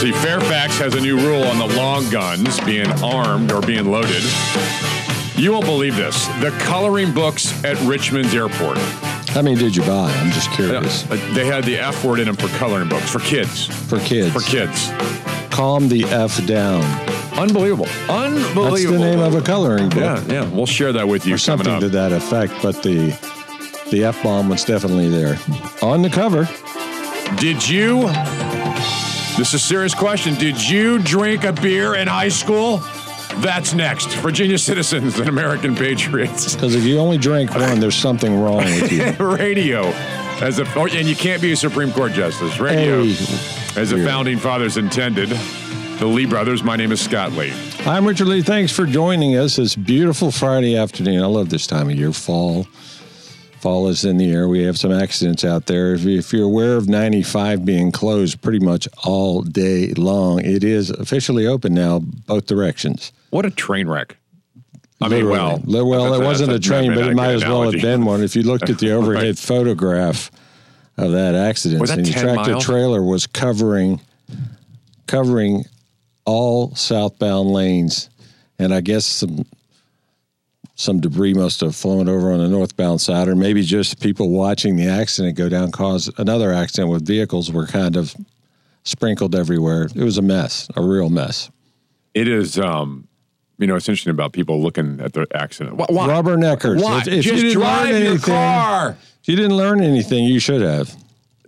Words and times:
See, 0.00 0.12
Fairfax 0.12 0.78
has 0.78 0.94
a 0.94 1.00
new 1.00 1.18
rule 1.18 1.44
on 1.44 1.58
the 1.58 1.76
long 1.76 2.08
guns 2.08 2.58
being 2.60 2.90
armed 3.02 3.52
or 3.52 3.60
being 3.60 3.90
loaded. 3.90 4.22
You 5.36 5.52
won't 5.52 5.66
believe 5.66 5.94
this. 5.94 6.26
The 6.40 6.56
coloring 6.60 7.12
books 7.12 7.62
at 7.64 7.78
Richmond's 7.82 8.34
airport. 8.34 8.78
How 9.28 9.42
many 9.42 9.56
did 9.56 9.76
you 9.76 9.82
buy? 9.82 10.10
I'm 10.10 10.30
just 10.30 10.50
curious. 10.52 11.02
They 11.02 11.44
had 11.44 11.64
the 11.64 11.76
F 11.76 12.02
word 12.02 12.18
in 12.18 12.24
them 12.24 12.36
for 12.36 12.48
coloring 12.56 12.88
books 12.88 13.10
for 13.10 13.18
kids. 13.18 13.66
For 13.90 13.98
kids. 14.00 14.32
For 14.32 14.40
kids. 14.40 14.90
Calm 15.50 15.90
the 15.90 16.04
F 16.04 16.46
down. 16.46 16.82
Unbelievable. 17.38 17.86
Unbelievable. 18.08 18.70
That's 18.70 18.84
the 18.84 18.98
name 18.98 19.20
of 19.20 19.34
a 19.34 19.42
coloring 19.42 19.90
book. 19.90 19.98
Yeah, 19.98 20.24
yeah. 20.28 20.48
We'll 20.48 20.64
share 20.64 20.94
that 20.94 21.08
with 21.08 21.26
you 21.26 21.34
or 21.34 21.38
something 21.38 21.78
to 21.78 21.90
that 21.90 22.12
effect, 22.12 22.54
but 22.62 22.82
the 22.82 23.10
the 23.90 24.04
F 24.04 24.22
bomb 24.22 24.48
was 24.48 24.64
definitely 24.64 25.10
there. 25.10 25.38
On 25.82 26.00
the 26.00 26.08
cover. 26.08 26.48
Did 27.36 27.68
you? 27.68 28.08
This 29.40 29.54
is 29.54 29.54
a 29.54 29.66
serious 29.66 29.94
question. 29.94 30.34
Did 30.34 30.68
you 30.68 30.98
drink 30.98 31.44
a 31.44 31.52
beer 31.54 31.94
in 31.94 32.06
high 32.06 32.28
school? 32.28 32.76
That's 33.36 33.72
next. 33.72 34.08
Virginia 34.16 34.58
citizens 34.68 35.18
and 35.18 35.30
American 35.30 35.74
patriots. 35.74 36.54
Because 36.54 36.74
if 36.74 36.84
you 36.84 36.98
only 36.98 37.16
drank 37.16 37.54
one, 37.54 37.80
there's 37.80 37.96
something 37.96 38.38
wrong 38.38 38.58
with 38.58 38.92
you. 38.92 39.12
Radio. 39.18 39.84
As 40.42 40.58
a, 40.58 40.70
oh, 40.78 40.88
and 40.88 41.08
you 41.08 41.16
can't 41.16 41.40
be 41.40 41.52
a 41.52 41.56
Supreme 41.56 41.90
Court 41.90 42.12
justice. 42.12 42.60
Radio. 42.60 43.02
Hey. 43.02 43.80
As 43.80 43.88
the 43.88 44.04
founding 44.04 44.36
fathers 44.36 44.76
intended. 44.76 45.30
The 45.30 46.06
Lee 46.06 46.26
brothers. 46.26 46.62
My 46.62 46.76
name 46.76 46.92
is 46.92 47.00
Scott 47.00 47.32
Lee. 47.32 47.54
I'm 47.86 48.06
Richard 48.06 48.26
Lee. 48.26 48.42
Thanks 48.42 48.72
for 48.72 48.84
joining 48.84 49.38
us. 49.38 49.58
It's 49.58 49.74
beautiful 49.74 50.30
Friday 50.30 50.76
afternoon. 50.76 51.22
I 51.22 51.26
love 51.26 51.48
this 51.48 51.66
time 51.66 51.88
of 51.88 51.96
year. 51.96 52.12
Fall. 52.12 52.66
Fall 53.60 53.88
is 53.88 54.04
in 54.04 54.16
the 54.16 54.30
air. 54.32 54.48
We 54.48 54.62
have 54.64 54.78
some 54.78 54.90
accidents 54.92 55.44
out 55.44 55.66
there. 55.66 55.92
If, 55.94 56.02
you, 56.04 56.18
if 56.18 56.32
you're 56.32 56.44
aware 56.44 56.76
of 56.76 56.88
95 56.88 57.64
being 57.64 57.92
closed 57.92 58.40
pretty 58.40 58.58
much 58.60 58.88
all 59.04 59.42
day 59.42 59.92
long, 59.94 60.40
it 60.40 60.64
is 60.64 60.90
officially 60.90 61.46
open 61.46 61.74
now, 61.74 61.98
both 62.00 62.46
directions. 62.46 63.12
What 63.30 63.44
a 63.44 63.50
train 63.50 63.86
wreck. 63.88 64.16
I 65.02 65.08
mean, 65.08 65.28
well, 65.28 65.58
Literally. 65.64 65.90
well, 65.90 66.10
that's 66.10 66.20
it 66.22 66.24
wasn't 66.24 66.52
a 66.52 66.58
train, 66.60 66.94
but 66.94 67.06
it 67.06 67.14
might 67.14 67.32
as 67.32 67.44
well 67.44 67.62
have 67.70 67.80
been 67.80 68.04
one. 68.04 68.22
If 68.22 68.34
you 68.36 68.42
looked 68.42 68.68
at 68.70 68.78
the 68.78 68.92
overhead 68.96 69.24
Right. 69.24 69.38
photograph 69.38 70.30
of 70.96 71.12
that 71.12 71.34
accident, 71.34 71.86
that 71.86 71.96
and 71.98 72.06
the 72.06 72.12
tractor 72.12 72.52
miles? 72.52 72.64
trailer 72.64 73.02
was 73.02 73.26
covering 73.26 74.00
covering 75.06 75.64
all 76.24 76.74
southbound 76.74 77.50
lanes, 77.52 78.10
and 78.58 78.72
I 78.74 78.80
guess 78.80 79.04
some 79.06 79.44
some 80.80 80.98
debris 80.98 81.34
must 81.34 81.60
have 81.60 81.76
flown 81.76 82.08
over 82.08 82.32
on 82.32 82.38
the 82.38 82.48
northbound 82.48 83.02
side, 83.02 83.28
or 83.28 83.36
maybe 83.36 83.62
just 83.62 84.00
people 84.00 84.30
watching 84.30 84.76
the 84.76 84.86
accident 84.88 85.36
go 85.36 85.46
down 85.50 85.70
caused 85.70 86.10
another 86.18 86.52
accident 86.54 86.90
with 86.90 87.06
vehicles 87.06 87.52
were 87.52 87.66
kind 87.66 87.96
of 87.96 88.14
sprinkled 88.84 89.34
everywhere. 89.34 89.88
It 89.94 90.02
was 90.02 90.16
a 90.16 90.22
mess, 90.22 90.68
a 90.74 90.80
real 90.82 91.10
mess. 91.10 91.50
It 92.14 92.26
is, 92.28 92.58
um, 92.58 93.06
you 93.58 93.66
know, 93.66 93.76
it's 93.76 93.90
interesting 93.90 94.10
about 94.12 94.32
people 94.32 94.62
looking 94.62 95.00
at 95.00 95.12
the 95.12 95.26
accident. 95.34 95.76
Why? 95.76 95.86
Rubberneckers. 96.08 96.82
Why? 96.82 97.00
If- 97.00 97.08
if 97.08 97.26
you 97.26 97.32
just 97.32 97.42
didn't 97.44 97.60
learn 97.60 97.76
drive 97.82 97.88
your 97.88 97.96
anything- 98.12 98.34
car. 98.34 98.96
If 99.22 99.28
you 99.28 99.36
didn't 99.36 99.56
learn 99.58 99.82
anything, 99.82 100.24
you 100.24 100.38
should 100.38 100.62
have. 100.62 100.96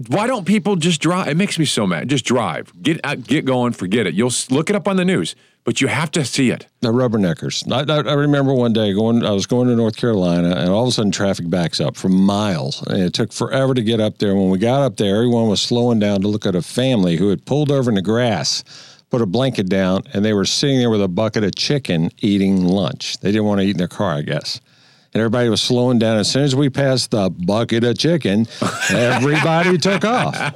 Why 0.08 0.26
don't 0.26 0.44
people 0.44 0.76
just 0.76 1.00
drive? 1.00 1.28
It 1.28 1.38
makes 1.38 1.58
me 1.58 1.64
so 1.64 1.86
mad. 1.86 2.10
Just 2.10 2.26
drive. 2.26 2.70
Get 2.82 3.00
out, 3.02 3.24
get 3.26 3.46
going. 3.46 3.72
Forget 3.72 4.06
it. 4.06 4.12
You'll 4.12 4.32
look 4.50 4.68
it 4.68 4.76
up 4.76 4.86
on 4.86 4.96
the 4.96 5.06
news, 5.06 5.34
but 5.64 5.80
you 5.80 5.86
have 5.88 6.10
to 6.12 6.24
see 6.24 6.50
it. 6.50 6.66
The 6.80 6.88
rubberneckers. 6.88 7.70
I, 7.70 8.10
I, 8.10 8.14
remember 8.14 8.52
one 8.52 8.72
day 8.72 8.92
going. 8.92 9.24
I 9.24 9.30
was 9.30 9.46
going 9.46 9.68
to 9.68 9.76
North 9.76 9.96
Carolina, 9.96 10.56
and 10.56 10.70
all 10.70 10.82
of 10.82 10.88
a 10.88 10.92
sudden 10.92 11.12
traffic 11.12 11.48
backs 11.48 11.80
up 11.80 11.96
for 11.96 12.08
miles, 12.08 12.82
and 12.88 13.02
it 13.02 13.14
took 13.14 13.32
forever 13.32 13.74
to 13.74 13.82
get 13.82 14.00
up 14.00 14.18
there. 14.18 14.34
When 14.34 14.50
we 14.50 14.58
got 14.58 14.82
up 14.82 14.96
there, 14.96 15.16
everyone 15.16 15.48
was 15.48 15.60
slowing 15.60 15.98
down 15.98 16.20
to 16.22 16.28
look 16.28 16.46
at 16.46 16.54
a 16.54 16.62
family 16.62 17.16
who 17.16 17.28
had 17.28 17.44
pulled 17.44 17.70
over 17.70 17.90
in 17.90 17.94
the 17.94 18.02
grass, 18.02 18.64
put 19.10 19.22
a 19.22 19.26
blanket 19.26 19.68
down, 19.68 20.02
and 20.12 20.24
they 20.24 20.32
were 20.32 20.44
sitting 20.44 20.78
there 20.78 20.90
with 20.90 21.02
a 21.02 21.08
bucket 21.08 21.44
of 21.44 21.54
chicken 21.54 22.10
eating 22.18 22.64
lunch. 22.64 23.18
They 23.18 23.30
didn't 23.30 23.46
want 23.46 23.60
to 23.60 23.66
eat 23.66 23.72
in 23.72 23.78
their 23.78 23.88
car, 23.88 24.14
I 24.14 24.22
guess. 24.22 24.60
And 25.14 25.20
everybody 25.20 25.50
was 25.50 25.60
slowing 25.60 25.98
down. 25.98 26.16
As 26.16 26.30
soon 26.30 26.44
as 26.44 26.56
we 26.56 26.70
passed 26.70 27.10
the 27.10 27.28
bucket 27.28 27.84
of 27.84 27.98
chicken, 27.98 28.46
everybody 28.90 29.76
took 29.76 30.04
off. 30.06 30.54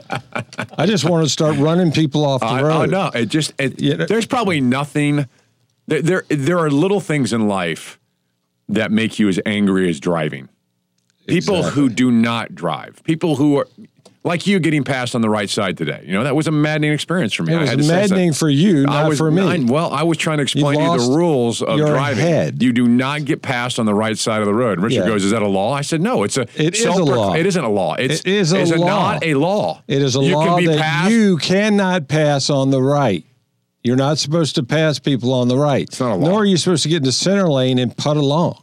I 0.79 0.87
just 0.87 1.05
wanted 1.05 1.25
to 1.25 1.29
start 1.31 1.57
running 1.59 1.93
people 1.93 2.25
off 2.25 2.41
the 2.41 2.47
I, 2.47 2.63
road. 2.63 2.81
I 2.83 2.87
know. 2.87 3.11
It 3.13 3.27
just. 3.27 3.53
It, 3.59 3.81
You 3.81 3.97
know- 3.99 4.07
there's 4.07 4.27
probably 4.27 4.61
nothing. 4.63 5.27
There, 5.89 6.01
there, 6.03 6.25
there 6.31 6.59
are 6.59 6.71
little 6.71 7.01
things 7.01 7.33
in 7.35 7.49
life 7.49 7.99
that 8.69 8.91
make 8.91 9.19
you 9.19 9.29
as 9.29 9.39
angry 9.45 9.91
as 9.91 10.01
driving. 10.01 10.49
People 11.27 11.59
Exactly. 11.59 11.83
who 11.83 11.89
do 11.91 12.11
not 12.11 12.55
drive. 12.55 13.03
People 13.05 13.37
who 13.37 13.59
are 13.59 13.69
like 14.27 14.47
you 14.47 14.59
getting 14.61 14.85
passed 14.85 15.15
on 15.15 15.23
the 15.23 15.31
right 15.31 15.49
side 15.49 15.79
today. 15.79 16.03
You 16.05 16.13
know 16.13 16.25
that 16.25 16.37
was 16.37 16.47
a 16.47 16.51
maddening 16.51 16.93
experience 16.93 17.33
for 17.33 17.45
me. 17.45 17.55
It 17.55 17.57
I 17.57 17.61
had 17.67 17.71
to 17.71 17.77
was 17.79 17.89
maddening 17.89 18.33
for 18.35 18.51
you, 18.51 18.83
not 18.85 19.09
was 19.09 19.17
for 19.19 19.31
me. 19.31 19.43
I- 19.43 19.59
well, 19.59 19.91
I 19.93 20.03
was 20.03 20.19
trying 20.19 20.39
to 20.39 20.43
explain 20.43 20.79
to 20.79 20.85
you 20.85 20.99
the 20.99 21.17
rules 21.17 21.63
of 21.63 21.79
driving. 21.79 22.23
head. 22.23 22.63
You 22.63 22.73
do 22.73 22.87
not 22.87 23.25
get 23.25 23.41
passed 23.41 23.79
on 23.79 23.87
the 23.87 23.95
right 23.95 24.19
side 24.19 24.41
of 24.41 24.47
the 24.47 24.55
road. 24.55 24.79
And 24.79 24.83
Richard 24.85 25.05
Yeah. 25.05 25.09
goes, 25.09 25.25
"Is 25.25 25.31
that 25.31 25.43
a 25.43 25.49
law?" 25.49 25.73
I 25.73 25.81
said, 25.81 26.01
"No, 26.03 26.25
it's 26.25 26.37
a. 26.37 26.43
It 26.57 26.75
is 26.75 26.85
a 26.85 26.93
law. 26.93 27.35
It 27.35 27.47
isn't 27.47 27.65
a 27.65 27.69
law. 27.71 27.95
It's, 27.95 28.21
It 28.21 28.27
is 28.27 28.53
a 28.53 28.61
it's 28.61 28.73
law. 28.77 28.87
not 28.87 29.25
a 29.25 29.35
law. 29.35 29.83
It 29.89 30.03
is 30.03 30.17
a 30.17 30.21
you 30.23 30.35
law 30.35 30.45
can 30.45 30.57
be 30.59 30.67
that 30.67 30.79
passed. 30.81 31.11
you 31.13 31.37
cannot 31.39 32.09
pass 32.09 32.51
on 32.51 32.71
the 32.71 32.83
right. 32.83 33.25
You're 33.85 33.95
not 33.97 34.19
supposed 34.19 34.57
to 34.57 34.65
pass 34.65 34.99
people 34.99 35.33
on 35.33 35.47
the 35.47 35.57
right. 35.57 35.85
It's 35.85 36.01
not 36.01 36.11
a 36.11 36.17
law. 36.17 36.29
Nor 36.31 36.41
are 36.41 36.45
you 36.45 36.57
supposed 36.57 36.83
to 36.83 36.89
get 36.89 36.97
in 36.97 37.03
the 37.05 37.13
center 37.13 37.49
lane 37.49 37.79
and 37.79 37.97
putt 37.97 38.17
along. 38.17 38.57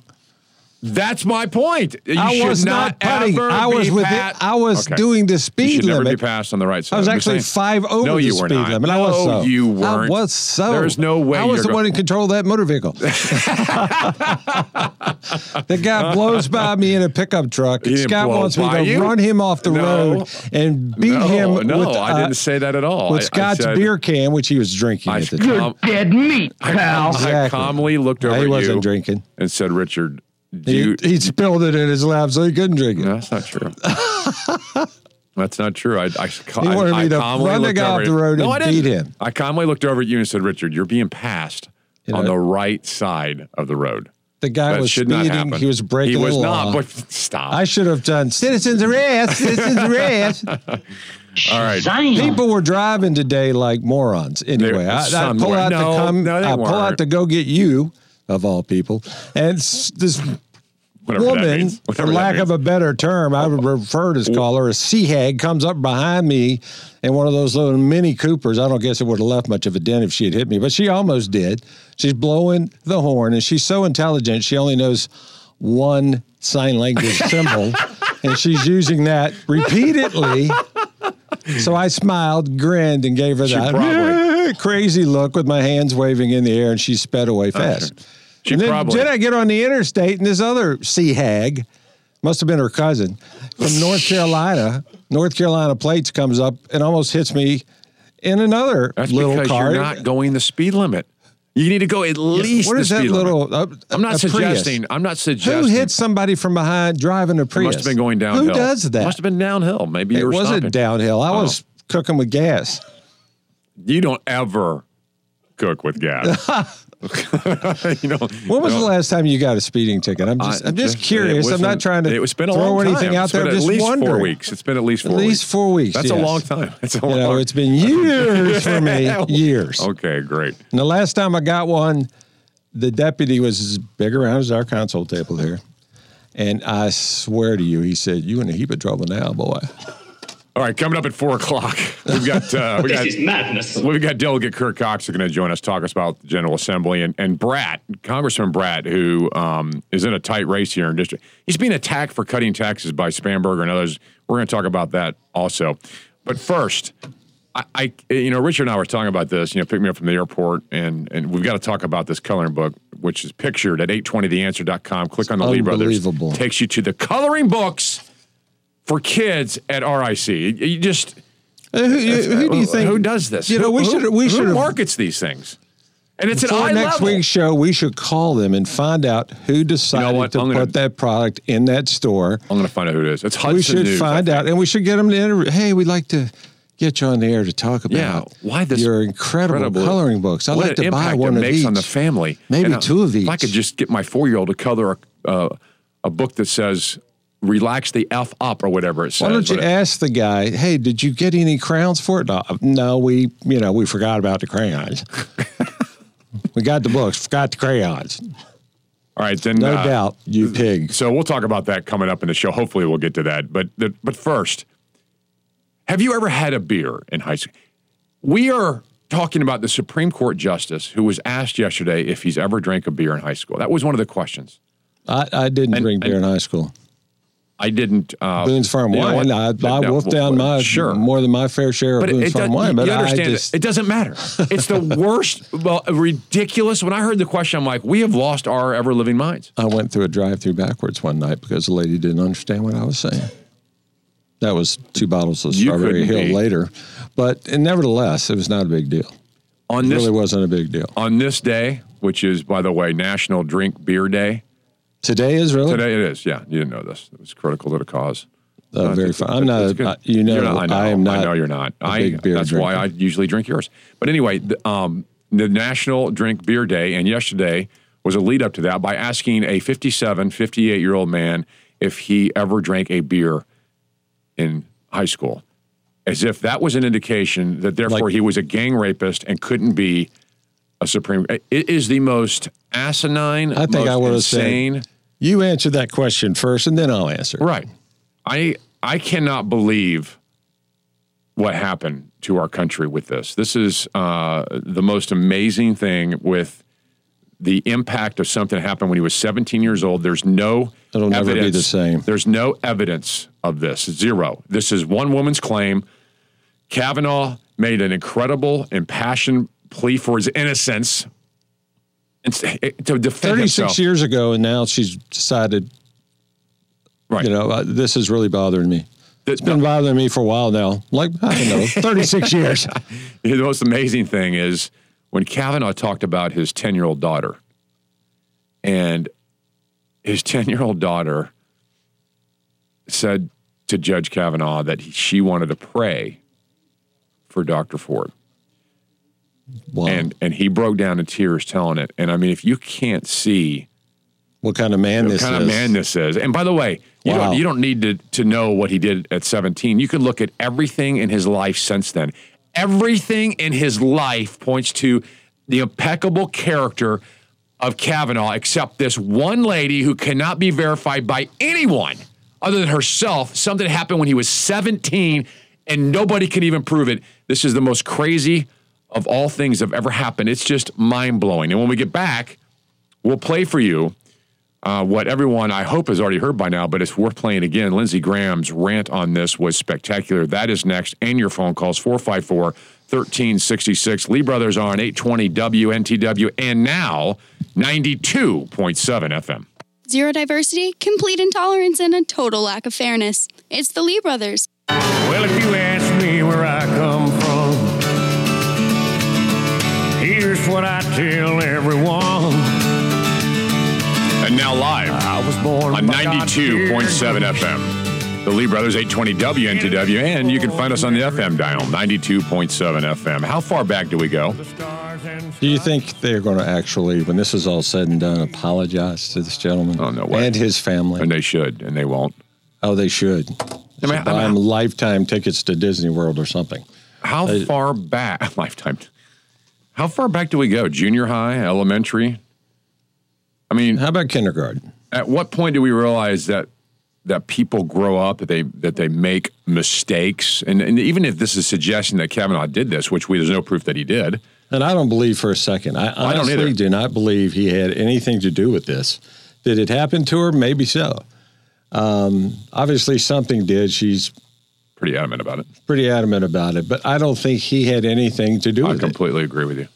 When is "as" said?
133.59-133.77, 134.37-134.51, 276.07-276.23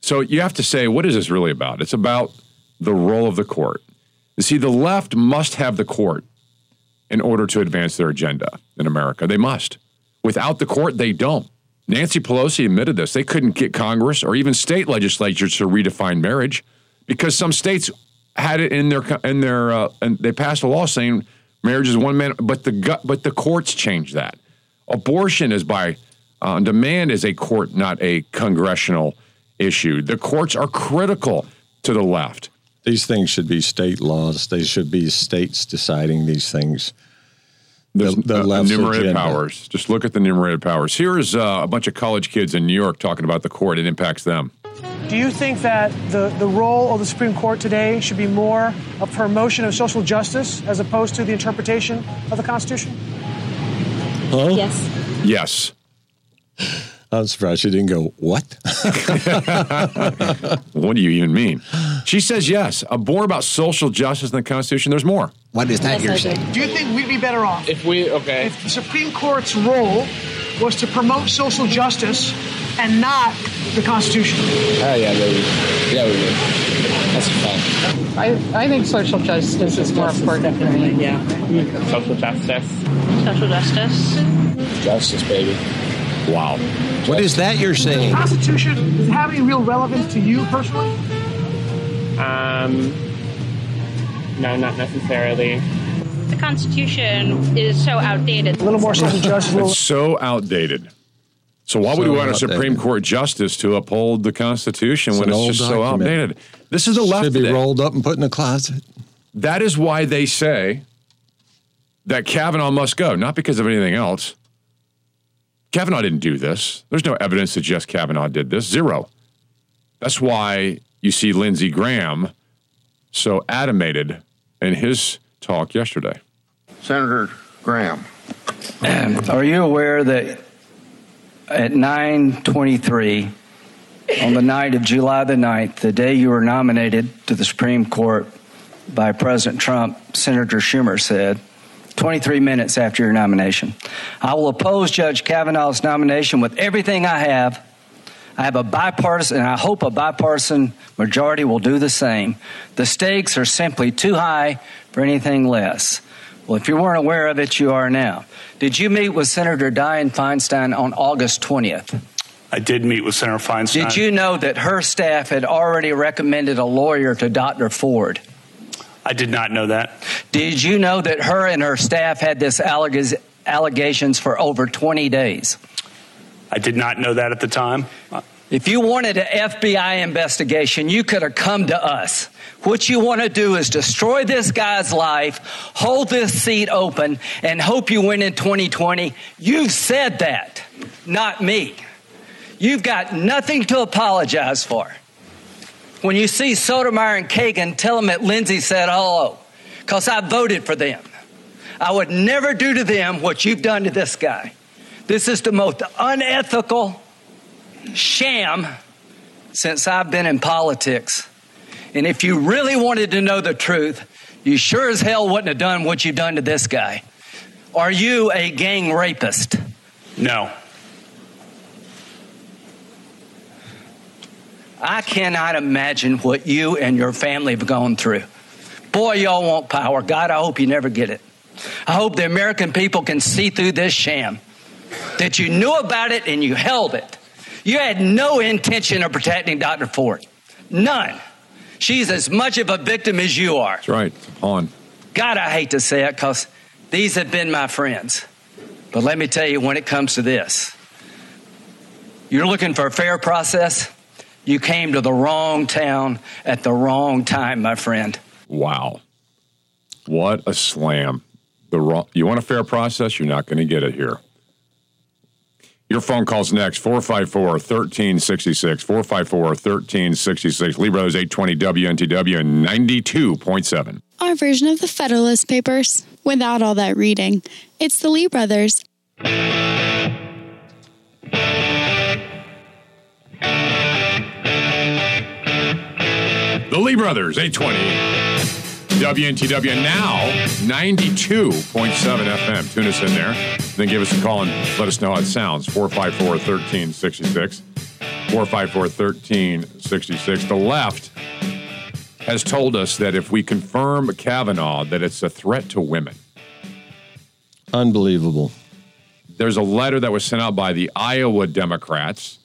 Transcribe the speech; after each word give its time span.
So 0.00 0.20
you 0.20 0.40
have 0.40 0.54
to 0.54 0.64
say 0.64 0.88
what 0.88 1.06
is 1.06 1.14
this 1.14 1.30
really 1.30 1.52
about? 1.52 1.80
It's 1.80 1.92
about 1.92 2.32
the 2.80 2.94
role 2.94 3.28
of 3.28 3.36
the 3.36 3.44
court. 3.44 3.80
You 4.36 4.42
see 4.42 4.58
the 4.58 4.70
left 4.70 5.14
must 5.14 5.54
have 5.54 5.76
the 5.76 5.84
court 5.84 6.24
in 7.10 7.20
order 7.20 7.46
to 7.46 7.60
advance 7.60 7.96
their 7.96 8.08
agenda 8.08 8.58
in 8.76 8.88
America. 8.88 9.28
They 9.28 9.36
must. 9.36 9.78
Without 10.24 10.58
the 10.58 10.66
court 10.66 10.98
they 10.98 11.12
don't. 11.12 11.48
Nancy 11.86 12.18
Pelosi 12.18 12.64
admitted 12.64 12.96
this. 12.96 13.12
They 13.12 13.22
couldn't 13.22 13.52
get 13.52 13.72
Congress 13.72 14.24
or 14.24 14.34
even 14.34 14.52
state 14.52 14.88
legislatures 14.88 15.56
to 15.58 15.68
redefine 15.68 16.20
marriage 16.20 16.64
because 17.06 17.38
some 17.38 17.52
states 17.52 17.88
had 18.34 18.58
it 18.58 18.72
in 18.72 18.88
their 18.88 19.02
in 19.22 19.42
their 19.42 19.70
uh, 19.70 19.92
and 20.00 20.18
they 20.18 20.32
passed 20.32 20.64
a 20.64 20.66
law 20.66 20.86
saying 20.86 21.24
marriage 21.62 21.88
is 21.88 21.96
one 21.96 22.16
man, 22.16 22.34
but 22.40 22.64
the 22.64 22.72
gut, 22.72 23.00
but 23.04 23.22
the 23.22 23.30
courts 23.30 23.74
change 23.74 24.12
that. 24.14 24.36
Abortion 24.88 25.52
is 25.52 25.64
by 25.64 25.96
uh, 26.40 26.60
demand 26.60 27.10
is 27.10 27.24
a 27.24 27.32
court, 27.34 27.74
not 27.74 27.98
a 28.02 28.22
congressional 28.32 29.14
issue. 29.58 30.02
The 30.02 30.16
courts 30.18 30.56
are 30.56 30.66
critical 30.66 31.46
to 31.84 31.92
the 31.92 32.02
left. 32.02 32.50
These 32.84 33.06
things 33.06 33.30
should 33.30 33.46
be 33.46 33.60
state 33.60 34.00
laws. 34.00 34.48
They 34.48 34.64
should 34.64 34.90
be 34.90 35.08
states 35.08 35.64
deciding 35.64 36.26
these 36.26 36.50
things. 36.50 36.92
There's 37.94 38.16
The- 38.16 38.22
the 38.22 38.40
uh, 38.40 38.44
left's 38.44 38.70
enumerated 38.72 39.10
agenda. 39.10 39.20
powers. 39.20 39.68
Just 39.68 39.88
look 39.88 40.04
at 40.04 40.12
the 40.14 40.18
enumerated 40.18 40.62
powers. 40.62 40.96
Here's 40.96 41.36
uh, 41.36 41.60
a 41.62 41.66
bunch 41.68 41.86
of 41.86 41.94
college 41.94 42.30
kids 42.30 42.54
in 42.56 42.66
New 42.66 42.72
York 42.74 42.98
talking 42.98 43.24
about 43.24 43.42
the 43.42 43.48
court. 43.48 43.78
It 43.78 43.86
impacts 43.86 44.24
them. 44.24 44.50
Do 45.08 45.16
you 45.16 45.30
think 45.30 45.60
that 45.60 45.92
the, 46.10 46.28
the 46.38 46.46
role 46.46 46.92
of 46.92 46.98
the 46.98 47.06
Supreme 47.06 47.34
Court 47.34 47.60
today 47.60 48.00
should 48.00 48.16
be 48.16 48.26
more 48.26 48.72
of 49.00 49.12
promotion 49.12 49.64
of 49.64 49.74
social 49.74 50.02
justice 50.02 50.62
as 50.66 50.80
opposed 50.80 51.14
to 51.16 51.24
the 51.24 51.32
interpretation 51.32 51.98
of 52.30 52.36
the 52.38 52.42
Constitution? 52.42 52.96
Yes. 54.32 54.90
Yes. 55.24 55.72
I'm 57.12 57.26
surprised 57.26 57.60
she 57.60 57.70
didn't 57.70 57.86
go, 57.86 58.14
What? 58.16 58.56
What 60.72 60.96
do 60.96 61.02
you 61.02 61.10
even 61.10 61.34
mean? 61.34 61.60
She 62.06 62.20
says 62.20 62.48
yes. 62.48 62.82
A 62.90 62.96
more 62.96 63.24
about 63.24 63.44
social 63.44 63.90
justice 63.90 64.30
in 64.30 64.36
the 64.36 64.42
Constitution. 64.42 64.90
There's 64.90 65.04
more. 65.04 65.30
What 65.52 65.70
is 65.70 65.80
that 65.80 66.00
Yes, 66.00 66.04
you're 66.04 66.16
saying? 66.16 66.46
do. 66.46 66.52
Do 66.54 66.60
you 66.60 66.66
think 66.74 66.96
we'd 66.96 67.08
be 67.08 67.18
better 67.18 67.44
off 67.44 67.68
If 67.68 67.84
we 67.84 68.10
okay, 68.10 68.46
if 68.46 68.62
the 68.62 68.70
Supreme 68.70 69.12
Court's 69.12 69.54
role 69.54 70.06
was 70.62 70.74
to 70.76 70.86
promote 70.86 71.28
social 71.28 71.66
justice 71.66 72.32
and 72.78 73.00
not 73.00 73.34
the 73.74 73.82
Constitution? 73.82 74.38
oh 74.40 74.94
yeah, 74.94 75.12
baby, 75.12 75.38
yeah, 75.94 76.04
we 76.04 76.10
would. 76.12 76.34
That's 77.12 77.26
a 77.26 77.30
fact. 77.30 78.18
I, 78.18 78.64
I 78.64 78.68
think 78.68 78.86
social 78.86 79.18
justice 79.18 79.78
is 79.78 79.92
more 79.92 80.08
important 80.10 80.58
to 80.58 80.70
me. 80.70 80.90
Yeah. 80.92 81.18
Social 81.90 82.14
justice, 82.14 82.66
Social 83.24 83.48
justice. 83.48 84.84
justice, 84.84 85.22
baby. 85.24 85.56
Wow. 86.30 86.56
What 87.06 87.20
is 87.20 87.36
that 87.36 87.58
you're 87.58 87.74
saying? 87.74 87.98
The 87.98 88.02
saying? 88.04 88.14
Constitution, 88.14 88.74
does 88.96 89.08
it 89.08 89.12
have 89.12 89.30
any 89.30 89.40
real 89.40 89.62
relevance 89.62 90.12
to 90.12 90.20
you 90.20 90.44
personally? 90.46 90.90
Um, 92.18 92.92
no, 94.40 94.56
not 94.56 94.76
necessarily. 94.76 95.58
The 96.28 96.36
Constitution 96.36 97.56
is 97.56 97.82
so 97.82 97.92
outdated. 97.98 98.60
A 98.60 98.64
little 98.64 98.80
more 98.80 98.94
social 98.94 99.18
justice, 99.20 99.54
It's 99.54 99.78
so 99.78 100.18
outdated. 100.20 100.88
So 101.72 101.80
why 101.80 101.94
would 101.94 102.04
So 102.04 102.12
we 102.12 102.18
want 102.18 102.30
a. 102.30 102.34
Supreme 102.34 102.76
Court 102.76 103.02
justice 103.02 103.56
to 103.58 103.76
uphold 103.76 104.24
the 104.24 104.32
Constitution 104.32 105.14
when 105.14 105.30
it's 105.30 105.36
old 105.36 105.52
just 105.54 105.60
so 105.60 105.78
document. 105.78 106.02
outdated? 106.02 106.38
This 106.68 106.86
is 106.86 106.96
the 106.96 107.02
left 107.02 107.24
should 107.24 107.32
be 107.32 107.40
today. 107.40 107.52
rolled 107.52 107.80
up 107.80 107.94
and 107.94 108.04
put 108.04 108.18
in 108.18 108.22
a 108.22 108.28
closet. 108.28 108.84
That 109.32 109.62
is 109.62 109.78
why 109.78 110.04
they 110.04 110.26
say 110.26 110.82
that 112.04 112.26
Kavanaugh 112.26 112.70
must 112.70 112.98
go, 112.98 113.14
not 113.14 113.34
because 113.34 113.58
of 113.58 113.66
anything 113.66 113.94
else. 113.94 114.34
Kavanaugh 115.70 116.02
didn't 116.02 116.18
do 116.18 116.36
this. 116.36 116.84
There's 116.90 117.06
no 117.06 117.14
evidence 117.14 117.54
that 117.54 117.60
suggest 117.60 117.88
Kavanaugh 117.88 118.28
did 118.28 118.50
this. 118.50 118.66
Zero. 118.66 119.08
That's 119.98 120.20
why 120.20 120.80
you 121.00 121.10
see 121.10 121.32
Lindsey 121.32 121.70
Graham 121.70 122.32
so 123.12 123.46
animated 123.48 124.22
in 124.60 124.74
his 124.74 125.20
talk 125.40 125.72
yesterday. 125.72 126.20
Senator 126.82 127.30
Graham. 127.62 128.04
Are 129.30 129.42
you 129.42 129.62
aware 129.62 130.04
that 130.04 130.38
at 131.52 131.72
9:23 131.72 133.30
on 134.22 134.34
the 134.34 134.42
night 134.42 134.74
of 134.74 134.82
July 134.82 135.24
the 135.24 135.36
9th, 135.36 135.76
the 135.76 135.92
day 135.92 136.14
you 136.14 136.30
were 136.30 136.40
nominated 136.40 137.08
to 137.26 137.34
the 137.34 137.44
Supreme 137.44 137.86
Court 137.86 138.26
by 138.92 139.12
President 139.12 139.60
Trump, 139.60 140.16
Senator 140.16 140.58
Schumer 140.58 141.00
said, 141.00 141.38
23 141.96 142.40
minutes 142.40 142.78
after 142.78 143.02
your 143.02 143.12
nomination, 143.12 143.74
I 144.20 144.34
will 144.34 144.48
oppose 144.48 144.90
Judge 144.90 145.24
Kavanaugh's 145.24 145.84
nomination 145.84 146.40
with 146.40 146.56
everything 146.58 147.06
I 147.06 147.18
have. 147.18 147.64
I 148.36 148.44
have 148.44 148.56
a 148.56 148.62
bipartisan, 148.62 149.38
and 149.38 149.46
I 149.46 149.58
hope 149.58 149.82
a 149.82 149.90
bipartisan 149.90 150.72
majority 150.96 151.44
will 151.44 151.58
do 151.58 151.78
the 151.78 151.90
same. 151.90 152.36
The 152.76 152.86
stakes 152.86 153.36
are 153.36 153.44
simply 153.44 153.92
too 153.92 154.14
high 154.14 154.58
for 154.90 155.02
anything 155.02 155.46
less. 155.46 156.00
Well, 156.46 156.56
if 156.56 156.66
you 156.66 156.76
weren't 156.76 156.98
aware 156.98 157.28
of 157.28 157.38
it, 157.38 157.60
you 157.60 157.72
are 157.72 157.90
now. 157.90 158.24
Did 158.62 158.78
you 158.78 158.90
meet 158.90 159.08
with 159.08 159.26
Senator 159.26 159.72
Dianne 159.72 160.12
Feinstein 160.14 160.72
on 160.78 160.94
August 160.94 161.42
20th? 161.42 162.00
I 162.52 162.60
did 162.60 162.84
meet 162.84 163.02
with 163.02 163.16
Senator 163.16 163.44
Feinstein. 163.44 163.88
Did 163.88 163.96
you 163.96 164.12
know 164.12 164.36
that 164.36 164.56
her 164.56 164.82
staff 164.82 165.30
had 165.30 165.44
already 165.44 165.92
recommended 165.92 166.58
a 166.58 166.64
lawyer 166.64 167.16
to 167.16 167.28
Dr. 167.28 167.70
Ford? 167.70 168.20
I 169.04 169.14
did 169.14 169.30
not 169.30 169.50
know 169.50 169.66
that. 169.66 170.00
Did 170.30 170.62
you 170.62 170.78
know 170.78 171.00
that 171.00 171.24
her 171.24 171.44
and 171.44 171.60
her 171.60 171.76
staff 171.76 172.20
had 172.20 172.38
this 172.38 172.60
alleg- 172.60 173.20
allegations 173.44 174.20
for 174.20 174.40
over 174.40 174.68
20 174.68 175.08
days? 175.08 175.58
I 176.48 176.58
did 176.60 176.76
not 176.76 177.00
know 177.00 177.14
that 177.14 177.32
at 177.32 177.40
the 177.40 177.48
time. 177.48 177.86
If 178.52 178.68
you 178.68 178.82
wanted 178.82 179.16
an 179.16 179.50
FBI 179.50 180.02
investigation, 180.02 180.90
you 180.90 181.04
could 181.04 181.22
have 181.22 181.34
come 181.34 181.68
to 181.68 181.84
us. 181.84 182.26
What 182.64 182.86
you 182.86 183.00
want 183.00 183.22
to 183.22 183.30
do 183.30 183.56
is 183.56 183.70
destroy 183.70 184.26
this 184.26 184.52
guy's 184.52 184.92
life, 184.92 185.40
hold 185.74 186.10
this 186.10 186.42
seat 186.42 186.68
open, 186.68 187.18
and 187.42 187.58
hope 187.58 187.90
you 187.90 188.02
win 188.02 188.20
in 188.20 188.34
2020. 188.34 189.14
You've 189.38 189.72
said 189.72 190.18
that, 190.18 190.62
not 191.06 191.40
me. 191.40 191.76
You've 192.58 192.82
got 192.82 193.14
nothing 193.14 193.64
to 193.64 193.80
apologize 193.80 194.62
for. 194.64 194.94
When 196.02 196.14
you 196.14 196.28
see 196.28 196.54
Sotomayor 196.54 197.16
and 197.16 197.30
Kagan, 197.30 197.74
tell 197.78 197.96
them 197.96 198.08
that 198.08 198.22
Lindsey 198.22 198.60
said 198.60 198.90
hello, 198.90 199.38
because 199.80 200.08
I 200.08 200.20
voted 200.20 200.64
for 200.64 200.76
them. 200.76 201.02
I 201.80 201.90
would 201.90 202.10
never 202.10 202.52
do 202.52 202.74
to 202.74 202.84
them 202.84 203.22
what 203.22 203.46
you've 203.46 203.62
done 203.62 203.84
to 203.84 203.90
this 203.90 204.14
guy. 204.16 204.52
This 205.06 205.26
is 205.26 205.40
the 205.40 205.52
most 205.52 205.80
unethical 205.98 207.01
sham 207.94 208.66
since 209.52 209.86
I've 209.86 210.10
been 210.10 210.26
in 210.26 210.38
politics. 210.38 211.28
And 211.94 212.06
if 212.06 212.24
you 212.24 212.40
really 212.40 212.76
wanted 212.76 213.10
to 213.12 213.20
know 213.20 213.40
the 213.40 213.54
truth, 213.54 214.08
you 214.44 214.56
sure 214.56 214.88
as 214.88 215.00
hell 215.00 215.28
wouldn't 215.28 215.48
have 215.48 215.58
done 215.58 215.84
what 215.84 216.04
you've 216.04 216.16
done 216.16 216.36
to 216.36 216.42
this 216.42 216.66
guy. 216.66 217.02
Are 217.74 217.90
you 217.90 218.32
a 218.32 218.50
gang 218.50 218.92
rapist? 218.92 219.56
No. 220.16 220.50
I 224.80 225.00
cannot 225.00 225.54
imagine 225.54 226.18
what 226.18 226.46
you 226.46 226.76
and 226.76 226.96
your 226.96 227.12
family 227.12 227.54
have 227.54 227.66
gone 227.66 227.96
through. 227.96 228.24
Boy, 228.90 229.14
y'all 229.14 229.46
want 229.46 229.68
power. 229.68 230.02
God, 230.02 230.30
I 230.30 230.38
hope 230.38 230.58
you 230.58 230.66
never 230.66 230.88
get 230.88 231.08
it. 231.08 231.20
I 231.86 231.92
hope 231.92 232.16
the 232.16 232.26
American 232.26 232.72
people 232.72 233.02
can 233.02 233.20
see 233.20 233.50
through 233.50 233.72
this 233.72 233.92
sham 233.92 234.40
that 235.18 235.38
you 235.38 235.48
knew 235.48 235.72
about 235.74 236.10
it 236.10 236.26
and 236.26 236.42
you 236.42 236.54
held 236.54 236.94
it. 236.94 237.18
You 237.64 237.78
had 237.78 238.00
no 238.00 238.40
intention 238.40 239.02
of 239.02 239.12
protecting 239.12 239.58
Dr. 239.58 239.86
Ford. 239.86 240.26
None. 240.70 241.20
She's 241.78 242.10
as 242.10 242.30
much 242.30 242.58
of 242.58 242.70
a 242.70 242.78
victim 242.78 243.18
as 243.20 243.36
you 243.36 243.56
are. 243.56 243.76
That's 243.76 243.88
right. 243.88 244.12
Pawn. 244.40 244.68
God, 245.14 245.36
I 245.36 245.50
hate 245.50 245.70
to 245.70 245.80
say 245.80 246.04
it 246.04 246.16
because 246.16 246.46
these 246.90 247.16
have 247.16 247.30
been 247.30 247.50
my 247.50 247.66
friends. 247.66 248.24
But 248.92 249.02
let 249.02 249.18
me 249.18 249.26
tell 249.26 249.46
you, 249.46 249.60
when 249.60 249.76
it 249.76 249.86
comes 249.86 250.14
to 250.14 250.22
this, 250.22 250.76
you're 252.30 252.46
looking 252.46 252.74
for 252.74 252.86
a 252.86 252.90
fair 252.90 253.18
process. 253.18 253.90
You 254.44 254.58
came 254.58 254.94
to 254.94 255.00
the 255.00 255.12
wrong 255.12 255.66
town 255.66 256.18
at 256.44 256.62
the 256.62 256.72
wrong 256.72 257.24
time, 257.24 257.62
my 257.62 257.74
friend. 257.74 258.18
Wow. 258.48 259.00
What 260.06 260.42
a 260.46 260.54
slam. 260.54 261.22
The 261.70 261.80
wrong, 261.80 262.06
you 262.12 262.26
want 262.26 262.38
a 262.38 262.42
fair 262.42 262.64
process? 262.64 263.18
You're 263.18 263.28
not 263.28 263.46
going 263.46 263.58
to 263.58 263.64
get 263.64 263.82
it 263.82 263.94
here. 263.94 264.18
Your 265.92 266.00
phone 266.00 266.24
calls 266.24 266.54
next 266.54 266.78
454 266.78 267.42
1366. 267.42 268.82
454 268.82 269.40
1366. 269.40 270.78
Lee 270.78 270.88
Brothers 270.88 271.14
820 271.14 271.56
WNTW 271.56 272.40
and 272.40 272.66
92.7. 272.66 274.00
Our 274.18 274.34
version 274.34 274.68
of 274.68 274.80
the 274.80 274.88
Federalist 274.88 275.48
Papers, 275.48 276.06
without 276.24 276.62
all 276.62 276.74
that 276.76 276.96
reading. 276.96 277.42
It's 277.78 277.98
the 277.98 278.08
Lee 278.08 278.26
Brothers. 278.26 278.82
The 286.70 286.78
Lee 286.78 286.94
Brothers 286.94 287.36
820 287.36 288.41
WNTW 289.02 289.82
now 289.82 290.30
92.7 290.64 291.90
FM. 291.90 292.72
Tune 292.72 292.86
us 292.86 293.02
in 293.02 293.08
there. 293.08 293.34
Then 293.76 293.88
give 293.88 294.00
us 294.00 294.16
a 294.16 294.22
call 294.22 294.42
and 294.42 294.50
let 294.78 294.86
us 294.86 295.00
know 295.00 295.12
how 295.12 295.18
it 295.18 295.24
sounds. 295.24 295.66
454 295.66 296.28
1366. 296.28 297.62
454 298.30 298.82
1366. 298.82 300.44
The 300.44 300.54
left 300.54 301.08
has 302.20 302.44
told 302.44 302.76
us 302.76 302.96
that 302.98 303.16
if 303.16 303.32
we 303.32 303.42
confirm 303.42 304.14
Kavanaugh, 304.14 304.84
that 304.84 305.02
it's 305.02 305.20
a 305.24 305.28
threat 305.28 305.68
to 305.70 305.80
women. 305.80 306.14
Unbelievable. 307.72 308.52
There's 309.36 309.56
a 309.56 309.62
letter 309.62 309.98
that 309.98 310.12
was 310.12 310.24
sent 310.24 310.40
out 310.40 310.54
by 310.54 310.72
the 310.74 310.92
Iowa 310.94 311.48
Democrats 311.48 312.38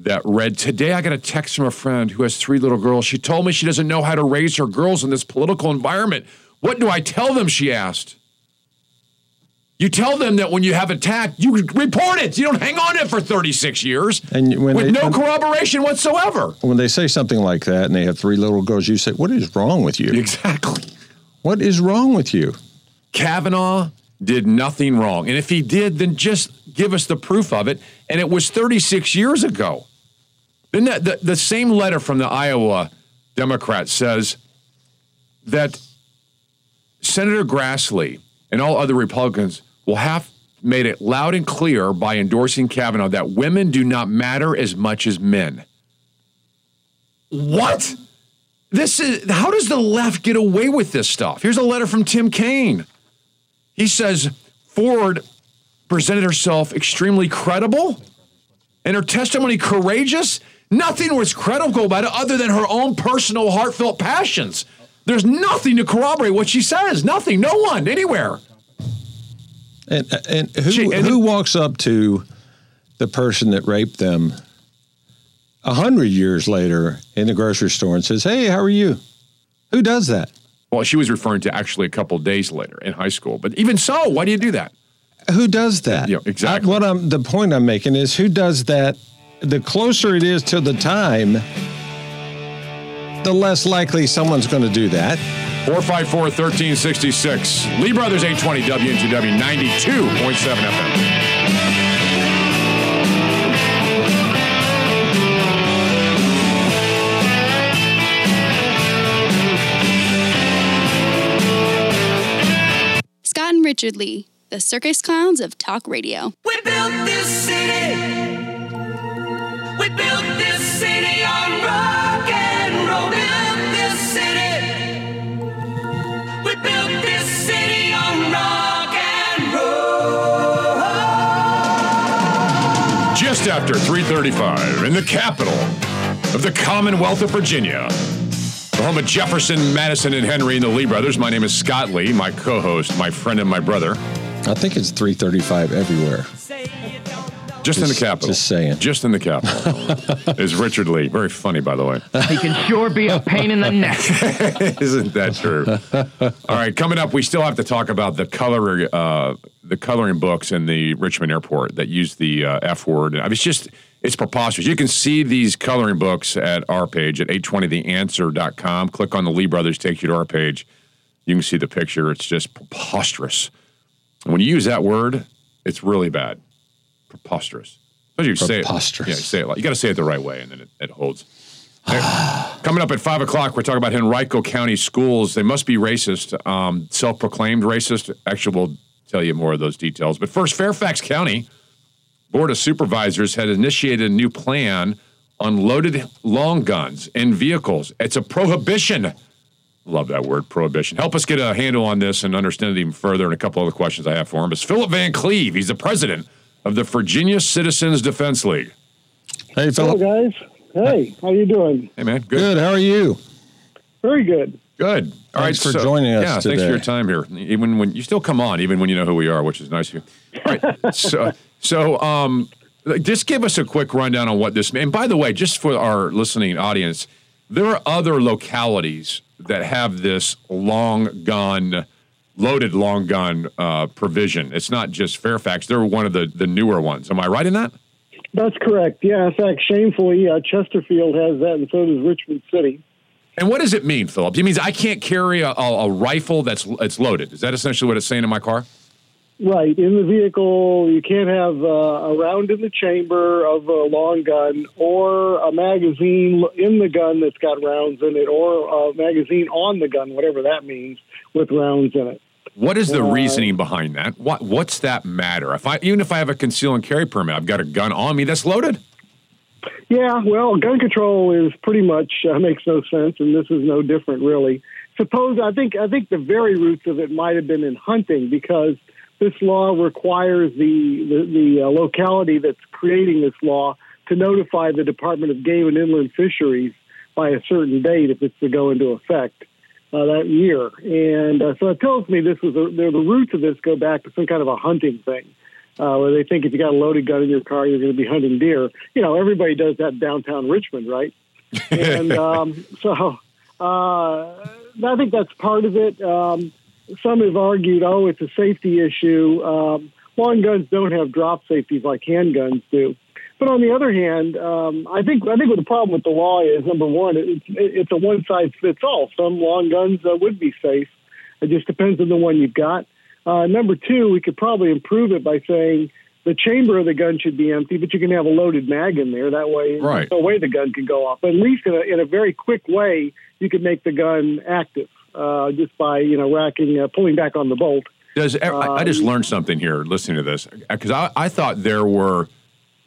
that 0.00 0.22
read 0.24 0.58
Today 0.58 0.92
I 0.92 1.00
got 1.00 1.12
a 1.12 1.18
text 1.18 1.56
from 1.56 1.66
a 1.66 1.70
friend 1.70 2.10
who 2.10 2.22
has 2.22 2.36
three 2.36 2.58
little 2.58 2.78
girls. 2.78 3.04
She 3.04 3.18
told 3.18 3.46
me 3.46 3.52
she 3.52 3.66
doesn't 3.66 3.88
know 3.88 4.02
how 4.02 4.14
to 4.14 4.24
raise 4.24 4.56
her 4.56 4.66
girls 4.66 5.02
in 5.04 5.10
this 5.10 5.24
political 5.24 5.70
environment. 5.70 6.26
What 6.60 6.78
do 6.80 6.88
I 6.88 7.00
tell 7.00 7.34
them? 7.34 7.48
She 7.48 7.72
asked. 7.72 8.16
You 9.78 9.90
tell 9.90 10.16
them 10.16 10.36
that 10.36 10.50
when 10.50 10.62
you 10.62 10.72
have 10.72 10.90
attacked, 10.90 11.34
you 11.38 11.52
report 11.52 12.18
it. 12.18 12.38
You 12.38 12.46
don't 12.46 12.62
hang 12.62 12.78
on 12.78 12.94
to 12.94 13.02
it 13.02 13.08
for 13.10 13.20
36 13.20 13.84
years 13.84 14.22
And 14.32 14.64
when 14.64 14.74
with 14.74 14.86
they- 14.86 14.92
no 14.92 15.10
corroboration 15.10 15.82
whatsoever. 15.82 16.54
When 16.62 16.78
they 16.78 16.88
say 16.88 17.08
something 17.08 17.38
like 17.40 17.66
that 17.66 17.84
and 17.86 17.94
they 17.94 18.04
have 18.06 18.18
three 18.18 18.36
little 18.36 18.62
girls, 18.62 18.88
you 18.88 18.96
say, 18.96 19.12
What 19.12 19.30
is 19.30 19.54
wrong 19.54 19.82
with 19.82 20.00
you? 20.00 20.12
Exactly. 20.12 20.84
What 21.42 21.60
is 21.60 21.78
wrong 21.78 22.14
with 22.14 22.32
you? 22.32 22.54
Kavanaugh 23.12 23.90
did 24.22 24.46
nothing 24.46 24.96
wrong. 24.96 25.28
And 25.28 25.36
if 25.36 25.48
he 25.48 25.62
did, 25.62 25.98
then 25.98 26.16
just 26.16 26.74
give 26.74 26.92
us 26.92 27.06
the 27.06 27.16
proof 27.16 27.52
of 27.52 27.68
it. 27.68 27.80
And 28.08 28.20
it 28.20 28.30
was 28.30 28.50
36 28.50 29.14
years 29.14 29.44
ago. 29.44 29.86
Then 30.72 30.84
that, 30.84 31.04
the, 31.04 31.18
the 31.22 31.36
same 31.36 31.70
letter 31.70 32.00
from 32.00 32.18
the 32.18 32.26
Iowa 32.26 32.90
Democrat 33.34 33.88
says 33.88 34.36
that 35.46 35.80
Senator 37.00 37.44
Grassley 37.44 38.20
and 38.50 38.60
all 38.60 38.76
other 38.76 38.94
Republicans 38.94 39.62
will 39.84 39.96
have 39.96 40.28
made 40.62 40.86
it 40.86 41.00
loud 41.00 41.34
and 41.34 41.46
clear 41.46 41.92
by 41.92 42.16
endorsing 42.16 42.68
Kavanaugh 42.68 43.08
that 43.08 43.30
women 43.30 43.70
do 43.70 43.84
not 43.84 44.08
matter 44.08 44.56
as 44.56 44.74
much 44.74 45.06
as 45.06 45.20
men. 45.20 45.64
What? 47.28 47.94
This 48.70 48.98
is 48.98 49.30
how 49.30 49.50
does 49.50 49.68
the 49.68 49.76
left 49.76 50.22
get 50.22 50.36
away 50.36 50.68
with 50.68 50.92
this 50.92 51.08
stuff? 51.08 51.42
Here's 51.42 51.56
a 51.56 51.62
letter 51.62 51.86
from 51.86 52.04
Tim 52.04 52.30
Kaine. 52.30 52.86
He 53.76 53.86
says 53.86 54.30
Ford 54.68 55.20
presented 55.88 56.24
herself 56.24 56.72
extremely 56.72 57.28
credible 57.28 58.02
and 58.84 58.96
her 58.96 59.02
testimony 59.02 59.58
courageous. 59.58 60.40
Nothing 60.70 61.14
was 61.14 61.32
credible 61.32 61.84
about 61.84 62.04
it 62.04 62.10
other 62.12 62.36
than 62.36 62.50
her 62.50 62.64
own 62.68 62.96
personal 62.96 63.50
heartfelt 63.52 63.98
passions. 63.98 64.64
There's 65.04 65.24
nothing 65.24 65.76
to 65.76 65.84
corroborate 65.84 66.32
what 66.34 66.48
she 66.48 66.62
says. 66.62 67.04
Nothing. 67.04 67.40
No 67.40 67.54
one 67.54 67.86
anywhere. 67.86 68.40
And, 69.88 70.06
and 70.28 70.50
who, 70.56 70.70
She- 70.72 70.92
and 70.92 71.06
who 71.06 71.20
walks 71.20 71.54
up 71.54 71.76
to 71.78 72.24
the 72.98 73.06
person 73.06 73.50
that 73.50 73.66
raped 73.68 73.98
them 73.98 74.32
a 75.62 75.74
hundred 75.74 76.06
years 76.06 76.48
later 76.48 76.98
in 77.14 77.26
the 77.28 77.34
grocery 77.34 77.70
store 77.70 77.94
and 77.94 78.04
says, 78.04 78.24
Hey, 78.24 78.46
how 78.46 78.58
are 78.58 78.68
you? 78.70 78.98
Who 79.70 79.82
does 79.82 80.06
that? 80.08 80.32
Well, 80.76 80.84
she 80.84 80.96
was 80.98 81.10
referring 81.10 81.40
to 81.40 81.54
actually 81.54 81.86
a 81.86 81.90
couple 81.90 82.18
days 82.18 82.52
later 82.52 82.76
in 82.82 82.92
high 82.92 83.08
school. 83.08 83.38
But 83.38 83.54
even 83.54 83.78
so, 83.78 84.10
why 84.10 84.26
do 84.26 84.30
you 84.30 84.36
do 84.36 84.50
that? 84.50 84.72
Who 85.32 85.48
does 85.48 85.80
that? 85.82 86.10
Yeah, 86.10 86.18
exactly. 86.26 86.68
I- 86.68 86.70
what 86.70 86.84
I'm 86.84 87.08
the 87.08 87.18
point 87.18 87.54
I'm 87.54 87.64
making 87.64 87.96
is 87.96 88.14
who 88.14 88.28
does 88.28 88.64
that? 88.64 88.98
The 89.40 89.60
closer 89.60 90.14
it 90.14 90.22
is 90.22 90.42
to 90.44 90.60
the 90.60 90.74
time, 90.74 91.32
the 93.24 93.32
less 93.32 93.64
likely 93.64 94.06
someone's 94.06 94.46
going 94.46 94.64
to 94.64 94.68
do 94.68 94.90
that. 94.90 95.16
454 95.64 96.20
1366. 96.20 97.66
Lee 97.80 97.92
Brothers 97.92 98.22
820 98.22 98.60
WNTW 98.62 99.40
92.7 99.40 100.56
FM. 100.56 101.35
Richard 113.66 113.96
Lee, 113.96 114.28
the 114.50 114.60
circus 114.60 115.02
clowns 115.02 115.40
of 115.40 115.58
talk 115.58 115.88
radio. 115.88 116.32
We 116.44 116.54
built 116.62 116.92
this 117.04 117.26
city. 117.26 117.96
We 119.80 119.88
built 119.88 120.22
this 120.38 120.60
city 120.78 121.24
on 121.24 121.50
rock 121.64 122.28
and 122.30 122.88
roll. 122.88 123.10
Built 123.10 123.58
this 123.74 123.98
city. 124.14 125.42
We 126.44 126.54
built 126.62 127.02
this 127.02 127.26
city 127.26 127.92
on 127.92 128.30
rock 128.30 128.94
and 128.94 129.52
roll. 129.52 130.76
Just 133.16 133.48
after 133.48 133.74
335 133.74 134.84
in 134.84 134.92
the 134.94 135.02
capital 135.02 135.58
of 136.32 136.42
the 136.42 136.52
Commonwealth 136.52 137.20
of 137.20 137.30
Virginia, 137.30 137.88
the 137.90 138.25
home 138.86 138.98
of 138.98 139.04
Jefferson, 139.04 139.74
Madison, 139.74 140.14
and 140.14 140.24
Henry 140.24 140.54
and 140.54 140.62
the 140.62 140.68
Lee 140.68 140.86
brothers. 140.86 141.18
My 141.18 141.28
name 141.28 141.42
is 141.42 141.52
Scott 141.52 141.90
Lee, 141.90 142.12
my 142.12 142.30
co-host, 142.30 142.96
my 142.96 143.10
friend, 143.10 143.40
and 143.40 143.50
my 143.50 143.58
brother. 143.58 143.96
I 144.46 144.54
think 144.54 144.76
it's 144.76 144.92
335 144.92 145.72
everywhere. 145.72 146.24
Just, 147.64 147.80
in 147.80 147.88
the 147.88 147.96
capital. 147.98 148.28
just 148.28 148.46
saying. 148.46 148.78
Just 148.78 149.04
in 149.04 149.10
the 149.10 149.18
capital 149.18 150.38
is 150.40 150.54
Richard 150.54 150.86
Lee. 150.86 151.08
Very 151.08 151.28
funny, 151.28 151.58
by 151.58 151.74
the 151.74 151.84
way. 151.84 152.00
He 152.28 152.36
can 152.36 152.54
sure 152.68 152.88
be 152.88 153.08
a 153.08 153.18
pain 153.18 153.50
in 153.50 153.60
the 153.60 153.72
neck. 153.72 153.98
Isn't 154.80 155.12
that 155.14 155.34
true? 155.34 155.66
All 156.48 156.56
right, 156.56 156.76
coming 156.76 156.98
up, 156.98 157.12
we 157.12 157.22
still 157.22 157.42
have 157.42 157.56
to 157.56 157.64
talk 157.64 157.88
about 157.88 158.14
the 158.14 158.24
color, 158.24 158.88
uh, 158.94 159.34
the 159.64 159.76
coloring 159.76 160.20
books 160.20 160.52
in 160.52 160.66
the 160.66 160.94
Richmond 160.94 161.32
airport 161.32 161.74
that 161.74 161.88
use 161.88 162.14
the 162.14 162.44
uh, 162.44 162.60
F 162.62 162.86
word. 162.86 163.16
I 163.16 163.22
mean, 163.24 163.32
it's 163.32 163.42
just 163.42 163.68
it's 164.06 164.16
preposterous. 164.16 164.68
You 164.68 164.76
can 164.76 164.86
see 164.86 165.24
these 165.24 165.56
coloring 165.56 165.98
books 165.98 166.36
at 166.36 166.62
our 166.70 166.86
page 166.86 167.20
at 167.20 167.26
820theanswer.com. 167.26 168.90
Click 168.90 169.14
on 169.16 169.24
the 169.24 169.32
Lee 169.32 169.46
Brothers, 169.46 169.78
takes 169.78 170.00
you 170.00 170.08
to 170.08 170.14
our 170.14 170.24
page. 170.24 170.66
You 171.24 171.34
can 171.34 171.42
see 171.42 171.56
the 171.56 171.66
picture. 171.66 172.12
It's 172.12 172.24
just 172.24 172.54
preposterous. 172.54 173.50
When 174.24 174.40
you 174.40 174.46
use 174.46 174.64
that 174.64 174.84
word, 174.84 175.26
it's 175.64 175.82
really 175.82 176.08
bad. 176.08 176.40
Preposterous. 177.08 177.78
Especially 178.10 178.30
you 178.30 178.36
say 178.36 178.60
it. 178.60 178.64
Preposterous. 178.64 179.08
Yeah, 179.08 179.14
you 179.16 179.20
say 179.20 179.40
it 179.40 179.48
like 179.48 179.56
you 179.56 179.62
got 179.64 179.70
to 179.70 179.74
say 179.74 179.90
it 179.90 179.94
the 179.94 180.04
right 180.04 180.22
way, 180.22 180.40
and 180.40 180.52
then 180.52 180.60
it, 180.60 180.68
it 180.80 180.90
holds. 180.90 181.24
Coming 182.62 182.82
up 182.82 182.90
at 182.92 183.00
five 183.00 183.20
o'clock, 183.20 183.56
we're 183.56 183.62
talking 183.62 183.78
about 183.78 183.92
Henrico 183.92 184.40
County 184.40 184.76
schools. 184.76 185.34
They 185.34 185.42
must 185.42 185.66
be 185.66 185.76
racist, 185.76 186.34
um, 186.46 186.86
self-proclaimed 186.90 187.64
racist. 187.64 188.14
Actually, 188.26 188.56
we'll 188.56 188.76
tell 189.08 189.22
you 189.22 189.34
more 189.34 189.52
of 189.52 189.60
those 189.60 189.76
details. 189.76 190.18
But 190.18 190.28
first, 190.28 190.54
Fairfax 190.54 191.00
County 191.00 191.48
Board 192.30 192.50
of 192.50 192.58
Supervisors 192.58 193.34
had 193.34 193.48
initiated 193.48 194.10
a 194.10 194.14
new 194.14 194.30
plan 194.30 194.98
on 195.38 195.56
loaded 195.56 196.04
long 196.22 196.62
guns 196.62 197.08
in 197.08 197.34
vehicles. 197.34 197.92
It's 198.00 198.16
a 198.16 198.22
prohibition. 198.22 199.12
Love 199.84 200.08
that 200.08 200.22
word, 200.24 200.48
prohibition. 200.48 200.98
Help 200.98 201.14
us 201.14 201.24
get 201.24 201.38
a 201.38 201.54
handle 201.54 201.84
on 201.84 201.98
this 202.00 202.24
and 202.24 202.34
understand 202.34 202.76
it 202.76 202.80
even 202.80 202.92
further. 202.92 203.24
And 203.24 203.32
a 203.32 203.36
couple 203.36 203.62
other 203.62 203.70
questions 203.70 204.06
I 204.06 204.14
have 204.16 204.28
for 204.28 204.44
him 204.44 204.52
is 204.52 204.62
Philip 204.62 204.90
Van 204.90 205.12
Cleave. 205.12 205.54
He's 205.54 205.68
the 205.68 205.74
president 205.74 206.26
of 206.64 206.74
the 206.74 206.82
Virginia 206.82 207.38
Citizens 207.38 208.02
Defense 208.02 208.44
League. 208.44 208.72
Hey, 209.48 209.70
Philip. 209.70 209.98
Hello, 209.98 210.30
Philip. 210.30 210.34
guys. 210.34 210.48
Hey, 210.74 211.16
how 211.22 211.30
you 211.30 211.46
doing? 211.46 211.88
Hey, 211.96 212.02
man. 212.02 212.20
Good. 212.22 212.38
Good. 212.38 212.58
How 212.58 212.70
are 212.70 212.78
you? 212.78 213.16
Very 214.02 214.24
good. 214.24 214.58
Good. 214.76 215.12
All 215.34 215.42
Thanks 215.42 215.64
right, 215.64 215.72
for 215.72 215.78
joining 215.78 216.14
us 216.14 216.24
Yeah, 216.24 216.40
thanks 216.40 216.62
for 216.62 216.68
your 216.68 216.78
time 216.78 217.08
here. 217.08 217.26
Even 217.30 217.78
when 217.78 217.92
you 217.92 218.02
still 218.02 218.20
come 218.20 218.40
on, 218.40 218.60
even 218.60 218.78
when 218.78 218.90
you 218.90 218.96
know 218.96 219.06
who 219.06 219.14
we 219.14 219.28
are, 219.28 219.42
which 219.42 219.60
is 219.60 219.70
nice 219.70 219.88
of 219.88 219.94
you. 219.94 220.40
All 220.44 220.56
right. 220.56 220.94
so, 220.94 221.32
so 221.66 222.00
um, 222.00 222.48
just 223.00 223.26
give 223.26 223.44
us 223.44 223.58
a 223.58 223.64
quick 223.64 223.92
rundown 223.94 224.28
on 224.28 224.38
what 224.38 224.54
this. 224.54 224.72
Means. 224.72 224.84
And 224.84 224.92
by 224.92 225.06
the 225.06 225.16
way, 225.16 225.32
just 225.32 225.58
for 225.58 225.76
our 225.76 226.10
listening 226.10 226.56
audience, 226.56 227.06
there 227.50 227.66
are 227.66 227.82
other 227.84 228.20
localities 228.20 229.22
that 229.38 229.64
have 229.64 230.02
this 230.02 230.36
long 230.48 231.24
gun, 231.24 231.86
loaded 232.36 232.74
long 232.74 233.06
gun 233.06 233.48
uh, 233.58 233.86
provision. 233.88 234.52
It's 234.52 234.70
not 234.70 234.90
just 234.90 235.18
Fairfax. 235.18 235.66
They're 235.66 235.84
one 235.84 236.06
of 236.06 236.12
the 236.12 236.26
the 236.26 236.46
newer 236.46 236.80
ones. 236.80 237.10
Am 237.10 237.20
I 237.20 237.26
right 237.26 237.46
in 237.46 237.52
that? 237.54 237.72
That's 238.34 238.56
correct. 238.60 239.02
Yeah, 239.02 239.28
in 239.28 239.34
fact, 239.34 239.62
shamefully, 239.66 240.28
uh, 240.28 240.40
Chesterfield 240.40 241.14
has 241.14 241.40
that, 241.40 241.54
and 241.54 241.68
so 241.70 241.86
does 241.86 242.00
Richmond 242.00 242.42
City. 242.50 242.82
And 243.38 243.48
what 243.48 243.60
does 243.60 243.74
it 243.74 243.84
mean, 243.84 244.08
Philip? 244.08 244.36
It 244.36 244.42
means 244.42 244.58
I 244.58 244.72
can't 244.72 245.02
carry 245.02 245.42
a, 245.42 245.50
a, 245.50 245.86
a 245.86 245.90
rifle 245.90 246.42
that's 246.42 246.64
that's 246.78 246.98
loaded. 246.98 247.32
Is 247.32 247.40
that 247.40 247.54
essentially 247.54 247.88
what 247.88 247.96
it's 247.96 248.06
saying 248.06 248.24
in 248.24 248.30
my 248.30 248.40
car? 248.40 248.64
Right. 249.38 249.78
In 249.78 249.96
the 249.96 250.02
vehicle, 250.02 250.90
you 250.90 251.02
can't 251.02 251.28
have 251.28 251.62
uh, 251.62 252.08
a 252.08 252.16
round 252.16 252.50
in 252.50 252.62
the 252.62 252.70
chamber 252.70 253.44
of 253.44 253.68
a 253.68 253.82
long 253.82 254.22
gun 254.22 254.64
or 254.76 255.38
a 255.40 255.52
magazine 255.52 256.42
in 256.56 256.78
the 256.78 256.88
gun 256.88 257.20
that's 257.20 257.36
got 257.36 257.62
rounds 257.62 258.00
in 258.00 258.16
it 258.16 258.28
or 258.28 258.90
a 258.90 258.94
magazine 258.94 259.48
on 259.48 259.78
the 259.78 259.88
gun, 259.88 260.14
whatever 260.14 260.40
that 260.42 260.64
means, 260.64 260.98
with 261.34 261.50
rounds 261.50 261.94
in 261.94 262.06
it. 262.06 262.22
What 262.54 262.78
is 262.78 262.88
the 262.88 263.04
Uh, 263.04 263.12
reasoning 263.12 263.58
behind 263.58 263.94
that? 263.96 264.18
What 264.18 264.40
what's 264.40 264.78
that 264.78 265.04
matter? 265.04 265.52
If 265.52 265.66
I 265.66 265.78
even 265.82 266.00
if 266.00 266.10
I 266.10 266.16
have 266.16 266.30
a 266.30 266.34
conceal 266.34 266.74
and 266.74 266.82
carry 266.82 267.04
permit, 267.04 267.36
I've 267.36 267.44
got 267.44 267.60
a 267.60 267.64
gun 267.64 267.92
on 267.92 268.16
me 268.16 268.24
that's 268.24 268.46
loaded. 268.46 268.78
Yeah, 269.90 270.22
well, 270.24 270.56
gun 270.56 270.78
control 270.78 271.32
is 271.46 271.52
pretty 271.62 271.82
much 271.82 272.24
uh, 272.28 272.38
makes 272.38 272.66
no 272.66 272.80
sense, 272.90 273.16
and 273.18 273.34
this 273.34 273.46
is 273.50 273.62
no 273.62 273.82
different, 273.82 274.22
really. 274.22 274.62
Suppose 274.96 275.38
I 275.38 275.52
think 275.52 275.76
I 275.76 275.88
think 275.88 276.08
the 276.08 276.16
very 276.16 276.56
roots 276.56 276.86
of 276.86 276.98
it 276.98 277.10
might 277.10 277.36
have 277.36 277.46
been 277.46 277.62
in 277.64 277.76
hunting 277.76 278.30
because 278.30 278.76
this 279.18 279.34
law 279.40 279.72
requires 279.72 280.52
the 280.52 281.06
the, 281.08 281.26
the 281.32 281.62
uh, 281.62 281.68
locality 281.68 282.38
that's 282.38 282.60
creating 282.72 283.22
this 283.22 283.34
law 283.42 283.76
to 284.08 284.16
notify 284.16 284.72
the 284.72 284.84
Department 284.84 285.32
of 285.32 285.44
Game 285.44 285.68
and 285.68 285.76
Inland 285.76 286.12
Fisheries 286.16 286.72
by 287.14 287.30
a 287.30 287.40
certain 287.48 287.82
date 287.82 288.10
if 288.10 288.22
it's 288.22 288.38
to 288.40 288.48
go 288.48 288.70
into 288.70 288.90
effect 288.92 289.44
uh, 289.92 290.04
that 290.04 290.26
year. 290.26 290.70
And 290.84 291.42
uh, 291.42 291.54
so 291.58 291.68
it 291.68 291.80
tells 291.80 292.08
me 292.08 292.20
this 292.20 292.40
was 292.42 292.54
a, 292.54 292.70
the, 292.70 292.90
the 292.92 292.98
roots 292.98 293.32
of 293.34 293.40
this 293.40 293.58
go 293.62 293.76
back 293.76 294.04
to 294.04 294.12
some 294.14 294.26
kind 294.26 294.42
of 294.42 294.48
a 294.48 294.56
hunting 294.56 295.00
thing. 295.04 295.34
Uh, 295.78 295.98
where 295.98 296.10
they 296.10 296.26
think 296.26 296.46
if 296.46 296.52
you 296.52 296.58
got 296.58 296.70
a 296.70 296.76
loaded 296.76 297.06
gun 297.06 297.22
in 297.22 297.28
your 297.28 297.42
car, 297.42 297.66
you're 297.66 297.78
going 297.78 297.92
to 297.92 297.96
be 297.96 298.06
hunting 298.06 298.38
deer. 298.38 298.70
You 298.94 299.02
know, 299.02 299.14
everybody 299.14 299.54
does 299.54 299.76
that 299.76 300.00
downtown 300.00 300.48
Richmond, 300.48 300.88
right? 300.88 301.12
and 301.70 302.12
um, 302.12 302.64
so 302.80 303.18
uh, 303.60 304.48
I 304.82 304.96
think 304.96 305.12
that's 305.12 305.32
part 305.34 305.66
of 305.66 305.76
it. 305.76 306.00
Um, 306.00 306.50
some 307.02 307.20
have 307.20 307.36
argued, 307.36 307.82
oh, 307.82 308.06
it's 308.06 308.20
a 308.20 308.28
safety 308.36 308.80
issue. 308.80 309.42
Um, 309.42 309.92
long 310.16 310.42
guns 310.42 310.66
don't 310.70 310.92
have 310.92 311.12
drop 311.12 311.42
safeties 311.48 311.84
like 311.84 312.02
handguns 312.06 312.62
do. 312.70 312.94
But 313.38 313.48
on 313.48 313.60
the 313.60 313.74
other 313.74 313.92
hand, 313.92 314.36
um, 314.36 314.88
I 314.90 315.02
think 315.02 315.22
I 315.28 315.36
think 315.36 315.50
what 315.50 315.58
the 315.58 315.64
problem 315.64 315.92
with 315.92 316.04
the 316.04 316.10
law 316.10 316.40
is 316.42 316.64
number 316.64 316.86
one, 316.86 317.16
it's 317.18 317.44
it's 317.48 317.92
a 317.92 317.96
one 317.96 318.24
size 318.26 318.50
fits 318.60 318.78
all. 318.82 319.10
Some 319.16 319.38
long 319.38 319.68
guns 319.68 320.00
uh, 320.06 320.16
would 320.16 320.38
be 320.38 320.54
safe. 320.62 320.88
It 321.42 321.50
just 321.50 321.66
depends 321.66 322.00
on 322.00 322.08
the 322.08 322.16
one 322.16 322.38
you've 322.38 322.54
got. 322.54 322.86
Uh, 323.26 323.46
number 323.46 323.74
two, 323.76 324.10
we 324.10 324.22
could 324.22 324.38
probably 324.38 324.70
improve 324.70 325.12
it 325.12 325.22
by 325.22 325.42
saying 325.46 325.90
the 326.24 326.34
chamber 326.34 326.78
of 326.78 326.86
the 326.86 326.94
gun 326.94 327.18
should 327.20 327.36
be 327.36 327.52
empty, 327.52 327.76
but 327.76 327.92
you 327.92 328.00
can 328.00 328.10
have 328.10 328.24
a 328.24 328.30
loaded 328.30 328.68
mag 328.68 328.96
in 328.98 329.12
there. 329.12 329.30
That 329.30 329.50
way, 329.50 329.78
Right. 329.80 330.08
no 330.10 330.20
way 330.20 330.38
the 330.38 330.48
gun 330.48 330.72
can 330.72 330.86
go 330.86 331.06
off. 331.06 331.18
But 331.20 331.30
at 331.30 331.36
least 331.36 331.66
in 331.66 331.74
a, 331.74 331.80
in 331.80 332.00
a 332.00 332.06
very 332.06 332.32
quick 332.32 332.66
way, 332.68 333.12
you 333.38 333.50
could 333.50 333.62
make 333.62 333.84
the 333.84 333.92
gun 333.92 334.40
active 334.48 334.88
uh, 335.16 335.52
just 335.52 335.76
by 335.78 336.00
you 336.00 336.16
know 336.16 336.32
racking, 336.34 336.78
uh, 336.78 336.88
pulling 336.94 337.14
back 337.16 337.36
on 337.36 337.48
the 337.48 337.56
bolt. 337.56 337.84
Does 338.14 338.36
I, 338.36 338.48
I 338.50 338.84
just 338.84 339.00
Um, 339.00 339.06
learned 339.06 339.26
something 339.26 339.58
here 339.58 339.78
listening 339.84 340.16
to 340.16 340.22
this 340.22 340.46
because 340.70 340.90
I, 340.90 341.10
I 341.16 341.28
thought 341.28 341.62
there 341.62 341.84
were, 341.84 342.28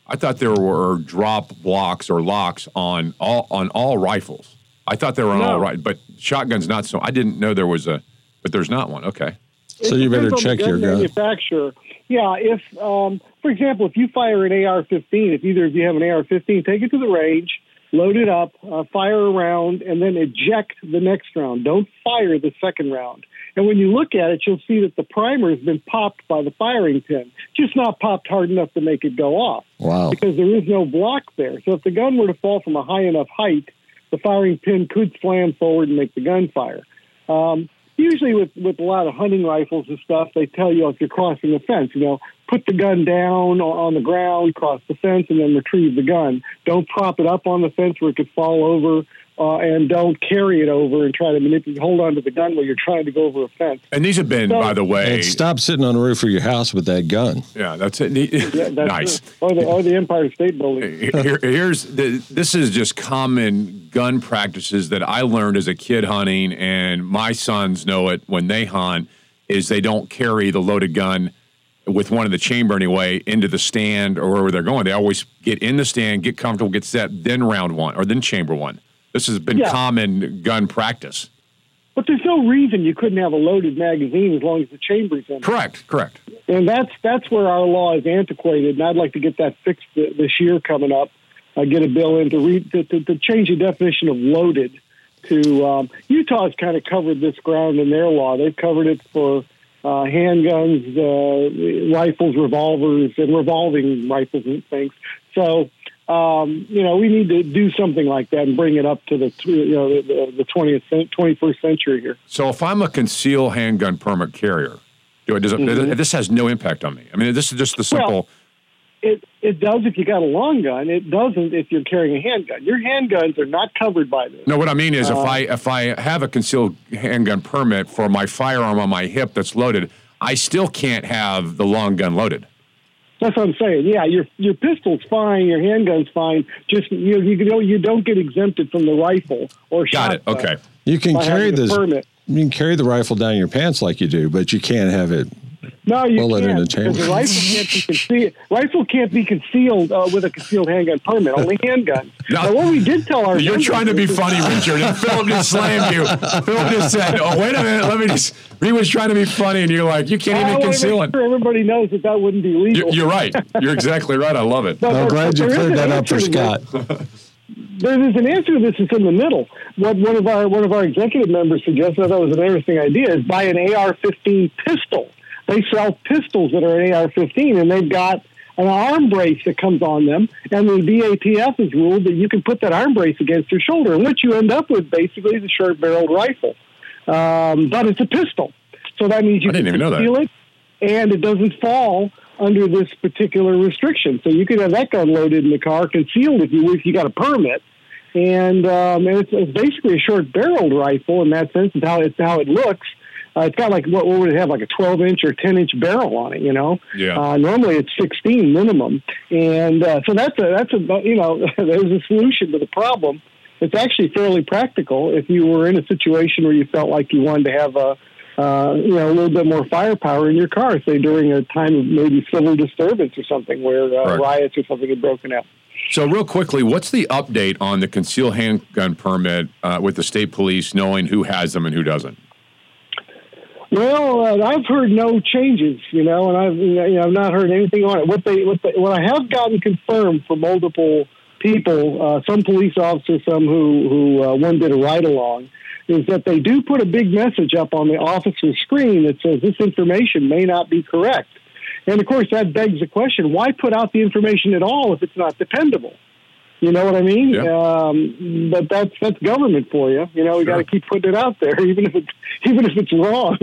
I 0.07 0.15
thought 0.15 0.37
there 0.37 0.53
were 0.53 0.97
drop 0.99 1.55
blocks 1.61 2.09
or 2.09 2.21
locks 2.21 2.67
on 2.75 3.13
all 3.19 3.47
on 3.51 3.69
all 3.69 3.97
rifles. 3.97 4.55
I 4.87 4.95
thought 4.95 5.15
they 5.15 5.23
were 5.23 5.31
on 5.31 5.39
No. 5.39 5.49
all 5.51 5.59
right, 5.59 5.81
but 5.81 5.99
shotguns 6.17 6.67
not 6.67 6.85
so. 6.85 6.99
I 7.01 7.11
didn't 7.11 7.39
know 7.39 7.53
there 7.53 7.67
was 7.67 7.85
a, 7.87 8.01
but 8.41 8.51
there's 8.51 8.69
not 8.71 8.89
one. 8.89 9.03
Okay. 9.05 9.37
So 9.81 9.95
It 9.95 9.99
you 10.01 10.09
better 10.09 10.29
depends 10.29 10.45
on 10.45 10.49
the 10.51 10.57
check 10.57 10.67
your 10.67 10.79
gun. 10.79 10.93
Manufacturer. 10.95 11.73
Yeah, 12.07 12.35
if 12.39 12.61
um, 12.81 13.21
for 13.43 13.51
example, 13.51 13.85
if 13.85 13.95
you 13.95 14.07
fire 14.07 14.45
an 14.45 14.51
AR-15, 14.65 15.05
if 15.11 15.43
either 15.45 15.65
of 15.65 15.75
you 15.75 15.85
have 15.85 15.95
an 15.95 16.01
AR-15, 16.03 16.65
take 16.65 16.81
it 16.81 16.89
to 16.89 16.97
the 16.97 17.07
range, 17.07 17.61
load 17.91 18.15
it 18.17 18.29
up, 18.29 18.51
uh, 18.63 18.83
fire 18.93 19.25
a 19.27 19.31
round, 19.31 19.81
and 19.81 20.01
then 20.01 20.15
eject 20.15 20.73
the 20.83 20.99
next 20.99 21.35
round. 21.35 21.63
Don't 21.63 21.87
fire 22.03 22.37
the 22.39 22.53
second 22.61 22.91
round. 22.91 23.25
And 23.55 23.65
when 23.67 23.77
you 23.77 23.91
look 23.91 24.13
at 24.15 24.29
it, 24.31 24.43
you'll 24.45 24.61
see 24.67 24.81
that 24.81 24.95
the 24.95 25.03
primer 25.03 25.49
has 25.49 25.59
been 25.59 25.79
popped 25.81 26.27
by 26.27 26.41
the 26.43 26.51
firing 26.51 27.01
pin, 27.01 27.31
just 27.55 27.75
not 27.75 27.99
popped 27.99 28.27
hard 28.27 28.51
enough 28.51 28.71
to 28.73 28.81
make 28.81 29.03
it 29.03 29.15
go 29.15 29.35
off 29.35 29.65
Wow. 29.79 30.11
because 30.11 30.37
there 30.37 30.55
is 30.55 30.63
no 30.67 30.85
block 30.85 31.23
there. 31.35 31.59
So 31.65 31.73
if 31.73 31.83
the 31.83 31.91
gun 31.91 32.17
were 32.17 32.27
to 32.27 32.35
fall 32.35 32.61
from 32.61 32.75
a 32.75 32.83
high 32.83 33.03
enough 33.03 33.27
height, 33.35 33.69
the 34.11 34.17
firing 34.17 34.57
pin 34.59 34.87
could 34.89 35.15
slam 35.21 35.53
forward 35.53 35.89
and 35.89 35.97
make 35.97 36.13
the 36.15 36.21
gun 36.21 36.49
fire. 36.53 36.81
Um, 37.27 37.69
usually, 37.99 38.33
with 38.33 38.49
with 38.55 38.79
a 38.79 38.83
lot 38.83 39.07
of 39.07 39.13
hunting 39.13 39.43
rifles 39.43 39.85
and 39.89 39.99
stuff, 40.03 40.29
they 40.33 40.45
tell 40.45 40.73
you 40.73 40.87
if 40.89 40.99
you're 40.99 41.09
crossing 41.09 41.53
a 41.53 41.59
fence, 41.59 41.91
you 41.93 42.01
know, 42.01 42.19
put 42.47 42.63
the 42.65 42.73
gun 42.73 43.05
down 43.05 43.61
on 43.61 43.93
the 43.93 44.01
ground, 44.01 44.55
cross 44.55 44.81
the 44.87 44.95
fence, 44.95 45.27
and 45.29 45.39
then 45.39 45.55
retrieve 45.55 45.95
the 45.95 46.01
gun. 46.01 46.41
Don't 46.65 46.87
prop 46.87 47.19
it 47.19 47.27
up 47.27 47.45
on 47.45 47.61
the 47.61 47.69
fence 47.69 47.97
where 47.99 48.11
it 48.11 48.15
could 48.15 48.29
fall 48.35 48.63
over. 48.63 49.05
Uh, 49.39 49.55
and 49.59 49.87
don't 49.87 50.19
carry 50.19 50.59
it 50.61 50.67
over 50.67 51.05
and 51.05 51.13
try 51.13 51.31
to 51.31 51.39
manipulate, 51.39 51.79
hold 51.79 52.01
on 52.01 52.13
to 52.13 52.19
the 52.19 52.29
gun 52.29 52.57
while 52.57 52.65
you're 52.65 52.75
trying 52.77 53.05
to 53.05 53.11
go 53.11 53.23
over 53.23 53.43
a 53.45 53.47
fence. 53.47 53.79
And 53.93 54.03
these 54.03 54.17
have 54.17 54.27
been, 54.27 54.49
by 54.49 54.73
the 54.73 54.83
way, 54.83 55.13
And 55.15 55.23
stop 55.23 55.61
sitting 55.61 55.85
on 55.85 55.95
the 55.95 56.01
roof 56.01 56.23
of 56.23 56.29
your 56.29 56.41
house 56.41 56.73
with 56.73 56.85
that 56.87 57.07
gun. 57.07 57.43
yeah, 57.55 57.77
that's 57.77 58.01
it. 58.01 58.11
Yeah, 58.11 58.69
that's 58.69 58.75
nice. 58.75 59.15
it. 59.19 59.23
Or 59.39 59.51
the, 59.51 59.63
or 59.65 59.81
the 59.81 59.95
Empire 59.95 60.29
State 60.31 60.57
Building. 60.57 60.99
Here- 60.99 61.39
here's 61.41 61.85
the, 61.85 62.17
this 62.29 62.53
is 62.53 62.69
just 62.71 62.97
common 62.97 63.87
gun 63.91 64.19
practices 64.19 64.89
that 64.89 65.07
I 65.07 65.21
learned 65.21 65.55
as 65.55 65.69
a 65.69 65.73
kid 65.75 66.03
hunting, 66.03 66.51
and 66.51 67.07
my 67.07 67.31
sons 67.31 67.85
know 67.85 68.09
it 68.09 68.21
when 68.27 68.47
they 68.47 68.65
hunt. 68.65 69.07
Is 69.47 69.67
they 69.69 69.79
don't 69.81 70.09
carry 70.09 70.51
the 70.51 70.61
loaded 70.61 70.93
gun 70.93 71.31
with 71.87 72.11
one 72.11 72.25
in 72.25 72.31
the 72.31 72.37
chamber 72.37 72.75
anyway 72.75 73.17
into 73.25 73.47
the 73.47 73.57
stand 73.57 74.19
or 74.19 74.29
wherever 74.29 74.51
they're 74.51 74.61
going. 74.61 74.83
They 74.85 74.91
always 74.91 75.23
get 75.41 75.57
in 75.63 75.77
the 75.77 75.85
stand, 75.85 76.21
get 76.23 76.37
comfortable, 76.37 76.69
get 76.69 76.83
set, 76.83 77.23
then 77.23 77.41
round 77.43 77.75
one 77.75 77.95
or 77.95 78.05
then 78.05 78.21
chamber 78.21 78.53
one. 78.53 78.79
This 79.13 79.27
has 79.27 79.39
been 79.39 79.57
Yeah. 79.57 79.69
common 79.71 80.41
gun 80.41 80.67
practice. 80.67 81.29
But 81.95 82.07
there's 82.07 82.23
no 82.23 82.47
reason 82.47 82.83
you 82.85 82.95
couldn't 82.95 83.17
have 83.17 83.33
a 83.33 83.37
loaded 83.37 83.77
magazine 83.77 84.33
as 84.35 84.41
long 84.41 84.61
as 84.61 84.69
the 84.69 84.77
chamber's 84.77 85.25
in. 85.27 85.41
Correct, 85.41 85.85
correct. 85.87 86.19
And 86.47 86.67
that's 86.67 86.91
that's 87.01 87.29
where 87.29 87.47
our 87.47 87.65
law 87.65 87.97
is 87.97 88.05
antiquated, 88.05 88.75
and 88.79 88.83
I'd 88.87 88.95
like 88.95 89.13
to 89.13 89.19
get 89.19 89.37
that 89.37 89.55
fixed 89.65 89.85
this 89.95 90.39
year 90.39 90.59
coming 90.59 90.91
up. 90.91 91.09
I 91.57 91.65
get 91.65 91.83
a 91.83 91.87
bill 91.87 92.17
in 92.19 92.29
to, 92.29 92.39
re- 92.39 92.63
to, 92.71 92.83
to, 92.85 92.99
to 93.01 93.15
change 93.17 93.49
the 93.49 93.57
definition 93.57 94.07
of 94.07 94.15
loaded 94.15 94.79
to 95.23 95.65
um, 95.65 95.89
Utah's 96.07 96.53
kind 96.57 96.77
of 96.77 96.85
covered 96.85 97.19
this 97.19 97.35
ground 97.39 97.79
in 97.79 97.89
their 97.89 98.07
law. 98.07 98.37
They've 98.37 98.55
covered 98.55 98.87
it 98.87 99.01
for 99.11 99.43
uh, 99.83 99.87
handguns, 100.05 100.95
uh, 100.97 101.93
rifles, 101.93 102.37
revolvers, 102.37 103.11
and 103.17 103.35
revolving 103.35 104.07
rifles 104.07 104.45
and 104.45 104.65
things. 104.67 104.93
So. 105.35 105.69
Um, 106.09 106.65
you 106.69 106.81
know, 106.81 106.97
we 106.97 107.07
need 107.07 107.29
to 107.29 107.43
do 107.43 107.69
something 107.71 108.07
like 108.07 108.31
that 108.31 108.39
and 108.47 108.57
bring 108.57 108.75
it 108.75 108.85
up 108.85 109.05
to 109.05 109.17
the 109.17 109.31
you 109.45 109.75
know 109.75 110.01
the, 110.01 110.33
the 110.35 110.43
20th, 110.43 110.81
21st 111.11 111.61
century 111.61 112.01
here. 112.01 112.17
So 112.25 112.49
if 112.49 112.63
I'm 112.63 112.81
a 112.81 112.89
concealed 112.89 113.53
handgun 113.53 113.97
permit 113.99 114.33
carrier, 114.33 114.77
do 115.27 115.35
it, 115.35 115.41
does 115.41 115.53
it, 115.53 115.59
Mhm. 115.59 115.95
this 115.95 116.11
has 116.13 116.31
no 116.31 116.47
impact 116.47 116.83
on 116.83 116.95
me. 116.95 117.03
I 117.13 117.17
mean, 117.17 117.33
this 117.35 117.51
is 117.51 117.59
just 117.59 117.77
the 117.77 117.83
simple. 117.83 118.09
Well, 118.11 118.27
it 119.03 119.23
it 119.43 119.59
does 119.59 119.81
if 119.85 119.97
you 119.99 120.03
got 120.03 120.23
a 120.23 120.25
long 120.25 120.63
gun. 120.63 120.89
It 120.89 121.09
doesn't 121.11 121.53
if 121.53 121.71
you're 121.71 121.83
carrying 121.83 122.17
a 122.17 122.21
handgun. 122.21 122.63
Your 122.65 122.79
handguns 122.79 123.37
are 123.37 123.45
not 123.45 123.73
covered 123.75 124.09
by 124.09 124.29
this. 124.29 124.45
No, 124.47 124.57
what 124.57 124.67
I 124.67 124.73
mean 124.73 124.95
is, 124.95 125.09
if 125.11 125.15
Uh, 125.15 125.21
I 125.21 125.37
if 125.41 125.67
I 125.67 126.01
have 126.01 126.23
a 126.23 126.27
concealed 126.27 126.75
handgun 126.91 127.41
permit 127.41 127.87
for 127.87 128.09
my 128.09 128.25
firearm 128.25 128.79
on 128.79 128.89
my 128.89 129.05
hip 129.05 129.35
that's 129.35 129.55
loaded, 129.55 129.91
I 130.19 130.33
still 130.33 130.67
can't 130.67 131.05
have 131.05 131.57
the 131.57 131.65
long 131.65 131.95
gun 131.97 132.15
loaded. 132.15 132.47
That's 133.19 133.35
what 133.35 133.47
I'm 133.49 133.55
saying. 133.55 133.85
Yeah, 133.85 134.05
your 134.05 134.25
your 134.37 134.53
pistol's 134.53 135.03
fine, 135.09 135.45
your 135.45 135.59
handgun's 135.59 136.09
fine. 136.09 136.45
Just 136.69 136.91
you 136.91 137.19
you 137.21 137.43
don't 137.45 137.65
you 137.65 137.77
don't 137.77 138.05
get 138.05 138.17
exempted 138.17 138.71
from 138.71 138.85
the 138.85 138.93
rifle 138.93 139.49
or 139.69 139.85
shot. 139.87 140.09
Got 140.09 140.15
it. 140.15 140.23
Okay. 140.27 140.55
You 140.85 140.99
can 140.99 141.15
carry 141.15 141.47
having 141.47 141.53
a 141.53 141.57
this. 141.57 141.75
permit. 141.75 142.07
You 142.27 142.39
can 142.39 142.49
carry 142.49 142.75
the 142.75 142.83
rifle 142.83 143.15
down 143.15 143.35
your 143.35 143.47
pants 143.47 143.81
like 143.81 143.99
you 143.99 144.07
do, 144.07 144.29
but 144.29 144.53
you 144.53 144.59
can't 144.59 144.91
have 144.91 145.11
it. 145.11 145.27
No, 145.89 146.05
you 146.05 146.17
bullet 146.19 146.45
can't 146.45 146.59
a 146.59 146.61
because 146.63 146.73
chamber. 146.73 146.91
the 146.93 147.09
rifle 147.09 147.41
can't 147.41 147.71
be 147.71 147.81
concealed. 147.81 148.33
Rifle 148.49 148.85
can't 148.85 149.11
be 149.11 149.25
concealed 149.25 149.91
uh, 149.91 150.09
with 150.13 150.23
a 150.25 150.29
concealed 150.29 150.69
handgun 150.69 150.99
permit. 150.99 151.33
Only 151.35 151.57
handguns. 151.65 152.11
No. 152.29 152.43
now, 152.43 152.53
what 152.53 152.67
we 152.71 152.83
did 152.83 153.07
tell 153.07 153.25
our 153.25 153.39
You're 153.39 153.59
trying 153.59 153.87
to 153.87 153.93
be 153.93 154.05
funny, 154.05 154.39
Richard, 154.55 154.81
and 154.81 154.95
Philip 154.95 155.27
just 155.27 155.49
slammed 155.49 155.93
you. 155.95 156.05
Philip 156.43 156.71
just 156.71 156.91
said, 156.91 157.19
"Oh, 157.19 157.39
wait 157.39 157.55
a 157.55 157.63
minute, 157.63 157.85
let 157.87 157.99
me 157.99 158.07
just." 158.07 158.35
He 158.61 158.71
was 158.71 158.87
trying 158.89 159.09
to 159.09 159.15
be 159.15 159.25
funny, 159.25 159.61
and 159.61 159.71
you're 159.71 159.83
like, 159.83 160.09
"You 160.09 160.19
can't 160.19 160.45
I 160.45 160.51
even 160.51 160.61
conceal 160.63 160.99
make 160.99 161.09
it." 161.09 161.13
sure 161.15 161.25
everybody 161.25 161.63
knows 161.63 161.89
that 161.91 162.03
that 162.03 162.21
wouldn't 162.21 162.43
be 162.43 162.53
legal. 162.53 162.93
You're, 162.93 163.05
you're 163.05 163.07
right. 163.09 163.33
You're 163.59 163.73
exactly 163.73 164.17
right. 164.17 164.35
I 164.35 164.41
love 164.41 164.65
it. 164.65 164.79
But- 164.79 164.95
I'm 164.95 165.03
but- 165.05 165.09
glad 165.09 165.39
you 165.39 165.45
there 165.47 165.49
is 165.49 165.55
cleared 165.55 165.77
that 165.77 165.91
up 165.91 166.07
for 166.07 166.15
answer 166.15 166.31
Scott. 166.31 167.07
There 167.79 168.09
is 168.09 168.15
an 168.15 168.27
answer 168.27 168.55
to 168.55 168.59
this. 168.59 168.75
It's 168.77 168.91
in 168.95 169.05
the 169.05 169.11
middle. 169.11 169.47
What 169.77 169.95
one 169.95 170.17
of 170.17 170.27
our 170.27 170.47
one 170.49 170.65
of 170.65 170.73
our 170.73 170.83
executive 170.83 171.29
members 171.29 171.63
suggested, 171.63 172.03
I 172.03 172.07
thought 172.09 172.19
was 172.19 172.35
an 172.35 172.43
interesting 172.43 172.77
idea, 172.77 173.15
is 173.15 173.23
buy 173.23 173.43
an 173.43 173.57
AR-15 173.57 174.51
pistol. 174.67 175.09
They 175.49 175.63
sell 175.73 175.97
pistols 176.05 176.51
that 176.51 176.63
are 176.63 176.79
an 176.79 176.93
AR-15, 176.93 177.59
and 177.59 177.71
they've 177.71 177.89
got 177.89 178.23
an 178.57 178.67
arm 178.67 179.09
brace 179.09 179.41
that 179.45 179.57
comes 179.57 179.81
on 179.81 180.05
them, 180.05 180.29
and 180.51 180.69
the 180.69 180.73
BATF 180.73 181.57
has 181.57 181.73
ruled 181.73 182.03
that 182.03 182.13
you 182.13 182.29
can 182.29 182.43
put 182.43 182.61
that 182.61 182.71
arm 182.71 182.93
brace 182.93 183.17
against 183.19 183.51
your 183.51 183.61
shoulder, 183.61 183.93
and 183.93 184.03
what 184.03 184.21
you 184.21 184.33
end 184.33 184.51
up 184.51 184.69
with 184.69 184.91
basically 184.91 185.35
is 185.35 185.43
a 185.43 185.47
short-barreled 185.47 186.11
rifle, 186.11 186.55
um, 187.07 187.69
but 187.69 187.87
it's 187.87 187.99
a 187.99 188.05
pistol. 188.05 188.53
So 188.99 189.07
that 189.07 189.23
means 189.23 189.43
you 189.43 189.49
I 189.49 189.53
didn't 189.53 189.65
can 189.65 189.75
even 189.75 189.79
know 189.79 189.89
that. 189.89 189.97
conceal 189.97 190.17
it, 190.17 190.29
and 190.81 191.11
it 191.13 191.21
doesn't 191.21 191.53
fall 191.61 192.11
under 192.37 192.67
this 192.67 192.93
particular 193.01 193.57
restriction. 193.57 194.19
So 194.23 194.29
you 194.29 194.45
could 194.45 194.59
have 194.59 194.71
that 194.71 194.91
gun 194.91 195.13
loaded 195.13 195.45
in 195.45 195.51
the 195.51 195.59
car, 195.59 195.87
concealed 195.87 196.41
if 196.41 196.51
you 196.51 196.73
if 196.73 196.85
you 196.85 196.93
got 196.93 197.05
a 197.05 197.09
permit. 197.09 197.61
And, 198.15 198.65
um, 198.65 199.05
and 199.05 199.17
it's, 199.19 199.29
it's 199.31 199.51
basically 199.51 199.95
a 199.95 199.99
short 199.99 200.33
barreled 200.33 200.73
rifle 200.73 201.21
in 201.21 201.29
that 201.29 201.53
sense. 201.53 201.71
It's 201.75 201.85
how 201.85 202.01
it's 202.01 202.15
how 202.17 202.39
it 202.39 202.47
looks. 202.47 202.87
Uh, 203.39 203.45
it's 203.45 203.55
got 203.55 203.71
like 203.71 203.85
what, 203.87 204.05
what 204.05 204.19
would 204.19 204.29
it 204.33 204.35
have 204.35 204.49
like 204.49 204.61
a 204.61 204.67
12 204.67 205.01
inch 205.01 205.19
or 205.23 205.33
10 205.33 205.57
inch 205.57 205.71
barrel 205.79 206.17
on 206.17 206.33
it, 206.33 206.41
you 206.41 206.51
know? 206.51 206.77
Yeah. 206.95 207.17
Uh, 207.17 207.37
normally 207.37 207.77
it's 207.77 207.89
16 207.99 208.51
minimum, 208.51 209.01
and 209.31 209.81
uh, 209.81 210.01
so 210.05 210.13
that's 210.13 210.37
a 210.39 210.55
that's 210.57 210.73
a 210.73 210.79
you 211.03 211.15
know 211.15 211.39
there's 211.57 211.91
a 211.91 212.01
solution 212.07 212.51
to 212.51 212.59
the 212.59 212.67
problem. 212.67 213.21
It's 213.61 213.75
actually 213.75 214.09
fairly 214.09 214.43
practical 214.43 215.15
if 215.15 215.29
you 215.29 215.45
were 215.45 215.67
in 215.67 215.77
a 215.77 215.85
situation 215.85 216.43
where 216.43 216.53
you 216.53 216.65
felt 216.65 216.89
like 216.89 217.13
you 217.13 217.21
wanted 217.21 217.45
to 217.45 217.51
have 217.51 217.75
a 217.75 217.97
uh, 218.41 218.73
you 218.75 218.93
know 218.95 219.09
a 219.09 219.13
little 219.13 219.29
bit 219.33 219.45
more 219.45 219.65
firepower 219.67 220.29
in 220.29 220.35
your 220.35 220.47
car, 220.47 220.79
say 220.85 220.97
during 220.97 221.31
a 221.31 221.41
time 221.43 221.75
of 221.75 221.85
maybe 221.85 222.25
civil 222.33 222.55
disturbance 222.55 223.17
or 223.17 223.23
something 223.23 223.63
where 223.63 223.85
uh, 223.85 224.05
Right. 224.05 224.19
riots 224.19 224.57
or 224.57 224.63
something 224.65 224.89
had 224.89 225.01
broken 225.01 225.31
out. 225.33 225.45
So, 225.91 226.05
real 226.05 226.25
quickly, 226.25 226.61
what's 226.61 226.91
the 226.91 227.07
update 227.09 227.57
on 227.61 227.79
the 227.79 227.87
concealed 227.87 228.35
handgun 228.35 228.95
permit 228.95 229.47
uh, 229.63 229.79
with 229.81 229.95
the 229.95 230.03
state 230.03 230.31
police 230.31 230.73
knowing 230.73 231.07
who 231.07 231.23
has 231.23 231.53
them 231.53 231.65
and 231.65 231.73
who 231.73 231.83
doesn't? 231.83 232.17
Well, 233.71 234.25
uh, 234.25 234.47
I've 234.47 234.65
heard 234.65 234.89
no 234.89 235.19
changes, 235.19 235.79
you 235.91 236.03
know, 236.03 236.29
and 236.29 236.37
I've 236.37 236.55
you 236.55 236.95
know, 236.95 237.03
I've 237.03 237.11
not 237.11 237.33
heard 237.33 237.51
anything 237.51 237.83
on 237.83 237.99
it. 237.99 238.07
What 238.07 238.25
they 238.25 238.43
what 238.43 238.59
they, 238.63 238.73
what 238.75 238.99
I 238.99 239.03
have 239.03 239.29
gotten 239.29 239.59
confirmed 239.59 240.23
from 240.27 240.39
multiple 240.39 241.05
people, 241.39 242.01
uh, 242.01 242.21
some 242.27 242.41
police 242.43 242.73
officers, 242.77 243.21
some 243.29 243.45
who 243.45 243.87
who 243.89 244.23
uh, 244.23 244.35
one 244.35 244.57
did 244.57 244.71
a 244.71 244.75
ride 244.75 245.05
along, 245.05 245.49
is 245.87 246.05
that 246.07 246.25
they 246.25 246.39
do 246.39 246.63
put 246.63 246.81
a 246.81 246.85
big 246.85 247.11
message 247.11 247.53
up 247.57 247.73
on 247.73 247.87
the 247.87 247.97
officer's 247.97 248.59
screen 248.63 249.05
that 249.05 249.17
says 249.21 249.39
this 249.41 249.55
information 249.59 250.27
may 250.27 250.45
not 250.45 250.69
be 250.69 250.81
correct. 250.81 251.29
And 251.85 251.99
of 251.99 252.07
course, 252.07 252.27
that 252.31 252.51
begs 252.53 252.79
the 252.79 252.87
question: 252.87 253.31
Why 253.31 253.51
put 253.51 253.73
out 253.73 253.93
the 253.93 254.01
information 254.01 254.55
at 254.55 254.63
all 254.63 254.93
if 254.93 255.03
it's 255.03 255.15
not 255.15 255.37
dependable? 255.37 255.93
You 256.61 256.71
know 256.73 256.83
what 256.85 256.95
I 256.95 257.01
mean? 257.01 257.37
Um, 257.47 258.49
but 258.51 258.67
that's 258.69 258.91
that's 259.01 259.17
government 259.19 259.69
for 259.71 259.89
you. 259.89 260.07
You 260.13 260.25
know, 260.25 260.37
we 260.37 260.45
got 260.45 260.57
to 260.57 260.63
keep 260.65 260.85
putting 260.87 261.11
it 261.13 261.17
out 261.17 261.39
there, 261.39 261.59
even 261.65 261.85
if 261.85 261.95
it's 261.95 262.09
even 262.45 262.65
if 262.65 262.77
it's 262.77 262.91
wrong. 262.93 263.37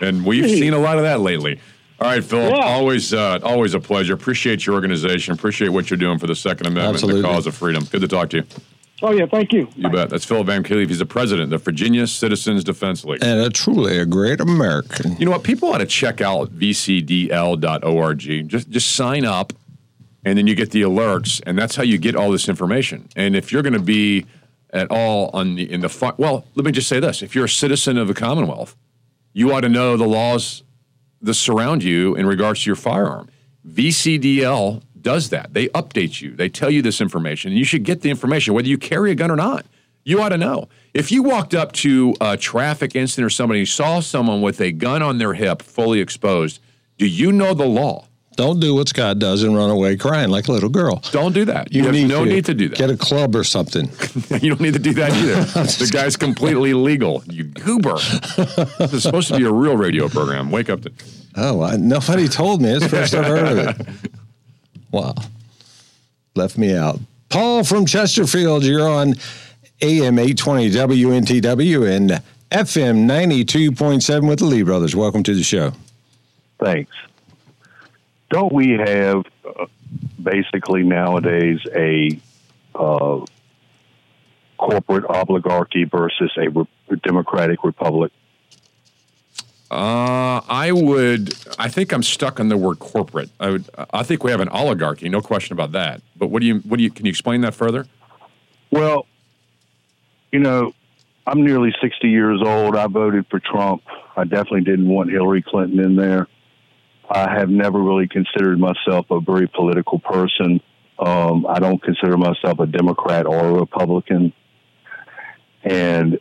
and 0.00 0.24
we've 0.24 0.48
seen 0.48 0.72
a 0.72 0.78
lot 0.78 0.96
of 0.96 1.04
that 1.04 1.20
lately. 1.20 1.60
All 2.00 2.08
right, 2.08 2.24
Phil. 2.24 2.48
Yeah. 2.48 2.64
Always, 2.64 3.12
uh, 3.12 3.40
always 3.42 3.74
a 3.74 3.80
pleasure. 3.80 4.14
Appreciate 4.14 4.64
your 4.64 4.74
organization. 4.74 5.34
Appreciate 5.34 5.68
what 5.68 5.90
you're 5.90 5.98
doing 5.98 6.18
for 6.18 6.26
the 6.26 6.34
Second 6.34 6.66
Amendment 6.66 6.86
and 6.86 6.94
Absolutely. 6.94 7.20
the 7.20 7.28
cause 7.28 7.46
of 7.46 7.54
freedom. 7.54 7.84
Good 7.84 8.00
to 8.00 8.08
talk 8.08 8.30
to 8.30 8.38
you. 8.38 8.44
oh 9.02 9.12
yeah, 9.12 9.26
thank 9.26 9.52
you. 9.52 9.68
You 9.76 9.90
bet. 9.90 10.08
That's 10.08 10.24
Phil 10.24 10.42
Van 10.42 10.62
Cleave. 10.62 10.88
He's 10.88 11.00
the 11.00 11.04
president 11.04 11.52
of 11.52 11.60
the 11.60 11.64
Virginia 11.64 12.06
Citizens 12.06 12.64
Defense 12.64 13.04
League. 13.04 13.22
And 13.22 13.40
a 13.40 13.50
truly 13.50 13.98
a 13.98 14.06
great 14.06 14.40
American. 14.40 15.14
You 15.18 15.26
know 15.26 15.32
what? 15.32 15.42
People 15.42 15.74
ought 15.74 15.78
to 15.78 15.86
check 15.86 16.22
out 16.22 16.48
vcdl.org. 16.58 18.18
Just 18.48 18.70
just 18.70 18.96
sign 18.96 19.26
up, 19.26 19.52
and 20.24 20.36
then 20.36 20.46
you 20.46 20.54
get 20.54 20.70
the 20.70 20.82
alerts, 20.82 21.42
and 21.46 21.58
that's 21.58 21.76
how 21.76 21.82
you 21.82 21.98
get 21.98 22.14
all 22.14 22.30
this 22.30 22.48
information. 22.48 23.08
And 23.16 23.34
if 23.34 23.52
you're 23.52 23.62
going 23.62 23.74
to 23.74 23.80
be 23.80 24.26
at 24.72 24.90
all 24.90 25.30
on 25.32 25.56
the 25.56 25.70
in 25.70 25.80
the 25.80 25.88
fi- 25.88 26.14
well, 26.16 26.44
let 26.54 26.64
me 26.64 26.72
just 26.72 26.88
say 26.88 27.00
this: 27.00 27.22
if 27.22 27.34
you're 27.34 27.46
a 27.46 27.48
citizen 27.48 27.96
of 27.96 28.08
the 28.08 28.14
Commonwealth, 28.14 28.76
you 29.32 29.52
ought 29.52 29.62
to 29.62 29.68
know 29.68 29.96
the 29.96 30.06
laws 30.06 30.62
that 31.22 31.34
surround 31.34 31.82
you 31.82 32.14
in 32.14 32.26
regards 32.26 32.62
to 32.62 32.66
your 32.66 32.76
firearm. 32.76 33.28
VCDL 33.68 34.82
does 35.00 35.30
that. 35.30 35.54
They 35.54 35.68
update 35.68 36.20
you. 36.20 36.34
They 36.34 36.48
tell 36.48 36.70
you 36.70 36.82
this 36.82 37.00
information, 37.00 37.50
and 37.50 37.58
you 37.58 37.64
should 37.64 37.84
get 37.84 38.02
the 38.02 38.10
information 38.10 38.54
whether 38.54 38.68
you 38.68 38.78
carry 38.78 39.10
a 39.10 39.14
gun 39.14 39.30
or 39.30 39.36
not. 39.36 39.66
You 40.04 40.22
ought 40.22 40.30
to 40.30 40.38
know. 40.38 40.68
If 40.94 41.12
you 41.12 41.22
walked 41.22 41.54
up 41.54 41.72
to 41.72 42.14
a 42.20 42.36
traffic 42.36 42.96
incident 42.96 43.26
or 43.26 43.30
somebody 43.30 43.66
saw 43.66 44.00
someone 44.00 44.40
with 44.40 44.60
a 44.60 44.72
gun 44.72 45.02
on 45.02 45.18
their 45.18 45.34
hip, 45.34 45.62
fully 45.62 46.00
exposed, 46.00 46.60
do 46.96 47.06
you 47.06 47.32
know 47.32 47.54
the 47.54 47.66
law? 47.66 48.06
Don't 48.36 48.60
do 48.60 48.74
what 48.74 48.88
Scott 48.88 49.18
does 49.18 49.42
and 49.42 49.56
run 49.56 49.70
away 49.70 49.96
crying 49.96 50.30
like 50.30 50.48
a 50.48 50.52
little 50.52 50.68
girl. 50.68 51.02
Don't 51.10 51.32
do 51.32 51.44
that. 51.46 51.72
You, 51.72 51.84
have 51.84 51.94
no 52.08 52.24
need 52.24 52.44
to 52.46 52.54
do 52.54 52.68
that. 52.68 52.78
Get 52.78 52.88
a 52.88 52.96
club 52.96 53.34
or 53.34 53.44
something. 53.44 53.90
you 54.40 54.50
don't 54.50 54.60
need 54.60 54.74
to 54.74 54.78
do 54.78 54.94
that 54.94 55.12
either. 55.12 55.44
the 55.44 55.90
guy's 55.92 56.16
completely 56.16 56.72
legal. 56.72 57.22
You 57.26 57.44
goober. 57.44 57.98
this 58.78 58.92
is 58.92 59.02
supposed 59.02 59.28
to 59.28 59.36
be 59.36 59.44
a 59.44 59.52
real 59.52 59.76
radio 59.76 60.08
program. 60.08 60.50
Wake 60.50 60.70
up 60.70 60.82
to. 60.82 60.92
Oh, 61.36 61.62
I, 61.62 61.76
nobody 61.76 62.28
told 62.28 62.62
me. 62.62 62.70
It's 62.70 62.84
the 62.84 62.88
first 62.88 63.14
I've 63.14 63.26
heard 63.26 63.58
of 63.58 63.80
it. 63.80 63.86
Wow. 64.92 65.14
Left 66.34 66.58
me 66.58 66.74
out. 66.74 66.98
Paul 67.28 67.62
from 67.62 67.86
Chesterfield, 67.86 68.64
you're 68.64 68.88
on 68.88 69.14
AM 69.82 70.18
820 70.18 70.70
WNTW 70.70 71.88
and 71.88 72.10
FM 72.50 73.06
92.7 73.06 74.28
with 74.28 74.40
the 74.40 74.46
Lee 74.46 74.62
Brothers. 74.62 74.96
Welcome 74.96 75.22
to 75.22 75.34
the 75.34 75.44
show. 75.44 75.72
Thanks. 76.58 76.90
Don't 78.30 78.52
we 78.52 78.70
have 78.78 79.24
uh, 79.44 79.66
basically 80.22 80.84
nowadays 80.84 81.58
a 81.74 82.18
uh, 82.74 83.24
corporate 84.56 85.04
oligarchy 85.04 85.84
versus 85.84 86.30
a 86.36 86.48
re- 86.48 86.68
democratic 87.02 87.64
republic? 87.64 88.12
Uh, 89.70 90.40
I 90.48 90.72
would. 90.72 91.34
I 91.58 91.68
think 91.68 91.92
I'm 91.92 92.02
stuck 92.02 92.40
on 92.40 92.48
the 92.48 92.56
word 92.56 92.78
corporate. 92.78 93.30
I 93.38 93.50
would. 93.50 93.68
I 93.92 94.02
think 94.04 94.24
we 94.24 94.30
have 94.30 94.40
an 94.40 94.48
oligarchy, 94.48 95.08
no 95.08 95.20
question 95.20 95.52
about 95.52 95.72
that. 95.72 96.00
But 96.16 96.28
what 96.28 96.40
do 96.40 96.46
you? 96.46 96.56
What 96.60 96.78
do 96.78 96.82
you? 96.82 96.90
Can 96.90 97.06
you 97.06 97.10
explain 97.10 97.40
that 97.42 97.54
further? 97.54 97.86
Well, 98.70 99.06
you 100.32 100.38
know, 100.38 100.72
I'm 101.26 101.44
nearly 101.44 101.72
60 101.80 102.08
years 102.08 102.40
old. 102.42 102.76
I 102.76 102.86
voted 102.86 103.26
for 103.28 103.40
Trump. 103.40 103.82
I 104.16 104.24
definitely 104.24 104.62
didn't 104.62 104.88
want 104.88 105.10
Hillary 105.10 105.42
Clinton 105.42 105.80
in 105.80 105.96
there. 105.96 106.26
I 107.10 107.28
have 107.36 107.48
never 107.48 107.78
really 107.78 108.06
considered 108.06 108.58
myself 108.60 109.06
a 109.10 109.20
very 109.20 109.48
political 109.48 109.98
person. 109.98 110.60
Um, 110.98 111.44
I 111.48 111.58
don't 111.58 111.82
consider 111.82 112.16
myself 112.16 112.60
a 112.60 112.66
Democrat 112.66 113.26
or 113.26 113.38
a 113.38 113.52
Republican. 113.52 114.32
And 115.64 116.20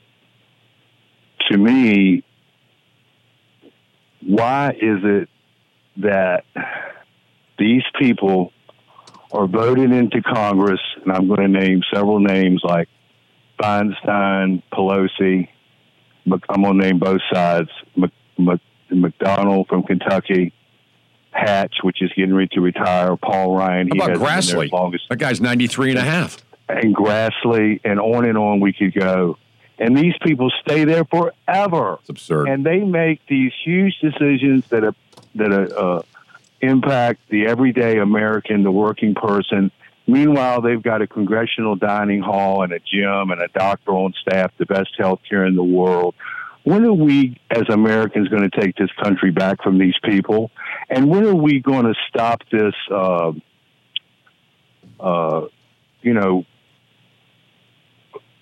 to 1.49 1.57
me, 1.57 2.23
why 4.21 4.71
is 4.71 4.99
it 5.03 5.29
that 5.97 6.43
these 7.59 7.83
people 7.99 8.51
are 9.31 9.47
voted 9.47 9.91
into 9.91 10.21
Congress, 10.23 10.79
and 11.03 11.13
I'm 11.13 11.27
going 11.27 11.41
to 11.41 11.47
name 11.47 11.81
several 11.93 12.19
names 12.19 12.61
like 12.63 12.89
Feinstein, 13.61 14.63
Pelosi. 14.73 15.49
I'm 16.25 16.61
going 16.63 16.79
to 16.79 16.85
name 16.85 16.99
both 16.99 17.21
sides. 17.31 17.69
Mc, 17.95 18.11
Mc, 18.37 18.59
McDonald 18.91 19.67
from 19.67 19.83
Kentucky, 19.83 20.51
Hatch, 21.39 21.75
which 21.83 22.01
is 22.01 22.11
getting 22.15 22.33
ready 22.33 22.49
to 22.53 22.61
retire. 22.61 23.15
Paul 23.15 23.55
Ryan. 23.55 23.89
How 23.89 24.05
about 24.05 24.09
hasn't 24.09 24.19
been 24.19 24.57
there 24.59 24.67
Grassley? 24.67 24.71
longest 24.71 25.03
That 25.09 25.17
guy's 25.17 25.41
93 25.41 25.91
and 25.91 25.99
a 25.99 26.03
half. 26.03 26.37
and 26.67 26.95
Grassley, 26.95 27.79
and 27.83 27.99
on 27.99 28.25
and 28.25 28.37
on 28.37 28.59
we 28.59 28.73
could 28.73 28.93
go. 28.93 29.37
And 29.79 29.97
these 29.97 30.13
people 30.21 30.51
stay 30.61 30.83
there 30.83 31.05
forever. 31.05 31.97
It's 32.01 32.09
absurd. 32.09 32.49
And 32.49 32.65
they 32.65 32.79
make 32.79 33.25
these 33.27 33.53
huge 33.63 33.97
decisions 33.99 34.67
that 34.67 34.83
uh, 34.83 34.91
that 35.35 35.51
uh, 35.51 36.01
impact 36.61 37.21
the 37.29 37.47
everyday 37.47 37.97
American, 37.99 38.63
the 38.63 38.71
working 38.71 39.15
person. 39.15 39.71
Meanwhile, 40.05 40.61
they've 40.61 40.81
got 40.81 41.01
a 41.01 41.07
congressional 41.07 41.75
dining 41.75 42.21
hall 42.21 42.63
and 42.63 42.73
a 42.73 42.79
gym 42.79 43.29
and 43.31 43.39
a 43.39 43.47
doctor 43.49 43.91
on 43.91 44.13
staff, 44.19 44.51
the 44.57 44.65
best 44.65 44.89
health 44.97 45.21
care 45.29 45.45
in 45.45 45.55
the 45.55 45.63
world. 45.63 46.15
When 46.63 46.85
are 46.85 46.93
we, 46.93 47.39
as 47.49 47.63
Americans, 47.69 48.27
going 48.27 48.49
to 48.49 48.59
take 48.61 48.75
this 48.75 48.89
country 49.01 49.31
back 49.31 49.63
from 49.63 49.77
these 49.77 49.95
people? 50.03 50.51
And 50.89 51.09
when 51.09 51.25
are 51.25 51.35
we 51.35 51.59
going 51.59 51.85
to 51.85 51.95
stop 52.09 52.41
this? 52.51 52.73
Uh, 52.91 53.31
uh, 54.99 55.47
you 56.01 56.13
know, 56.13 56.45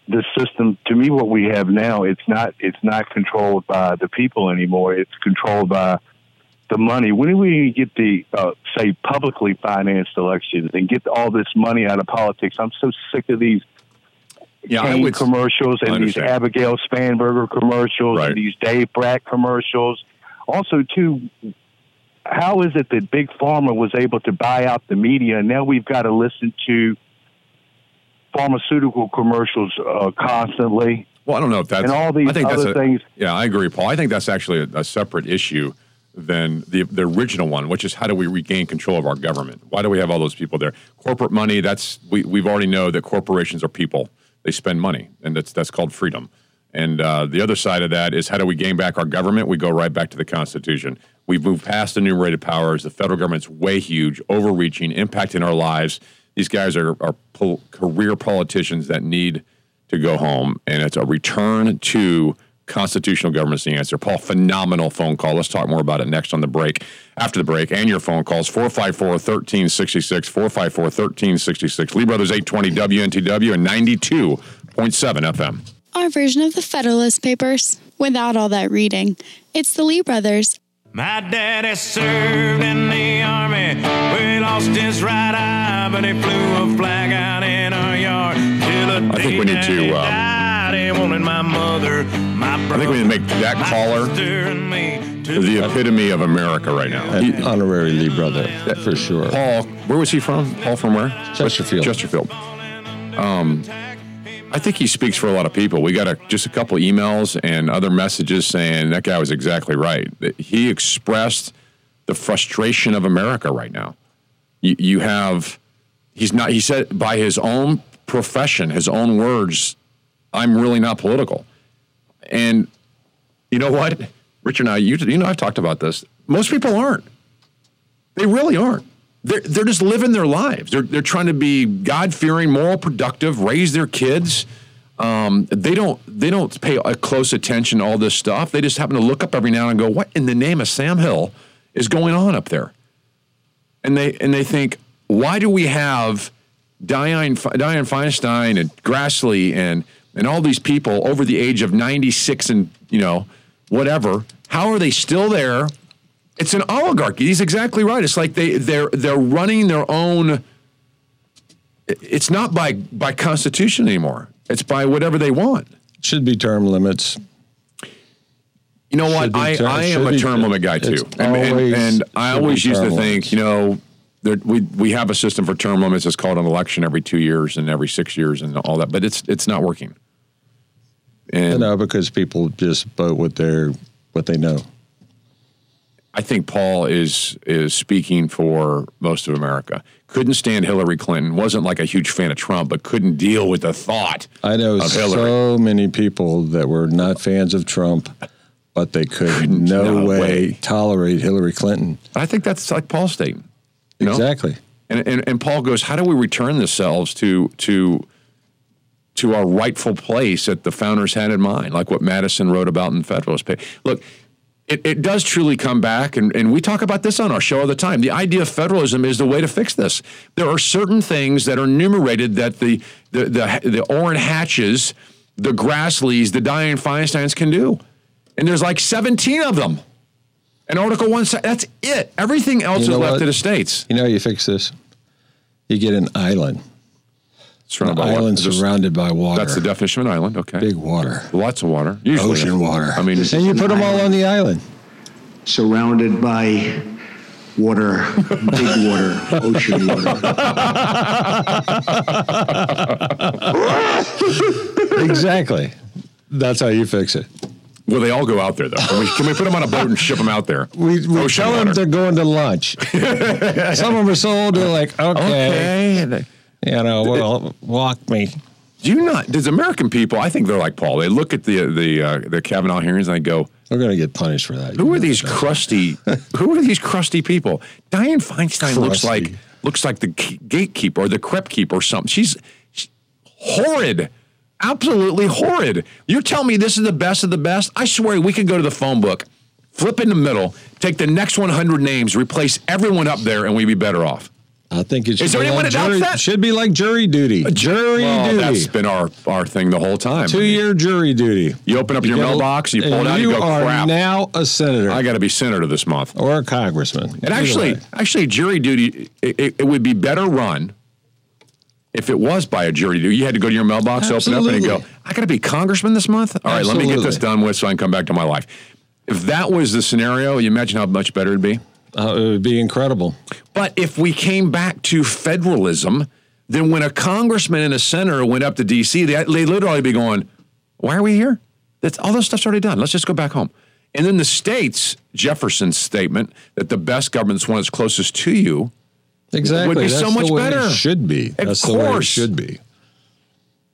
the 0.07 0.23
system. 0.37 0.77
To 0.87 0.95
me, 0.95 1.09
what 1.09 1.29
we 1.29 1.45
have 1.45 1.67
now, 1.67 2.03
it's 2.03 2.21
not. 2.27 2.55
It's 2.59 2.77
not 2.81 3.09
controlled 3.09 3.67
by 3.67 3.95
the 3.95 4.07
people 4.09 4.49
anymore. 4.49 4.93
It's 4.93 5.13
controlled 5.21 5.69
by 5.69 5.99
the 6.69 6.77
money. 6.77 7.11
When 7.11 7.29
do 7.29 7.37
we 7.37 7.49
going 7.49 7.73
to 7.73 7.79
get 7.79 7.95
the 7.95 8.25
uh, 8.33 8.51
say 8.77 8.93
publicly 9.03 9.57
financed 9.61 10.11
elections 10.17 10.71
and 10.73 10.89
get 10.89 11.07
all 11.07 11.31
this 11.31 11.47
money 11.55 11.85
out 11.85 11.99
of 11.99 12.07
politics? 12.07 12.57
I'm 12.59 12.71
so 12.79 12.91
sick 13.13 13.29
of 13.29 13.39
these 13.39 13.61
Yeah, 14.69 14.83
Kaine 14.83 15.01
would- 15.03 15.13
commercials 15.13 15.79
and 15.81 16.03
these. 16.03 16.17
Abigail 16.17 16.77
Spanberger 16.91 17.49
commercials 17.49 18.19
and 18.21 18.35
these 18.35 18.53
Dave 18.61 18.91
Brat 18.93 19.25
commercials. 19.25 20.03
Also, 20.47 20.83
too, 20.95 21.29
how 22.25 22.61
is 22.61 22.71
it 22.75 22.89
that 22.89 23.11
Big 23.11 23.29
Pharma 23.39 23.75
was 23.75 23.91
able 23.95 24.19
to 24.21 24.31
buy 24.31 24.65
out 24.65 24.83
the 24.87 24.95
media 24.95 25.39
and 25.39 25.47
now 25.47 25.63
we've 25.63 25.85
got 25.85 26.03
to 26.03 26.11
listen 26.13 26.53
to 26.67 26.95
pharmaceutical 28.33 29.09
commercials 29.09 29.73
uh, 29.85 30.11
constantly? 30.17 31.07
Well, 31.25 31.37
I 31.37 31.39
don't 31.41 31.49
know 31.49 31.59
if 31.59 31.67
that's 31.67 31.83
And 31.83 31.91
all 31.91 32.13
these 32.13 32.29
I 32.29 32.33
think 32.33 32.47
other 32.47 32.63
that's 32.63 32.75
a, 32.77 32.79
things. 32.79 33.01
Yeah, 33.15 33.33
I 33.33 33.45
agree, 33.45 33.69
Paul. 33.69 33.87
I 33.87 33.95
think 33.95 34.09
that's 34.09 34.29
actually 34.29 34.59
a, 34.59 34.79
a 34.79 34.83
separate 34.83 35.27
issue 35.27 35.73
than 36.15 36.63
the 36.67 36.83
the 36.83 37.03
original 37.03 37.47
one, 37.47 37.69
which 37.69 37.83
is 37.83 37.93
how 37.93 38.07
do 38.07 38.15
we 38.15 38.25
regain 38.27 38.65
control 38.65 38.97
of 38.97 39.05
our 39.05 39.15
government? 39.15 39.61
Why 39.69 39.81
do 39.81 39.89
we 39.89 39.99
have 39.99 40.09
all 40.09 40.19
those 40.19 40.33
people 40.33 40.57
there? 40.57 40.73
Corporate 40.97 41.31
money. 41.31 41.61
That's 41.61 41.99
we 42.09 42.23
we've 42.23 42.47
already 42.47 42.65
know 42.67 42.89
that 42.91 43.03
corporations 43.03 43.63
are 43.63 43.67
people. 43.67 44.09
They 44.47 44.51
spend 44.53 44.79
money, 44.79 45.09
and 45.21 45.35
that's 45.35 45.51
that's 45.51 45.69
called 45.69 45.91
freedom. 45.91 46.29
And 46.73 47.01
uh, 47.01 47.25
the 47.25 47.41
other 47.41 47.57
side 47.57 47.81
of 47.81 47.89
that 47.89 48.13
is 48.13 48.29
how 48.29 48.37
do 48.37 48.45
we 48.45 48.55
gain 48.55 48.77
back 48.77 48.97
our 48.97 49.03
government? 49.03 49.49
We 49.49 49.57
go 49.57 49.69
right 49.69 49.91
back 49.91 50.09
to 50.11 50.17
the 50.17 50.23
Constitution. 50.23 50.97
We've 51.25 51.43
moved 51.43 51.65
past 51.65 51.97
enumerated 51.97 52.39
powers. 52.39 52.83
The 52.83 52.89
federal 52.89 53.19
government's 53.19 53.49
way 53.49 53.81
huge, 53.81 54.21
overreaching, 54.29 54.91
impacting 54.91 55.45
our 55.45 55.53
lives. 55.53 55.99
These 56.35 56.47
guys 56.47 56.77
are, 56.77 56.95
are 57.03 57.11
pol- 57.33 57.61
career 57.71 58.15
politicians 58.15 58.87
that 58.87 59.03
need 59.03 59.43
to 59.89 59.97
go 59.97 60.15
home, 60.15 60.61
and 60.65 60.81
it's 60.81 60.95
a 60.95 61.05
return 61.05 61.77
to 61.79 62.37
constitutional 62.67 63.31
government's 63.31 63.63
the 63.63 63.73
answer. 63.73 63.97
Paul, 63.97 64.17
phenomenal 64.17 64.89
phone 64.89 65.17
call. 65.17 65.35
Let's 65.35 65.47
talk 65.47 65.67
more 65.67 65.81
about 65.81 66.01
it 66.01 66.07
next 66.07 66.33
on 66.33 66.41
the 66.41 66.47
break. 66.47 66.83
After 67.17 67.39
the 67.39 67.43
break, 67.43 67.71
and 67.71 67.89
your 67.89 67.99
phone 67.99 68.23
calls 68.23 68.47
454 68.47 69.07
1366, 69.07 70.27
454 70.29 70.83
1366. 70.83 71.95
Lee 71.95 72.05
Brothers 72.05 72.31
820 72.31 72.71
WNTW 72.71 73.53
and 73.53 73.65
92.7 73.65 75.31
FM. 75.33 75.59
Our 75.95 76.09
version 76.09 76.43
of 76.43 76.53
the 76.53 76.61
Federalist 76.61 77.23
Papers, 77.23 77.79
without 77.97 78.35
all 78.35 78.49
that 78.49 78.69
reading. 78.69 79.17
It's 79.53 79.73
the 79.73 79.83
Lee 79.83 80.01
Brothers. 80.01 80.59
My 80.93 81.21
daddy 81.21 81.75
served 81.75 82.63
in 82.63 82.89
the 82.89 83.21
army. 83.23 83.75
We 83.75 84.39
lost 84.39 84.69
his 84.69 85.01
right 85.01 85.33
eye, 85.33 85.89
but 85.91 86.05
he 86.05 86.19
flew 86.21 86.73
a 86.73 86.77
flag 86.77 87.11
out 87.11 87.43
in 87.43 87.73
our 87.73 87.97
yard. 87.97 88.37
Till 88.37 89.11
I 89.11 89.21
think 89.21 89.39
we 89.39 89.45
need 89.45 89.63
to. 89.63 89.97
Um, 89.97 90.27
died. 92.69 92.79
He 92.79 92.87
wanted 92.87 92.87
my 92.87 92.87
mother, 92.87 92.87
my 92.87 92.87
I 92.87 92.87
think 92.87 92.89
we 92.89 92.97
need 92.97 93.03
to 93.03 93.19
make 93.19 93.27
that 93.41 93.55
caller 93.67 94.05
the 95.27 95.65
epitome 95.65 96.09
of 96.09 96.21
America 96.21 96.73
right 96.73 96.89
now. 96.89 97.03
An 97.13 97.43
honorary 97.43 97.91
Lee 97.91 98.09
brother, 98.15 98.47
for 98.83 98.95
sure. 98.95 99.29
Paul, 99.29 99.63
where 99.63 99.97
was 99.97 100.11
he 100.11 100.19
from? 100.19 100.53
Paul 100.55 100.75
from 100.75 100.93
where? 100.93 101.09
Chesterfield. 101.35 101.83
Chesterfield. 101.83 102.31
Um, 103.17 103.63
I 104.51 104.59
think 104.59 104.77
he 104.77 104.87
speaks 104.87 105.17
for 105.17 105.27
a 105.27 105.33
lot 105.33 105.45
of 105.45 105.53
people. 105.53 105.81
We 105.81 105.91
got 105.91 106.07
a, 106.07 106.15
just 106.29 106.45
a 106.45 106.49
couple 106.49 106.77
emails 106.77 107.37
and 107.43 107.69
other 107.69 107.89
messages 107.89 108.45
saying 108.47 108.91
that 108.91 109.03
guy 109.03 109.17
was 109.17 109.31
exactly 109.31 109.75
right. 109.75 110.07
He 110.37 110.69
expressed 110.69 111.53
the 112.05 112.15
frustration 112.15 112.93
of 112.93 113.03
America 113.03 113.51
right 113.51 113.71
now. 113.71 113.95
You, 114.61 114.75
you 114.79 114.99
have, 114.99 115.59
he's 116.13 116.31
not, 116.31 116.51
he 116.51 116.61
said 116.61 116.97
by 116.97 117.17
his 117.17 117.37
own 117.37 117.83
profession, 118.05 118.69
his 118.69 118.87
own 118.87 119.17
words, 119.17 119.75
I'm 120.31 120.57
really 120.57 120.79
not 120.79 120.97
political. 120.97 121.45
And 122.31 122.67
you 123.51 123.59
know 123.59 123.71
what? 123.71 123.99
Richard 124.43 124.63
and 124.63 124.69
I, 124.73 124.77
you, 124.77 124.95
you 124.95 125.17
know, 125.17 125.25
I've 125.25 125.37
talked 125.37 125.57
about 125.57 125.79
this. 125.79 126.05
Most 126.27 126.49
people 126.49 126.75
aren't. 126.75 127.03
They 128.15 128.25
really 128.25 128.57
aren't. 128.57 128.85
They're, 129.23 129.41
they're 129.41 129.65
just 129.65 129.81
living 129.81 130.11
their 130.11 130.25
lives. 130.25 130.71
They're, 130.71 130.81
they're 130.81 131.01
trying 131.01 131.25
to 131.27 131.33
be 131.33 131.65
God 131.65 132.13
fearing, 132.13 132.49
moral, 132.49 132.77
productive, 132.77 133.41
raise 133.41 133.73
their 133.73 133.87
kids. 133.87 134.45
Um, 134.99 135.47
they 135.51 135.75
don't 135.75 136.01
they 136.07 136.31
don't 136.31 136.59
pay 136.59 136.79
close 137.01 137.31
attention 137.31 137.79
to 137.79 137.85
all 137.85 137.97
this 137.99 138.15
stuff. 138.15 138.51
They 138.51 138.61
just 138.61 138.79
happen 138.79 138.95
to 138.95 139.01
look 139.01 139.23
up 139.23 139.35
every 139.35 139.51
now 139.51 139.69
and 139.69 139.77
go, 139.77 139.87
"What 139.87 140.09
in 140.15 140.25
the 140.25 140.33
name 140.33 140.59
of 140.59 140.67
Sam 140.67 140.97
Hill 140.97 141.31
is 141.75 141.87
going 141.87 142.15
on 142.15 142.33
up 142.33 142.49
there?" 142.49 142.73
And 143.83 143.95
they 143.95 144.13
and 144.13 144.33
they 144.33 144.43
think, 144.43 144.77
"Why 145.05 145.37
do 145.37 145.51
we 145.51 145.67
have 145.67 146.31
Diane 146.83 147.35
Diane 147.35 147.85
Feinstein 147.85 148.59
and 148.59 148.75
Grassley 148.77 149.53
and 149.53 149.83
and 150.17 150.27
all 150.27 150.41
these 150.41 150.59
people 150.59 151.07
over 151.07 151.23
the 151.23 151.37
age 151.37 151.61
of 151.61 151.73
96 151.73 152.49
and 152.49 152.69
you 152.89 152.99
know 152.99 153.25
whatever? 153.69 154.25
How 154.49 154.69
are 154.71 154.79
they 154.79 154.91
still 154.91 155.29
there?" 155.29 155.67
It's 156.39 156.53
an 156.53 156.61
oligarchy. 156.69 157.25
He's 157.25 157.41
exactly 157.41 157.83
right. 157.83 158.03
It's 158.03 158.15
like 158.17 158.33
they 158.35 158.57
they're 158.57 158.89
they're 158.93 159.17
running 159.17 159.67
their 159.67 159.89
own. 159.89 160.43
It's 161.87 162.29
not 162.29 162.53
by 162.53 162.73
by 162.73 163.13
constitution 163.13 163.87
anymore. 163.87 164.29
It's 164.49 164.61
by 164.63 164.85
whatever 164.85 165.17
they 165.17 165.31
want. 165.31 165.67
Should 166.01 166.25
be 166.25 166.35
term 166.35 166.65
limits. 166.67 167.17
You 168.89 168.97
know 168.97 169.07
what? 169.09 169.33
Be 169.33 169.39
I, 169.39 169.55
term- 169.55 169.67
I 169.67 169.83
am 169.85 170.07
a 170.07 170.11
be- 170.11 170.19
term 170.19 170.41
limit 170.41 170.61
guy 170.61 170.79
too, 170.79 171.05
and, 171.19 171.35
and- 171.35 171.73
and 171.75 172.03
I 172.15 172.31
always 172.31 172.63
used 172.63 172.81
to 172.81 172.91
think, 172.91 173.31
you 173.31 173.37
know, 173.37 173.79
there, 174.23 174.37
we 174.45 174.61
we 174.61 174.91
have 174.91 175.09
a 175.09 175.15
system 175.15 175.45
for 175.45 175.55
term 175.55 175.81
limits. 175.81 176.05
It's 176.05 176.15
called 176.15 176.37
an 176.37 176.45
election 176.45 176.83
every 176.83 177.01
two 177.01 177.17
years 177.17 177.57
and 177.57 177.69
every 177.69 177.87
six 177.89 178.15
years 178.15 178.41
and 178.41 178.55
all 178.59 178.77
that, 178.77 178.91
but 178.91 179.03
it's 179.03 179.23
it's 179.27 179.47
not 179.47 179.61
working. 179.63 179.95
You 181.33 181.57
know, 181.57 181.75
because 181.77 182.09
people 182.09 182.49
just 182.49 182.85
vote 182.95 183.17
what 183.17 183.35
they're 183.35 183.71
what 184.13 184.25
they 184.25 184.37
know. 184.37 184.59
I 186.13 186.21
think 186.21 186.47
Paul 186.47 186.85
is 186.85 187.37
is 187.45 187.73
speaking 187.73 188.27
for 188.27 188.87
most 188.99 189.27
of 189.27 189.35
America. 189.35 189.83
Couldn't 190.07 190.33
stand 190.35 190.65
Hillary 190.65 190.97
Clinton. 190.97 191.35
wasn't 191.35 191.63
like 191.63 191.79
a 191.79 191.85
huge 191.85 192.09
fan 192.09 192.31
of 192.31 192.37
Trump, 192.37 192.69
but 192.69 192.81
couldn't 192.81 193.17
deal 193.17 193.47
with 193.49 193.61
the 193.61 193.73
thought 193.73 194.27
I 194.43 194.55
know 194.57 194.79
so 194.79 195.57
many 195.57 195.89
people 195.89 196.43
that 196.43 196.69
were 196.69 196.87
not 196.87 197.19
fans 197.19 197.53
of 197.53 197.65
Trump, 197.65 198.09
but 198.73 198.93
they 198.93 199.05
could 199.05 199.49
no, 199.49 199.83
no 199.99 200.05
way, 200.05 200.19
way. 200.19 200.57
tolerate 200.61 201.19
Hillary 201.19 201.51
Clinton. 201.51 201.97
I 202.15 202.25
think 202.25 202.43
that's 202.43 202.71
like 202.71 202.87
Paul's 202.87 203.11
statement. 203.11 203.45
you 203.99 204.05
know? 204.05 204.13
Exactly. 204.13 204.55
And, 204.89 205.05
and 205.07 205.27
and 205.27 205.41
Paul 205.41 205.61
goes, 205.61 205.83
how 205.83 205.97
do 205.97 206.03
we 206.03 206.15
return 206.15 206.59
ourselves 206.61 207.13
to 207.15 207.49
to 207.57 208.07
to 209.17 209.35
our 209.35 209.45
rightful 209.47 209.95
place 209.95 210.45
that 210.47 210.63
the 210.63 210.71
founders 210.71 211.13
had 211.13 211.31
in 211.31 211.41
mind, 211.41 211.73
like 211.73 211.89
what 211.91 212.01
Madison 212.01 212.51
wrote 212.51 212.67
about 212.67 212.93
in 212.93 213.03
Federalist 213.03 213.45
Papers? 213.45 213.65
Look, 213.83 214.01
it, 214.67 214.85
it 214.85 215.01
does 215.01 215.23
truly 215.23 215.55
come 215.55 215.79
back, 215.79 216.17
and, 216.17 216.35
and 216.35 216.51
we 216.51 216.59
talk 216.59 216.81
about 216.81 217.01
this 217.01 217.19
on 217.19 217.31
our 217.31 217.39
show 217.39 217.61
all 217.61 217.67
the 217.67 217.75
time. 217.75 218.01
The 218.01 218.11
idea 218.11 218.41
of 218.41 218.49
federalism 218.49 219.05
is 219.05 219.17
the 219.17 219.25
way 219.25 219.39
to 219.39 219.47
fix 219.47 219.73
this. 219.73 220.01
There 220.35 220.49
are 220.49 220.57
certain 220.57 221.01
things 221.01 221.45
that 221.45 221.57
are 221.57 221.63
enumerated 221.63 222.35
that 222.35 222.59
the 222.59 222.81
the 223.11 223.25
the, 223.25 223.59
the 223.69 223.83
Orrin 223.89 224.17
Hatches, 224.17 224.93
the 225.37 225.51
Grassleys, 225.51 226.33
the 226.33 226.41
Diane 226.41 226.77
Feinsteins 226.77 227.33
can 227.35 227.49
do, 227.49 227.79
and 228.37 228.45
there's 228.47 228.61
like 228.61 228.79
17 228.79 229.41
of 229.43 229.55
them. 229.55 229.79
And 230.69 230.77
Article 230.77 231.09
One, 231.09 231.23
that's 231.23 231.65
it. 231.81 232.11
Everything 232.17 232.61
else 232.61 232.79
You 232.79 232.83
is 232.83 232.89
know 232.89 232.97
left 232.99 233.11
what? 233.13 233.19
to 233.19 233.25
the 233.25 233.31
states. 233.33 233.85
You 233.89 233.95
know 233.95 234.01
how 234.03 234.09
you 234.09 234.19
fix 234.19 234.45
this? 234.45 234.73
You 235.69 235.77
get 235.79 235.93
an 235.93 236.09
island. 236.13 236.61
Surrounded 237.69 237.99
An 238.01 238.05
by 238.07 238.11
what? 238.13 238.17
island 238.21 238.37
Just- 238.37 238.59
surrounded 238.59 238.93
by 238.93 239.11
water. 239.11 239.41
That's 239.41 239.55
the 239.55 239.61
definition 239.61 240.01
of 240.01 240.07
an 240.07 240.13
island. 240.13 240.37
Okay. 240.37 240.59
Big 240.59 240.75
water. 240.75 241.21
Lots 241.33 241.63
of 241.63 241.69
water. 241.69 241.97
Usually 242.03 242.31
Ocean 242.31 242.59
water. 242.59 242.93
I 242.95 243.01
mean, 243.01 243.17
and 243.19 243.41
you 243.45 243.53
put 243.55 243.67
them 243.69 243.81
all 243.83 243.99
on 243.99 244.11
the 244.11 244.23
island. 244.25 244.61
surrounded 245.45 246.21
by 246.21 246.81
water, 247.57 248.05
big 248.51 248.87
water, 248.87 249.19
ocean 249.31 249.87
water. 249.87 250.13
exactly. 254.99 255.73
That's 256.31 256.59
how 256.59 256.67
you 256.67 256.85
fix 256.85 257.15
it. 257.15 257.25
Well, 257.87 258.01
they 258.01 258.11
all 258.11 258.25
go 258.25 258.39
out 258.41 258.57
there 258.57 258.67
though. 258.67 258.77
Can 258.77 258.99
we, 258.99 259.07
can 259.15 259.25
we 259.27 259.33
put 259.33 259.45
them 259.45 259.55
on 259.55 259.63
a 259.63 259.67
boat 259.67 259.87
and 259.87 259.97
ship 259.97 260.17
them 260.17 260.27
out 260.27 260.45
there? 260.45 260.67
We, 260.75 261.07
we 261.07 261.19
Ocean 261.21 261.43
tell 261.45 261.53
them 261.65 261.73
they're 261.73 261.85
going 261.85 262.15
to 262.15 262.25
lunch. 262.25 262.75
Some 262.91 263.01
of 263.01 264.05
them 264.05 264.09
are 264.09 264.15
so 264.15 264.29
old, 264.29 264.55
they're 264.55 264.67
like, 264.69 264.99
okay. 264.99 266.03
Okay. 266.03 266.25
You 266.65 266.83
know, 266.83 267.03
well, 267.03 267.55
walk 267.61 268.09
me. 268.09 268.29
Do 268.81 268.91
you 268.91 269.01
not? 269.01 269.27
Does 269.27 269.47
American 269.47 269.89
people? 269.89 270.19
I 270.19 270.29
think 270.29 270.47
they're 270.47 270.57
like 270.57 270.75
Paul. 270.75 270.97
They 270.97 271.09
look 271.09 271.33
at 271.33 271.43
the 271.43 271.65
the 271.65 272.01
uh, 272.01 272.19
the 272.19 272.41
Kavanaugh 272.41 272.79
hearings 272.79 273.07
and 273.07 273.15
they 273.15 273.19
go, 273.19 273.47
We're 273.69 273.77
going 273.77 273.89
to 273.89 273.95
get 273.95 274.13
punished 274.13 274.45
for 274.45 274.55
that. 274.55 274.75
"Who 274.75 274.93
are 274.93 274.99
these 274.99 275.21
crusty? 275.21 275.97
who 276.37 276.57
are 276.57 276.61
these 276.61 276.79
crusty 276.79 277.21
people?" 277.21 277.61
Diane 277.89 278.19
Feinstein 278.19 278.77
looks 278.77 279.03
like 279.03 279.33
looks 279.63 279.83
like 279.83 279.99
the 279.99 280.07
gatekeeper 280.07 281.01
or 281.01 281.09
the 281.09 281.19
crepe 281.19 281.49
keeper 281.49 281.77
or 281.77 281.81
something. 281.81 282.07
She's, 282.07 282.37
she's 282.71 282.89
horrid. 283.25 284.09
Absolutely 284.61 285.27
horrid. 285.27 285.85
You're 286.07 286.21
telling 286.21 286.47
me 286.47 286.57
this 286.57 286.77
is 286.77 286.83
the 286.83 286.93
best 286.93 287.23
of 287.23 287.29
the 287.29 287.37
best? 287.37 287.71
I 287.75 287.85
swear 287.85 288.19
we 288.19 288.33
could 288.33 288.47
go 288.47 288.57
to 288.57 288.63
the 288.63 288.71
phone 288.71 289.01
book, 289.01 289.25
flip 289.71 289.99
in 289.99 290.09
the 290.09 290.15
middle, 290.15 290.55
take 290.79 290.97
the 290.97 291.05
next 291.05 291.37
100 291.37 291.81
names, 291.81 292.15
replace 292.15 292.59
everyone 292.67 293.07
up 293.07 293.19
there, 293.19 293.45
and 293.45 293.55
we'd 293.55 293.65
be 293.65 293.75
better 293.75 294.03
off. 294.05 294.31
I 294.69 294.83
think 294.83 295.07
it 295.07 295.17
should 295.17 295.25
Is 295.25 295.31
there 295.31 295.41
be 295.41 295.47
anyone 295.47 295.63
like 295.63 295.71
jury, 295.71 295.99
that? 296.01 296.19
should 296.19 296.41
be 296.41 296.51
like 296.51 296.73
jury 296.73 297.07
duty. 297.07 297.43
Jury 297.51 298.03
Well, 298.03 298.25
duty. 298.31 298.37
that's 298.43 298.67
been 298.67 298.85
our, 298.85 299.09
our 299.25 299.45
thing 299.45 299.69
the 299.69 299.79
whole 299.79 299.97
time. 299.97 300.27
Two 300.27 300.43
year 300.43 300.73
jury 300.73 301.13
duty. 301.13 301.55
You 301.65 301.79
open 301.79 301.95
up 301.95 302.03
your 302.05 302.17
mailbox, 302.17 302.73
you 302.73 302.81
pull 302.81 302.93
it 302.95 303.07
out, 303.07 303.21
you, 303.21 303.31
you 303.31 303.37
go, 303.37 303.43
are 303.43 303.61
crap. 303.63 303.87
now 303.87 304.29
a 304.33 304.45
senator 304.45 304.91
I 304.91 305.03
got 305.03 305.13
to 305.13 305.19
be 305.21 305.29
senator 305.29 305.65
this 305.67 305.87
month. 305.87 306.19
or 306.19 306.37
a 306.39 306.43
congressman. 306.43 307.11
And 307.23 307.29
actually, 307.33 307.77
actually, 307.93 308.27
jury 308.27 308.59
duty 308.59 309.09
it, 309.21 309.39
it, 309.39 309.55
it 309.59 309.63
would 309.63 309.83
be 309.83 309.93
better 309.93 310.25
run 310.25 310.73
if 311.93 312.09
it 312.09 312.19
was 312.19 312.45
by 312.45 312.65
a 312.65 312.71
jury 312.71 312.99
duty. 312.99 313.15
You 313.15 313.23
had 313.25 313.35
to 313.35 313.39
go 313.39 313.47
to 313.47 313.53
your 313.55 313.63
mailbox, 313.63 314.11
open 314.11 314.33
up, 314.33 314.45
and 314.45 314.63
go, 314.63 314.83
"I 315.05 315.13
got 315.13 315.21
to 315.21 315.27
be 315.27 315.39
congressman 315.39 315.93
this 315.93 316.09
month." 316.09 316.35
All 316.43 316.51
right, 316.51 316.65
let 316.65 316.75
me 316.77 316.85
get 316.87 316.99
this 317.01 317.17
done 317.17 317.39
with, 317.41 317.55
so 317.55 317.67
I 317.67 317.71
can 317.71 317.77
come 317.77 317.91
back 317.91 318.05
to 318.07 318.13
my 318.13 318.23
life. 318.23 318.45
If 319.07 319.21
that 319.23 319.49
was 319.51 319.71
the 319.71 319.81
scenario, 319.81 320.37
you 320.37 320.47
imagine 320.47 320.77
how 320.77 320.85
much 320.85 321.13
better 321.13 321.29
it'd 321.29 321.41
be. 321.41 321.59
Uh, 321.97 322.15
it 322.15 322.19
would 322.29 322.41
be 322.43 322.59
incredible. 322.59 323.15
But 323.53 323.73
if 323.75 323.97
we 323.97 324.13
came 324.13 324.51
back 324.51 324.81
to 324.83 325.03
federalism, 325.03 326.07
then 326.47 326.69
when 326.71 326.83
a 326.83 326.89
congressman 326.89 327.61
and 327.61 327.73
a 327.73 327.79
senator 327.79 328.25
went 328.25 328.43
up 328.43 328.55
to 328.57 328.63
D.C., 328.63 329.05
they 329.05 329.23
they 329.23 329.45
literally 329.45 329.81
be 329.81 329.91
going, 329.91 330.29
"Why 330.77 330.95
are 330.95 331.03
we 331.03 331.15
here? 331.15 331.39
That's 331.81 331.97
all 331.99 332.13
this 332.13 332.25
stuff's 332.27 332.45
already 332.45 332.59
done. 332.59 332.79
Let's 332.79 332.91
just 332.91 333.07
go 333.07 333.13
back 333.13 333.31
home." 333.31 333.49
And 333.95 334.05
then 334.05 334.17
the 334.17 334.25
states, 334.25 334.95
Jefferson's 335.15 335.77
statement 335.77 336.33
that 336.55 336.69
the 336.69 336.77
best 336.77 337.11
government's 337.11 337.47
one 337.47 337.57
that's 337.57 337.69
closest 337.69 338.15
to 338.17 338.31
you. 338.31 338.71
Exactly. 339.33 339.67
Would 339.67 339.77
be 339.81 339.87
That's 339.87 339.99
so 339.99 340.11
much 340.11 340.33
better. 340.33 340.67
It 340.67 340.71
should 340.71 341.07
be. 341.07 341.29
Of 341.29 341.37
That's 341.37 341.61
the 341.63 341.73
way 341.73 341.83
it 341.83 341.87
course. 341.87 342.05
should 342.05 342.35
be. 342.35 342.59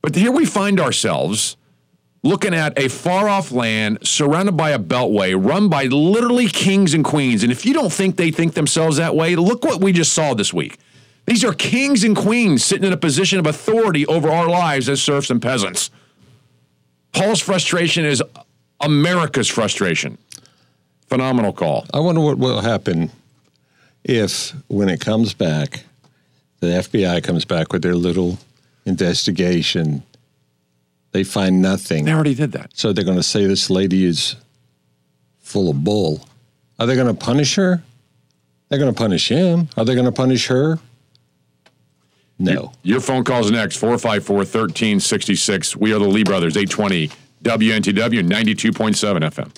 But 0.01 0.15
here 0.15 0.31
we 0.31 0.45
find 0.45 0.79
ourselves 0.79 1.57
looking 2.23 2.53
at 2.53 2.77
a 2.79 2.87
far 2.87 3.27
off 3.27 3.51
land 3.51 3.99
surrounded 4.01 4.55
by 4.55 4.71
a 4.71 4.79
beltway 4.79 5.35
run 5.37 5.67
by 5.67 5.83
literally 5.85 6.47
kings 6.47 6.93
and 6.93 7.03
queens. 7.03 7.43
And 7.43 7.51
if 7.51 7.65
you 7.65 7.73
don't 7.73 7.91
think 7.91 8.15
they 8.15 8.31
think 8.31 8.53
themselves 8.53 8.97
that 8.97 9.15
way, 9.15 9.35
look 9.35 9.63
what 9.63 9.81
we 9.81 9.91
just 9.91 10.13
saw 10.13 10.33
this 10.33 10.53
week. 10.53 10.79
These 11.25 11.43
are 11.43 11.53
kings 11.53 12.03
and 12.03 12.15
queens 12.15 12.63
sitting 12.63 12.85
in 12.85 12.93
a 12.93 12.97
position 12.97 13.39
of 13.39 13.45
authority 13.45 14.05
over 14.07 14.29
our 14.29 14.49
lives 14.49 14.89
as 14.89 15.01
serfs 15.01 15.29
and 15.29 15.41
peasants. 15.41 15.89
Paul's 17.11 17.39
frustration 17.39 18.05
is 18.05 18.23
America's 18.79 19.47
frustration. 19.47 20.17
Phenomenal 21.07 21.53
call. 21.53 21.85
I 21.93 21.99
wonder 21.99 22.21
what 22.21 22.37
will 22.37 22.61
happen 22.61 23.11
if, 24.03 24.53
when 24.67 24.89
it 24.89 24.99
comes 24.99 25.33
back, 25.33 25.83
the 26.59 26.67
FBI 26.67 27.23
comes 27.23 27.45
back 27.45 27.71
with 27.71 27.83
their 27.83 27.95
little 27.95 28.39
investigation. 28.85 30.03
They 31.13 31.23
find 31.23 31.61
nothing. 31.61 32.05
They 32.05 32.11
already 32.11 32.33
did 32.33 32.53
that. 32.53 32.71
So 32.73 32.91
they're 32.91 33.05
going 33.05 33.17
to 33.17 33.23
say 33.23 33.45
this 33.45 33.69
lady 33.69 34.03
is 34.03 34.35
full 35.39 35.69
of 35.69 35.83
bull. 35.83 36.27
Are 36.79 36.87
they 36.87 36.95
going 36.95 37.07
to 37.07 37.13
punish 37.13 37.55
her? 37.55 37.83
They're 38.67 38.79
going 38.79 38.93
to 38.93 38.97
punish 38.97 39.29
him. 39.29 39.69
Are 39.77 39.85
they 39.85 39.93
going 39.93 40.05
to 40.05 40.11
punish 40.11 40.47
her? 40.47 40.79
No. 42.39 42.73
Your 42.81 42.99
phone 42.99 43.23
calls 43.23 43.51
next 43.51 43.77
454 43.77 44.37
1366. 44.37 45.77
We 45.77 45.93
are 45.93 45.99
the 45.99 46.07
Lee 46.07 46.23
Brothers, 46.23 46.57
820 46.57 47.09
WNTW 47.43 48.27
92.7 48.27 49.21
FM. 49.21 49.51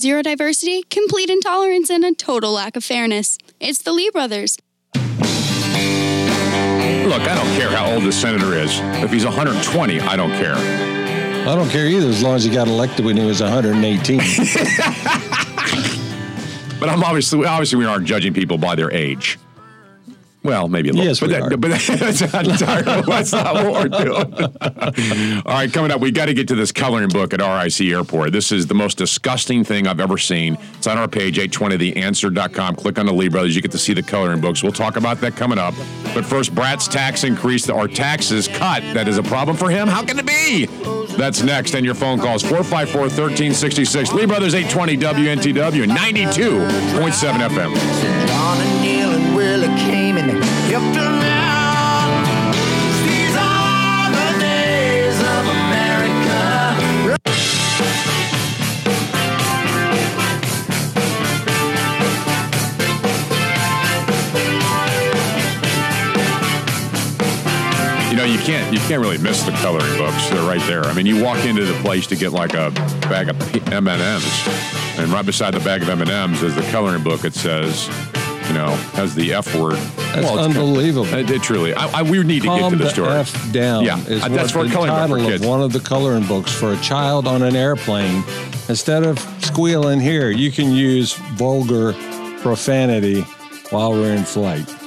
Zero 0.00 0.22
diversity, 0.22 0.84
complete 0.84 1.28
intolerance, 1.28 1.90
and 1.90 2.04
a 2.04 2.14
total 2.14 2.52
lack 2.52 2.76
of 2.76 2.84
fairness. 2.84 3.36
It's 3.58 3.82
the 3.82 3.92
Lee 3.92 4.10
Brothers. 4.10 4.56
Look, 4.94 5.02
I 7.22 7.34
don't 7.34 7.58
care 7.58 7.70
how 7.70 7.92
old 7.92 8.04
the 8.04 8.12
senator 8.12 8.54
is. 8.54 8.78
If 9.02 9.10
he's 9.10 9.24
120, 9.24 10.00
I 10.00 10.16
don't 10.16 10.30
care. 10.30 10.99
I 11.48 11.54
don't 11.54 11.70
care 11.70 11.86
either 11.86 12.08
as 12.08 12.22
long 12.22 12.36
as 12.36 12.44
he 12.44 12.50
got 12.50 12.68
elected 12.68 13.04
when 13.04 13.16
he 13.16 13.24
was 13.24 13.40
118. 13.40 14.20
But 16.80 16.88
I'm 16.88 17.04
obviously 17.04 17.46
obviously 17.46 17.78
we 17.78 17.84
aren't 17.84 18.06
judging 18.06 18.32
people 18.32 18.56
by 18.56 18.74
their 18.74 18.90
age. 18.90 19.38
Well, 20.42 20.68
maybe 20.68 20.88
a 20.88 20.92
little. 20.92 21.06
Yes, 21.06 21.20
but 21.20 21.28
we 21.28 21.34
that, 21.34 21.42
are. 21.52 21.56
But 21.56 21.68
that's 21.70 22.32
not, 22.32 22.46
entirely- 22.48 23.02
that's 23.02 23.32
not 23.32 23.54
what 23.54 23.72
we're 23.72 24.04
doing. 24.04 25.42
All 25.46 25.52
right, 25.52 25.70
coming 25.70 25.90
up, 25.90 26.00
we 26.00 26.10
got 26.10 26.26
to 26.26 26.34
get 26.34 26.48
to 26.48 26.54
this 26.54 26.72
coloring 26.72 27.08
book 27.10 27.34
at 27.34 27.40
RIC 27.40 27.80
Airport. 27.88 28.32
This 28.32 28.50
is 28.50 28.66
the 28.66 28.74
most 28.74 28.96
disgusting 28.96 29.64
thing 29.64 29.86
I've 29.86 30.00
ever 30.00 30.16
seen. 30.16 30.56
It's 30.78 30.86
on 30.86 30.96
our 30.96 31.08
page, 31.08 31.36
820theanswer.com. 31.38 32.76
Click 32.76 32.98
on 32.98 33.04
the 33.06 33.12
Lee 33.12 33.28
Brothers. 33.28 33.54
You 33.54 33.60
get 33.60 33.72
to 33.72 33.78
see 33.78 33.92
the 33.92 34.02
coloring 34.02 34.40
books. 34.40 34.62
We'll 34.62 34.72
talk 34.72 34.96
about 34.96 35.18
that 35.20 35.36
coming 35.36 35.58
up. 35.58 35.74
But 36.14 36.24
first, 36.24 36.54
Brat's 36.54 36.88
tax 36.88 37.24
increase 37.24 37.68
or 37.68 37.86
taxes 37.86 38.48
cut. 38.48 38.82
That 38.94 39.08
is 39.08 39.18
a 39.18 39.22
problem 39.22 39.56
for 39.58 39.68
him. 39.68 39.88
How 39.88 40.02
can 40.04 40.18
it 40.18 40.26
be? 40.26 40.66
That's 41.16 41.42
next. 41.42 41.74
And 41.74 41.84
your 41.84 41.94
phone 41.94 42.18
calls 42.18 42.42
454 42.42 43.02
1366. 43.02 44.12
Lee 44.14 44.24
Brothers 44.24 44.54
820 44.54 44.96
WNTW 44.96 45.86
92.7 45.86 47.48
FM. 47.48 49.19
Can't 68.50 68.72
you 68.72 68.80
can't 68.80 69.00
really 69.00 69.18
miss 69.18 69.44
the 69.44 69.52
coloring 69.52 69.96
books. 69.96 70.28
They're 70.28 70.42
right 70.42 70.60
there. 70.66 70.84
I 70.84 70.92
mean, 70.92 71.06
you 71.06 71.22
walk 71.22 71.44
into 71.44 71.64
the 71.64 71.78
place 71.82 72.06
to 72.08 72.16
get 72.16 72.32
like 72.32 72.54
a 72.54 72.70
bag 73.02 73.28
of 73.28 73.40
M 73.72 73.86
and 73.86 74.02
M's, 74.02 74.48
and 74.98 75.08
right 75.08 75.24
beside 75.24 75.54
the 75.54 75.60
bag 75.60 75.82
of 75.82 75.88
M 75.88 76.00
and 76.00 76.10
M's 76.10 76.42
is 76.42 76.56
the 76.56 76.62
coloring 76.72 77.04
book. 77.04 77.24
It 77.24 77.34
says, 77.34 77.86
you 78.48 78.54
know, 78.54 78.70
has 78.94 79.14
the 79.14 79.34
F 79.34 79.54
word. 79.54 79.74
That's 79.74 80.18
it's- 80.18 80.38
unbelievable. 80.38 81.06
It, 81.14 81.30
it 81.30 81.42
truly. 81.42 81.74
I, 81.74 82.00
I, 82.00 82.02
we 82.02 82.20
need 82.24 82.42
to 82.42 82.48
get 82.48 82.70
to 82.70 82.76
the, 82.76 82.84
the 82.84 82.90
story. 82.90 83.10
F 83.10 83.52
down. 83.52 83.84
Yeah, 83.84 84.00
is 84.06 84.24
uh, 84.24 84.28
that's 84.28 84.52
what 84.52 84.64
for 84.64 84.68
the 84.68 84.74
coloring 84.74 84.90
book 84.90 85.08
title 85.08 85.28
for 85.28 85.34
of 85.44 85.44
one 85.48 85.62
of 85.62 85.72
the 85.72 85.80
coloring 85.80 86.26
books 86.26 86.52
for 86.52 86.72
a 86.72 86.80
child 86.80 87.28
on 87.28 87.42
an 87.42 87.54
airplane. 87.54 88.24
Instead 88.68 89.04
of 89.04 89.20
squealing 89.44 90.00
here, 90.00 90.30
you 90.30 90.50
can 90.50 90.72
use 90.72 91.14
vulgar 91.34 91.92
profanity 92.40 93.20
while 93.70 93.92
we're 93.92 94.12
in 94.12 94.24
flight. 94.24 94.79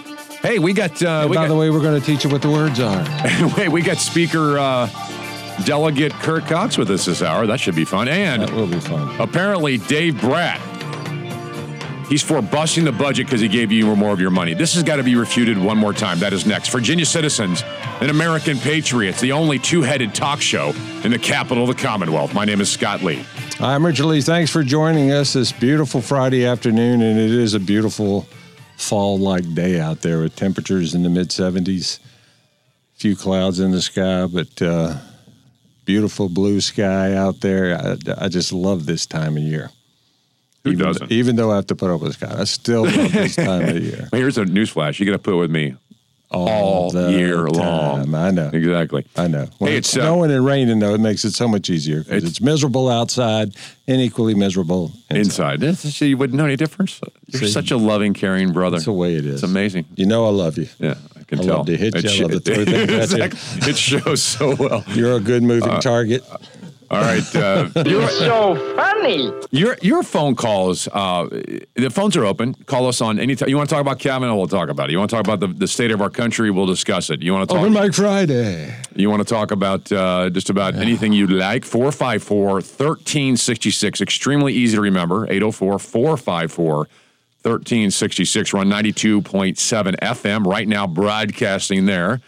Hey, 0.43 0.59
we 0.59 0.73
got. 0.73 1.01
Uh, 1.01 1.25
we 1.29 1.37
by 1.37 1.43
got 1.43 1.47
the 1.47 1.55
way, 1.55 1.69
we're 1.69 1.81
going 1.81 1.97
to 1.99 2.05
teach 2.05 2.25
you 2.25 2.29
what 2.29 2.41
the 2.41 2.49
words 2.51 2.77
are. 2.81 3.01
wait, 3.57 3.69
we 3.69 3.81
got 3.81 3.95
Speaker 3.95 4.59
uh, 4.59 4.89
Delegate 5.63 6.11
Kirk 6.11 6.45
Cox 6.47 6.77
with 6.77 6.89
us 6.89 7.05
this 7.05 7.21
hour. 7.21 7.47
That 7.47 7.61
should 7.61 7.75
be 7.75 7.85
fun. 7.85 8.09
And 8.09 8.41
That 8.41 8.51
will 8.51 8.67
be 8.67 8.81
fun. 8.81 9.19
apparently 9.21 9.77
Dave 9.77 10.19
Brat. 10.19 10.59
He's 12.09 12.21
for 12.21 12.41
busting 12.41 12.83
the 12.83 12.91
budget 12.91 13.25
because 13.25 13.39
he 13.39 13.47
gave 13.47 13.71
you 13.71 13.95
more 13.95 14.11
of 14.11 14.19
your 14.19 14.31
money. 14.31 14.53
This 14.53 14.73
has 14.73 14.83
got 14.83 14.97
to 14.97 15.03
be 15.03 15.15
refuted 15.15 15.57
one 15.57 15.77
more 15.77 15.93
time. 15.93 16.19
That 16.19 16.33
is 16.33 16.45
next. 16.45 16.69
Virginia 16.69 17.05
Citizens 17.05 17.63
and 18.01 18.11
American 18.11 18.57
Patriots, 18.57 19.21
the 19.21 19.31
only 19.31 19.57
two 19.57 19.81
headed 19.81 20.13
talk 20.13 20.41
show 20.41 20.73
in 21.05 21.11
the 21.11 21.17
capital 21.17 21.63
of 21.69 21.75
the 21.75 21.81
Commonwealth. 21.81 22.33
My 22.33 22.43
name 22.43 22.59
is 22.59 22.69
Scott 22.69 23.01
Lee. 23.01 23.25
I'm 23.61 23.85
Richard 23.85 24.07
Lee. 24.07 24.21
Thanks 24.21 24.51
for 24.51 24.61
joining 24.61 25.11
us 25.13 25.33
this 25.33 25.53
beautiful 25.53 26.01
Friday 26.01 26.45
afternoon, 26.45 27.01
and 27.01 27.17
it 27.17 27.31
is 27.31 27.53
a 27.53 27.59
beautiful 27.59 28.27
fall-like 28.84 29.53
day 29.53 29.79
out 29.79 30.01
there 30.01 30.19
with 30.19 30.36
temperatures 30.36 30.93
in 30.93 31.03
the 31.03 31.09
mid 31.09 31.29
70s. 31.29 31.99
Few 32.95 33.15
clouds 33.15 33.59
in 33.59 33.71
the 33.71 33.81
sky, 33.81 34.27
but 34.27 34.61
uh, 34.61 34.97
beautiful 35.86 36.29
blue 36.29 36.61
sky 36.61 37.13
out 37.13 37.41
there. 37.41 37.75
I, 37.75 38.25
I 38.25 38.27
just 38.29 38.53
love 38.53 38.86
this 38.86 39.05
time 39.05 39.38
of 39.38 39.43
year. 39.43 39.71
Who 40.63 40.71
even, 40.71 40.86
doesn't? 40.86 41.11
Even 41.11 41.36
though 41.36 41.51
I 41.51 41.55
have 41.57 41.67
to 41.67 41.75
put 41.75 41.91
up 41.91 42.01
with 42.01 42.13
Scott, 42.13 42.39
I 42.39 42.45
still 42.45 42.84
love 42.84 43.11
this 43.11 43.36
time 43.36 43.67
of 43.67 43.77
year. 43.84 44.07
Well, 44.11 44.21
here's 44.21 44.38
a 44.38 44.45
newsflash. 44.45 44.99
You 44.99 45.05
got 45.05 45.13
to 45.13 45.19
put 45.19 45.34
up 45.34 45.39
with 45.39 45.51
me 45.51 45.75
all 46.34 46.91
the 46.91 47.11
year 47.11 47.47
long. 47.47 48.13
I 48.15 48.31
know. 48.31 48.49
Exactly. 48.53 49.05
I 49.15 49.27
know. 49.27 49.47
When 49.59 49.71
Hey, 49.71 49.77
it's 49.77 49.95
uh, 49.95 50.01
snowing 50.01 50.31
and 50.31 50.45
raining, 50.45 50.79
though, 50.79 50.93
it 50.93 50.99
makes 51.01 51.23
it 51.25 51.31
so 51.34 51.47
much 51.47 51.69
easier 51.69 51.99
It's- 52.01 52.23
it's, 52.23 52.41
miserable 52.41 52.89
outside 52.89 53.55
and 53.88 54.01
equally 54.01 54.34
miserable 54.34 54.91
inside. 55.09 55.17
Inside. 55.17 55.59
That's- 55.61 56.01
You 56.01 56.17
wouldn't 56.17 56.38
know 56.38 56.45
any 56.45 56.55
difference. 56.55 56.99
You're 57.27 57.41
See? 57.43 57.47
such 57.47 57.71
a 57.71 57.77
loving, 57.77 58.13
caring 58.13 58.51
brother. 58.51 58.77
That's 58.77 58.86
the 58.86 58.91
way 58.93 59.15
it 59.15 59.25
is. 59.25 59.36
It's 59.36 59.43
amazing. 59.43 59.86
You 59.95 60.05
know 60.05 60.25
I 60.25 60.29
love 60.29 60.57
you. 60.57 60.67
Yeah, 60.79 60.95
I 61.19 61.23
can 61.23 61.39
I 61.39 61.43
tell. 61.43 61.57
love 61.57 61.65
to 61.67 61.77
hit 61.77 62.03
you, 62.03 62.09
I 62.09 62.27
love 62.27 62.31
to 62.31 62.39
throw 62.39 62.65
things 62.65 62.89
at 62.89 62.89
you. 62.89 63.23
Exactly. 63.23 63.69
It 63.71 63.77
shows 63.77 64.21
so 64.23 64.55
well. 64.55 64.84
You're 64.89 65.13
a 65.17 65.19
good 65.19 65.43
moving 65.43 65.79
target. 65.79 66.23
All 66.93 67.01
right. 67.01 67.35
Uh, 67.35 67.69
your, 67.85 68.07
So 68.09 68.55
funny. 68.75 69.31
your 69.51 69.77
your 69.81 70.03
phone 70.03 70.35
calls. 70.35 70.87
Uh, 70.87 71.27
the 71.75 71.89
phones 71.89 72.15
are 72.15 72.25
open. 72.25 72.53
Call 72.53 72.87
us 72.87 73.01
on 73.01 73.19
any 73.19 73.35
time. 73.35 73.49
You 73.49 73.57
want 73.57 73.67
to 73.69 73.73
talk 73.73 73.81
about 73.81 73.99
Kavanaugh? 73.99 74.35
We'll 74.35 74.47
talk 74.47 74.69
about 74.69 74.89
it. 74.89 74.93
You 74.93 74.99
want 74.99 75.09
to 75.09 75.15
talk 75.15 75.25
about 75.25 75.39
the, 75.39 75.47
the 75.47 75.67
state 75.67 75.91
of 75.91 76.01
our 76.01 76.09
country? 76.09 76.51
We'll 76.51 76.65
discuss 76.67 77.09
it. 77.09 77.21
You 77.21 77.33
want 77.33 77.49
to 77.49 77.53
talk? 77.55 77.61
Open 77.61 77.73
Mike 77.73 77.93
Friday. 77.93 78.75
You 78.95 79.09
want 79.09 79.21
to 79.27 79.33
talk 79.33 79.51
about 79.51 79.91
uh, 79.91 80.29
just 80.29 80.49
about 80.49 80.75
anything 80.75 81.13
you'd 81.13 81.31
like? 81.31 81.65
454 81.65 82.45
1366. 82.53 84.01
Extremely 84.01 84.53
easy 84.53 84.75
to 84.75 84.81
remember. 84.81 85.25
804 85.25 85.79
454 85.79 86.75
1366. 87.41 88.53
We're 88.53 88.59
on 88.61 88.67
92.7 88.69 89.99
FM 89.99 90.45
right 90.45 90.67
now, 90.67 90.87
broadcasting 90.87 91.85
there. 91.85 92.21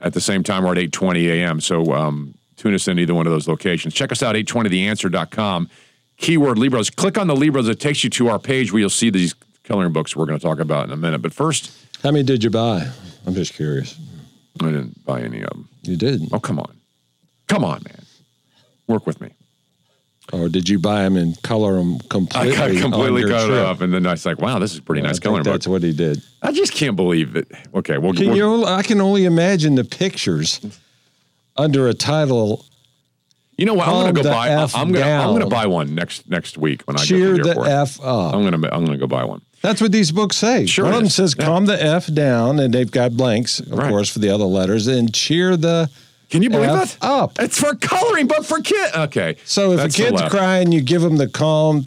At 0.00 0.12
the 0.14 0.20
same 0.20 0.42
time, 0.42 0.64
we're 0.64 0.72
at 0.72 0.78
820 0.78 1.28
a.m. 1.30 1.60
So 1.60 1.92
um, 1.92 2.34
tune 2.64 2.74
us 2.74 2.88
in 2.88 2.98
either 2.98 3.14
one 3.14 3.26
of 3.26 3.32
those 3.32 3.46
locations. 3.46 3.92
Check 3.92 4.10
us 4.10 4.22
out, 4.22 4.34
820theanswer.com. 4.36 5.68
Keyword 6.16 6.58
Libros. 6.58 6.88
Click 6.90 7.18
on 7.18 7.26
the 7.26 7.36
Libros. 7.36 7.68
It 7.68 7.78
takes 7.78 8.02
you 8.04 8.10
to 8.10 8.28
our 8.28 8.38
page 8.38 8.72
where 8.72 8.80
you'll 8.80 8.88
see 8.90 9.10
these 9.10 9.34
coloring 9.64 9.92
books 9.92 10.16
we're 10.16 10.26
going 10.26 10.38
to 10.38 10.44
talk 10.44 10.60
about 10.60 10.86
in 10.86 10.92
a 10.92 10.96
minute. 10.96 11.20
But 11.20 11.34
first, 11.34 11.72
How 12.02 12.10
many 12.10 12.24
did 12.24 12.42
you 12.42 12.50
buy? 12.50 12.88
I'm 13.26 13.34
just 13.34 13.52
curious. 13.54 13.98
I 14.62 14.66
didn't 14.66 15.04
buy 15.04 15.20
any 15.22 15.42
of 15.42 15.50
them. 15.50 15.68
You 15.82 15.96
did. 15.96 16.22
Oh, 16.32 16.38
come 16.40 16.58
on. 16.58 16.74
Come 17.48 17.64
on, 17.64 17.82
man. 17.84 18.04
Work 18.86 19.06
with 19.06 19.20
me. 19.20 19.30
Or 20.32 20.48
did 20.48 20.68
you 20.70 20.78
buy 20.78 21.02
them 21.02 21.16
and 21.16 21.40
color 21.42 21.74
them 21.76 21.98
completely? 22.08 22.52
I 22.52 22.68
completely? 22.68 22.74
got 22.76 22.82
completely 22.82 23.20
your 23.22 23.30
cut 23.30 23.42
it 23.42 23.46
trip? 23.48 23.66
up, 23.66 23.80
and 23.82 23.92
then 23.92 24.06
I 24.06 24.12
was 24.12 24.24
like, 24.24 24.40
"Wow, 24.40 24.58
this 24.58 24.72
is 24.72 24.78
a 24.78 24.82
pretty 24.82 25.02
I 25.02 25.08
nice 25.08 25.16
think 25.16 25.24
coloring 25.24 25.44
book." 25.44 25.52
That's 25.52 25.68
what 25.68 25.82
he 25.82 25.92
did. 25.92 26.22
I 26.40 26.50
just 26.50 26.72
can't 26.72 26.96
believe 26.96 27.36
it. 27.36 27.46
Okay, 27.74 27.98
well, 27.98 28.14
Can? 28.14 28.64
I 28.64 28.80
can 28.82 29.02
only 29.02 29.26
imagine 29.26 29.74
the 29.74 29.84
pictures 29.84 30.60
under 31.56 31.88
a 31.88 31.94
title. 31.94 32.64
you 33.56 33.66
know 33.66 33.74
what? 33.74 33.88
I'm 33.88 33.94
going 34.02 34.14
to 34.14 34.22
go 34.22 34.30
buy. 34.30 34.48
F 34.50 34.74
I'm 34.74 34.92
going. 34.92 35.04
to 35.04 35.10
I'm 35.10 35.38
to 35.40 35.46
buy 35.46 35.66
one 35.66 35.94
next 35.94 36.28
next 36.28 36.58
week 36.58 36.82
when 36.82 36.96
I 36.96 37.04
Cheer 37.04 37.32
go 37.32 37.36
to 37.36 37.36
the 37.38 37.42
the 37.42 37.48
airport. 37.50 37.68
F 37.68 38.00
up. 38.02 38.34
I'm 38.34 38.40
going 38.48 38.60
to. 38.60 38.74
I'm 38.74 38.86
to 38.86 38.96
go 38.96 39.06
buy 39.06 39.24
one. 39.24 39.42
That's 39.62 39.80
what 39.80 39.92
these 39.92 40.12
books 40.12 40.36
say. 40.36 40.66
Sure 40.66 40.84
One 40.84 40.92
of 40.94 41.00
them 41.00 41.08
says 41.08 41.34
Yeah. 41.38 41.46
calm 41.46 41.64
the 41.64 41.82
F 41.82 42.12
down, 42.12 42.58
and 42.60 42.74
they've 42.74 42.90
got 42.90 43.16
blanks, 43.16 43.60
of 43.60 43.70
Right. 43.72 43.88
course, 43.88 44.10
for 44.10 44.18
the 44.18 44.28
other 44.28 44.44
letters, 44.44 44.86
and 44.86 45.12
cheer 45.14 45.56
the 45.56 45.88
Can 46.28 46.42
you 46.42 46.50
believe 46.50 46.68
F 46.68 46.98
that? 46.98 47.06
up. 47.06 47.38
It's 47.40 47.58
for 47.58 47.74
coloring 47.76 48.26
book 48.26 48.44
for 48.44 48.60
kids. 48.60 48.94
Okay, 48.94 49.36
So 49.46 49.72
if 49.72 49.78
That's 49.78 49.98
a 49.98 50.02
kid's 50.02 50.20
crying, 50.28 50.70
you 50.72 50.82
give 50.82 51.00
them 51.00 51.16
the 51.16 51.28
calm 51.28 51.86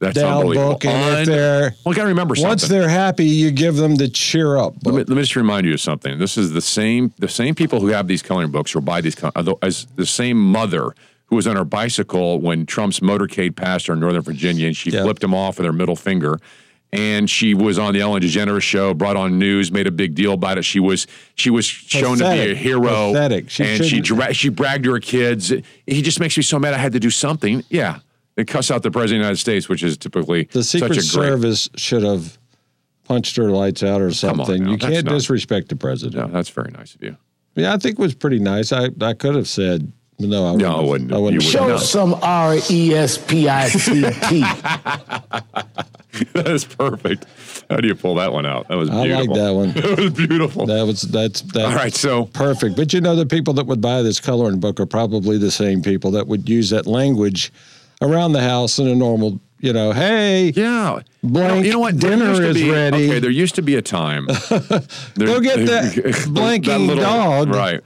That's 0.00 0.14
down 0.14 0.38
unbelievable. 0.38 0.70
book, 0.72 0.84
and 0.86 1.20
if 1.20 1.26
they're 1.26 1.74
well, 1.84 1.94
got 1.94 2.02
to 2.04 2.08
remember 2.08 2.34
once 2.38 2.66
they're 2.66 2.88
happy, 2.88 3.26
you 3.26 3.50
give 3.50 3.76
them 3.76 3.96
the 3.96 4.08
cheer 4.08 4.56
up 4.56 4.74
Let 4.82 4.92
me, 4.94 4.98
let 5.00 5.08
me 5.10 5.20
just 5.20 5.36
remind 5.36 5.66
you 5.66 5.74
of 5.74 5.80
something. 5.80 6.18
This 6.18 6.38
is 6.38 6.52
the 6.52 6.62
same 6.62 7.12
the 7.18 7.28
same 7.28 7.54
people 7.54 7.80
who 7.80 7.88
have 7.88 8.08
these 8.08 8.22
coloring 8.22 8.50
books 8.50 8.74
or 8.74 8.80
buy 8.80 9.02
these 9.02 9.22
uh, 9.22 9.30
the- 9.42 9.56
as 9.60 9.86
the 9.96 10.06
same 10.06 10.38
mother 10.38 10.94
who 11.26 11.36
was 11.36 11.46
on 11.46 11.54
her 11.56 11.64
bicycle 11.66 12.40
when 12.40 12.64
Trump's 12.66 13.00
motorcade 13.00 13.54
passed 13.56 13.86
her 13.88 13.92
in 13.92 14.00
Northern 14.00 14.22
Virginia, 14.22 14.66
and 14.66 14.76
she 14.76 14.90
flipped 14.90 15.22
him 15.22 15.34
off 15.34 15.58
with 15.58 15.66
her 15.66 15.72
middle 15.72 15.94
finger. 15.96 16.40
And 16.92 17.30
she 17.30 17.54
was 17.54 17.78
on 17.78 17.94
the 17.94 18.00
Ellen 18.00 18.20
DeGeneres 18.20 18.62
show, 18.62 18.94
brought 18.94 19.16
on 19.16 19.38
news, 19.38 19.70
made 19.70 19.86
a 19.86 19.92
big 19.92 20.16
deal 20.16 20.32
about 20.32 20.58
it. 20.58 20.64
She 20.64 20.80
was 20.80 21.06
she 21.36 21.48
was 21.50 21.64
shown 21.66 22.18
to 22.18 22.24
be 22.24 22.50
a 22.50 22.54
hero, 22.54 23.12
Pathetic. 23.12 23.48
She 23.50 23.62
and 23.64 23.84
shouldn't- 23.84 24.06
dra- 24.06 24.32
she 24.34 24.48
bragged 24.48 24.84
to 24.84 24.92
her 24.92 24.98
kids. 24.98 25.52
He 25.86 26.02
just 26.02 26.18
makes 26.18 26.36
me 26.36 26.42
so 26.42 26.58
mad. 26.58 26.74
I 26.74 26.78
had 26.78 26.92
to 26.94 26.98
do 27.00 27.10
something. 27.10 27.62
Yeah, 27.68 27.98
and 28.40 28.48
cuss 28.48 28.70
out 28.70 28.82
the 28.82 28.90
president 28.90 29.20
of 29.20 29.22
the 29.22 29.28
United 29.28 29.40
States, 29.40 29.68
which 29.68 29.82
is 29.82 29.96
typically 29.96 30.44
The 30.50 30.64
Secret 30.64 30.94
such 30.94 31.14
a 31.14 31.16
great. 31.18 31.28
Service 31.28 31.68
should 31.76 32.02
have 32.02 32.38
punched 33.04 33.36
her 33.36 33.50
lights 33.50 33.82
out 33.82 34.00
or 34.00 34.10
something. 34.12 34.64
now, 34.64 34.70
you 34.72 34.76
that's 34.76 34.92
can't 34.92 35.06
not- 35.06 35.12
disrespect 35.14 35.68
the 35.68 35.76
president. 35.76 36.16
No, 36.16 36.32
that's 36.32 36.48
very 36.50 36.70
nice 36.72 36.94
of 36.94 37.02
you. 37.02 37.16
Yeah, 37.54 37.74
I 37.74 37.76
think 37.78 37.98
it 37.98 38.02
was 38.02 38.14
pretty 38.14 38.38
nice. 38.38 38.72
I, 38.72 38.88
I 39.00 39.12
could 39.14 39.34
have 39.34 39.48
said 39.48 39.92
no. 40.20 40.46
I 40.46 40.52
wouldn't. 40.52 40.62
No, 40.62 40.76
I 40.78 40.80
wouldn't. 40.82 41.12
I 41.12 41.18
wouldn't. 41.18 41.42
You 41.42 41.60
wouldn't. 41.60 41.80
Show 41.80 41.84
some 41.84 42.14
R 42.22 42.56
E 42.70 42.94
S 42.94 43.18
P 43.18 43.48
I 43.48 43.68
C 43.68 44.02
T. 44.02 44.40
that 46.32 46.46
is 46.48 46.64
perfect. 46.64 47.26
How 47.68 47.76
do 47.76 47.88
you 47.88 47.94
pull 47.94 48.14
that 48.16 48.32
one 48.32 48.46
out? 48.46 48.68
That 48.68 48.76
was 48.76 48.90
I 48.90 49.06
like 49.06 49.30
that 49.30 49.52
one. 49.52 49.70
that 49.72 49.98
was 49.98 50.10
beautiful. 50.12 50.66
That 50.66 50.86
was 50.86 51.02
that's 51.02 51.42
that. 51.42 51.64
All 51.64 51.74
right, 51.74 51.94
so 51.94 52.26
perfect. 52.26 52.76
But 52.76 52.92
you 52.92 53.00
know, 53.00 53.16
the 53.16 53.26
people 53.26 53.54
that 53.54 53.66
would 53.66 53.80
buy 53.80 54.02
this 54.02 54.20
coloring 54.20 54.60
book 54.60 54.78
are 54.78 54.86
probably 54.86 55.38
the 55.38 55.50
same 55.50 55.82
people 55.82 56.10
that 56.12 56.26
would 56.28 56.48
use 56.48 56.70
that 56.70 56.86
language 56.86 57.52
around 58.02 58.32
the 58.32 58.40
house 58.42 58.78
in 58.78 58.86
a 58.88 58.94
normal. 58.94 59.40
You 59.62 59.74
know, 59.74 59.92
hey, 59.92 60.52
yeah, 60.56 61.00
blank. 61.22 61.66
you 61.66 61.72
know 61.72 61.80
what? 61.80 61.98
Dinner 61.98 62.32
is 62.42 62.56
be- 62.56 62.70
ready. 62.70 63.08
Okay, 63.10 63.18
there 63.18 63.30
used 63.30 63.56
to 63.56 63.62
be 63.62 63.74
a 63.74 63.82
time. 63.82 64.26
There- 64.48 65.26
Go 65.26 65.38
get 65.40 65.56
that 65.66 65.92
blanking 66.28 66.86
little- 66.86 67.04
dog. 67.04 67.50
Right. 67.50 67.82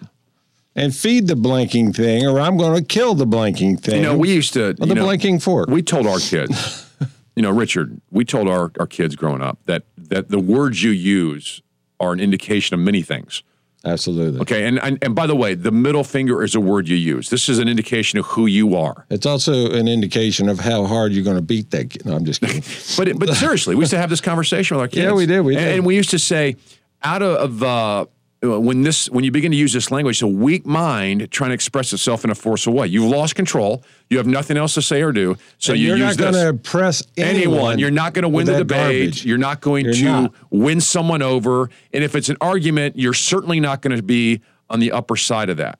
and 0.76 0.94
feed 0.94 1.26
the 1.26 1.34
blanking 1.34 1.92
thing, 1.94 2.26
or 2.28 2.38
I'm 2.40 2.56
going 2.56 2.76
to 2.80 2.84
kill 2.84 3.14
the 3.16 3.26
blanking 3.26 3.80
thing. 3.80 3.96
You 3.96 4.02
know, 4.02 4.16
we 4.16 4.32
used 4.32 4.52
to. 4.52 4.74
The 4.74 4.86
know, 4.86 5.04
blanking 5.04 5.42
fork. 5.42 5.68
We 5.68 5.82
told 5.82 6.06
our 6.06 6.20
kids, 6.20 6.88
you 7.34 7.42
know, 7.42 7.50
Richard, 7.50 8.00
we 8.12 8.24
told 8.24 8.48
our, 8.48 8.70
our 8.78 8.86
kids 8.86 9.16
growing 9.16 9.42
up 9.42 9.58
that 9.66 9.82
that 9.96 10.28
the 10.28 10.38
words 10.38 10.80
you 10.84 10.90
use 10.92 11.60
are 11.98 12.12
an 12.12 12.20
indication 12.20 12.74
of 12.74 12.80
many 12.80 13.02
things. 13.02 13.42
Absolutely. 13.84 14.40
Okay, 14.40 14.66
and, 14.66 14.78
and 14.80 14.98
and 15.02 15.14
by 15.14 15.26
the 15.26 15.36
way, 15.36 15.54
the 15.54 15.70
middle 15.70 16.04
finger 16.04 16.42
is 16.42 16.54
a 16.54 16.60
word 16.60 16.88
you 16.88 16.96
use. 16.96 17.28
This 17.28 17.48
is 17.48 17.58
an 17.58 17.68
indication 17.68 18.18
of 18.18 18.24
who 18.26 18.46
you 18.46 18.76
are. 18.76 19.04
It's 19.10 19.26
also 19.26 19.70
an 19.72 19.88
indication 19.88 20.48
of 20.48 20.58
how 20.60 20.86
hard 20.86 21.12
you're 21.12 21.24
going 21.24 21.36
to 21.36 21.42
beat 21.42 21.70
that. 21.72 21.90
kid. 21.90 22.06
No, 22.06 22.14
I'm 22.16 22.24
just 22.24 22.40
kidding. 22.40 22.62
But 22.96 23.18
but 23.18 23.34
seriously, 23.34 23.74
we 23.74 23.80
used 23.82 23.90
to 23.90 23.98
have 23.98 24.10
this 24.10 24.20
conversation 24.20 24.76
with 24.76 24.82
our 24.82 24.88
kids. 24.94 25.02
Yeah, 25.04 25.12
we 25.12 25.26
did, 25.26 25.40
we 25.42 25.56
and, 25.56 25.64
did. 25.64 25.74
and 25.74 25.86
we 25.86 25.96
used 25.96 26.10
to 26.10 26.18
say, 26.18 26.56
out 27.02 27.22
of 27.22 27.62
uh, 27.62 28.06
Uh, 28.44 28.60
when 28.60 28.82
this 28.82 29.08
when 29.10 29.24
you 29.24 29.30
begin 29.30 29.50
to 29.52 29.56
use 29.56 29.72
this 29.72 29.90
language, 29.90 30.16
it's 30.16 30.22
a 30.22 30.26
weak 30.26 30.66
mind 30.66 31.30
trying 31.30 31.50
to 31.50 31.54
express 31.54 31.92
itself 31.92 32.24
in 32.24 32.30
a 32.30 32.34
forceful 32.34 32.74
way. 32.74 32.86
You've 32.86 33.10
lost 33.10 33.34
control. 33.34 33.82
You 34.10 34.18
have 34.18 34.26
nothing 34.26 34.56
else 34.56 34.74
to 34.74 34.82
say 34.82 35.00
or 35.02 35.12
do. 35.12 35.36
So 35.58 35.72
And 35.72 35.80
you 35.80 35.88
you're 35.88 35.96
use 35.96 36.18
not 36.18 36.32
going 36.32 36.34
to 36.34 36.48
impress 36.48 37.02
anyone. 37.16 37.78
You're 37.78 37.90
not 37.90 38.12
going 38.12 38.24
to 38.24 38.28
win 38.28 38.46
the 38.46 38.58
debate. 38.58 38.68
garbage. 39.10 39.24
You're 39.24 39.38
not 39.38 39.60
going 39.60 39.86
You're 39.86 39.94
to 39.94 40.04
not. 40.04 40.34
win 40.50 40.80
someone 40.80 41.22
over. 41.22 41.70
And 41.92 42.04
if 42.04 42.14
it's 42.14 42.28
an 42.28 42.36
argument, 42.40 42.98
you're 42.98 43.14
certainly 43.14 43.60
not 43.60 43.80
going 43.82 43.96
to 43.96 44.02
be 44.02 44.40
on 44.68 44.80
the 44.80 44.92
upper 44.92 45.16
side 45.16 45.48
of 45.48 45.56
that. 45.56 45.78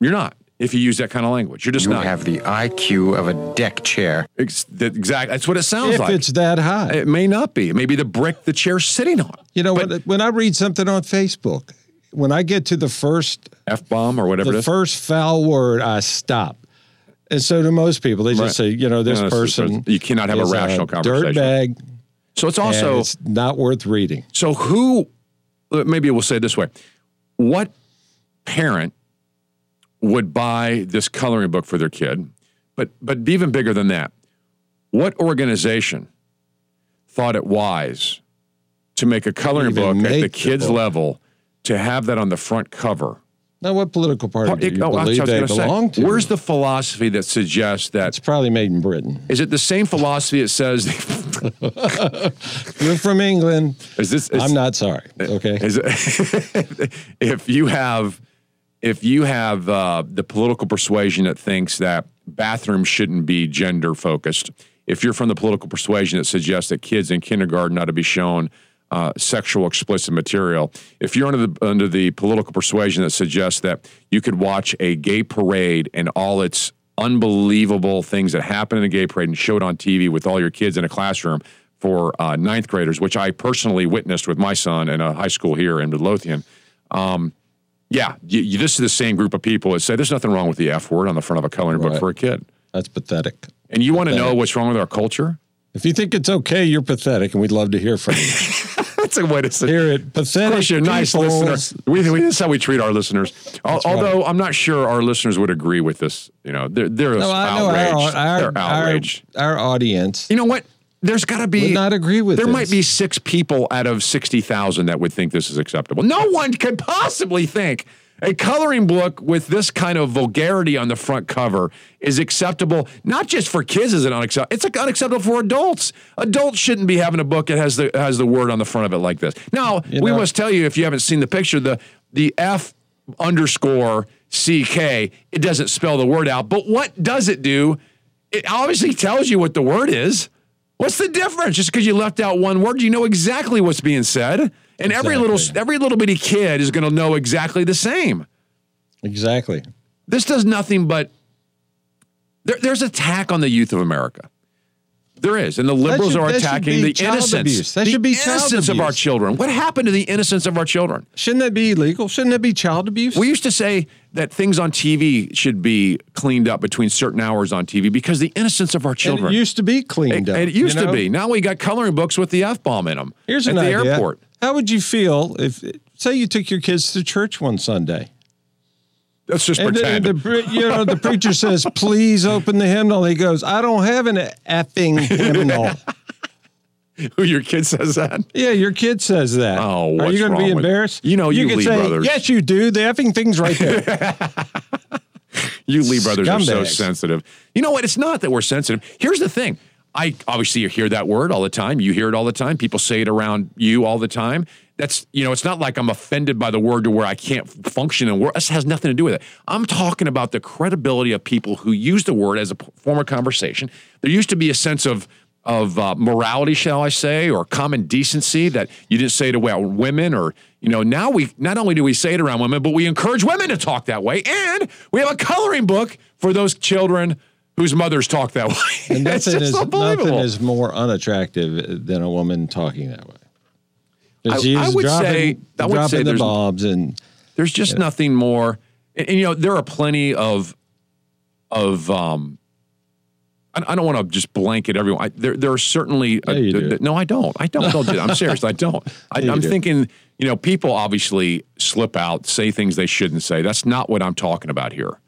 You're 0.00 0.12
not. 0.12 0.36
If 0.58 0.72
you 0.72 0.80
use 0.80 0.98
that 0.98 1.10
kind 1.10 1.26
of 1.26 1.32
language, 1.32 1.64
you're 1.66 1.72
just 1.72 1.88
not. 1.88 2.02
you 2.04 2.08
have 2.08 2.24
the 2.24 2.38
IQ 2.38 3.18
of 3.18 3.26
a 3.28 3.54
deck 3.54 3.82
chair. 3.82 4.26
Ex- 4.38 4.64
that- 4.64 4.94
exactly. 4.96 5.32
That's 5.32 5.48
what 5.48 5.56
it 5.56 5.62
sounds 5.64 5.94
If 5.94 6.00
like. 6.00 6.10
If 6.10 6.16
it's 6.16 6.28
that 6.32 6.58
high. 6.60 6.92
It 6.92 7.08
may 7.08 7.26
not 7.26 7.54
be. 7.54 7.70
It 7.70 7.74
may 7.74 7.86
be 7.86 7.96
the 7.96 8.04
brick 8.04 8.44
the 8.44 8.52
chair's 8.52 8.86
sitting 8.86 9.20
on. 9.20 9.32
You 9.54 9.62
know, 9.64 9.74
when, 9.74 9.90
when 10.02 10.20
I 10.20 10.28
read 10.28 10.54
something 10.54 10.88
on 10.88 11.02
Facebook, 11.02 11.70
when 12.14 12.32
I 12.32 12.42
get 12.42 12.66
to 12.66 12.76
the 12.76 12.88
first 12.88 13.50
F 13.66 13.88
bomb 13.88 14.18
or 14.20 14.26
whatever 14.26 14.52
the 14.52 14.58
is. 14.58 14.64
first 14.64 15.02
foul 15.04 15.44
word, 15.44 15.80
I 15.82 16.00
stop. 16.00 16.56
And 17.30 17.42
so 17.42 17.62
do 17.62 17.72
most 17.72 18.02
people. 18.02 18.24
They 18.24 18.32
just 18.32 18.42
Right. 18.42 18.52
say, 18.52 18.68
you 18.68 18.88
know, 18.88 19.02
this 19.02 19.20
No, 19.20 19.30
person. 19.30 19.82
you 19.86 19.98
cannot 19.98 20.28
have 20.28 20.38
a 20.38 20.44
rational 20.44 20.86
conversation. 20.86 21.34
Dirtbag. 21.34 21.78
So 22.36 22.48
it's 22.48 22.58
also 22.58 23.00
it's 23.00 23.16
not 23.24 23.56
worth 23.58 23.86
reading. 23.86 24.24
So 24.32 24.54
who? 24.54 25.08
uh, 25.72 25.84
Maybe 25.84 26.10
we'll 26.10 26.22
say 26.22 26.36
it 26.36 26.40
this 26.40 26.56
way: 26.56 26.68
What 27.36 27.72
parent 28.44 28.92
would 30.00 30.32
buy 30.34 30.84
this 30.88 31.08
coloring 31.08 31.50
book 31.50 31.64
for 31.64 31.78
their 31.78 31.88
kid? 31.90 32.28
But 32.76 32.90
but 33.00 33.28
even 33.28 33.50
bigger 33.50 33.72
than 33.72 33.88
that, 33.88 34.12
what 34.90 35.18
organization 35.18 36.08
thought 37.08 37.36
it 37.36 37.46
wise 37.46 38.20
to 38.96 39.06
make 39.06 39.26
a 39.26 39.32
coloring 39.32 39.74
book 39.74 39.96
at 39.96 40.02
the 40.02 40.22
the 40.22 40.28
kid's 40.28 40.66
book. 40.66 40.76
level 40.76 41.20
to 41.64 41.78
have 41.78 42.06
that 42.06 42.18
on 42.18 42.28
the 42.28 42.36
front 42.36 42.70
cover? 42.70 43.20
Now, 43.60 43.72
what 43.72 43.92
political 43.92 44.28
party 44.28 44.68
do 44.68 44.76
you 44.76 44.84
Oh, 44.84 44.90
believe 44.90 45.24
they 45.24 45.42
belong 45.44 45.92
say. 45.92 46.02
to? 46.02 46.06
Where's 46.06 46.26
the 46.26 46.36
philosophy 46.36 47.08
that 47.10 47.22
suggests 47.22 47.88
that 47.90 48.08
it's 48.08 48.18
probably 48.18 48.50
made 48.50 48.70
in 48.70 48.82
Britain. 48.82 49.22
is 49.30 49.40
it 49.40 49.48
the 49.48 49.56
same 49.58 49.86
philosophy 49.86 50.42
that 50.42 50.48
says 50.48 50.84
You're 52.80 52.96
from 52.96 53.20
England. 53.20 53.76
is 53.98 54.10
this? 54.10 54.28
Is, 54.28 54.42
I'm 54.42 54.52
not 54.52 54.74
sorry. 54.74 55.06
Okay. 55.18 55.58
It, 55.60 56.92
if 57.20 57.48
you 57.48 57.66
have 57.66 58.20
if 58.82 59.02
you 59.02 59.22
have 59.24 59.68
uh, 59.68 60.02
the 60.06 60.24
political 60.24 60.66
persuasion 60.66 61.24
that 61.24 61.38
thinks 61.38 61.78
that 61.78 62.06
bathrooms 62.26 62.86
shouldn't 62.88 63.24
be 63.24 63.46
gender 63.46 63.94
focused, 63.94 64.50
if 64.86 65.02
you're 65.02 65.14
from 65.14 65.28
the 65.28 65.34
political 65.34 65.68
persuasion 65.70 66.18
that 66.18 66.24
suggests 66.24 66.68
that 66.68 66.82
kids 66.82 67.10
in 67.10 67.20
kindergarten 67.22 67.78
ought 67.78 67.86
to 67.86 67.94
be 67.94 68.02
shown 68.02 68.50
uh, 68.90 69.12
sexual 69.16 69.66
explicit 69.66 70.14
material, 70.14 70.72
if 71.00 71.16
you're 71.16 71.26
under 71.26 71.46
the 71.46 71.66
under 71.66 71.88
the 71.88 72.10
political 72.12 72.52
persuasion 72.52 73.02
that 73.02 73.10
suggests 73.10 73.60
that 73.60 73.90
you 74.10 74.20
could 74.20 74.36
watch 74.36 74.76
a 74.80 74.96
gay 74.96 75.22
parade 75.22 75.90
and 75.94 76.08
all 76.10 76.42
its 76.42 76.72
unbelievable 76.96 78.02
things 78.02 78.32
that 78.32 78.42
happen 78.42 78.78
in 78.78 78.84
a 78.84 78.88
gay 78.88 79.06
parade 79.06 79.28
and 79.28 79.36
show 79.36 79.56
it 79.56 79.62
on 79.62 79.76
TV 79.76 80.08
with 80.08 80.26
all 80.26 80.38
your 80.38 80.50
kids 80.50 80.76
in 80.76 80.84
a 80.84 80.88
classroom 80.88 81.40
for 81.78 82.18
uh, 82.20 82.36
ninth 82.36 82.68
graders, 82.68 83.00
which 83.00 83.16
I 83.16 83.30
personally 83.30 83.84
witnessed 83.84 84.28
with 84.28 84.38
my 84.38 84.54
son 84.54 84.88
in 84.88 85.00
a 85.00 85.12
high 85.12 85.28
school 85.28 85.54
here 85.54 85.80
in 85.80 85.90
Midlothian. 85.90 86.44
Um, 86.90 87.32
yeah, 87.90 88.16
you, 88.26 88.40
you, 88.40 88.58
this 88.58 88.72
is 88.72 88.78
the 88.78 88.88
same 88.88 89.16
group 89.16 89.34
of 89.34 89.42
people 89.42 89.72
that 89.72 89.80
say 89.80 89.96
there's 89.96 90.10
nothing 90.10 90.30
wrong 90.30 90.48
with 90.48 90.56
the 90.56 90.70
F 90.70 90.90
word 90.90 91.08
on 91.08 91.14
the 91.14 91.20
front 91.20 91.38
of 91.38 91.44
a 91.44 91.50
coloring 91.50 91.80
book 91.80 91.98
for 91.98 92.08
a 92.08 92.14
kid. 92.14 92.44
That's 92.72 92.88
pathetic. 92.88 93.46
And 93.70 93.82
you 93.82 93.94
want 93.94 94.08
to 94.08 94.16
know 94.16 94.34
what's 94.34 94.56
wrong 94.56 94.68
with 94.68 94.76
our 94.76 94.86
culture? 94.86 95.38
If 95.74 95.84
you 95.84 95.92
think 95.92 96.14
it's 96.14 96.28
okay, 96.28 96.64
you're 96.64 96.82
pathetic, 96.82 97.32
and 97.32 97.40
we'd 97.40 97.50
love 97.50 97.72
to 97.72 97.78
hear 97.78 97.98
from 97.98 98.14
you. 98.14 98.30
That's 99.16 99.30
a 99.30 99.34
way 99.34 99.42
to 99.42 99.50
say 99.50 99.66
Hear 99.68 99.92
it. 99.92 100.00
Of 100.02 100.12
Pathetic. 100.12 100.52
course, 100.52 100.70
you're 100.70 100.80
nice 100.80 101.12
peoples. 101.12 101.42
listener. 101.44 101.82
We, 101.86 102.10
we, 102.10 102.20
this 102.20 102.34
is 102.34 102.38
how 102.40 102.48
we 102.48 102.58
treat 102.58 102.80
our 102.80 102.92
listeners. 102.92 103.32
Al- 103.64 103.74
That's 103.74 103.86
right. 103.86 103.94
Although 103.94 104.24
I'm 104.24 104.36
not 104.36 104.54
sure 104.54 104.88
our 104.88 105.02
listeners 105.02 105.38
would 105.38 105.50
agree 105.50 105.80
with 105.80 105.98
this. 105.98 106.30
You 106.44 106.52
know, 106.52 106.68
they're 106.68 106.88
they're 106.88 107.18
No, 107.18 107.30
I 107.30 107.58
know 107.58 107.68
outraged. 107.70 108.16
our, 108.16 108.26
our, 108.26 108.40
they're 108.40 108.58
outraged. 108.58 109.22
Our, 109.36 109.58
audience 109.58 110.28
you 110.30 110.36
know 110.36 110.44
what? 110.44 110.64
There's 111.02 111.24
got 111.26 111.38
to 111.38 111.48
be 111.48 111.60
would 111.62 111.74
not 111.74 111.92
agree 111.92 112.22
with 112.22 112.38
There 112.38 112.46
this. 112.46 112.52
might 112.52 112.70
be 112.70 112.80
six 112.80 113.18
people 113.18 113.66
out 113.70 113.86
of 113.86 114.02
60,000 114.02 114.86
that 114.86 114.98
would 115.00 115.12
think 115.12 115.32
this 115.32 115.50
is 115.50 115.58
acceptable. 115.58 116.02
No 116.02 116.30
one 116.30 116.54
could 116.54 116.78
possibly 116.78 117.44
think 117.44 117.84
a 118.24 118.34
coloring 118.34 118.86
book 118.86 119.20
with 119.20 119.48
this 119.48 119.70
kind 119.70 119.98
of 119.98 120.10
vulgarity 120.10 120.76
on 120.76 120.88
the 120.88 120.96
front 120.96 121.28
cover 121.28 121.70
is 122.00 122.18
acceptable, 122.18 122.88
not 123.04 123.26
just 123.26 123.48
for 123.48 123.62
kids 123.62 123.92
is 123.92 124.04
it 124.04 124.12
unacceptable, 124.12 124.54
it's 124.54 124.78
unacceptable 124.78 125.22
for 125.22 125.40
adults. 125.40 125.92
Adults 126.16 126.58
shouldn't 126.58 126.86
be 126.86 126.96
having 126.96 127.20
a 127.20 127.24
book 127.24 127.46
that 127.46 127.58
has 127.58 127.76
the 127.76 127.90
has 127.94 128.18
the 128.18 128.26
word 128.26 128.50
on 128.50 128.58
the 128.58 128.64
front 128.64 128.86
of 128.86 128.92
it 128.92 128.98
like 128.98 129.20
this. 129.20 129.34
Now, 129.52 129.82
You 129.88 130.00
we 130.02 130.10
must 130.10 130.34
tell 130.34 130.50
you 130.50 130.64
if 130.64 130.76
you 130.76 130.84
haven't 130.84 131.00
seen 131.00 131.20
the 131.20 131.26
picture, 131.26 131.60
the 131.60 131.78
the 132.12 132.34
F 132.38 132.74
underscore 133.20 134.06
CK, 134.30 134.78
it 134.78 135.40
doesn't 135.40 135.68
spell 135.68 135.98
the 135.98 136.06
word 136.06 136.26
out. 136.26 136.48
But 136.48 136.66
what 136.66 137.00
does 137.02 137.28
it 137.28 137.42
do? 137.42 137.78
It 138.32 138.50
obviously 138.50 138.94
tells 138.94 139.28
you 139.28 139.38
what 139.38 139.54
the 139.54 139.62
word 139.62 139.90
is. 139.90 140.28
What's 140.76 140.98
the 140.98 141.08
difference? 141.08 141.54
Just 141.56 141.70
because 141.70 141.86
you 141.86 141.94
left 141.94 142.18
out 142.18 142.38
one 142.38 142.60
word, 142.60 142.82
you 142.82 142.90
know 142.90 143.04
exactly 143.04 143.60
what's 143.60 143.80
being 143.80 144.02
said. 144.02 144.50
And 144.78 144.92
every 144.92 145.16
little 145.16 145.38
every 145.56 145.78
little 145.78 145.96
bitty 145.98 146.16
kid 146.16 146.60
is 146.60 146.70
going 146.70 146.84
to 146.88 146.94
know 146.94 147.14
exactly 147.14 147.64
the 147.64 147.74
same. 147.74 148.26
exactly. 149.02 149.62
This 150.06 150.24
does 150.24 150.44
nothing 150.44 150.86
but 150.86 151.10
there, 152.44 152.56
there's 152.60 152.82
attack 152.82 153.32
on 153.32 153.40
the 153.40 153.48
youth 153.48 153.72
of 153.72 153.80
America. 153.80 154.28
There 155.20 155.38
is, 155.38 155.58
and 155.58 155.66
the 155.66 155.74
liberals 155.74 156.12
should- 156.12 156.20
are 156.20 156.28
attacking 156.28 156.82
the 156.82 156.90
innocence. 157.02 157.32
abuse. 157.32 157.72
That 157.72 157.84
the 157.86 157.92
should 157.92 158.02
be 158.02 158.10
innocence 158.12 158.68
of 158.68 158.78
our 158.80 158.92
children. 158.92 159.36
What 159.38 159.48
happened 159.48 159.86
to 159.86 159.92
the 159.92 160.02
innocence 160.02 160.44
of 160.44 160.58
our 160.58 160.66
children? 160.66 161.06
Shouldn't 161.14 161.40
that 161.42 161.54
be 161.54 161.70
illegal? 161.70 162.08
Shouldn't 162.08 162.32
that 162.32 162.42
be 162.42 162.52
child 162.52 162.88
abuse? 162.88 163.16
We 163.16 163.28
used 163.28 163.44
to 163.44 163.50
say 163.50 163.86
that 164.12 164.30
things 164.34 164.58
on 164.58 164.70
TV 164.70 165.34
should 165.34 165.62
be 165.62 165.98
cleaned 166.12 166.46
up 166.48 166.60
between 166.60 166.90
certain 166.90 167.20
hours 167.20 167.52
on 167.54 167.64
TV 167.64 167.90
because 167.90 168.18
the 168.18 168.32
innocence 168.34 168.74
of 168.74 168.84
our 168.84 168.90
And 168.92 168.98
children. 168.98 169.32
it 169.32 169.36
used 169.36 169.56
to 169.56 169.62
be 169.62 169.82
cleaned 169.82 170.28
up. 170.28 170.36
And 170.36 170.50
it 170.50 170.54
used 170.54 170.76
you 170.78 170.84
to 170.84 170.92
be. 170.92 171.08
Now 171.08 171.28
we 171.28 171.40
got 171.40 171.58
coloring 171.58 171.94
books 171.94 172.18
with 172.18 172.28
the 172.28 172.44
F 172.44 172.62
bomb 172.62 172.86
in 172.88 172.98
them. 172.98 173.14
Here's 173.26 173.48
at 173.48 173.54
the 173.54 173.60
idea. 173.62 173.92
airport. 173.92 174.20
How 174.42 174.54
would 174.54 174.70
you 174.70 174.80
feel 174.80 175.36
if, 175.38 175.62
say, 175.94 176.14
you 176.14 176.26
took 176.26 176.50
your 176.50 176.60
kids 176.60 176.92
to 176.92 177.02
church 177.02 177.40
one 177.40 177.58
Sunday? 177.58 178.10
Let's 179.26 179.46
just 179.46 179.58
And, 179.60 179.74
the, 179.74 179.80
pretend. 179.80 180.06
and 180.06 180.20
the, 180.22 180.48
you 180.52 180.68
know, 180.68 180.84
the 180.84 180.96
preacher 180.96 181.32
says, 181.32 181.66
"Please 181.74 182.26
open 182.26 182.58
the 182.58 182.66
hymnal." 182.66 183.04
He 183.04 183.14
goes, 183.14 183.42
"I 183.42 183.62
don't 183.62 183.84
have 183.84 184.06
an 184.06 184.16
effing 184.48 184.98
hymnal." 185.00 185.70
Who 187.16 187.24
your 187.24 187.40
kid 187.40 187.66
says 187.66 187.94
that? 187.96 188.20
Yeah, 188.34 188.50
your 188.50 188.70
kid 188.70 189.00
says 189.02 189.36
that. 189.36 189.58
Oh, 189.58 189.98
are 189.98 190.12
you 190.12 190.18
going 190.18 190.32
to 190.32 190.36
be 190.38 190.54
with- 190.54 190.64
embarrassed? 190.64 191.04
You 191.04 191.16
know 191.16 191.30
you 191.30 191.48
can 191.48 191.58
Lee 191.58 191.64
say, 191.64 191.76
brothers. 191.76 192.04
Yes, 192.04 192.28
you 192.28 192.40
do. 192.42 192.70
The 192.70 192.80
effing 192.80 193.12
thing's 193.14 193.40
right 193.40 193.58
there. 193.58 194.14
you 195.66 195.82
Lee 195.82 196.00
brothers 196.00 196.28
are 196.28 196.40
so 196.40 196.62
sensitive. 196.64 197.22
You 197.54 197.62
know 197.62 197.70
what? 197.72 197.82
It's 197.82 197.96
not 197.96 198.20
that 198.20 198.30
we're 198.30 198.42
sensitive. 198.42 198.84
Here's 199.00 199.18
the 199.18 199.28
thing. 199.28 199.58
I 199.94 200.14
obviously 200.26 200.62
you 200.62 200.68
hear 200.68 200.88
that 200.88 201.06
word 201.06 201.30
all 201.30 201.42
the 201.42 201.48
time. 201.48 201.80
You 201.80 201.92
hear 201.92 202.08
it 202.08 202.14
all 202.14 202.24
the 202.24 202.32
time. 202.32 202.58
People 202.58 202.78
say 202.78 203.02
it 203.02 203.08
around 203.08 203.50
you 203.56 203.84
all 203.84 203.98
the 203.98 204.08
time. 204.08 204.46
That's 204.76 205.06
you 205.12 205.22
know, 205.22 205.30
it's 205.30 205.44
not 205.44 205.60
like 205.60 205.76
I'm 205.76 205.88
offended 205.88 206.36
by 206.38 206.50
the 206.50 206.58
word 206.58 206.84
to 206.84 206.90
where 206.90 207.06
I 207.06 207.14
can't 207.14 207.48
function 207.48 208.08
and 208.08 208.20
work. 208.20 208.34
This 208.34 208.48
has 208.48 208.66
nothing 208.66 208.90
to 208.90 208.94
do 208.94 209.04
with 209.04 209.14
it. 209.14 209.22
I'm 209.46 209.66
talking 209.66 210.08
about 210.08 210.32
the 210.32 210.40
credibility 210.40 211.12
of 211.12 211.22
people 211.22 211.56
who 211.56 211.70
use 211.70 212.04
the 212.04 212.14
word 212.14 212.38
as 212.38 212.50
a 212.50 212.56
form 212.74 212.98
of 212.98 213.06
conversation. 213.06 213.70
There 214.00 214.10
used 214.10 214.30
to 214.30 214.36
be 214.36 214.50
a 214.50 214.54
sense 214.54 214.84
of 214.84 215.06
of 215.44 215.78
uh, 215.78 215.94
morality, 215.96 216.54
shall 216.54 216.82
I 216.82 216.88
say, 216.88 217.30
or 217.30 217.44
common 217.44 217.86
decency 217.86 218.48
that 218.48 218.70
you 218.88 218.98
didn't 218.98 219.12
say 219.12 219.28
it 219.28 219.36
around 219.36 219.76
women, 219.76 220.14
or 220.14 220.34
you 220.60 220.70
know. 220.70 220.82
Now 220.82 221.10
we 221.10 221.30
not 221.38 221.56
only 221.56 221.74
do 221.74 221.84
we 221.84 221.94
say 221.94 222.14
it 222.14 222.20
around 222.20 222.40
women, 222.40 222.62
but 222.62 222.70
we 222.70 222.86
encourage 222.86 223.22
women 223.22 223.50
to 223.50 223.56
talk 223.56 223.84
that 223.84 224.02
way, 224.02 224.22
and 224.26 224.68
we 224.90 225.00
have 225.00 225.12
a 225.12 225.16
coloring 225.16 225.66
book 225.66 225.98
for 226.16 226.32
those 226.32 226.54
children 226.54 227.16
whose 227.56 227.74
mothers 227.74 228.06
talk 228.08 228.32
that 228.32 228.48
way. 228.48 228.54
And 228.96 229.04
nothing 229.04 229.40
is, 229.40 229.52
nothing 229.52 230.14
is 230.14 230.40
more 230.40 230.74
unattractive 230.74 231.86
than 231.86 232.02
a 232.02 232.10
woman 232.10 232.48
talking 232.48 232.90
that 232.90 233.06
way. 233.08 233.14
I- 234.26 234.56
I 234.58 234.68
would 234.70 234.82
dropping, 234.82 235.06
say- 235.12 235.38
I 235.58 235.66
would 235.66 235.74
dropping 235.74 235.88
say 235.90 235.98
the 235.98 236.04
there's- 236.04 236.18
bombs 236.20 236.64
and 236.64 237.00
There's 237.36 237.52
just 237.52 237.78
nothing 237.78 238.14
more. 238.14 238.58
And, 238.96 239.08
and, 239.08 239.18
you 239.18 239.24
know, 239.24 239.34
there 239.34 239.56
are 239.56 239.62
plenty 239.62 240.14
of 240.14 240.54
of 241.50 241.90
um. 241.90 242.38
I, 243.54 243.62
I 243.68 243.74
don't 243.76 243.86
want 243.86 243.98
to 243.98 244.04
just 244.04 244.32
blanket 244.32 244.76
everyone. 244.76 245.04
I, 245.04 245.08
there, 245.10 245.36
there 245.36 245.52
are 245.52 245.58
certainly. 245.58 246.20
Yeah, 246.26 246.32
you 246.34 246.52
do. 246.52 246.78
no, 246.80 246.94
I 246.96 247.04
don't. 247.04 247.36
I 247.40 247.46
don't. 247.46 247.70
don't 247.72 247.86
do 247.86 247.92
that. 247.92 248.08
I'm 248.08 248.14
serious. 248.16 248.42
I 248.44 248.52
don't. 248.52 248.82
I, 249.12 249.20
yeah, 249.20 249.34
do. 249.36 249.48
thinking. 249.48 249.88
You 250.18 250.28
know, 250.28 250.36
people 250.36 250.70
obviously 250.72 251.44
slip 251.58 251.96
out, 251.96 252.26
say 252.26 252.50
things 252.52 252.76
they 252.76 252.86
shouldn't 252.86 253.22
say. 253.24 253.42
That's 253.42 253.64
not 253.66 253.90
what 253.90 254.00
I'm 254.02 254.14
talking 254.14 254.48
about 254.50 254.72
here. 254.72 254.98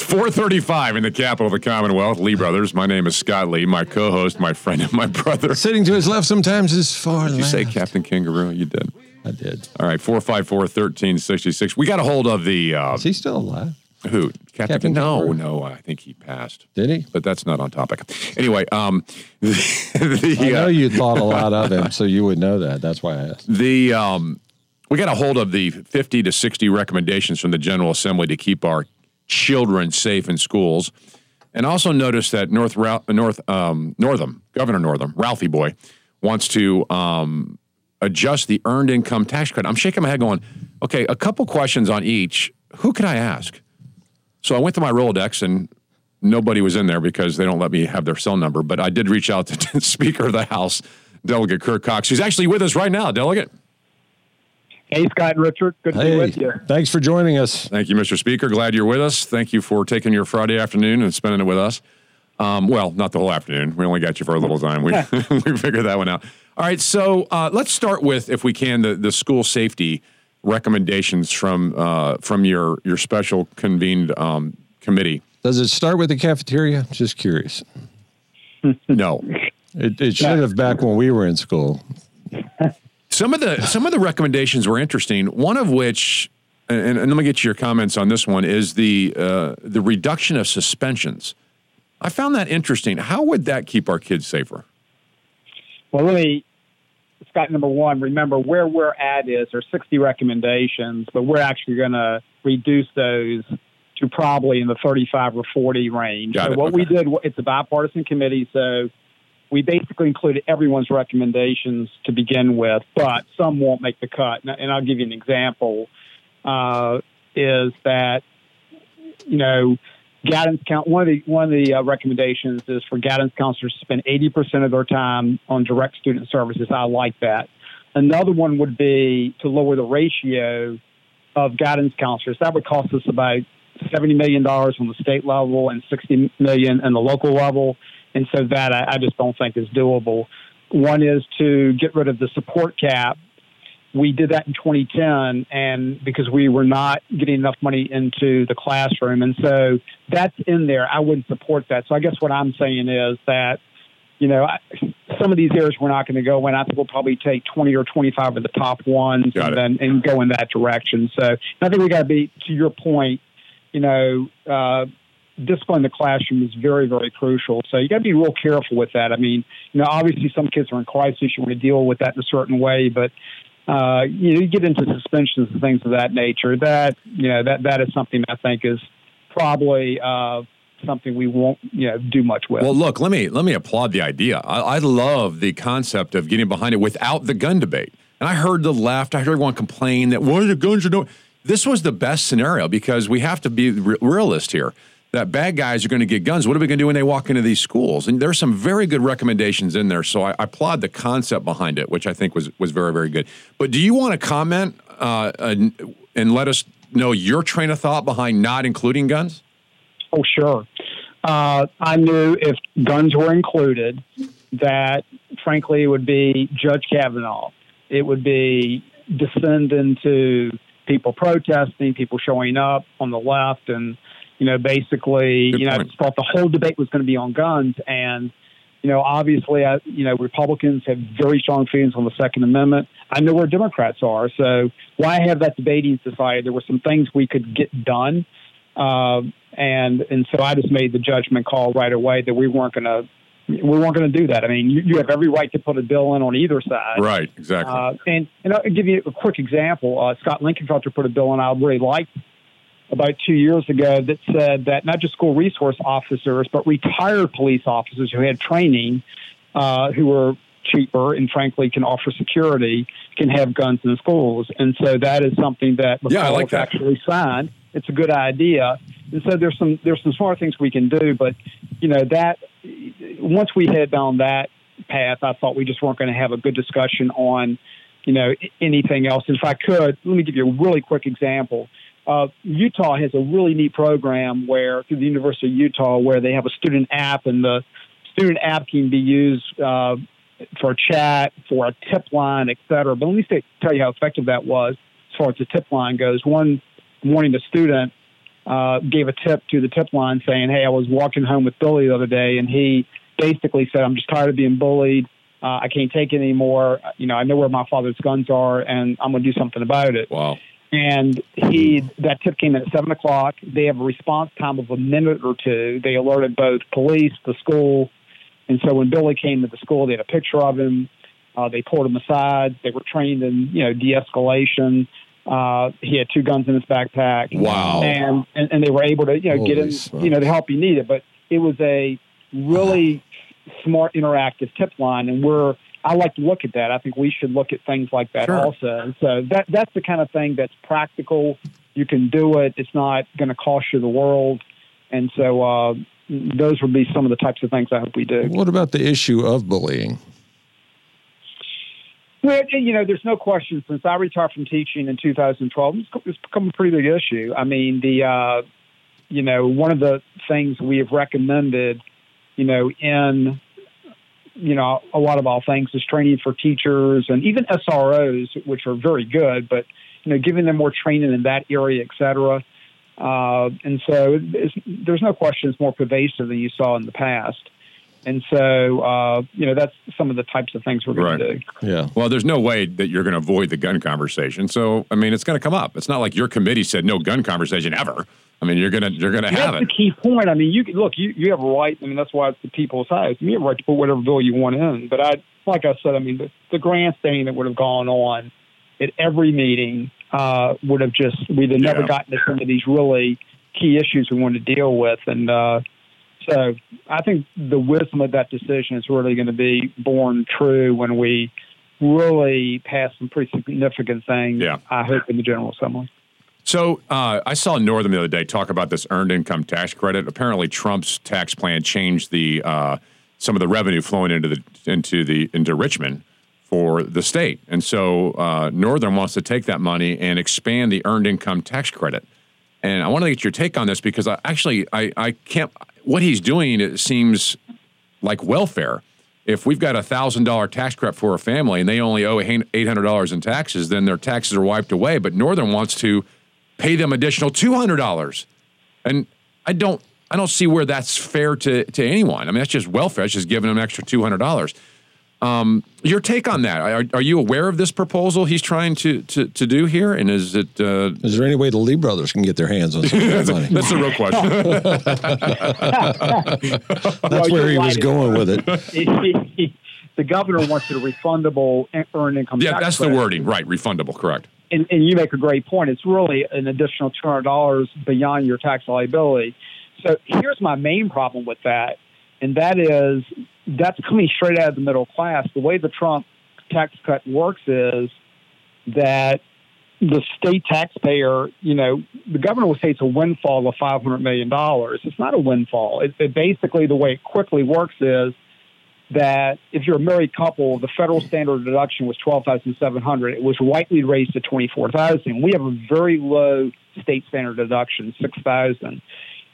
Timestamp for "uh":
12.74-12.94, 20.64-20.68, 67.30-67.50, 71.76-72.16, 89.16-89.54, 116.44-117.00, 121.74-121.82, 164.46-164.86, 173.68-174.02, 180.00-180.42, 204.98-205.32, 211.24-211.66, 238.76-239.22, 247.74-247.94, 249.98-250.14, 259.54-259.92, 282.08-282.28, 289.60-289.96, 298.46-298.80, 305.42-305.58, 321.36-321.48, 325.24-325.72, 345.42-345.74, 358.04-358.42, 372.96-373.50, 378.80-379.22, 400.12-400.54, 405.28-405.60, 416.88-417.20, 422.42-422.78, 428.12-428.50, 460.60-460.92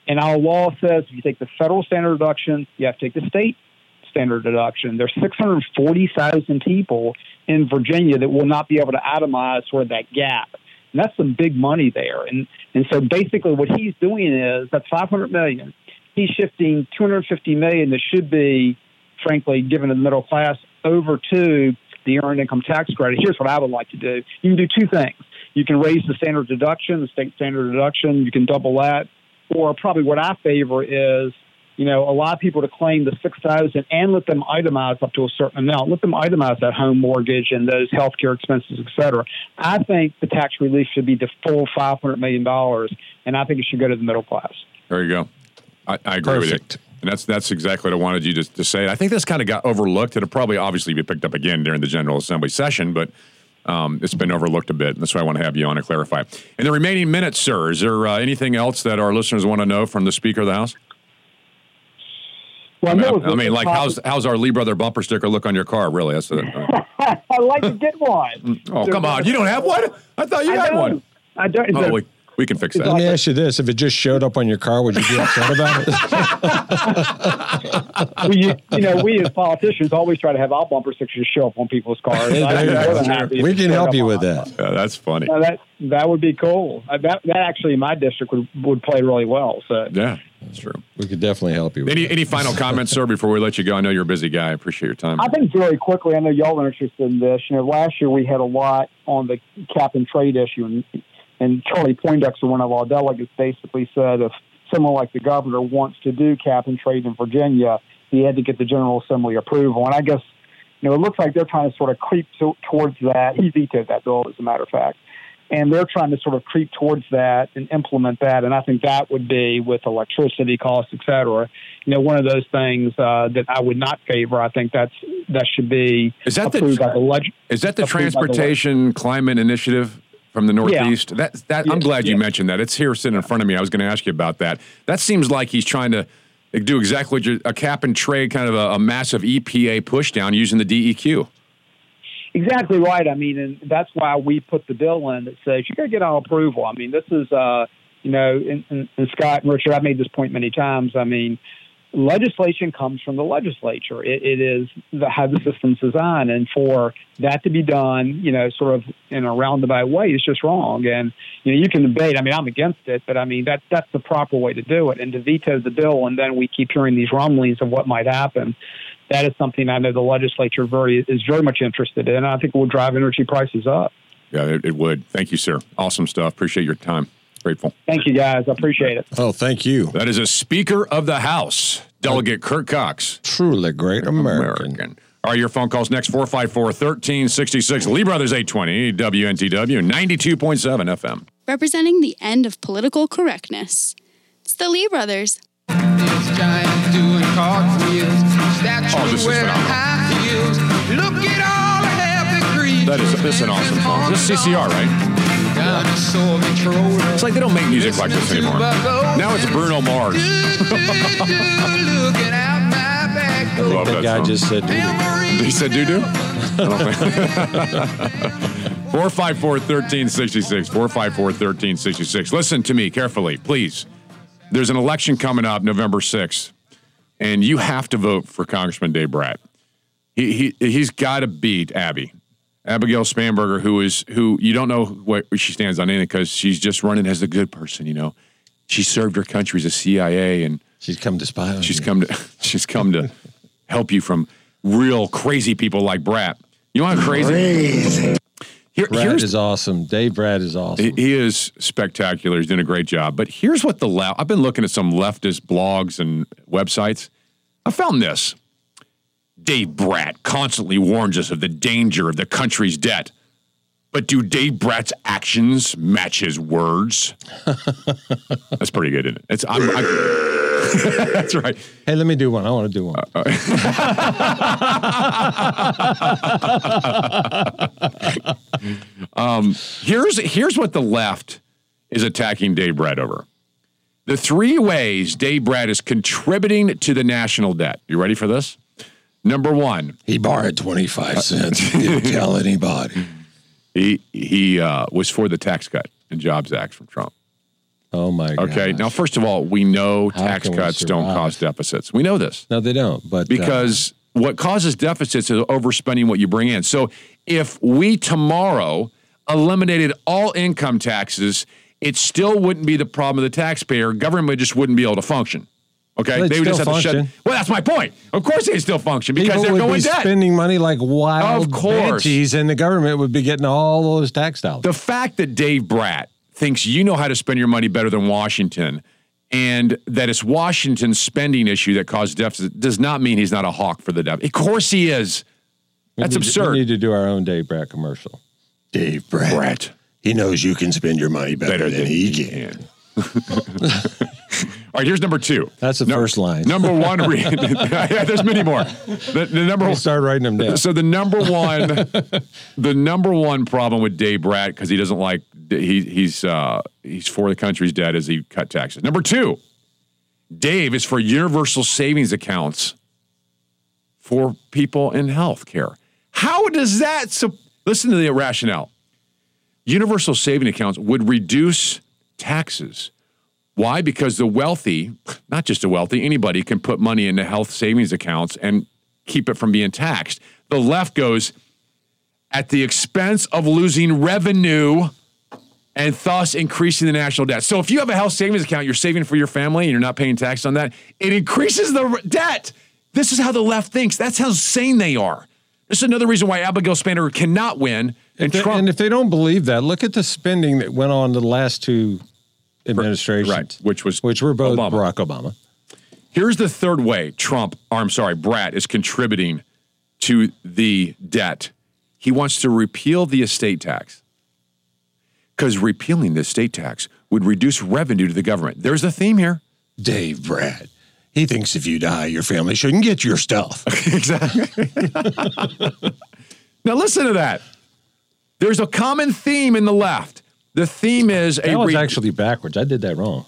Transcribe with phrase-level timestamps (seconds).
[0.07, 3.14] And our law says if you take the federal standard deduction, you have to take
[3.14, 3.57] the state
[4.11, 4.96] standard deduction.
[4.96, 7.14] There's 640,000 people
[7.48, 10.48] in Virginia that will not be able to itemize sort of that gap.
[10.92, 12.24] And that's some big money there.
[12.24, 15.74] And and so basically what he's doing is that's 500 million.
[16.14, 18.78] He's shifting 250 million that should be
[19.24, 21.72] frankly given the middle class over to
[22.06, 23.18] the earned income tax credit.
[23.22, 24.22] Here's what I would like to do.
[24.42, 25.16] You can do two things.
[25.54, 29.08] You can raise the standard deduction, the state standard deduction, you can double that.
[29.54, 31.32] Or probably what I favor is
[31.76, 35.24] you know, allow people to claim the six thousand and let them itemize up to
[35.24, 35.90] a certain amount.
[35.90, 39.24] Let them itemize that home mortgage and those healthcare expenses, et cetera.
[39.58, 42.94] I think the tax relief should be the full five hundred million dollars,
[43.26, 44.52] and I think it should go to the middle class.
[44.88, 45.28] There you go.
[45.86, 46.58] I, I agree with you.
[47.05, 48.88] And that's that's exactly what I wanted you to, to say.
[48.88, 50.16] I think this kind of got overlooked.
[50.16, 53.11] It'll probably obviously be picked up again during the General Assembly session, but
[53.66, 54.98] Um, it's been overlooked a bit.
[54.98, 56.22] That's why I want to have you on to clarify.
[56.59, 59.66] In the remaining minutes, sir, is there uh, anything else that our listeners want to
[59.66, 60.74] know from the Speaker of the House?
[62.80, 65.44] Well, I mean, I, I mean, like, how's how's our Lee Brother bumper sticker look
[65.46, 65.90] on your car?
[65.90, 66.14] Really?
[66.14, 66.42] That's the,
[66.98, 68.61] I'd like to get one.
[68.70, 69.24] oh, come on!
[69.26, 69.84] You don't have one?
[70.18, 70.78] I thought you I had don't.
[70.78, 71.02] one.
[71.36, 71.76] I don't.
[71.76, 72.00] Oh,
[72.37, 72.87] we, we can fix that.
[72.87, 75.03] Let me ask you this: If it just showed up on your car, would you
[75.09, 75.95] be upset about it?
[78.28, 81.59] we, you know, we as politicians always try to have our bumper stickers show up
[81.59, 82.30] on people's cars.
[82.30, 83.12] Hey, I'm there you more than go.
[83.12, 84.49] happy if we can showed help you with that.
[84.59, 85.26] Yeah, that's funny.
[85.26, 86.85] Now that that would be cool.
[86.89, 89.62] Uh, That that actually in my district would, would play really well.
[89.68, 90.72] So Yeah, that's true.
[90.97, 91.85] We could definitely help you.
[91.85, 93.74] With Any any final comments, sir, before we let you go?
[93.76, 94.51] I know you're a busy guy.
[94.51, 95.20] I appreciate your time.
[95.20, 96.14] I think very quickly.
[96.14, 97.43] I know y'all are interested in this.
[97.49, 99.39] You know, last year we had a lot on the
[99.74, 100.85] cap and trade issue, and,
[101.45, 104.32] and Charlie Poindexter, one of our delegates, basically said if
[104.72, 107.78] someone like the governor wants to do cap and trade in Virginia,
[108.11, 109.84] he had to get the General Assembly approval.
[109.86, 110.20] And I guess
[110.80, 113.36] you know it looks like they're trying to sort of creep to, towards that.
[113.36, 114.99] He vetoed that bill, as a matter of fact.
[115.51, 118.45] And they're trying to sort of creep towards that and implement that.
[118.45, 121.49] And I think that would be with electricity costs, et cetera.
[121.84, 124.40] You know, one of those things uh, that I would not favor.
[124.40, 124.95] I think that's
[125.28, 127.90] that should be Is that the- approved by the leg- Is that the by the
[127.92, 130.01] Transportation Climate Initiative
[130.35, 131.16] from the Northeast?
[131.16, 132.61] That that I'm Yes, glad you mentioned that.
[132.61, 133.57] It's here sitting in front of me.
[133.57, 134.61] I was going to ask you about that.
[134.85, 136.07] That seems like he's trying to
[136.53, 140.12] do exactly what you're, a cap and trade kind of a, a massive EPA push
[140.12, 141.28] down using the DEQ.
[142.35, 143.07] Exactly right.
[143.09, 145.89] I mean, and that's why we put the bill in that says you got to
[145.89, 146.64] get our approval.
[146.66, 147.66] I mean, this is, uh,
[148.03, 150.97] you know, and, and, and Scott and Richard, I've made this point many times.
[150.97, 151.39] I mean,
[151.95, 154.03] legislation comes from the legislature.
[154.03, 158.32] It, it is the, how the system's designed, and for that to be done, you
[158.32, 160.86] know, sort of in a roundabout way, is just wrong.
[160.86, 161.12] And
[161.45, 162.18] you know, you can debate.
[162.18, 164.90] I mean, I'm against it, but I mean that that's the proper way to do
[164.90, 165.01] it.
[165.01, 168.07] And to veto the bill, and then we keep hearing these rumblings of what might
[168.07, 168.57] happen.
[169.11, 172.24] That is something I know the legislature very is very much interested in.
[172.24, 173.92] I think it will drive energy prices up.
[174.30, 175.07] Yeah, it, it would.
[175.09, 175.61] Thank you, sir.
[175.78, 176.32] Awesome stuff.
[176.32, 177.09] Appreciate your time.
[177.45, 177.74] Grateful.
[177.86, 178.45] Thank you, guys.
[178.49, 179.07] I appreciate it.
[179.18, 179.86] Oh, thank you.
[179.88, 183.20] That is a Speaker of the House, Delegate Kirk Cox.
[183.22, 184.99] Truly great American.
[185.22, 187.86] All right, your phone calls next 454 1366.
[187.86, 190.36] Lee Brothers 820, WNTW 92.7
[190.99, 191.26] FM.
[191.47, 193.95] Representing the end of political correctness.
[194.40, 195.38] It's the Lee Brothers.
[195.68, 195.74] Oh,
[199.11, 200.05] this is phenomenal.
[202.86, 204.11] That is this is an awesome song.
[204.11, 205.13] This is CCR, right?
[207.14, 208.58] It's like they don't make music like this anymore.
[208.58, 210.16] Now it's Bruno Mars.
[213.56, 214.26] I love That that guy song.
[214.26, 216.00] just said, "doo." He said doo doo?
[218.94, 220.68] 454 1366.
[220.68, 222.32] 454 1366.
[222.32, 223.86] Listen to me carefully, please.
[224.50, 226.52] There's an election coming up November 6th,
[227.18, 229.40] and you have to vote for Congressman Dave Brat.
[230.14, 232.12] He, he, he's got to beat Abby.
[232.66, 236.58] Abigail Spanberger, who is who you don't know what she stands on anything because she's
[236.58, 238.14] just running as a good person, you know.
[238.66, 242.00] She served her country as a CIA and she's come to spy on she's come
[242.00, 243.10] to she's come to
[243.68, 244.26] help you from
[244.62, 246.38] real crazy people like Brat.
[246.72, 248.16] You know how crazy?
[248.72, 249.86] Here, Brat is awesome.
[249.86, 250.84] Dave Brat is awesome.
[250.84, 252.38] he, he is spectacular.
[252.38, 253.14] He's doing a great job.
[253.14, 254.18] But here's what the left.
[254.18, 257.08] I've been looking at some leftist blogs and websites.
[257.64, 258.34] I found this.
[259.45, 263.11] Dave Brat constantly warns us of the danger of the country's debt.
[263.92, 267.14] But do Dave Brat's actions match his words?
[268.51, 269.24] That's pretty good, isn't it?
[269.28, 269.82] It's I'm, I,
[271.12, 271.57] that's right.
[271.86, 272.47] Hey, let me do one.
[272.47, 273.05] I want to do one.
[279.14, 281.40] um, here's here's what the left
[281.90, 283.26] is attacking Dave Brat over.
[284.07, 287.81] The three ways Dave Brat is contributing to the national debt.
[287.86, 288.56] You ready for this?
[289.24, 291.59] Number one, he borrowed twenty five cents.
[291.59, 293.06] He didn't tell anybody.
[293.74, 297.12] He he uh, was for the tax cut and Jobs Act from Trump.
[297.92, 298.51] Oh my god.
[298.51, 298.72] Okay.
[298.72, 301.92] Now, first of all, we know How tax cuts don't cause deficits.
[301.92, 302.46] We know this.
[302.51, 303.02] No, they don't.
[303.10, 306.62] But uh, because what causes deficits is overspending what you bring in.
[306.62, 306.90] So
[307.26, 308.90] if we tomorrow
[309.28, 311.46] eliminated all income taxes,
[311.80, 313.92] it still wouldn't be the problem of the taxpayer.
[313.92, 315.46] Government just wouldn't be able to function.
[315.96, 317.06] Okay, Well, it'd just still have to function.
[317.06, 317.24] shut.
[317.24, 317.94] Well, that's my point.
[318.12, 320.00] Of course, they still function because people they're would going be debt.
[320.00, 322.02] spending money like wild Of course.
[322.02, 324.62] banshees, and the government would be getting all those tax dollars.
[324.62, 328.08] The fact that Dave Brat thinks you know how to spend your money better than
[328.08, 328.82] Washington
[329.30, 333.50] and that it's Washington's spending issue that caused deficit does not mean he's not a
[333.52, 334.22] hawk for the debt.
[334.24, 335.24] Of course he is.
[335.96, 336.52] We That's need absurd.
[336.52, 338.20] we need to do our own Dave Brat commercial.
[338.72, 339.32] Dave Brat.
[339.32, 339.70] Brat.
[340.02, 342.66] He knows you can spend your money better, than he can.
[342.96, 343.04] All
[344.80, 345.51] right, here's number two.
[345.59, 346.42] That's the first line.
[346.42, 348.64] Number one, re- yeah, there's many more.
[348.64, 350.56] The, the number We'll start writing them down.
[350.56, 351.68] So the number one,
[352.59, 357.06] the number one problem with Dave Brat because he doesn't like he he's uh, he's
[357.09, 358.82] for the country's debt as he cut taxes.
[358.82, 359.38] Number two,
[360.36, 362.74] Dave is for universal savings accounts
[364.01, 365.76] for people in health care.
[366.10, 367.10] How does that?
[367.10, 367.34] So
[367.66, 368.70] listen to the rationale.
[369.64, 371.80] Universal saving accounts would reduce
[372.18, 372.90] taxes.
[373.55, 373.82] Why?
[373.82, 374.93] Because the wealthy,
[375.28, 378.66] not just the wealthy, anybody can put money into health savings accounts and
[379.06, 380.20] keep it from being taxed.
[380.51, 381.32] The left goes
[382.31, 384.89] at the expense of losing revenue
[385.76, 387.43] and thus increasing the national debt.
[387.44, 389.81] So if you have a health savings account, you're saving for your family and you're
[389.81, 392.52] not paying tax on that, it increases the debt.
[392.93, 393.97] This is how the left thinks.
[393.97, 395.26] That's how sane they are.
[395.68, 397.94] This is another reason why Abigail Spanberger cannot win.
[398.18, 400.72] And If they- Trump, and if they don't believe that, look at the spending that
[400.72, 402.01] went on the last two
[402.66, 404.93] administrations, right, which was which were both Obama.
[404.93, 405.35] Barack Obama.
[406.11, 409.43] Here's the third way Trump, or I'm sorry, Brat is contributing
[410.01, 411.51] to the debt.
[411.99, 414.03] He wants to repeal the estate tax
[415.36, 418.62] because repealing the estate tax would reduce revenue to the government.
[418.62, 419.41] There's a theme here.
[419.81, 420.69] Dave Brat.
[421.12, 423.65] He thinks if you die, your family shouldn't get your stuff.
[423.86, 424.69] exactly.
[426.65, 427.41] now listen to that.
[428.41, 430.23] There's a common theme in the left.
[430.55, 432.56] The theme is That a was re- actually backwards.
[432.56, 433.26] I did that wrong.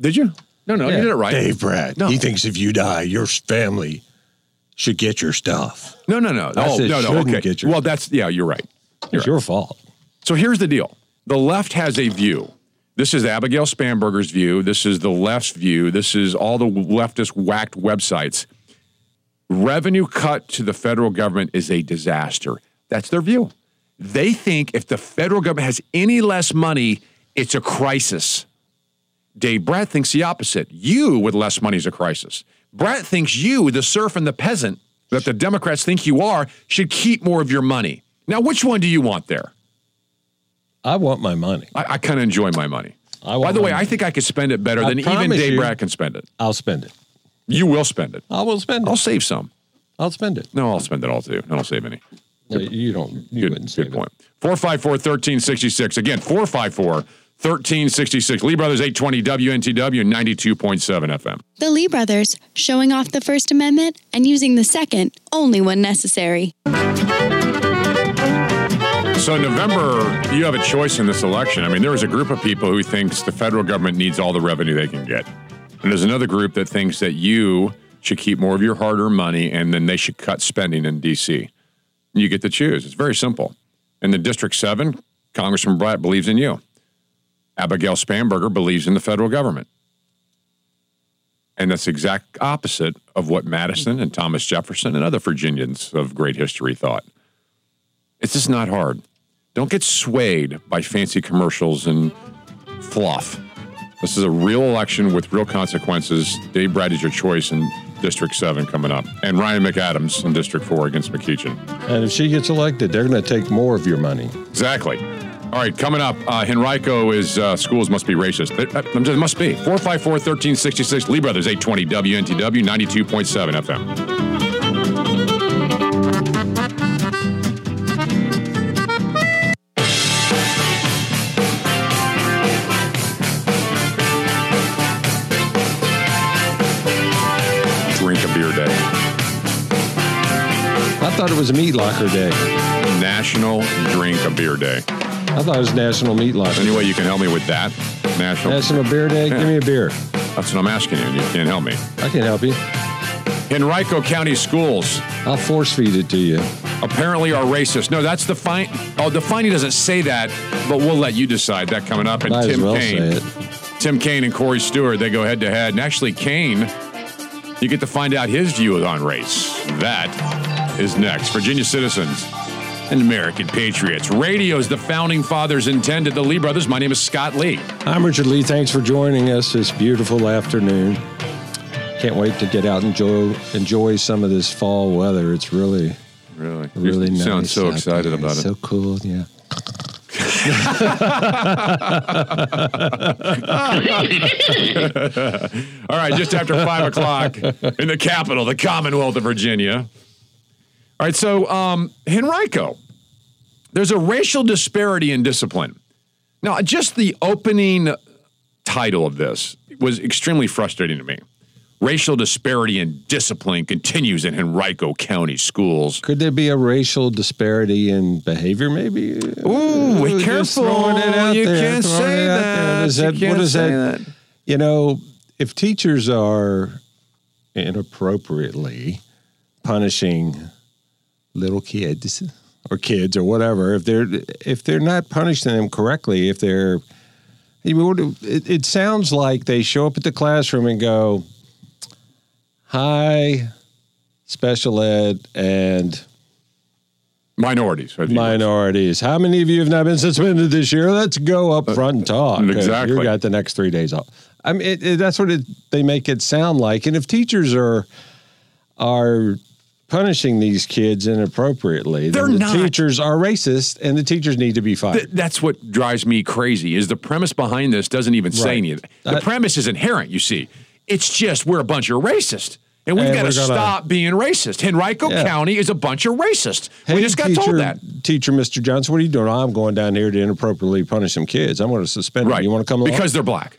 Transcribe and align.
Did 0.00 0.16
you? 0.16 0.32
No, 0.66 0.76
no, 0.76 0.88
Yeah. 0.88 0.96
you 0.96 1.02
did 1.02 1.10
it 1.10 1.14
right. 1.16 1.32
Dave 1.32 1.60
Brat. 1.60 1.96
No. 1.96 2.08
He 2.08 2.18
thinks 2.18 2.44
if 2.44 2.56
you 2.56 2.72
die, 2.72 3.02
your 3.02 3.26
family 3.26 4.02
should 4.76 4.96
get 4.98 5.20
your 5.22 5.32
stuff. 5.32 5.96
No, 6.08 6.18
no, 6.18 6.30
no. 6.32 6.52
I 6.56 6.68
Oh, 6.68 6.76
said 6.78 6.88
no, 6.90 7.00
no. 7.00 7.18
Okay. 7.20 7.40
get 7.40 7.62
your- 7.62 7.70
well, 7.72 7.80
that's 7.80 8.10
yeah. 8.12 8.28
You're 8.28 8.46
right. 8.46 8.64
It's 9.12 9.26
your 9.26 9.40
fault. 9.40 9.78
So 10.24 10.34
here's 10.34 10.58
the 10.58 10.68
deal 10.68 10.96
the 11.26 11.38
left 11.38 11.72
has 11.72 11.98
a 11.98 12.08
view. 12.08 12.52
This 12.96 13.14
is 13.14 13.24
Abigail 13.24 13.64
Spanberger's 13.64 14.30
view. 14.30 14.62
This 14.62 14.84
is 14.84 14.98
the 14.98 15.10
left's 15.10 15.52
view. 15.52 15.90
This 15.90 16.14
is 16.14 16.34
all 16.34 16.58
the 16.58 16.66
leftist 16.66 17.30
whacked 17.34 17.74
websites. 17.80 18.44
Revenue 19.48 20.06
cut 20.06 20.48
to 20.48 20.62
the 20.62 20.72
federal 20.72 21.10
government 21.10 21.50
is 21.52 21.70
a 21.70 21.82
disaster. 21.82 22.56
That's 22.88 23.08
their 23.08 23.22
view. 23.22 23.50
They 24.02 24.32
think 24.32 24.72
if 24.74 24.86
the 24.88 24.98
federal 24.98 25.40
government 25.40 25.66
has 25.66 25.80
any 25.94 26.20
less 26.20 26.52
money, 26.52 27.00
it's 27.36 27.54
a 27.54 27.60
crisis. 27.60 28.46
Dave 29.38 29.64
Brat 29.64 29.88
thinks 29.88 30.12
the 30.12 30.24
opposite. 30.24 30.68
You 30.70 31.18
with 31.18 31.34
less 31.34 31.62
money 31.62 31.76
is 31.76 31.86
a 31.86 31.90
crisis. 31.92 32.42
Brat 32.72 33.06
thinks 33.06 33.36
you, 33.36 33.70
the 33.70 33.82
serf 33.82 34.16
and 34.16 34.26
the 34.26 34.32
peasant, 34.32 34.80
that 35.10 35.24
the 35.24 35.32
Democrats 35.32 35.84
think 35.84 36.06
you 36.06 36.20
are, 36.20 36.46
should 36.66 36.90
keep 36.90 37.22
more 37.22 37.40
of 37.40 37.50
your 37.50 37.62
money. 37.62 38.02
Now, 38.26 38.40
which 38.40 38.64
one 38.64 38.80
do 38.80 38.88
you 38.88 39.00
want 39.00 39.28
there? 39.28 39.52
I 40.84 40.96
want 40.96 41.20
my 41.20 41.34
money. 41.36 41.68
I, 41.74 41.84
I 41.94 41.98
kind 41.98 42.18
of 42.18 42.24
enjoy 42.24 42.50
my 42.50 42.66
money. 42.66 42.96
By 43.22 43.52
the 43.52 43.62
way, 43.62 43.72
I 43.72 43.84
think 43.84 44.02
I 44.02 44.10
could 44.10 44.24
spend 44.24 44.50
it 44.50 44.64
better 44.64 44.82
I 44.82 44.88
than 44.88 44.98
even 44.98 45.30
Dave 45.30 45.52
you- 45.52 45.58
Brat 45.58 45.78
can 45.78 45.88
spend 45.88 46.16
it. 46.16 46.28
I'll 46.40 46.52
spend 46.54 46.84
it. 46.84 46.92
You 47.46 47.66
will 47.66 47.84
spend 47.84 48.16
it. 48.16 48.24
I 48.30 48.42
will 48.42 48.58
spend 48.58 48.86
it. 48.86 48.90
I'll 48.90 48.96
save 48.96 49.22
some. 49.22 49.50
I'll 49.98 50.10
spend 50.10 50.38
it. 50.38 50.48
No, 50.52 50.70
I'll 50.72 50.80
spend 50.80 51.04
it 51.04 51.10
all 51.10 51.22
too. 51.22 51.42
I 51.44 51.54
don't 51.54 51.64
save 51.64 51.84
any. 51.84 52.00
No, 52.52 52.60
you 52.60 52.92
don't. 52.92 53.26
You 53.30 53.42
Good, 53.42 53.50
wouldn't 53.50 53.70
save 53.70 53.86
good 53.86 53.94
point. 53.94 54.12
454 54.40 54.90
1366. 54.92 55.96
Again, 55.96 56.18
454 56.18 57.04
1366. 57.42 58.42
Lee 58.44 58.54
Brothers 58.54 58.80
820 58.80 59.22
WNTW 59.22 60.04
92.7 60.04 61.18
FM. 61.18 61.40
The 61.58 61.70
Lee 61.70 61.88
brothers, 61.88 62.36
showing 62.54 62.92
off 62.92 63.10
the 63.10 63.20
First 63.20 63.50
Amendment 63.50 64.00
and 64.12 64.26
using 64.26 64.54
the 64.54 64.64
Second 64.64 65.12
only 65.32 65.60
when 65.60 65.82
necessary. 65.82 66.54
So, 69.22 69.38
November, 69.38 70.02
you 70.34 70.44
have 70.44 70.54
a 70.54 70.62
choice 70.64 70.98
in 70.98 71.06
this 71.06 71.22
election. 71.22 71.64
I 71.64 71.68
mean, 71.68 71.82
there 71.82 71.94
is 71.94 72.02
a 72.02 72.08
group 72.08 72.30
of 72.30 72.42
people 72.42 72.68
who 72.68 72.82
thinks 72.82 73.22
the 73.22 73.30
federal 73.30 73.62
government 73.62 73.96
needs 73.96 74.18
all 74.18 74.32
the 74.32 74.40
revenue 74.40 74.74
they 74.74 74.88
can 74.88 75.04
get. 75.04 75.26
And 75.82 75.90
there's 75.90 76.02
another 76.02 76.26
group 76.26 76.54
that 76.54 76.68
thinks 76.68 76.98
that 76.98 77.12
you 77.12 77.72
should 78.00 78.18
keep 78.18 78.38
more 78.38 78.54
of 78.54 78.62
your 78.62 78.74
hard 78.74 78.98
earned 78.98 79.16
money 79.16 79.50
and 79.50 79.72
then 79.72 79.86
they 79.86 79.96
should 79.96 80.18
cut 80.18 80.42
spending 80.42 80.84
in 80.84 81.00
D.C. 81.00 81.50
You 82.14 82.28
get 82.28 82.42
to 82.42 82.48
choose. 82.48 82.84
It's 82.84 82.94
very 82.94 83.14
simple. 83.14 83.56
In 84.00 84.10
the 84.10 84.18
District 84.18 84.54
7, 84.54 84.98
Congressman 85.34 85.78
Brat 85.78 86.02
believes 86.02 86.28
in 86.28 86.36
you. 86.36 86.60
Abigail 87.56 87.94
Spanberger 87.94 88.52
believes 88.52 88.86
in 88.86 88.94
the 88.94 89.00
federal 89.00 89.28
government. 89.28 89.68
And 91.56 91.70
that's 91.70 91.84
the 91.84 91.90
exact 91.90 92.38
opposite 92.40 92.96
of 93.14 93.28
what 93.28 93.44
Madison 93.44 94.00
and 94.00 94.12
Thomas 94.12 94.44
Jefferson 94.44 94.96
and 94.96 95.04
other 95.04 95.18
Virginians 95.18 95.92
of 95.92 96.14
great 96.14 96.36
history 96.36 96.74
thought. 96.74 97.04
It's 98.20 98.32
just 98.32 98.48
not 98.48 98.68
hard. 98.68 99.02
Don't 99.54 99.70
get 99.70 99.82
swayed 99.82 100.60
by 100.68 100.80
fancy 100.80 101.20
commercials 101.20 101.86
and 101.86 102.12
fluff. 102.80 103.38
This 104.00 104.16
is 104.16 104.24
a 104.24 104.30
real 104.30 104.62
election 104.62 105.12
with 105.12 105.32
real 105.32 105.44
consequences. 105.44 106.36
Dave 106.52 106.72
Brat 106.72 106.90
is 106.90 107.02
your 107.02 107.10
choice 107.10 107.52
in 107.52 107.70
District 108.02 108.34
7 108.34 108.66
coming 108.66 108.90
up. 108.90 109.06
And 109.22 109.38
Ryan 109.38 109.62
McAdams 109.62 110.24
in 110.24 110.32
District 110.32 110.66
4 110.66 110.88
against 110.88 111.12
McEachin. 111.12 111.56
And 111.88 112.04
if 112.04 112.10
she 112.10 112.28
gets 112.28 112.50
elected, 112.50 112.92
they're 112.92 113.08
going 113.08 113.22
to 113.22 113.26
take 113.26 113.50
more 113.50 113.74
of 113.74 113.86
your 113.86 113.96
money. 113.96 114.26
Exactly. 114.50 114.98
All 115.52 115.60
right, 115.60 115.76
coming 115.76 116.00
up, 116.00 116.16
uh, 116.26 116.46
Henrico 116.48 117.10
is 117.12 117.38
uh, 117.38 117.56
schools 117.56 117.90
must 117.90 118.06
be 118.06 118.14
racist. 118.14 118.58
It, 118.58 118.74
uh, 118.74 118.80
it 118.80 119.18
must 119.18 119.38
be. 119.38 119.52
454 119.52 120.12
1366, 120.12 121.08
Lee 121.10 121.20
Brothers, 121.20 121.46
820 121.46 121.86
WNTW, 121.86 122.64
92.7 122.64 123.52
FM. 123.60 124.51
Thought 141.22 141.30
it 141.30 141.38
was 141.38 141.50
a 141.50 141.52
meat 141.52 141.76
locker 141.76 142.08
day. 142.08 142.30
National 143.00 143.62
Drink 143.92 144.18
a 144.24 144.30
Beer 144.32 144.56
Day. 144.56 144.78
I 144.78 145.40
thought 145.44 145.54
it 145.54 145.60
was 145.60 145.72
National 145.72 146.16
Meat 146.16 146.34
Locker. 146.34 146.60
Any 146.60 146.72
way 146.76 146.82
you 146.82 146.94
can 146.94 147.04
help 147.04 147.20
me 147.20 147.32
with 147.32 147.46
that? 147.46 147.70
National. 148.18 148.54
National 148.54 148.82
Beer 148.82 149.06
Day. 149.06 149.28
Yeah. 149.28 149.38
Give 149.38 149.46
me 149.46 149.56
a 149.58 149.60
beer. 149.60 149.90
That's 150.34 150.52
what 150.52 150.56
I'm 150.56 150.66
asking 150.66 150.98
you, 150.98 151.04
you 151.10 151.20
can't 151.30 151.46
help 151.46 151.62
me. 151.62 151.74
I 151.98 152.08
can't 152.08 152.24
help 152.24 152.42
you. 152.42 152.52
Henrico 153.54 154.02
County 154.02 154.34
Schools 154.34 154.98
I'll 155.24 155.36
force 155.36 155.72
feed 155.72 155.94
it 155.94 156.08
to 156.10 156.16
you. 156.16 156.40
apparently 156.82 157.32
are 157.32 157.44
racist. 157.44 157.92
No, 157.92 158.02
that's 158.02 158.24
the 158.24 158.34
fine. 158.34 158.66
Oh, 158.98 159.08
the 159.08 159.20
finding 159.20 159.52
doesn't 159.52 159.70
say 159.70 160.00
that, 160.00 160.28
but 160.68 160.78
we'll 160.78 160.96
let 160.96 161.14
you 161.14 161.28
decide 161.28 161.68
that 161.68 161.86
coming 161.86 162.08
up. 162.08 162.24
And 162.24 162.32
Might 162.32 162.48
Tim 162.48 162.62
well 162.62 162.74
it. 162.74 163.22
Tim 163.78 164.00
Kaine 164.00 164.24
and 164.24 164.34
Corey 164.34 164.58
Stewart, 164.58 164.98
they 164.98 165.08
go 165.08 165.22
head 165.22 165.38
to 165.42 165.50
head. 165.50 165.74
And 165.74 165.80
actually, 165.80 166.14
Kaine, 166.14 166.68
you 167.60 167.68
get 167.68 167.78
to 167.78 167.86
find 167.86 168.12
out 168.12 168.28
his 168.28 168.54
view 168.54 168.84
on 168.84 169.04
race. 169.04 169.64
That 169.78 170.51
is 170.78 170.96
next. 170.96 171.30
Virginia 171.30 171.64
citizens 171.64 172.26
and 172.90 173.00
American 173.00 173.46
patriots. 173.46 174.10
Radio 174.10 174.58
is 174.58 174.68
the 174.68 174.76
founding 174.76 175.22
fathers 175.22 175.68
intended. 175.68 176.14
The 176.14 176.22
Lee 176.22 176.38
brothers. 176.38 176.68
My 176.68 176.78
name 176.78 176.92
is 176.92 177.00
Scott 177.00 177.34
Lee. 177.34 177.58
I'm 177.86 178.04
Richard 178.04 178.26
Lee. 178.26 178.42
Thanks 178.42 178.70
for 178.70 178.80
joining 178.80 179.30
us 179.30 179.52
this 179.52 179.70
beautiful 179.70 180.28
afternoon. 180.28 180.96
Can't 182.00 182.16
wait 182.16 182.38
to 182.40 182.46
get 182.46 182.64
out 182.64 182.82
and 182.82 182.90
enjoy, 182.90 183.34
enjoy 183.54 183.96
some 183.96 184.24
of 184.24 184.30
this 184.30 184.52
fall 184.52 184.96
weather. 184.96 185.32
It's 185.32 185.52
really, 185.52 185.94
Really, 186.36 186.68
really 186.74 187.06
you 187.06 187.12
nice. 187.12 187.24
sound 187.24 187.46
so 187.48 187.68
excited 187.70 188.10
there. 188.12 188.18
about 188.18 188.32
It's 188.32 188.40
it. 188.40 188.42
So 188.42 188.54
cool, 188.56 188.98
yeah. 188.98 189.24
All 195.88 195.96
right, 195.96 196.12
just 196.14 196.34
after 196.34 196.54
five 196.64 196.84
o'clock 196.86 197.36
in 197.38 197.88
the 197.88 197.96
capital, 197.98 198.44
the 198.44 198.54
Commonwealth 198.56 199.16
of 199.16 199.22
Virginia. 199.22 199.86
All 201.02 201.06
right, 201.08 201.16
so 201.16 201.48
um, 201.50 201.90
Henrico, 202.08 202.78
there's 203.72 203.90
a 203.90 203.98
racial 203.98 204.44
disparity 204.44 205.10
in 205.10 205.24
discipline. 205.24 205.80
Now, 206.44 206.62
just 206.62 206.94
the 206.94 207.16
opening 207.20 207.92
title 208.64 209.04
of 209.04 209.16
this 209.16 209.56
was 209.80 209.98
extremely 209.98 210.46
frustrating 210.46 210.98
to 210.98 211.02
me. 211.02 211.18
Racial 211.80 212.14
disparity 212.14 212.78
in 212.78 213.02
discipline 213.08 213.66
continues 213.66 214.24
in 214.24 214.38
Henrico 214.38 214.94
County 214.94 215.36
schools. 215.36 215.98
Could 215.98 216.20
there 216.20 216.30
be 216.30 216.46
a 216.50 216.56
racial 216.56 217.10
disparity 217.10 217.90
in 217.90 218.20
behavior? 218.20 218.70
Maybe. 218.70 219.14
Ooh, 219.44 220.06
Just 220.08 220.24
careful. 220.24 220.62
throwing 220.62 220.98
it 220.98 221.16
out 221.16 221.34
You 221.34 221.46
there, 221.46 221.60
can't 221.72 221.84
say 221.84 222.26
it 222.26 222.30
out 222.30 222.38
there. 222.38 222.86
that. 222.86 223.14
You 223.14 223.18
can't 223.18 223.32
what 223.32 223.38
does 223.40 223.52
say 223.54 223.70
that? 223.70 223.98
that. 223.98 224.08
You 224.46 224.56
know, 224.56 225.00
if 225.40 225.52
teachers 225.56 226.08
are 226.08 226.80
inappropriately 227.56 229.00
punishing 229.64 230.36
little 231.34 231.60
kids 231.60 232.22
or 232.70 232.78
kids 232.78 233.16
or 233.16 233.24
whatever, 233.24 233.74
if 233.74 233.84
they're 233.84 234.06
if 234.44 234.62
they're 234.62 234.80
not 234.80 235.08
punishing 235.08 235.52
them 235.52 235.68
correctly, 235.68 236.28
if 236.28 236.38
they're 236.38 236.78
you 237.64 237.74
know, 237.74 238.14
it, 238.22 238.50
it 238.50 238.64
sounds 238.66 239.12
like 239.12 239.44
they 239.44 239.62
show 239.62 239.86
up 239.86 239.96
at 239.96 240.02
the 240.02 240.12
classroom 240.12 240.66
and 240.66 240.80
go, 240.80 241.22
"Hi, 242.66 243.48
special 244.24 244.82
ed 244.82 245.20
and 245.34 246.04
minorities. 247.36 247.96
Minorities. 247.98 249.00
How 249.00 249.18
many 249.18 249.42
of 249.42 249.48
you 249.48 249.60
have 249.60 249.68
not 249.68 249.84
been 249.84 249.98
suspended 249.98 250.50
this 250.50 250.72
year? 250.72 250.90
Let's 250.90 251.18
go 251.18 251.52
up 251.52 251.70
front 251.70 251.98
and 251.98 252.06
talk. 252.06 252.40
Uh, 252.40 252.46
exactly. 252.46 252.96
You 252.96 253.02
got 253.04 253.20
the 253.20 253.30
next 253.30 253.54
three 253.54 253.70
days 253.70 253.92
off. 253.92 254.08
I 254.44 254.52
mean, 254.54 254.62
it, 254.62 254.82
it, 254.82 254.98
that's 254.98 255.18
what 255.18 255.30
it, 255.30 255.46
they 255.70 255.82
make 255.82 256.08
it 256.08 256.20
sound 256.20 256.58
like. 256.58 256.86
And 256.86 256.96
if 256.96 257.06
teachers 257.06 257.54
are 257.54 257.86
are 258.78 259.36
punishing 259.92 260.40
these 260.40 260.64
kids 260.64 261.06
inappropriately, 261.06 262.08
They're 262.08 262.26
the 262.26 262.38
not. 262.38 262.56
teachers 262.56 262.98
are 262.98 263.16
racist, 263.16 263.78
and 263.82 263.96
the 263.96 264.02
teachers 264.02 264.38
need 264.38 264.54
to 264.54 264.62
be 264.62 264.74
fired. 264.74 264.94
Th- 264.94 265.08
that's 265.12 265.42
what 265.42 265.70
drives 265.70 266.06
me 266.06 266.22
crazy. 266.22 266.74
Is 266.76 266.88
the 266.88 266.96
premise 266.96 267.34
behind 267.34 267.74
this 267.74 267.88
doesn't 267.88 268.14
even 268.14 268.32
say 268.32 268.44
Right. 268.48 268.56
anything. 268.58 268.90
The 269.02 269.16
Uh, 269.18 269.20
premise 269.20 269.58
is 269.58 269.68
inherent. 269.68 270.10
You 270.10 270.18
see, 270.18 270.48
it's 270.88 271.14
just 271.16 271.44
we're 271.44 271.60
a 271.60 271.64
bunch 271.64 271.90
of 271.90 272.00
racists, 272.02 272.56
and 272.86 272.96
we've 272.96 273.04
And 273.04 273.14
got 273.14 273.24
to 273.30 273.34
gonna- 273.34 273.44
stop 273.44 273.86
being 273.86 274.12
racist. 274.14 274.66
Henrico 274.66 275.10
Yeah. 275.10 275.24
County 275.24 275.58
is 275.58 275.68
a 275.68 275.74
bunch 275.74 276.06
of 276.06 276.14
racists. 276.16 276.70
we 276.88 276.94
Hey, 276.94 277.02
just 277.02 277.18
got 277.18 277.26
teacher, 277.28 277.42
told 277.42 277.58
that. 277.58 277.78
Teacher, 278.02 278.32
Mr. 278.32 278.62
Johnson, 278.62 278.92
what 278.92 278.98
are 278.98 279.02
you 279.04 279.08
doing? 279.10 279.28
I'm 279.28 279.52
going 279.52 279.74
down 279.74 279.94
here 279.94 280.10
to 280.10 280.18
inappropriately 280.18 280.84
punish 280.84 281.12
some 281.12 281.26
kids. 281.26 281.60
I'm 281.60 281.68
going 281.68 281.82
to 281.84 281.86
suspend 281.90 282.26
them. 282.26 282.32
Right. 282.32 282.42
You 282.42 282.50
want 282.50 282.66
to 282.66 282.72
come 282.72 282.80
along? 282.80 282.92
Because 282.92 283.12
they're 283.12 283.22
black. 283.22 283.58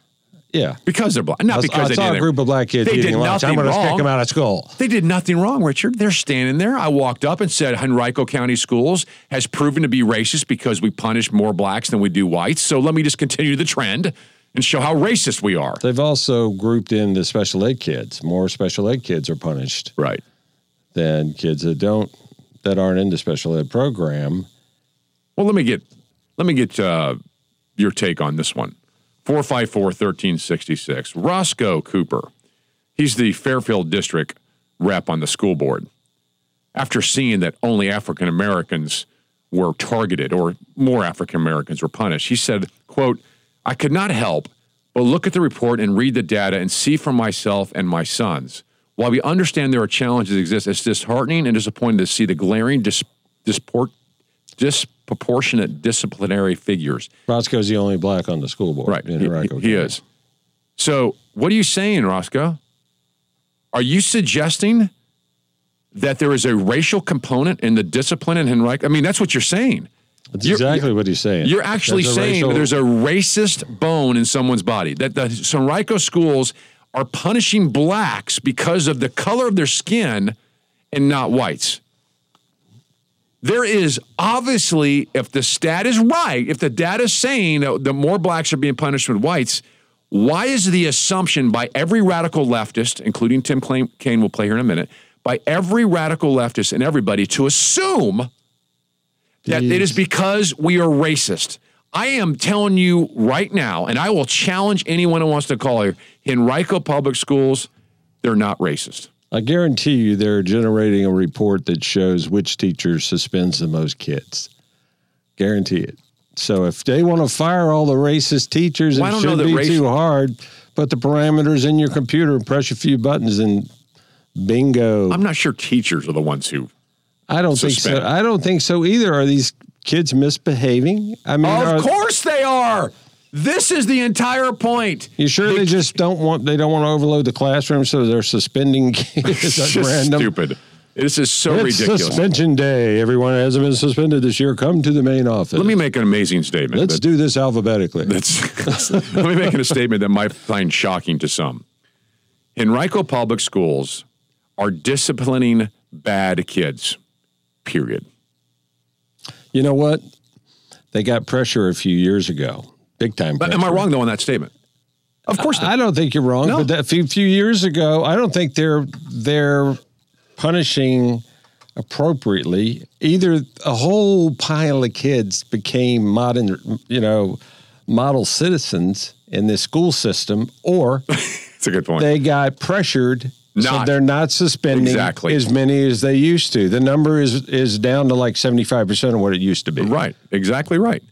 Yeah. 0.54 0.76
Because 0.86 1.14
they're 1.16 1.24
black. 1.24 1.44
Not 1.44 1.58
I- 1.58 1.62
because 1.62 1.86
I 1.86 1.88
they 1.90 1.96
saw 1.96 2.10
did 2.12 2.18
a 2.18 2.20
group 2.22 2.38
of 2.38 2.46
black 2.46 2.70
kids 2.70 2.90
They 2.90 2.98
eating 2.98 3.14
did 3.14 3.20
lunch. 3.20 3.44
I'm 3.44 3.56
going 3.56 3.68
to 3.68 3.74
kick 3.90 3.98
them 3.98 4.08
out 4.08 4.22
of 4.22 4.30
school. 4.30 4.72
They 4.78 4.88
did 4.88 5.04
nothing 5.04 5.38
wrong, 5.40 5.64
Richard. 5.64 5.98
They're 6.00 6.12
standing 6.12 6.60
there. 6.60 6.78
I 6.78 6.88
walked 6.88 7.26
up 7.26 7.42
and 7.42 7.52
said, 7.52 7.76
Henrico 7.76 8.24
County 8.26 8.56
Schools 8.56 9.06
has 9.32 9.48
proven 9.48 9.84
to 9.84 9.90
be 9.90 10.02
racist 10.04 10.48
because 10.48 10.82
we 10.82 10.92
punish 10.92 11.32
more 11.32 11.54
blacks 11.54 11.90
than 11.90 12.00
we 12.00 12.10
do 12.10 12.26
whites. 12.28 12.62
So 12.62 12.80
let 12.80 12.94
me 12.94 13.04
just 13.04 13.18
continue 13.18 13.56
the 13.56 13.66
trend 13.66 14.14
and 14.56 14.64
show 14.64 14.80
how 14.80 14.94
racist 14.94 15.42
we 15.42 15.56
are. 15.56 15.76
They've 15.82 16.00
also 16.00 16.52
grouped 16.52 16.92
in 16.92 17.14
the 17.14 17.26
special 17.26 17.66
ed 17.66 17.80
kids. 17.80 18.24
More 18.24 18.48
special 18.48 18.88
ed 18.88 19.04
kids 19.04 19.30
are 19.30 19.36
punished 19.36 19.92
Right. 19.98 20.24
than 20.94 21.34
kids 21.34 21.64
that 21.64 21.80
don't 21.80 22.12
that 22.62 22.78
aren't 22.78 23.00
in 23.00 23.10
the 23.10 23.18
special 23.18 23.58
ed 23.58 23.70
program. 23.72 24.46
Well, 25.36 25.46
let 25.48 25.56
me 25.56 25.64
get 25.64 25.82
let 26.38 26.46
me 26.46 26.54
get 26.54 26.80
uh, 26.80 27.16
your 27.76 27.90
take 27.92 28.22
on 28.22 28.36
this 28.36 28.54
one. 28.56 28.76
454-1366. 29.26 31.14
Roscoe 31.16 31.82
Cooper. 31.82 32.30
He's 32.94 33.16
the 33.16 33.34
Fairfield 33.34 33.90
District 33.90 34.38
rep 34.80 35.10
on 35.10 35.20
the 35.20 35.28
school 35.28 35.56
board. 35.56 35.88
After 36.76 37.02
seeing 37.02 37.40
that 37.42 37.56
only 37.64 37.90
African 37.90 38.28
Americans 38.28 39.06
were 39.52 39.74
targeted 39.74 40.34
or 40.34 40.56
more 40.76 41.04
African 41.04 41.40
Americans 41.40 41.82
were 41.82 41.88
punished, 41.88 42.30
he 42.30 42.36
said, 42.36 42.70
quote, 42.88 43.20
I 43.66 43.76
could 43.76 43.92
not 43.92 44.12
help 44.12 44.50
but 44.94 45.02
look 45.02 45.26
at 45.26 45.34
the 45.34 45.42
report 45.42 45.80
and 45.80 45.98
read 45.98 46.14
the 46.14 46.24
data 46.24 46.58
and 46.58 46.72
see 46.72 46.98
for 46.98 47.12
myself 47.12 47.72
and 47.76 47.88
my 47.88 48.04
sons. 48.04 48.64
While 48.96 49.12
we 49.12 49.22
understand 49.22 49.74
there 49.74 49.82
are 49.82 49.88
challenges 49.88 50.36
that 50.36 50.40
exist, 50.40 50.68
it's 50.68 50.84
disheartening 50.84 51.48
and 51.48 51.56
disappointing 51.56 51.98
to 51.98 52.08
see 52.08 52.26
the 52.26 52.36
glaring 52.36 52.82
dis- 52.84 53.04
disport, 53.44 53.90
disproportionate 54.58 55.82
disciplinary 55.82 56.56
figures. 56.56 57.10
Roscoe's 57.28 57.70
the 57.70 57.78
only 57.78 57.98
black 57.98 58.30
on 58.30 58.40
the 58.40 58.48
school 58.50 58.74
board. 58.74 58.88
Right. 58.90 59.06
in 59.06 59.20
He, 59.20 59.26
Henrico 59.26 59.60
he 59.60 59.74
is. 59.74 60.02
So, 60.76 61.16
what 61.34 61.52
are 61.52 61.56
you 61.56 61.64
saying, 61.64 62.06
Roscoe? 62.06 62.58
Are 63.74 63.82
you 63.82 64.02
suggesting 64.02 64.90
that 65.94 66.20
there 66.20 66.34
is 66.34 66.46
a 66.46 66.56
racial 66.56 67.02
component 67.02 67.60
in 67.62 67.76
the 67.76 67.84
discipline 67.84 68.38
in 68.38 68.48
Henrico? 68.50 68.86
I 68.86 68.90
mean, 68.90 69.04
that's 69.04 69.20
what 69.20 69.34
you're 69.34 69.42
saying. 69.42 69.88
That's 70.32 70.46
You're- 70.46 70.56
exactly 70.56 70.94
what 70.94 71.06
he's 71.06 71.20
saying. 71.20 71.48
You're 71.48 71.62
actually 71.64 72.04
saying 72.04 72.34
racial- 72.36 72.50
that 72.50 72.56
there's 72.56 72.74
a 72.74 72.78
racist 72.78 73.80
bone 73.80 74.18
in 74.18 74.26
someone's 74.26 74.64
body. 74.64 74.94
That 74.96 75.14
the 75.14 75.26
Henrico 75.54 75.98
schools 75.98 76.54
are 76.96 77.06
punishing 77.06 77.70
blacks 77.70 78.40
because 78.40 78.88
of 78.88 79.00
the 79.00 79.10
color 79.10 79.48
of 79.48 79.56
their 79.56 79.68
skin 79.68 80.36
and 80.92 81.08
not 81.10 81.32
whites. 81.32 81.82
There 83.44 83.66
is 83.66 84.00
obviously, 84.18 85.10
if 85.14 85.30
the 85.30 85.44
stat 85.44 85.86
is 85.86 86.00
right, 86.00 86.48
if 86.48 86.60
the 86.60 86.70
data 86.70 87.04
is 87.04 87.14
saying 87.14 87.60
that 87.60 87.84
the 87.84 87.94
more 87.94 88.18
blacks 88.18 88.54
are 88.54 88.58
being 88.58 88.76
punished 88.76 89.10
with 89.10 89.18
whites, 89.18 89.62
why 90.08 90.46
is 90.46 90.72
the 90.72 90.86
assumption 90.86 91.52
by 91.52 91.70
every 91.76 92.02
radical 92.02 92.46
leftist, 92.48 93.02
including 93.02 93.42
Tim 93.42 93.60
Kaine, 93.60 94.22
will 94.22 94.30
play 94.30 94.46
here 94.46 94.54
in 94.54 94.62
a 94.62 94.64
minute, 94.64 94.90
by 95.24 95.42
every 95.46 95.84
radical 95.84 96.34
leftist 96.34 96.72
and 96.72 96.82
everybody 96.82 97.26
to 97.28 97.46
assume 97.46 98.32
that 99.46 99.62
it 99.62 99.82
is 99.82 99.92
because 99.92 100.58
we 100.58 100.80
are 100.80 100.88
racist. 100.88 101.58
I 101.92 102.08
am 102.08 102.38
telling 102.38 102.78
you 102.78 103.10
right 103.14 103.54
now, 103.54 103.88
and 103.88 104.00
I 104.00 104.10
will 104.10 104.26
challenge 104.26 104.86
anyone 104.88 105.20
who 105.20 105.28
wants 105.28 105.48
to 105.48 105.58
call 105.58 105.82
here, 105.82 105.98
in 106.24 106.40
Henrico 106.40 106.80
Public 106.80 107.18
Schools, 107.18 107.68
they're 108.22 108.38
not 108.38 108.58
racist. 108.60 109.10
I 109.34 109.42
guarantee 109.42 109.96
you 109.96 110.16
they're 110.16 110.44
generating 110.44 111.06
a 111.06 111.12
report 111.12 111.66
that 111.66 111.84
shows 111.84 112.30
which 112.30 112.56
teacher 112.58 113.00
suspends 113.00 113.58
the 113.60 113.68
most 113.68 113.98
kids. 113.98 114.50
Guarantee 115.38 115.80
it. 115.82 115.98
So 116.36 116.66
if 116.66 116.84
they 116.84 117.02
want 117.02 117.22
to 117.22 117.28
fire 117.28 117.72
all 117.72 117.88
the 117.88 117.94
racist 117.96 118.52
teachers, 118.52 119.00
Well, 119.00 119.18
it 119.18 119.22
shouldn't 119.22 119.44
be 119.48 119.56
racial- 119.56 119.76
too 119.78 119.88
hard. 119.88 120.36
Put 120.76 120.92
the 120.92 120.98
parameters 120.98 121.68
in 121.68 121.80
your 121.80 121.90
computer, 121.90 122.40
press 122.40 122.70
a 122.72 122.76
few 122.76 122.98
buttons, 123.00 123.40
and 123.40 123.70
bingo. 124.46 125.12
I'm 125.12 125.22
not 125.24 125.36
sure 125.36 125.52
teachers 125.52 126.08
are 126.08 126.14
the 126.14 126.22
ones 126.22 126.48
who. 126.50 126.70
I 127.28 127.42
don't 127.42 127.56
think 127.58 127.74
so. 127.74 128.04
I 128.06 128.22
don't 128.22 128.44
think 128.44 128.62
so 128.62 128.86
either. 128.86 129.14
Are 129.14 129.26
these 129.26 129.54
kids 129.84 130.14
misbehaving? 130.14 131.16
I 131.26 131.38
mean, 131.38 131.46
are, 131.46 131.76
Of 131.78 131.84
course 131.84 132.22
they 132.22 132.44
are. 132.44 132.92
This 133.36 133.72
is 133.72 133.88
the 133.88 134.02
entire 134.02 134.54
point. 134.54 135.10
You 135.18 135.28
sure 135.28 135.52
they, 135.52 135.66
just 135.66 135.96
don't 135.96 136.20
want 136.20 136.46
they 136.46 136.56
don't 136.56 136.72
want 136.72 136.84
to 136.84 136.90
overload 136.90 137.26
the 137.26 137.34
classroom, 137.34 137.84
so 137.84 138.06
they're 138.06 138.22
suspending 138.22 138.94
kids 138.94 139.60
at 139.60 139.76
random? 139.84 140.22
stupid. 140.22 140.58
This 140.94 141.18
is 141.18 141.32
so 141.32 141.56
it's 141.56 141.80
ridiculous. 141.80 142.06
suspension 142.06 142.56
day. 142.56 143.02
Everyone 143.02 143.34
hasn't 143.34 143.66
been 143.66 143.74
suspended 143.74 144.22
this 144.22 144.40
year. 144.40 144.54
Come 144.56 144.84
to 144.84 144.92
the 144.92 145.02
main 145.02 145.28
office. 145.28 145.54
Let 145.54 145.66
me 145.66 145.74
make 145.74 145.96
an 145.96 146.04
amazing 146.04 146.44
statement. 146.44 146.80
Let's 146.80 147.00
do 147.00 147.18
this 147.18 147.36
alphabetically. 147.36 148.06
That's, 148.06 148.92
let 149.16 149.26
me 149.26 149.34
make 149.34 149.56
a 149.56 149.64
statement 149.64 150.02
that 150.02 150.10
might 150.10 150.32
find 150.32 150.72
shocking 150.72 151.18
to 151.18 151.28
some. 151.28 151.66
Henrico 152.60 153.02
Public 153.02 153.40
Schools 153.40 154.06
are 154.60 154.70
disciplining 154.70 155.70
bad 155.92 156.46
kids, 156.46 157.00
period. 157.64 158.06
You 159.52 159.64
know 159.64 159.74
what? 159.74 160.02
They 160.92 161.02
got 161.02 161.26
pressure 161.26 161.68
a 161.68 161.74
few 161.74 161.98
years 161.98 162.30
ago, 162.30 162.73
big 163.06 163.16
time. 163.16 163.38
But 163.38 163.54
am 163.54 163.64
I 163.64 163.70
wrong, 163.70 163.90
though, 163.92 164.02
on 164.02 164.08
that 164.08 164.22
statement? 164.22 164.52
Of 165.28 165.38
course 165.38 165.62
not. 165.62 165.72
I 165.72 165.76
don't 165.78 165.96
think 165.96 166.14
you're 166.14 166.24
wrong. 166.24 166.48
No. 166.48 166.58
But 166.58 166.68
that 166.70 166.86
few, 166.86 167.08
few 167.08 167.26
years 167.26 167.64
ago, 167.64 168.04
I 168.04 168.16
don't 168.16 168.34
think 168.34 168.56
they're 168.56 168.86
they're 169.12 169.78
punishing 170.36 171.24
appropriately. 171.78 172.84
Either 173.00 173.42
a 173.66 173.74
whole 173.74 174.36
pile 174.36 174.84
of 174.84 174.94
kids 174.94 175.44
became 175.44 176.06
modern, 176.06 176.58
you 176.88 177.00
know, 177.00 177.40
model 177.88 178.26
citizens 178.26 179.14
in 179.28 179.48
the 179.48 179.58
school 179.58 179.92
system, 179.92 180.50
or 180.64 181.04
That's 181.08 181.68
a 181.68 181.72
good 181.72 181.86
point. 181.86 182.02
they 182.02 182.20
got 182.20 182.60
pressured. 182.60 183.32
so 183.60 183.84
they're 183.86 184.02
not 184.02 184.32
suspending 184.32 184.88
Exactly. 184.88 185.34
as 185.36 185.50
many 185.52 185.86
as 185.88 186.02
they 186.02 186.16
used 186.16 186.54
to. 186.54 186.70
The 186.70 186.80
number 186.80 187.22
is 187.22 187.48
is 187.48 187.80
down 187.80 188.08
to 188.10 188.16
like 188.16 188.36
seventy 188.38 188.64
five 188.64 188.88
percent 188.88 189.16
of 189.16 189.22
what 189.22 189.34
it 189.34 189.42
used 189.42 189.66
to 189.66 189.72
be. 189.72 189.82
Right, 189.84 190.16
exactly 190.32 190.78
right. 190.78 191.04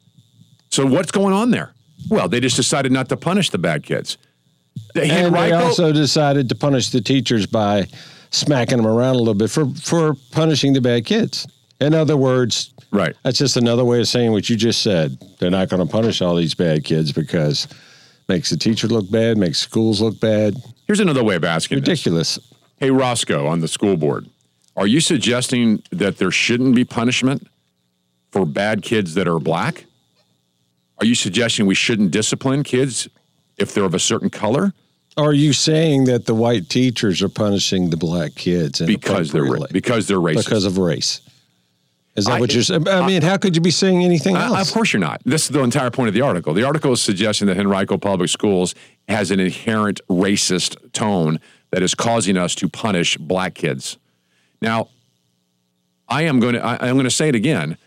So 0.69 0.85
what's 0.85 1.11
going 1.11 1.33
on 1.33 1.51
there? 1.51 1.73
Well, 2.09 2.27
they 2.27 2.39
just 2.39 2.55
decided 2.55 2.91
not 2.91 3.09
to 3.09 3.17
punish 3.17 3.49
the 3.49 3.57
bad 3.57 3.83
kids. 3.83 4.17
The 4.93 5.03
And 5.03 5.35
they 5.35 5.51
also 5.51 5.91
decided 5.91 6.49
to 6.49 6.55
punish 6.55 6.89
the 6.89 7.01
teachers 7.01 7.45
by 7.45 7.87
smacking 8.31 8.77
them 8.77 8.87
around 8.87 9.15
a 9.15 9.19
little 9.19 9.33
bit 9.33 9.49
for, 9.49 9.67
for 9.75 10.15
punishing 10.31 10.73
the 10.73 10.81
bad 10.81 11.05
kids. 11.05 11.47
In 11.79 11.93
other 11.93 12.15
words, 12.15 12.73
right. 12.91 13.15
That's 13.23 13.37
just 13.37 13.57
another 13.57 13.83
way 13.83 13.99
of 13.99 14.07
saying 14.07 14.31
what 14.31 14.49
you 14.49 14.55
just 14.55 14.81
said. 14.81 15.17
They're 15.39 15.49
not 15.49 15.69
going 15.69 15.85
to 15.85 15.91
punish 15.91 16.21
all 16.21 16.35
these 16.35 16.53
bad 16.53 16.83
kids 16.83 17.11
because 17.11 17.65
it 17.65 17.73
makes 18.29 18.49
the 18.49 18.57
teacher 18.57 18.87
look 18.87 19.09
bad, 19.09 19.37
makes 19.37 19.59
schools 19.59 20.01
look 20.01 20.19
bad. 20.19 20.55
Here's 20.87 20.99
another 20.99 21.23
way 21.23 21.35
of 21.35 21.43
asking 21.43 21.79
this. 21.79 21.87
Ridiculous. 21.87 22.39
Hey, 22.77 22.91
Roscoe, 22.91 23.47
on 23.47 23.59
the 23.59 23.67
school 23.67 23.97
board, 23.97 24.27
are 24.75 24.87
you 24.87 25.01
suggesting 25.01 25.83
that 25.91 26.17
there 26.17 26.31
shouldn't 26.31 26.75
be 26.75 26.85
punishment 26.85 27.47
for 28.31 28.45
bad 28.45 28.81
kids 28.81 29.15
that 29.15 29.27
are 29.27 29.39
black? 29.39 29.85
Are 31.01 31.05
you 31.05 31.15
suggesting 31.15 31.65
we 31.65 31.73
shouldn't 31.75 32.11
discipline 32.11 32.61
kids 32.63 33.07
if 33.57 33.73
they're 33.73 33.83
of 33.85 33.95
a 33.95 33.99
certain 33.99 34.29
color 34.29 34.71
Are 35.17 35.33
you 35.33 35.51
saying 35.51 36.05
that 36.05 36.25
the 36.27 36.35
white 36.35 36.69
teachers 36.69 37.23
are 37.23 37.29
punishing 37.29 37.89
the 37.89 37.97
black 37.97 38.35
kids 38.35 38.79
because 38.81 39.31
they're 39.31 39.57
because 39.71 40.07
they're 40.07 40.17
racist. 40.17 40.45
because 40.45 40.65
of 40.65 40.77
race? 40.77 41.21
Is 42.15 42.25
that 42.25 42.33
I- 42.33 42.39
what 42.39 42.53
you're 42.53 42.61
saying? 42.61 42.87
I 42.87 43.05
mean, 43.07 43.21
how 43.23 43.37
could 43.37 43.55
you 43.55 43.61
be 43.61 43.71
saying 43.71 44.03
anything 44.03 44.35
Uh, 44.35 44.41
else? 44.53 44.67
of 44.69 44.73
course 44.73 44.93
you're 44.93 44.99
not. 44.99 45.21
This 45.25 45.43
is 45.45 45.49
the 45.49 45.61
entire 45.63 45.89
point 45.89 46.09
of 46.09 46.13
the 46.13 46.21
article. 46.21 46.53
The 46.53 46.63
article 46.63 46.91
is 46.93 47.01
suggesting 47.01 47.47
that 47.47 47.57
Henrico 47.57 47.97
Public 47.97 48.29
Schools 48.29 48.75
has 49.07 49.31
an 49.31 49.39
inherent 49.39 50.01
racist 50.09 50.75
tone 50.93 51.39
that 51.71 51.81
is 51.81 51.95
causing 51.95 52.37
us 52.37 52.53
to 52.55 52.69
punish 52.69 53.17
black 53.17 53.55
kids. 53.55 53.97
Now, 54.61 54.89
I 56.07 56.23
am 56.23 56.39
going 56.39 56.53
to 56.55 56.63
I, 56.63 56.73
I'm 56.87 56.93
going 56.95 57.05
to 57.05 57.09
say 57.09 57.27
it 57.29 57.35
again. 57.35 57.77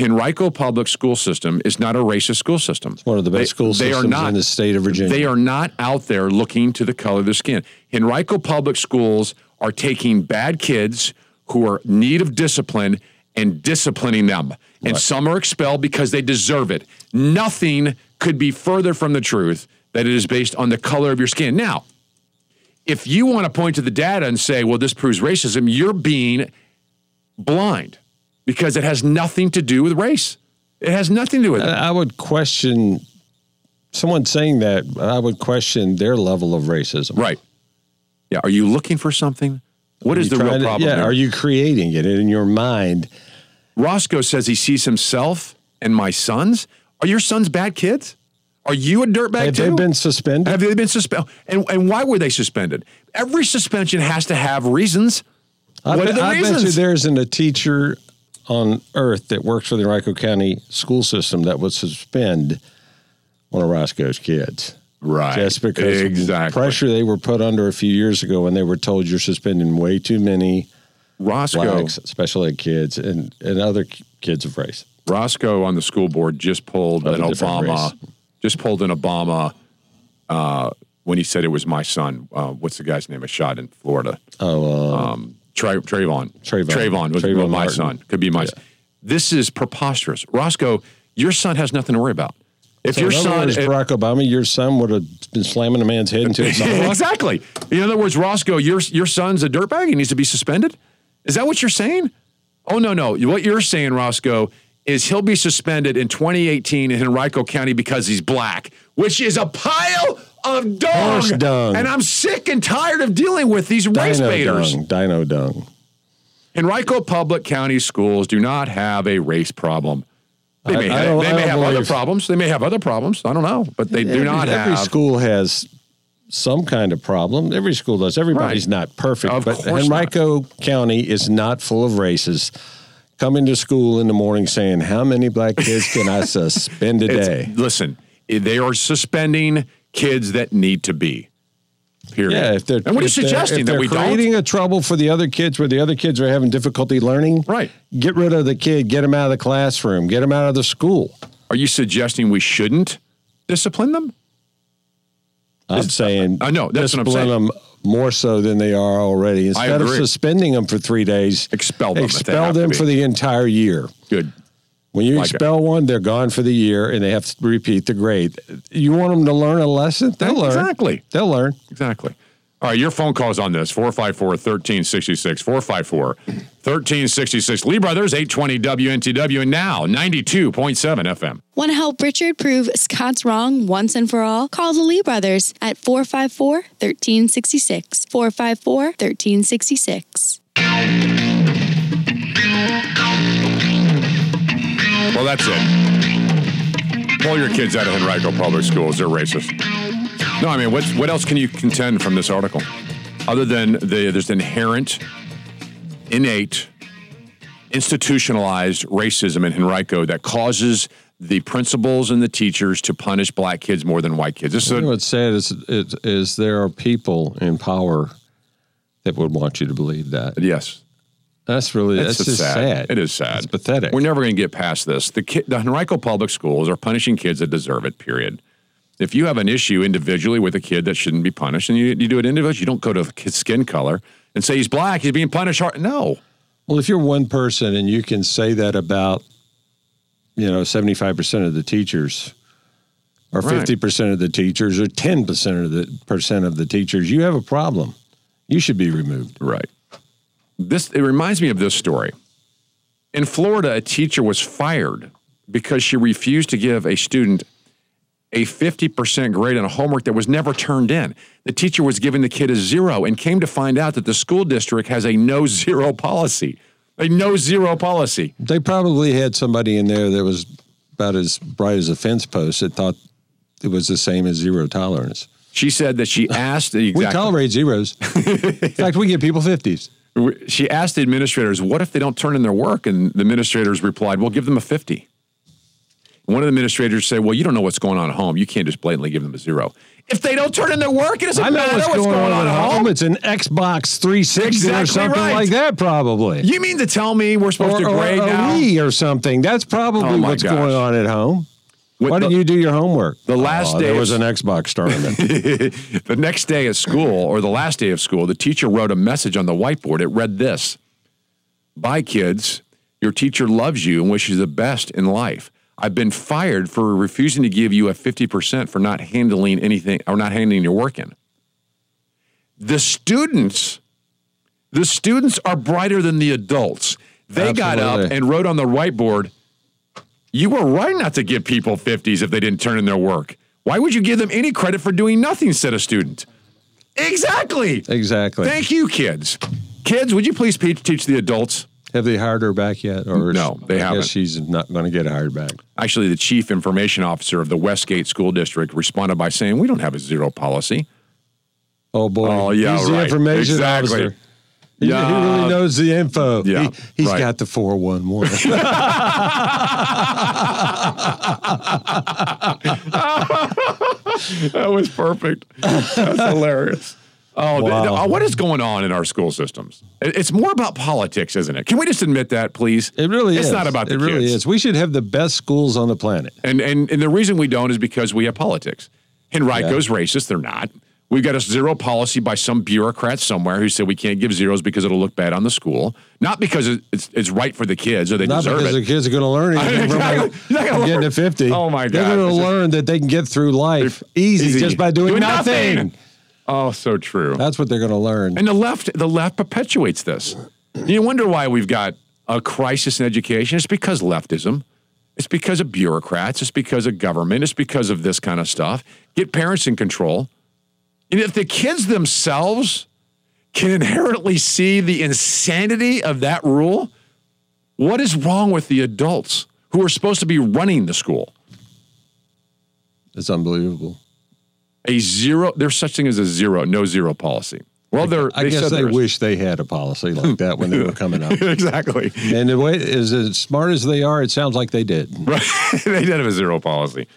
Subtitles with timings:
[0.00, 2.92] Henrico Public School System is not a racist school system.
[2.92, 5.10] It's one of the best school systems in the state of Virginia.
[5.10, 7.64] They are not out there looking to the color of their skin.
[7.92, 11.14] Henrico Public Schools are taking bad kids
[11.50, 13.00] who are in need of discipline
[13.34, 14.54] and disciplining them.
[14.84, 16.86] And some are expelled because they deserve it.
[17.12, 21.18] Nothing could be further from the truth that it is based on the color of
[21.18, 21.56] your skin.
[21.56, 21.84] Now,
[22.86, 25.92] if you want to point to the data and say, well, this proves racism, you're
[25.92, 26.52] being
[27.36, 27.98] blind
[28.48, 30.38] because it has nothing to do with race.
[30.80, 31.68] It has nothing to do with it.
[31.68, 33.00] I would question
[33.92, 34.84] someone saying that.
[34.98, 37.18] I would question their level of racism.
[37.18, 37.38] Right.
[38.30, 38.40] Yeah.
[38.42, 39.60] Are you looking for something?
[40.00, 40.88] What is the real trying to- problem?
[40.88, 41.04] yeah, here?
[41.04, 43.10] are you creating it in your mind?
[43.76, 46.66] Roscoe says he sees himself and my sons.
[47.02, 48.16] Are your sons bad kids?
[48.64, 49.64] Are you a dirtbag Have too?
[49.64, 50.48] they been suspended?
[50.48, 51.28] Have they been suspended?
[51.46, 52.86] And, and why were they suspended?
[53.12, 55.22] Every suspension has to have reasons.
[55.84, 56.76] I what bet, are the I bet you reasons?
[56.76, 57.98] there isn't a teacher
[58.48, 62.60] on earth that works for the Henrico County school system that would suspend
[63.50, 64.74] one of Roscoe's kids.
[65.00, 65.34] Right.
[65.36, 66.46] Just because Exactly.
[66.46, 69.06] of the pressure they were put under a few years ago when they were told
[69.06, 70.66] you're suspending way too many
[71.18, 71.62] Roscoe.
[71.62, 73.84] blacks, special ed kids, and, and other
[74.20, 74.84] kids of race.
[75.06, 78.10] Roscoe on the school board just pulled Of an Obama, race.
[78.42, 79.54] just pulled an Obama
[80.28, 80.70] uh,
[81.04, 82.28] when he said it was my son.
[82.32, 83.22] Uh, what's the guy's name?
[83.22, 84.18] A shot in Florida.
[84.40, 86.30] Oh, uh, Um, Tra- Trayvon.
[86.42, 86.64] Trayvon.
[86.66, 87.74] Trayvon was Trayvon my Martin.
[87.74, 87.98] son.
[88.08, 88.62] Could be my son.
[89.02, 90.24] This is preposterous.
[90.32, 90.82] Roscoe,
[91.14, 92.34] your son has nothing to worry about.
[92.84, 96.10] If so your son, words, Barack Obama, your son would have been slamming a man's
[96.10, 96.88] head into a sidewalk.
[96.90, 97.42] exactly.
[97.70, 99.88] In other words, Roscoe, your your son's a dirtbag.
[99.88, 100.76] He needs to be suspended.
[101.24, 102.10] Is that what you're saying?
[102.66, 103.16] Oh no, no.
[103.28, 104.50] What you're saying, Roscoe,
[104.86, 109.46] is he'll be suspended in 2018 in Henrico County because he's black, which is a
[109.46, 110.18] pile
[110.56, 110.92] of dung.
[111.12, 111.76] Horse dung.
[111.76, 114.72] And I'm sick and tired of dealing with these race Dino baiters.
[114.72, 114.84] dung.
[114.86, 115.66] Dino dung.
[116.56, 120.04] Henrico Public County Schools do not have a race problem.
[120.64, 122.26] They may, I have, don't- they may have other problems.
[122.26, 123.22] They may have other problems.
[123.24, 124.84] I don't know, but they do every, not every have.
[124.84, 125.68] school has
[126.28, 127.52] some kind of problem.
[127.52, 128.18] Every school does.
[128.18, 128.70] Everybody's Right.
[128.80, 132.50] not perfect, Of but Henrico County is not full of races.
[133.18, 137.26] Coming to school in the morning saying, "How many black kids can I suspend It's-
[137.26, 137.96] today?" Listen,
[138.28, 139.64] they are suspending
[139.98, 141.28] kids that need to be.
[142.12, 142.32] Period.
[142.32, 143.98] Yeah, if they're and what are you suggesting that we don't?
[143.98, 147.44] creating a trouble for the other kids where the other kids are having difficulty learning,
[147.46, 147.70] right?
[147.98, 148.88] Get rid of the kid.
[148.88, 150.06] Get him out of the classroom.
[150.06, 151.14] Get him out of the school.
[151.50, 152.98] Are you suggesting we shouldn't
[153.46, 154.14] discipline them?
[155.68, 157.46] I'm saying I know, that's what I'm discipline saying.
[157.46, 157.50] them
[157.84, 159.48] more so than they are already.
[159.48, 162.04] Instead of suspending them for three days, expel them.
[162.04, 163.88] expel them for the entire year.
[164.08, 164.32] Good.
[164.92, 165.34] When you Like it.
[165.34, 168.38] expel one, they're gone for the year, and they have to repeat the grade.
[168.70, 170.14] You want them to learn a lesson?
[170.18, 170.46] They'll learn.
[170.58, 171.02] Exactly.
[171.10, 171.52] They'll learn.
[171.70, 172.14] Exactly.
[172.60, 175.42] All right, your phone calls on this 454 1366.
[175.42, 176.16] 454
[176.64, 177.64] 1366.
[177.66, 180.74] Lee Brothers, 820 WNTW, and now 92.7
[181.04, 181.40] FM.
[181.54, 184.48] Want to help Richard prove Scott's wrong once and for all?
[184.48, 188.06] Call the Lee brothers at 454 1366.
[188.06, 190.40] 454 1366.
[195.18, 197.20] Well, that's it.
[197.22, 198.98] Pull your kids out of Henrico Public Schools.
[198.98, 199.50] They're racist.
[200.40, 202.62] No, I mean, what's, what else can you contend from this article?
[203.26, 205.00] Other than the, there's inherent,
[206.12, 206.68] innate,
[207.72, 210.88] institutionalized racism in Henrico that causes
[211.18, 214.52] the principals and the teachers to punish black kids more than white kids.
[214.52, 218.10] This is You know what's sad is, is, is there are people in power
[219.02, 220.40] that would want you to believe that.
[220.40, 220.84] Yes.
[221.48, 222.54] That's really It's that's just sad.
[222.54, 222.90] sad.
[222.90, 223.38] It is sad.
[223.38, 223.92] It's pathetic.
[223.92, 225.10] We're never going to get past this.
[225.10, 228.42] The, ki- the Henrico Public Schools are punishing kids that deserve it, period.
[229.00, 231.86] If you have an issue individually with a kid that shouldn't be punished, and you,
[231.86, 234.02] you do it individually, you don't go to his skin color
[234.34, 235.80] and say he's black, he's being punished hard.
[235.80, 236.18] No.
[236.66, 239.22] Well, if you're one person and you can say that about,
[240.36, 242.34] you know, 75% of the teachers
[243.32, 243.66] or Right.
[243.66, 247.40] 50% of the teachers or 10% of the percent of the teachers, you have a
[247.40, 247.94] problem.
[248.48, 249.38] You should be removed.
[249.40, 249.64] Right.
[250.58, 252.12] This it reminds me of this story.
[253.14, 255.10] In Florida, a teacher was fired
[255.50, 257.42] because she refused to give a student
[258.32, 261.14] a 50% grade on a homework that was never turned in.
[261.44, 264.12] The teacher was giving the kid a zero and came to find out that the
[264.12, 266.58] school district has a no zero policy.
[266.98, 268.34] A no zero policy.
[268.38, 270.44] They probably had somebody in there that was
[270.92, 272.96] about as bright as a fence post that thought
[273.62, 275.28] it was the same as zero tolerance.
[275.52, 277.96] She said that she asked the We tolerate zeros.
[278.16, 279.90] In fact, we give people 50s.
[280.46, 283.82] She asked the administrators, "What if they don't turn in their work?" And the administrators
[283.82, 285.08] replied, "Well, give them a 50."
[286.26, 288.36] One of the administrators said, "Well, you don't know what's going on at home.
[288.36, 289.72] You can't just blatantly give them a zero.
[290.08, 292.46] If they don't turn in their work, it doesn't I know matter what's going, on,
[292.46, 292.86] at home.
[292.86, 295.34] It's an Xbox 360 or something right.
[295.34, 296.42] like that, probably.
[296.42, 298.54] You mean to tell me we're supposed or, to grade or a now?
[298.54, 299.42] Wii or something.
[299.42, 300.54] That's probably Oh what's gosh.
[300.54, 301.46] going on at home.
[302.00, 303.20] With Why didn't you do your homework?
[303.24, 305.16] The oh, last Oh, day there was an Xbox tournament.
[306.04, 308.96] the next day at school, or the last day of school, the teacher wrote a
[308.96, 310.00] message on the whiteboard.
[310.00, 310.78] It read this
[311.76, 312.62] Bye, kids.
[313.00, 315.50] Your teacher loves you and wishes you the best in life.
[315.76, 320.16] I've been fired for refusing to give you a 50% for not handling anything or
[320.16, 321.14] not handing your work in.
[322.58, 323.78] The students,
[324.72, 326.96] the students are brighter than the adults.
[327.28, 329.30] They got up and wrote on the whiteboard,
[330.38, 333.36] you were right not to give people 50s if they didn't turn in their work.
[333.64, 336.26] Why would you give them any credit for doing nothing, said a student.
[336.96, 337.84] Exactly.
[337.88, 338.46] exactly.
[338.46, 339.36] Thank you, kids.
[339.84, 341.66] Kids, would you please pe- teach the adults?
[341.92, 343.06] Have they hired her back yet?
[343.08, 344.04] Or No, they I haven't.
[344.04, 345.52] She's not going to get hired back.
[345.76, 349.80] Actually, the chief information officer of the Westgate School District responded by saying, We don't
[349.80, 350.86] have a zero policy.
[351.94, 352.28] Oh boy!
[352.28, 353.04] Oh, yeah, He's the right.
[353.04, 354.04] information Exactly.
[354.04, 354.16] officer.
[354.80, 355.06] He, Yeah.
[355.08, 356.44] he really knows the info.
[356.44, 357.18] Yeah, he, has right.
[357.18, 358.28] got the four one one.
[364.52, 365.44] that was perfect.
[365.60, 366.96] That's hilarious.
[367.36, 367.96] Oh, th- Wow.
[367.98, 369.82] th- what is going on in our school systems?
[370.02, 371.66] It- It's more about politics, isn't it?
[371.66, 372.90] Can we just admit that, please?
[372.96, 373.52] It really it's is.
[373.52, 374.34] It's not about the It really kids.
[374.34, 374.46] is.
[374.46, 376.32] We should have the best schools on the planet.
[376.42, 378.90] And, and and the reason we don't is because we have politics.
[379.30, 380.26] Henrico's racist.
[380.28, 380.70] They're not.
[381.10, 384.60] We've got a zero policy by some bureaucrat somewhere who said we can't give zeros
[384.60, 385.96] because it'll look bad on the school.
[386.20, 388.80] Not because it's it's right for the kids or they Not deserve because it.
[388.80, 390.40] the kids are going to learn anything from Exactly.
[390.50, 391.50] You're not getting to 50.
[391.50, 391.92] Oh, my god!
[391.92, 395.94] They're going to learn that they can get through life easy, just by doing, nothing.
[396.46, 397.36] Oh, so true.
[397.36, 398.36] That's what they're going to learn.
[398.38, 400.34] And the left, the left perpetuates this.
[400.74, 401.94] You wonder why we've got
[402.26, 403.56] a crisis in education.
[403.56, 404.62] It's because leftism.
[405.16, 406.40] It's because of bureaucrats.
[406.42, 407.42] It's because of government.
[407.42, 408.84] It's because of this kind of stuff.
[409.14, 410.28] Get parents in control.
[411.10, 412.86] And if the kids themselves
[413.52, 416.90] can inherently see the insanity of that rule,
[417.76, 421.32] what is wrong with the adults who are supposed to be running the school?
[423.14, 423.98] It's unbelievable.
[424.86, 427.62] A zero, there's such thing as a zero, no zero policy.
[427.90, 430.92] Well, they're, I guess they wish they had a policy like that when they were
[431.04, 431.32] coming up.
[431.40, 432.12] exactly.
[432.16, 435.14] And the way, as, as smart as they are, it sounds like they did.
[435.26, 435.42] Right.
[435.84, 437.08] they did have a zero policy.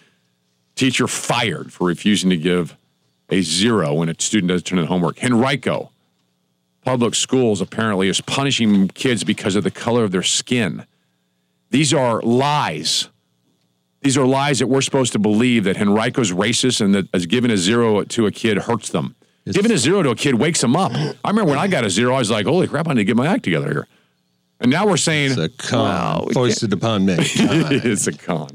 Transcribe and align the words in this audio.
Teacher 0.74 1.06
fired 1.06 1.72
for 1.72 1.86
refusing 1.86 2.30
to 2.30 2.38
give 2.38 2.76
a 3.32 3.40
zero 3.40 3.94
when 3.94 4.08
a 4.08 4.14
student 4.18 4.50
doesn't 4.50 4.66
turn 4.66 4.78
in 4.78 4.86
homework. 4.86 5.22
Henrico 5.24 5.90
Public 6.84 7.14
Schools 7.14 7.60
apparently 7.60 8.08
is 8.08 8.20
punishing 8.20 8.88
kids 8.88 9.24
because 9.24 9.56
of 9.56 9.64
the 9.64 9.70
color 9.70 10.04
of 10.04 10.10
their 10.10 10.22
skin. 10.22 10.84
These 11.70 11.94
are 11.94 12.20
lies. 12.20 13.08
These 14.02 14.18
are 14.18 14.26
lies 14.26 14.58
that 14.58 14.66
we're 14.66 14.82
supposed 14.82 15.12
to 15.12 15.18
believe 15.18 15.64
that 15.64 15.76
Henrico's 15.76 16.32
racist 16.32 16.80
and 16.80 16.94
that 16.94 17.08
as 17.14 17.24
giving 17.26 17.50
a 17.50 17.56
zero 17.56 18.02
to 18.02 18.26
a 18.26 18.30
kid 18.30 18.58
hurts 18.58 18.90
them. 18.90 19.14
giving 19.46 19.72
a 19.72 19.78
zero 19.78 20.02
to 20.02 20.10
a 20.10 20.16
kid 20.16 20.34
wakes 20.34 20.60
them 20.60 20.76
up. 20.76 20.92
I 20.92 21.30
remember 21.30 21.50
when 21.50 21.58
I 21.58 21.68
got 21.68 21.84
a 21.84 21.90
zero, 21.90 22.14
I 22.14 22.18
was 22.18 22.30
like, 22.30 22.46
holy 22.46 22.66
crap, 22.66 22.88
I 22.88 22.92
need 22.92 23.00
to 23.00 23.04
get 23.04 23.16
my 23.16 23.28
act 23.28 23.44
together 23.44 23.70
here. 23.70 23.88
And 24.60 24.70
now 24.70 24.86
we're 24.86 24.96
saying 24.96 25.32
It's 25.32 25.40
a 25.40 25.48
con 25.48 26.26
we 26.26 26.34
foisted 26.34 26.72
upon 26.72 27.06
me. 27.06 27.14
it's 27.18 28.06
a 28.06 28.12
con. 28.12 28.50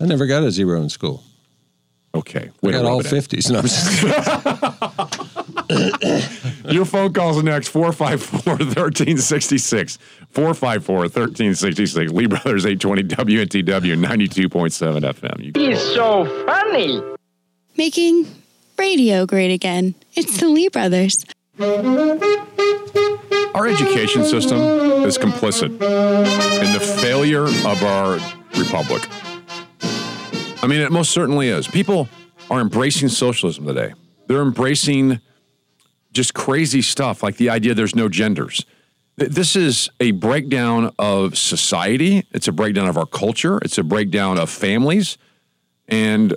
I 0.00 0.06
never 0.06 0.26
got 0.26 0.42
a 0.44 0.50
zero 0.50 0.80
in 0.80 0.88
school. 0.88 1.22
Okay. 2.14 2.50
I 2.62 2.66
way 2.66 2.72
to 2.72 2.78
got 2.78 2.84
all 2.86 2.98
rub 2.98 3.06
it 3.06 3.12
in. 3.12 3.18
50s. 3.22 3.50
No, 3.50 3.62
Your 6.70 6.84
phone 6.84 7.12
calls 7.14 7.42
next 7.42 7.68
454 7.68 8.52
1366. 8.52 9.98
454 10.30 10.96
1366. 10.96 12.12
Lee 12.12 12.26
Brothers 12.26 12.66
820 12.66 13.02
WNTW 13.04 13.96
92.7 13.98 15.00
FM. 15.02 15.44
You- 15.44 15.52
He's 15.70 15.80
so 15.80 16.24
funny. 16.46 17.02
Making 17.78 18.26
radio 18.78 19.24
great 19.24 19.50
again. 19.52 19.94
It's 20.14 20.38
the 20.38 20.48
Lee 20.48 20.68
Brothers. 20.68 21.24
Our 23.54 23.66
education 23.68 24.24
system 24.24 24.58
is 25.06 25.16
complicit 25.18 25.70
in 25.70 26.72
the 26.72 26.80
failure 27.00 27.44
of 27.44 27.82
our 27.82 28.18
republic. 28.58 29.02
I 30.62 30.68
mean, 30.68 30.80
it 30.80 30.92
most 30.92 31.10
certainly 31.10 31.48
is. 31.48 31.66
People 31.66 32.08
are 32.48 32.60
embracing 32.60 33.08
socialism 33.08 33.66
today. 33.66 33.94
They're 34.28 34.42
embracing 34.42 35.20
just 36.12 36.34
crazy 36.34 36.82
stuff 36.82 37.22
like 37.22 37.36
the 37.36 37.50
idea 37.50 37.74
there's 37.74 37.96
no 37.96 38.08
genders. 38.08 38.64
This 39.16 39.56
is 39.56 39.90
a 39.98 40.12
breakdown 40.12 40.94
of 40.98 41.36
society. 41.36 42.26
It's 42.32 42.48
a 42.48 42.52
breakdown 42.52 42.86
of 42.86 42.96
our 42.96 43.06
culture. 43.06 43.58
It's 43.58 43.76
a 43.76 43.82
breakdown 43.82 44.38
of 44.38 44.48
families, 44.48 45.18
and 45.88 46.34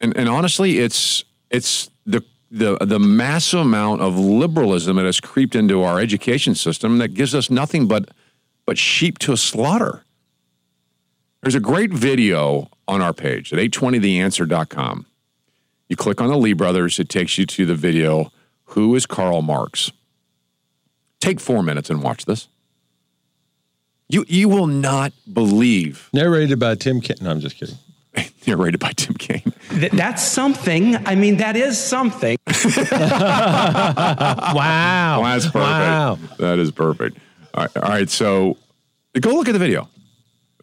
and, 0.00 0.16
and 0.16 0.28
honestly, 0.28 0.78
it's 0.78 1.24
it's 1.50 1.90
the 2.06 2.22
the 2.50 2.76
the 2.80 3.00
massive 3.00 3.60
amount 3.60 4.02
of 4.02 4.16
liberalism 4.16 4.96
that 4.96 5.04
has 5.04 5.18
creeped 5.18 5.56
into 5.56 5.82
our 5.82 5.98
education 5.98 6.54
system 6.54 6.98
that 6.98 7.14
gives 7.14 7.34
us 7.34 7.50
nothing 7.50 7.88
but 7.88 8.10
but 8.66 8.78
sheep 8.78 9.18
to 9.18 9.36
slaughter. 9.36 10.04
There's 11.42 11.56
a 11.56 11.60
great 11.60 11.92
video 11.92 12.70
on 12.92 13.02
our 13.02 13.12
page 13.12 13.52
at 13.52 13.58
820theanswer.com. 13.58 15.06
You 15.88 15.96
click 15.96 16.20
on 16.20 16.28
the 16.28 16.36
Lee 16.36 16.52
brothers, 16.52 16.98
it 16.98 17.08
takes 17.08 17.38
you 17.38 17.46
to 17.46 17.66
the 17.66 17.74
video. 17.74 18.32
Who 18.66 18.94
is 18.94 19.06
Karl 19.06 19.42
Marx? 19.42 19.90
Take 21.20 21.40
four 21.40 21.62
minutes 21.62 21.90
and 21.90 22.02
watch 22.02 22.24
this. 22.24 22.48
You 24.08 24.24
you 24.28 24.48
will 24.48 24.66
not 24.66 25.12
believe. 25.32 26.08
Narrated 26.12 26.58
by 26.58 26.74
Tim 26.74 27.00
Ken. 27.00 27.16
No, 27.20 27.30
I'm 27.30 27.40
just 27.40 27.56
kidding. 27.56 27.76
Narrated 28.46 28.80
by 28.80 28.92
Tim 28.92 29.14
Kaine. 29.14 29.52
Th- 29.70 29.92
that's 29.92 30.22
something. 30.22 30.96
I 31.06 31.14
mean, 31.14 31.38
that 31.38 31.56
is 31.56 31.78
something. 31.78 32.36
wow. 32.92 35.22
Well, 35.22 35.24
that's 35.38 35.50
perfect. 35.50 36.38
That 36.38 36.58
is 36.58 36.70
perfect. 36.72 37.18
All 37.54 37.64
right, 37.64 37.76
all 37.76 37.90
right, 37.90 38.10
so 38.10 38.58
go 39.18 39.30
look 39.30 39.48
at 39.48 39.52
the 39.52 39.58
video. 39.58 39.88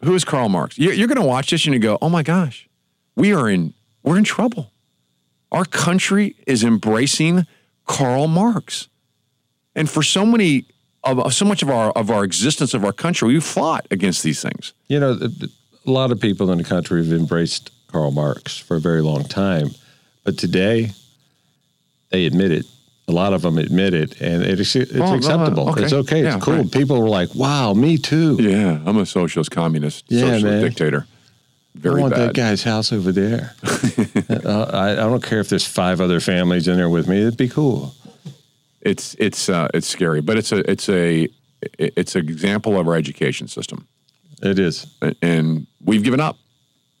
Who 0.02 0.14
is 0.14 0.24
Karl 0.24 0.48
Marx? 0.48 0.78
You're, 0.78 0.92
you're 0.92 1.08
going 1.08 1.20
to 1.20 1.26
watch 1.26 1.50
this 1.50 1.64
and 1.66 1.74
you 1.74 1.80
go, 1.80 1.98
"Oh 2.00 2.08
my 2.08 2.22
gosh, 2.22 2.68
we 3.16 3.32
are 3.32 3.48
in 3.48 3.74
we're 4.02 4.18
in 4.18 4.24
trouble. 4.24 4.72
Our 5.52 5.64
country 5.64 6.36
is 6.46 6.64
embracing 6.64 7.46
Karl 7.86 8.28
Marx, 8.28 8.88
and 9.74 9.90
for 9.90 10.02
so 10.02 10.24
many 10.24 10.66
of 11.04 11.32
so 11.34 11.44
much 11.44 11.62
of 11.62 11.70
our 11.70 11.90
of 11.92 12.10
our 12.10 12.24
existence 12.24 12.74
of 12.74 12.84
our 12.84 12.92
country, 12.92 13.28
we 13.28 13.40
fought 13.40 13.86
against 13.90 14.22
these 14.22 14.40
things. 14.42 14.72
You 14.88 15.00
know, 15.00 15.18
a 15.86 15.90
lot 15.90 16.12
of 16.12 16.20
people 16.20 16.50
in 16.50 16.58
the 16.58 16.64
country 16.64 17.02
have 17.02 17.12
embraced 17.12 17.70
Karl 17.88 18.10
Marx 18.10 18.56
for 18.56 18.76
a 18.76 18.80
very 18.80 19.02
long 19.02 19.24
time. 19.24 19.70
But 20.24 20.38
today, 20.38 20.92
they 22.10 22.26
admit 22.26 22.52
it. 22.52 22.66
A 23.10 23.16
lot 23.22 23.32
of 23.32 23.42
them 23.42 23.58
admit 23.58 23.92
it, 23.92 24.20
and 24.20 24.44
it's, 24.44 24.76
it's 24.76 24.92
Oh, 24.94 25.14
acceptable. 25.16 25.68
okay. 25.70 25.82
It's 25.82 25.92
okay. 25.92 26.22
Yeah, 26.22 26.36
it's 26.36 26.44
cool. 26.44 26.54
right. 26.54 26.70
People 26.70 27.00
were 27.00 27.08
like, 27.08 27.34
"Wow, 27.34 27.74
me 27.74 27.98
too." 27.98 28.36
Yeah, 28.40 28.78
I'm 28.86 28.96
a 28.98 29.04
socialist, 29.04 29.50
communist, 29.50 30.04
Yeah, 30.08 30.20
socialist 30.20 30.44
man. 30.44 30.62
dictator. 30.62 31.06
Very 31.74 31.98
I 31.98 32.02
want 32.02 32.14
bad. 32.14 32.28
that 32.28 32.34
guy's 32.34 32.62
house 32.62 32.92
over 32.92 33.10
there. 33.10 33.54
uh, 34.44 34.62
I, 34.72 34.92
I 34.92 34.94
don't 34.94 35.22
care 35.24 35.40
if 35.40 35.48
there's 35.48 35.66
five 35.66 36.00
other 36.00 36.20
families 36.20 36.68
in 36.68 36.76
there 36.76 36.88
with 36.88 37.08
me. 37.08 37.20
It'd 37.20 37.36
be 37.36 37.48
cool. 37.48 37.94
It's 38.80 39.14
it's 39.18 39.48
uh, 39.48 39.68
it's 39.74 39.86
scary, 39.88 40.20
but 40.20 40.36
it's 40.36 40.52
a 40.52 40.58
it's 40.70 40.88
a 40.88 41.28
it's 41.78 42.14
an 42.14 42.28
example 42.28 42.78
of 42.78 42.86
our 42.86 42.94
education 42.94 43.48
system. 43.48 43.88
It 44.42 44.58
is, 44.60 44.86
and 45.20 45.66
we've 45.84 46.02
given 46.04 46.20
up, 46.20 46.38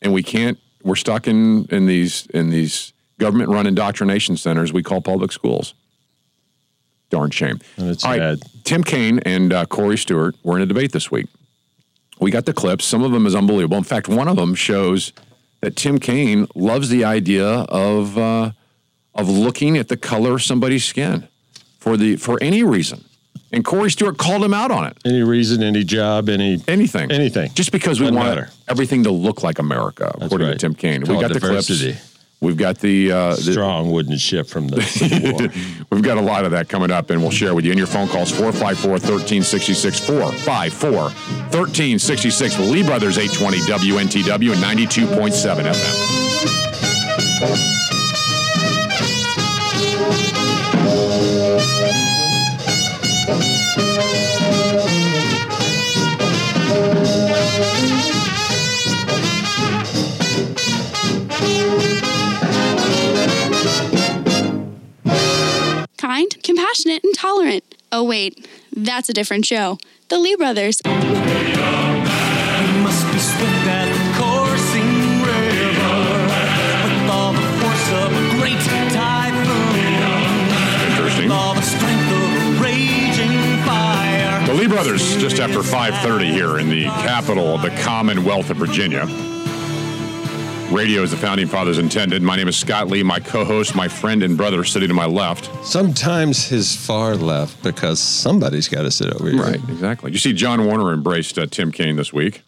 and 0.02 0.12
we 0.12 0.22
can't. 0.24 0.58
We're 0.82 0.96
stuck 0.96 1.28
in 1.28 1.66
in 1.70 1.86
these 1.86 2.26
in 2.34 2.50
these 2.50 2.92
government 3.18 3.50
run 3.50 3.66
indoctrination 3.66 4.36
centers 4.36 4.72
we 4.72 4.82
call 4.82 5.00
public 5.02 5.30
schools. 5.30 5.74
Darn 7.10 7.30
shame. 7.30 7.60
it's 7.76 8.04
All 8.04 8.16
right, 8.16 8.38
Tim 8.64 8.82
Kaine 8.82 9.18
and 9.20 9.52
uh, 9.52 9.66
Corey 9.66 9.98
Stewart 9.98 10.36
were 10.42 10.56
in 10.56 10.62
a 10.62 10.66
debate 10.66 10.92
this 10.92 11.10
week. 11.10 11.26
We 12.20 12.30
got 12.30 12.46
the 12.46 12.52
clips. 12.52 12.84
Some 12.84 13.02
of 13.02 13.12
them 13.12 13.26
is 13.26 13.34
unbelievable. 13.34 13.76
In 13.76 13.84
fact, 13.84 14.08
one 14.08 14.28
of 14.28 14.36
them 14.36 14.54
shows 14.54 15.12
that 15.60 15.76
Tim 15.76 15.98
Kaine 15.98 16.46
loves 16.54 16.88
the 16.88 17.04
idea 17.04 17.46
of 17.48 18.16
uh, 18.16 18.52
of 19.14 19.28
looking 19.28 19.76
at 19.76 19.88
the 19.88 19.96
color 19.96 20.34
of 20.34 20.42
somebody's 20.42 20.84
skin 20.84 21.28
for 21.78 21.96
the 21.96 22.16
for 22.16 22.38
any 22.42 22.62
reason. 22.62 23.04
And 23.52 23.64
Corey 23.64 23.90
Stewart 23.90 24.16
called 24.16 24.44
him 24.44 24.54
out 24.54 24.70
on 24.70 24.86
it. 24.86 24.96
Any 25.04 25.22
reason, 25.22 25.62
any 25.62 25.82
job, 25.82 26.28
any 26.28 26.62
anything, 26.68 27.10
anything. 27.10 27.52
Just 27.54 27.72
because 27.72 27.98
we 27.98 28.06
Doesn't 28.06 28.16
want 28.16 28.28
matter. 28.28 28.50
everything 28.68 29.02
to 29.04 29.10
look 29.10 29.42
like 29.42 29.58
America, 29.58 30.14
according 30.20 30.46
right. 30.46 30.52
to 30.52 30.58
Tim 30.58 30.74
Kaine. 30.74 31.00
It's 31.02 31.10
We 31.10 31.20
got 31.20 31.32
the 31.32 31.40
clips. 31.40 31.68
We've 32.42 32.56
got 32.56 32.78
the, 32.78 33.12
uh, 33.12 33.34
the 33.34 33.52
strong 33.52 33.90
wooden 33.90 34.16
ship 34.16 34.46
from 34.46 34.68
the 34.68 34.80
We've 35.90 36.02
got 36.02 36.16
a 36.16 36.22
lot 36.22 36.46
of 36.46 36.52
that 36.52 36.70
coming 36.70 36.90
up, 36.90 37.10
and 37.10 37.20
we'll 37.20 37.30
share 37.30 37.54
with 37.54 37.66
you. 37.66 37.72
And 37.72 37.78
your 37.78 37.86
phone 37.86 38.08
calls 38.08 38.30
454 38.30 38.92
1366 38.92 40.00
454 40.00 40.92
1366. 40.92 42.58
Lee 42.60 42.82
Brothers 42.82 43.18
820 43.18 43.58
WNTW 43.92 44.52
and 44.54 44.62
92.7 44.62 45.70
FM. 47.40 47.79
Kind, 66.20 66.42
compassionate, 66.42 67.02
and 67.02 67.14
tolerant. 67.14 67.64
Oh, 67.90 68.04
wait, 68.04 68.46
that's 68.76 69.08
a 69.08 69.14
different 69.14 69.46
show. 69.46 69.78
The 70.08 70.18
Lee 70.18 70.36
Brothers. 70.36 70.82
must 70.84 71.00
be 73.10 73.18
swift 73.18 73.66
as 73.66 73.88
the 73.88 74.04
coursing 74.20 75.22
river 75.24 76.20
with 76.84 77.10
all 77.10 77.32
the 77.32 77.40
force 77.56 77.88
of 78.04 78.12
a 78.12 78.24
great 78.36 78.60
typhoon. 78.92 79.78
Interesting. 80.90 81.24
With 81.24 81.32
all 81.32 81.54
the 81.54 81.62
strength 81.62 82.12
of 82.12 82.20
a 82.36 82.62
raging 82.62 83.64
fire. 83.64 84.46
The 84.46 84.52
Lee 84.52 84.66
Brothers, 84.66 85.16
just 85.16 85.40
after 85.40 85.62
5:30 85.62 86.30
here 86.30 86.58
in 86.58 86.68
the 86.68 86.84
capital 86.84 87.54
of 87.54 87.62
the 87.62 87.70
Commonwealth 87.80 88.50
of 88.50 88.58
Virginia. 88.58 89.06
Radio 90.70 91.02
as 91.02 91.10
the 91.10 91.16
founding 91.16 91.48
fathers 91.48 91.78
intended. 91.78 92.22
My 92.22 92.36
name 92.36 92.46
is 92.46 92.56
Scott 92.56 92.86
Lee. 92.86 93.02
My 93.02 93.18
co-host, 93.18 93.74
my 93.74 93.88
friend 93.88 94.22
and 94.22 94.36
brother, 94.36 94.62
sitting 94.62 94.88
to 94.88 94.94
my 94.94 95.04
left. 95.04 95.50
Sometimes 95.66 96.46
his 96.46 96.76
far 96.76 97.16
left 97.16 97.60
because 97.64 97.98
somebody's 97.98 98.68
got 98.68 98.82
to 98.82 98.90
sit 98.90 99.12
over 99.12 99.30
here. 99.30 99.42
Right, 99.42 99.60
exactly. 99.68 100.12
You 100.12 100.18
see, 100.18 100.32
John 100.32 100.64
Warner 100.64 100.92
embraced 100.92 101.38
uh, 101.38 101.46
Tim 101.46 101.72
Kaine 101.72 101.96
this 101.96 102.12
week. 102.12 102.42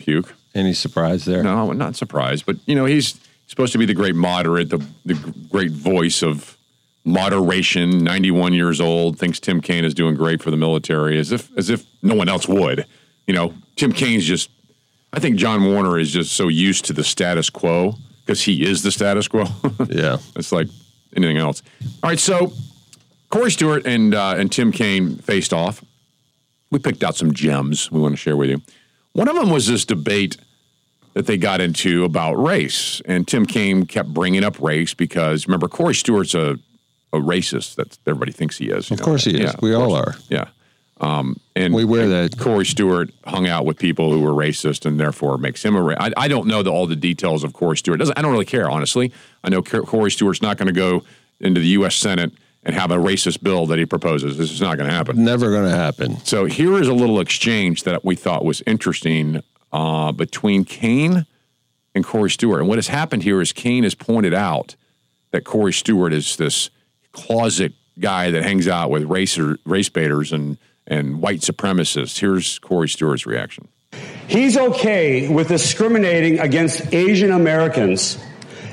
Puke. 0.00 0.34
Any 0.54 0.74
surprise 0.74 1.24
there? 1.24 1.42
No, 1.42 1.72
not 1.72 1.96
surprised. 1.96 2.44
But 2.44 2.56
you 2.66 2.74
know, 2.74 2.84
he's 2.84 3.18
supposed 3.46 3.72
to 3.72 3.78
be 3.78 3.86
the 3.86 3.94
great 3.94 4.14
moderate, 4.14 4.68
the 4.68 4.84
the 5.06 5.14
great 5.50 5.70
voice 5.72 6.22
of 6.22 6.58
moderation. 7.04 8.04
91 8.04 8.52
years 8.52 8.80
old, 8.80 9.18
thinks 9.18 9.40
Tim 9.40 9.62
Kaine 9.62 9.84
is 9.84 9.94
doing 9.94 10.14
great 10.14 10.42
for 10.42 10.50
the 10.50 10.56
military, 10.58 11.18
as 11.18 11.32
if 11.32 11.56
as 11.56 11.70
if 11.70 11.86
no 12.02 12.14
one 12.14 12.28
else 12.28 12.46
would. 12.48 12.84
You 13.26 13.34
know, 13.34 13.54
Tim 13.76 13.92
Kaine's 13.92 14.26
just. 14.26 14.50
I 15.12 15.20
think 15.20 15.36
John 15.36 15.64
Warner 15.64 15.98
is 15.98 16.12
just 16.12 16.32
so 16.32 16.48
used 16.48 16.84
to 16.86 16.92
the 16.92 17.04
status 17.04 17.50
quo 17.50 17.96
because 18.24 18.42
he 18.42 18.64
is 18.66 18.82
the 18.82 18.90
status 18.90 19.28
quo. 19.28 19.44
yeah, 19.88 20.18
it's 20.34 20.52
like 20.52 20.68
anything 21.16 21.38
else. 21.38 21.62
All 22.02 22.10
right, 22.10 22.18
so 22.18 22.52
Corey 23.30 23.50
Stewart 23.50 23.86
and 23.86 24.14
uh, 24.14 24.34
and 24.36 24.50
Tim 24.50 24.72
Kaine 24.72 25.16
faced 25.16 25.52
off. 25.52 25.84
We 26.70 26.78
picked 26.78 27.04
out 27.04 27.16
some 27.16 27.32
gems 27.32 27.90
we 27.90 28.00
want 28.00 28.12
to 28.12 28.16
share 28.16 28.36
with 28.36 28.50
you. 28.50 28.60
One 29.12 29.28
of 29.28 29.36
them 29.36 29.50
was 29.50 29.66
this 29.66 29.84
debate 29.84 30.36
that 31.14 31.26
they 31.26 31.38
got 31.38 31.60
into 31.60 32.04
about 32.04 32.34
race, 32.34 33.00
and 33.06 33.26
Tim 33.26 33.46
Kaine 33.46 33.86
kept 33.86 34.12
bringing 34.12 34.44
up 34.44 34.60
race 34.60 34.92
because 34.92 35.46
remember 35.46 35.68
Corey 35.68 35.94
Stewart's 35.94 36.34
a 36.34 36.58
a 37.12 37.18
racist 37.18 37.76
that 37.76 37.98
everybody 38.06 38.32
thinks 38.32 38.58
he 38.58 38.70
is. 38.70 38.90
Of 38.90 38.98
know. 38.98 39.04
course 39.04 39.24
he 39.24 39.34
is. 39.34 39.40
Yeah, 39.40 39.54
we 39.62 39.74
all 39.74 39.94
are. 39.94 40.14
Yeah. 40.28 40.48
Um, 41.00 41.38
and 41.54 41.74
We 41.74 41.84
wear 41.84 42.08
that. 42.08 42.38
Corey 42.38 42.64
Stewart 42.64 43.10
hung 43.26 43.46
out 43.46 43.66
with 43.66 43.78
people 43.78 44.12
who 44.12 44.20
were 44.20 44.30
racist, 44.32 44.86
and 44.86 44.98
therefore 44.98 45.36
makes 45.36 45.62
him 45.62 45.76
a. 45.76 45.82
Ra- 45.82 45.96
I, 45.98 46.12
I 46.16 46.28
don't 46.28 46.46
know 46.46 46.62
the, 46.62 46.70
all 46.70 46.86
the 46.86 46.96
details 46.96 47.44
of 47.44 47.52
Corey 47.52 47.76
Stewart. 47.76 47.98
Doesn't 47.98 48.18
I 48.18 48.22
don't 48.22 48.32
really 48.32 48.46
care 48.46 48.70
honestly. 48.70 49.12
I 49.44 49.50
know 49.50 49.62
Corey 49.62 50.10
Stewart's 50.10 50.40
not 50.42 50.56
going 50.56 50.68
to 50.68 50.72
go 50.72 51.04
into 51.40 51.60
the 51.60 51.68
U.S. 51.68 51.96
Senate 51.96 52.32
and 52.62 52.74
have 52.74 52.90
a 52.90 52.96
racist 52.96 53.42
bill 53.42 53.66
that 53.66 53.78
he 53.78 53.86
proposes. 53.86 54.38
This 54.38 54.50
is 54.50 54.60
not 54.60 54.76
going 54.76 54.88
to 54.88 54.94
happen. 54.94 55.22
Never 55.22 55.50
going 55.50 55.70
to 55.70 55.76
happen. 55.76 56.16
So 56.24 56.46
here 56.46 56.80
is 56.80 56.88
a 56.88 56.94
little 56.94 57.20
exchange 57.20 57.84
that 57.84 58.04
we 58.04 58.16
thought 58.16 58.44
was 58.44 58.62
interesting 58.66 59.42
uh, 59.72 60.12
between 60.12 60.64
Kaine 60.64 61.26
and 61.94 62.04
Corey 62.04 62.30
Stewart. 62.30 62.60
And 62.60 62.68
what 62.68 62.78
has 62.78 62.88
happened 62.88 63.22
here 63.22 63.40
is 63.40 63.52
Kaine 63.52 63.84
has 63.84 63.94
pointed 63.94 64.34
out 64.34 64.74
that 65.30 65.44
Corey 65.44 65.72
Stewart 65.72 66.12
is 66.12 66.36
this 66.36 66.70
closet 67.12 67.72
guy 68.00 68.30
that 68.30 68.42
hangs 68.42 68.66
out 68.66 68.90
with 68.90 69.04
racer, 69.04 69.58
race 69.64 69.88
baiters 69.88 70.32
and, 70.32 70.58
and 70.86 71.20
white 71.20 71.40
supremacists. 71.40 72.18
Here's 72.18 72.58
Corey 72.58 72.88
Stewart's 72.88 73.26
reaction. 73.26 73.68
He's 74.28 74.56
okay 74.56 75.28
with 75.28 75.48
discriminating 75.48 76.40
against 76.40 76.92
Asian 76.92 77.30
Americans. 77.30 78.18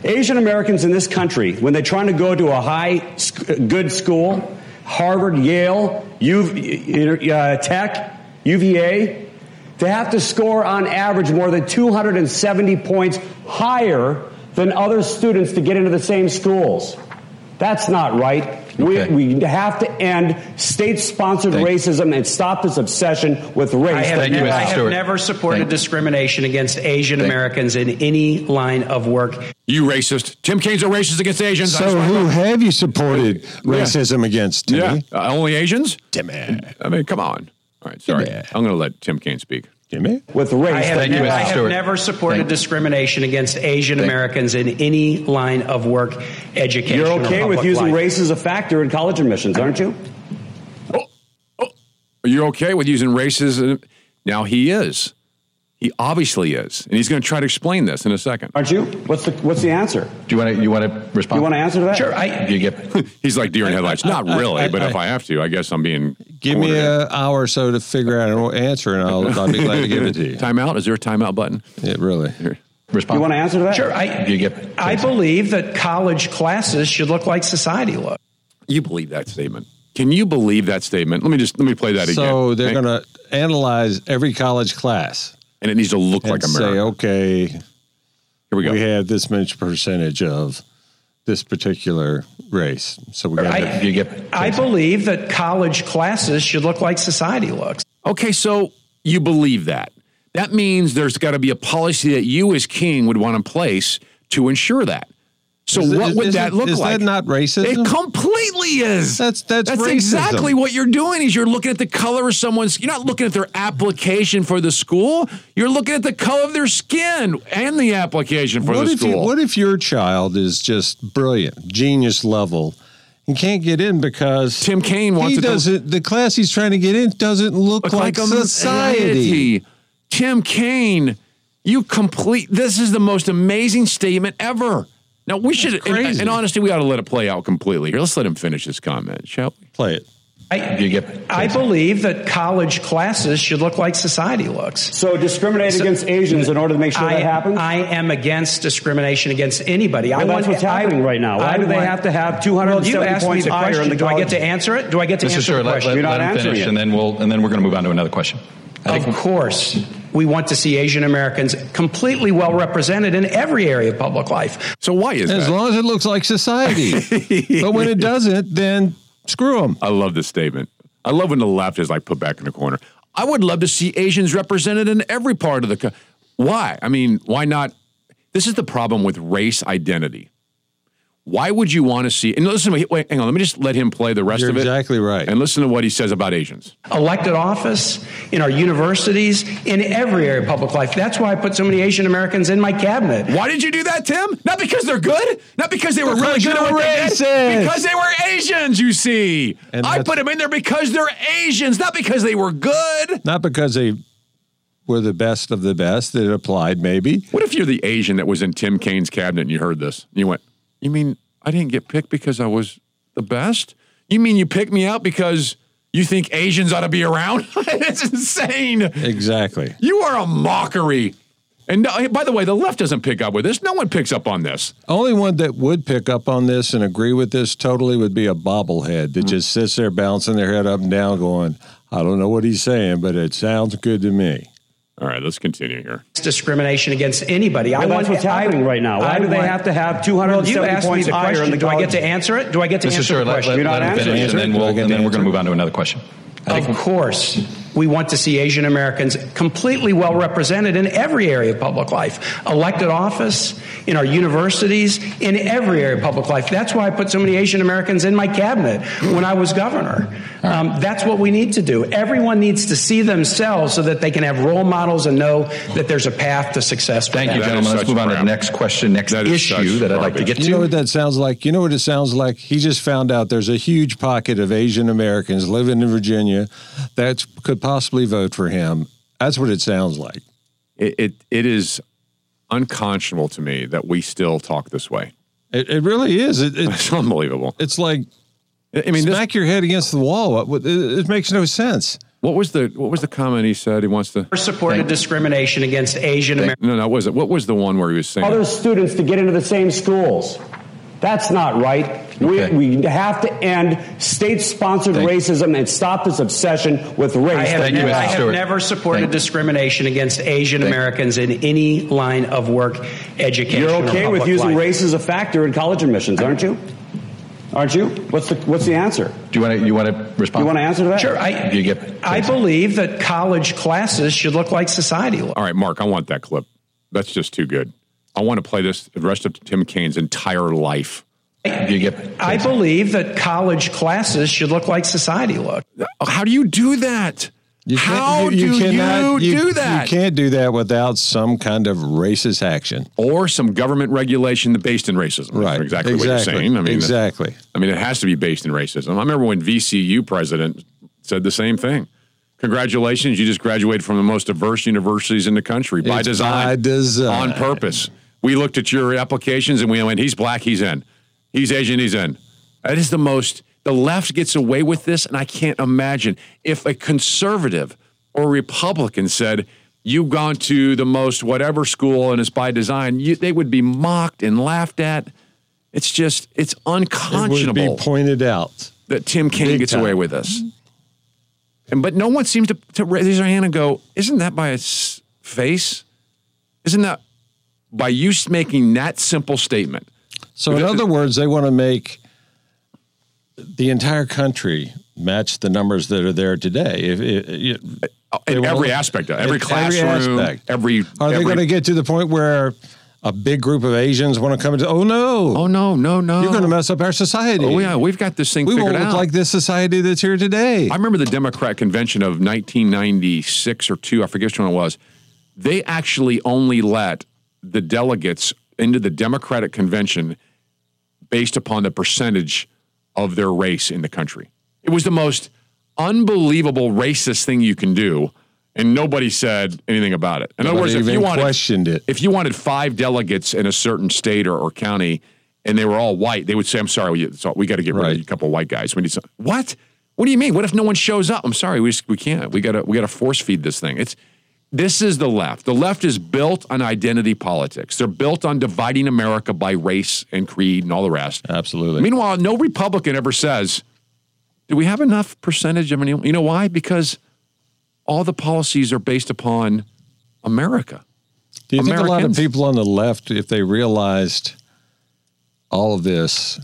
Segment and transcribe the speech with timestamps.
[0.04, 3.16] Asian Americans in this country, when they're trying to go to a high,
[3.68, 6.42] good school, Harvard, Yale, U,
[7.32, 9.30] uh, Tech, UVA,
[9.78, 14.24] they have to score on average more than 270 points higher
[14.56, 16.98] than other students to get into the same schools.
[17.58, 18.63] That's not right.
[18.78, 23.96] We, we have to end state sponsored racism and stop this obsession with race.
[23.96, 24.78] I have, never, I have.
[24.78, 29.36] have never supported discrimination against Asian Americans in any line of work.
[29.68, 30.42] You racist.
[30.42, 31.78] Tim Kaine's a racist against Asians.
[31.78, 32.28] So who know.
[32.28, 34.68] have you supported racism against?
[34.68, 35.06] Timmy?
[35.12, 35.18] Yeah.
[35.20, 35.98] Uh, only Asians?
[36.12, 36.60] Timmy.
[36.82, 37.50] I mean, come on.
[37.82, 38.30] All right, sorry.
[38.30, 39.68] I'm going to let Tim Kaine speak.
[39.94, 40.24] Timmy?
[40.34, 40.74] With race.
[40.74, 41.56] I have, that you never, I have.
[41.56, 46.16] have never supported discrimination against Asian Americans in any line of work,
[46.56, 46.98] education.
[46.98, 47.94] You're or okay with using life.
[47.94, 49.94] race as a factor in college admissions, aren't you?
[50.94, 51.06] Oh,
[51.60, 51.68] oh,
[52.24, 53.80] are you okay with using races?
[54.26, 55.14] Now he is.
[55.84, 58.54] He obviously is, and he's going to try to explain this in a second.
[58.56, 58.86] Aren't you?
[59.06, 60.10] What's the What's the answer?
[60.30, 60.64] Do you want to?
[60.64, 61.40] You want to respond?
[61.40, 61.98] You want to answer to that?
[61.98, 62.16] Sure.
[62.16, 63.06] I, You get.
[63.22, 64.06] He's like deer in headlights.
[64.06, 66.16] Not really, I- but if I- I have to, I guess I'm being.
[66.40, 69.62] Give me an hour or so to figure out an answer, and I'll, I'll be
[69.62, 70.38] glad to give it to you.
[70.38, 70.78] Timeout?
[70.78, 71.62] Is there a timeout button?
[71.82, 72.32] It really.
[72.94, 73.18] Respond.
[73.18, 73.76] You want to answer to that?
[73.76, 73.92] Sure.
[73.94, 74.58] I, You get.
[74.78, 78.24] I believe that college classes should look like society looks.
[78.68, 79.68] You believe that statement?
[79.96, 81.24] Can you believe that statement?
[81.24, 82.16] Let me just let me play that again.
[82.16, 83.04] So they're going to
[83.36, 86.82] analyze every college class and it needs to look and like say, America.
[86.82, 87.62] okay, Here
[88.52, 88.74] we go.
[88.74, 90.62] We have this much percentage of
[91.26, 93.00] this particular race.
[93.14, 94.28] So we got I, to get.
[94.34, 97.84] I believe that college classes should look like society looks.
[98.06, 98.74] Okay, so
[99.04, 99.94] you believe that.
[100.34, 103.44] That means there's got to be a policy that you as king would want in
[103.44, 104.00] place
[104.30, 105.08] to ensure that.
[105.66, 106.94] So Is it- what would that look is like?
[106.94, 107.66] Is that not racism?
[107.66, 109.18] It completely is.
[109.18, 109.94] That's that's That's racism.
[109.94, 111.22] exactly what you're doing.
[111.22, 112.80] Is you're looking at the color of someone's.
[112.82, 115.30] You're not looking at their application for the school.
[115.56, 119.00] You're looking at the color of their skin and the application for what the if
[119.00, 119.12] school.
[119.12, 122.76] You, what if your child is just brilliant, genius level,
[123.26, 125.90] and can't get in because Tim Kaine wants he to- doesn't.
[125.90, 128.44] the class he's trying to get in doesn't look, Look like, a society.
[129.60, 129.66] society.
[130.10, 131.16] Tim Kaine,
[131.64, 132.50] you complete.
[132.52, 134.88] This is the most amazing statement ever.
[135.26, 138.00] Now we should, in, in honesty, we ought to let it play out completely here.
[138.00, 139.68] Let's let him finish his comment, shall we?
[139.68, 140.08] Play it.
[140.52, 141.06] I, You get.
[141.32, 144.82] I believe that college classes should look like society looks.
[144.96, 147.58] So discriminate against Asians in order to make sure I, that happens?
[147.58, 150.14] I am against discrimination against anybody.
[150.14, 151.40] I Well, want that's what's I- happening right now.
[151.40, 153.52] Why I do they want- have to have Well, 270 you asked me points the
[153.52, 153.90] higher in question.
[153.90, 154.92] the Do I get to answer it?
[154.92, 155.30] Do I get to Mr.
[155.30, 155.90] answer Stewart, the let, question?
[155.90, 156.68] let, You're not let him answering finish, it.
[156.70, 158.38] and then we'll and then we're going to move on to another question.
[158.86, 159.82] I think Of course,
[160.14, 164.76] we want to see Asian Americans completely well represented in every area of public life.
[164.80, 165.40] So why is that?
[165.40, 165.52] As that?
[165.52, 166.94] long as it looks like society.
[167.62, 168.96] but when it doesn't, then
[169.28, 169.78] screw them.
[169.82, 170.70] I love this statement.
[171.06, 172.80] I love when the left is like put back in the corner.
[173.16, 175.78] I would love to see Asians represented in every part of the.
[175.78, 175.92] Co-
[176.38, 176.80] why?
[176.82, 177.74] I mean, why not?
[178.32, 180.30] This is the problem with race identity.
[181.26, 182.36] Why would you want to see?
[182.36, 183.26] And listen, wait, wait, hang on.
[183.28, 184.62] Let me just let him play the rest You're of it.
[184.62, 185.26] exactly right.
[185.28, 186.76] And listen to what he says about Asians.
[186.92, 190.94] Elected office in our universities, in every area of public life.
[190.94, 193.34] That's why I put so many Asian Americans in my cabinet.
[193.34, 194.38] Why did you do that, Tim?
[194.44, 195.40] Not because they're good.
[195.58, 197.64] Not because they were really good at you're what they did.
[197.64, 198.80] Because they were Asians.
[198.82, 201.08] You see, And I put them in there because they're
[201.46, 203.24] Asians, not because they were good.
[203.24, 203.94] Not because they
[204.88, 207.26] were the best of the best that applied, maybe.
[207.32, 210.06] What if you're the Asian that was in Tim Kaine's cabinet and you heard this?
[210.12, 210.42] You went,
[210.84, 212.80] You mean I didn't get picked because I was
[213.16, 213.74] the best?
[214.10, 215.56] You mean you picked me out because
[215.94, 217.48] you think Asians ought to be around?
[217.56, 218.82] it's insane.
[218.82, 219.76] Exactly.
[219.80, 221.16] You are a mockery.
[221.70, 223.64] And no, by the way, the left doesn't pick up with this.
[223.64, 224.74] No one picks up on this.
[224.90, 228.28] Only one that would pick up on this and agree with this totally would be
[228.28, 229.30] a bobblehead that mm.
[229.30, 231.56] just sits there bouncing their head up and down, going,
[231.92, 234.50] I don't know what he's saying, but it sounds good to me.
[235.02, 236.04] All right, let's continue here.
[236.14, 237.74] discrimination against anybody.
[237.74, 239.00] I Well, want what's happening I- right now.
[239.00, 241.14] Why I do they want- have to have Well, 270 you asked me points the
[241.14, 241.60] higher question.
[241.60, 242.52] Do I get to answer it?
[242.52, 242.92] Do I get to Mr.
[242.92, 243.50] answer Stewart, the let, question?
[243.52, 244.32] let, You're not let him answering finish, it.
[244.32, 246.00] and then we'll, and then we're going to move on to another question.
[246.46, 247.42] I think Of course,
[247.76, 252.40] we want to see Asian Americans completely well represented in every area of public life.
[252.48, 256.50] Elected office, in our universities, in every area of public life.
[256.50, 258.82] That's why I put so many Asian Americans in my cabinet
[259.14, 260.08] when I was governor.
[260.44, 261.86] Um, that's what we need to do.
[261.86, 265.44] Everyone needs to see themselves so that they can have role models and know
[265.76, 267.08] that there's a path to success.
[267.08, 267.40] For Thank them.
[267.40, 267.76] you, gentlemen.
[267.78, 270.20] Let's move on to the next question, next That is issue that I'd like to
[270.20, 270.38] garbage.
[270.38, 270.62] get You know to.
[270.64, 271.46] what that sounds like?
[271.46, 272.38] You know what it sounds like?
[272.38, 276.48] He just found out there's a huge pocket of Asian Americans living in Virginia
[276.96, 278.88] that could possibly vote for him.
[279.20, 280.22] That's what it sounds like.
[280.76, 281.82] It, it, it is
[282.52, 285.14] unconscionable to me that we still talk this way.
[285.54, 286.42] It, it really is.
[286.42, 287.56] It, it, It's unbelievable.
[287.60, 288.02] it's like
[288.76, 290.56] I mean, this, smack your head against the wall.
[290.56, 291.98] It, it, it makes no sense.
[292.20, 293.82] what was the what was the comment he said?
[293.84, 294.28] He wants to.
[294.36, 296.68] supported discrimination against Asian Americans.
[296.68, 297.14] No, no, what was it?
[297.14, 298.26] What was the one where he was saying?
[298.26, 300.38] Other students to get into the same schools.
[301.04, 301.86] That's not right.
[302.22, 302.50] Okay.
[302.56, 307.36] We, we have to end state-sponsored Thank- racism and stop this obsession with race.
[307.38, 311.82] I have, never, I have never supported Thank- discrimination against Asian Thank- Americans in any
[311.82, 312.78] line of work,
[313.20, 313.64] education.
[313.64, 314.58] You're or okay with using life.
[314.58, 316.58] race as a factor in college admissions, aren't you?
[317.52, 317.90] Aren't you?
[318.10, 319.14] What's the What's the answer?
[319.32, 320.44] Do you want to you want to respond?
[320.44, 321.02] You want to answer to that?
[321.02, 321.20] Sure.
[321.20, 322.02] I, you get?
[322.02, 325.22] I believe that college classes should look like society.
[325.22, 326.46] All right, Mark, I want that clip.
[326.94, 327.74] That's just too good.
[328.16, 331.04] I want to play this the rest of Tim Kaine's entire life.
[331.46, 331.96] You get?
[332.22, 335.66] I believe that college classes should look like society looks.
[336.02, 337.32] How do you do that?
[337.66, 339.90] You can't- How do you, cannot- do that?
[339.90, 342.88] You can't do that without some kind of racist action.
[342.98, 345.34] or some government regulation based in racism.
[345.34, 345.60] Right.
[345.62, 346.58] Exactly, what you're saying.
[346.58, 347.36] I mean, Exactly.
[347.56, 348.96] I mean, it has to be based in racism.
[348.96, 350.64] I remember when VCU president
[351.04, 351.88] said the same thing.
[352.38, 356.48] Congratulations, you just graduated from the most diverse universities in the country by It's design.
[356.48, 357.30] by design.
[357.32, 357.90] On purpose.
[358.24, 360.84] We looked at your applications and we went, he's black, he's in.
[361.32, 362.18] He's Asian, he's in.
[362.64, 366.66] That is the most, the left gets away with this, and I can't imagine if
[366.66, 367.78] a conservative
[368.14, 369.46] or Republican said,
[369.86, 373.62] You've gone to the most whatever school and it's by design, you, they would be
[373.62, 375.10] mocked and laughed at.
[375.74, 377.38] It's just, it's unconscionable.
[377.38, 378.72] It would be pointed out.
[378.88, 379.82] that Tim Kaine gets time.
[379.82, 380.42] away with this.
[381.70, 384.52] And but no one seems to, to raise their hand and go, "Isn't that by
[384.52, 385.84] its face?
[386.64, 387.02] Isn't that
[387.74, 389.88] by you making that simple statement.
[390.36, 392.00] So, in other words, they want to make
[393.38, 396.76] the entire country match the numbers that are there today.
[396.80, 397.32] If, if, uh,
[398.28, 400.50] if- in every look- aspect of every classroom, every, aspect.
[400.50, 402.54] every Are they every- going to get to the point where
[403.02, 404.68] a big group of Asians want to come into?
[404.68, 405.36] Oh no!
[405.36, 405.76] Oh no!
[405.76, 406.00] No!
[406.00, 406.22] No!
[406.22, 407.44] You're going to mess up our society.
[407.44, 408.94] Oh yeah, we've got this thing we figured won't out.
[408.94, 410.70] like this society that's here today.
[410.70, 414.04] I remember the Democrat convention of 1996 or two.
[414.04, 414.78] I forget which one it was.
[415.36, 417.06] They actually only let
[417.44, 420.18] the delegates into the Democratic convention
[421.10, 422.50] based upon the percentage
[422.96, 424.30] of their race in the country.
[424.64, 425.30] It was the most
[425.78, 428.12] unbelievable racist thing you can do,
[428.56, 430.34] and nobody said anything about it.
[430.38, 431.84] In other words, if you wanted questioned it.
[431.88, 435.02] if you wanted five delegates in a certain state or, or county
[435.46, 437.76] and they were all white, they would say, I'm sorry, we, we got to get
[437.76, 438.76] rid of a couple of white guys.
[438.76, 439.04] We need some.
[439.18, 439.56] What?
[439.96, 440.34] What do you mean?
[440.34, 441.24] What if no one shows up?
[441.24, 442.32] I'm sorry, we just, we can't.
[442.32, 443.78] We got to we got to force feed this thing.
[443.78, 443.96] It's
[444.54, 445.46] this is the left.
[445.46, 447.76] The left is built on identity politics.
[447.76, 451.26] They're built on dividing America by race and creed and all the rest.
[451.28, 451.82] Absolutely.
[451.82, 453.64] Meanwhile, no Republican ever says,
[454.48, 456.48] "Do we have enough percentage of anyone?" You know why?
[456.48, 457.00] Because
[457.86, 459.66] all the policies are based upon
[460.24, 460.86] America.
[461.48, 464.34] Do you think a lot of people on the left, if they realized
[465.50, 466.40] all of this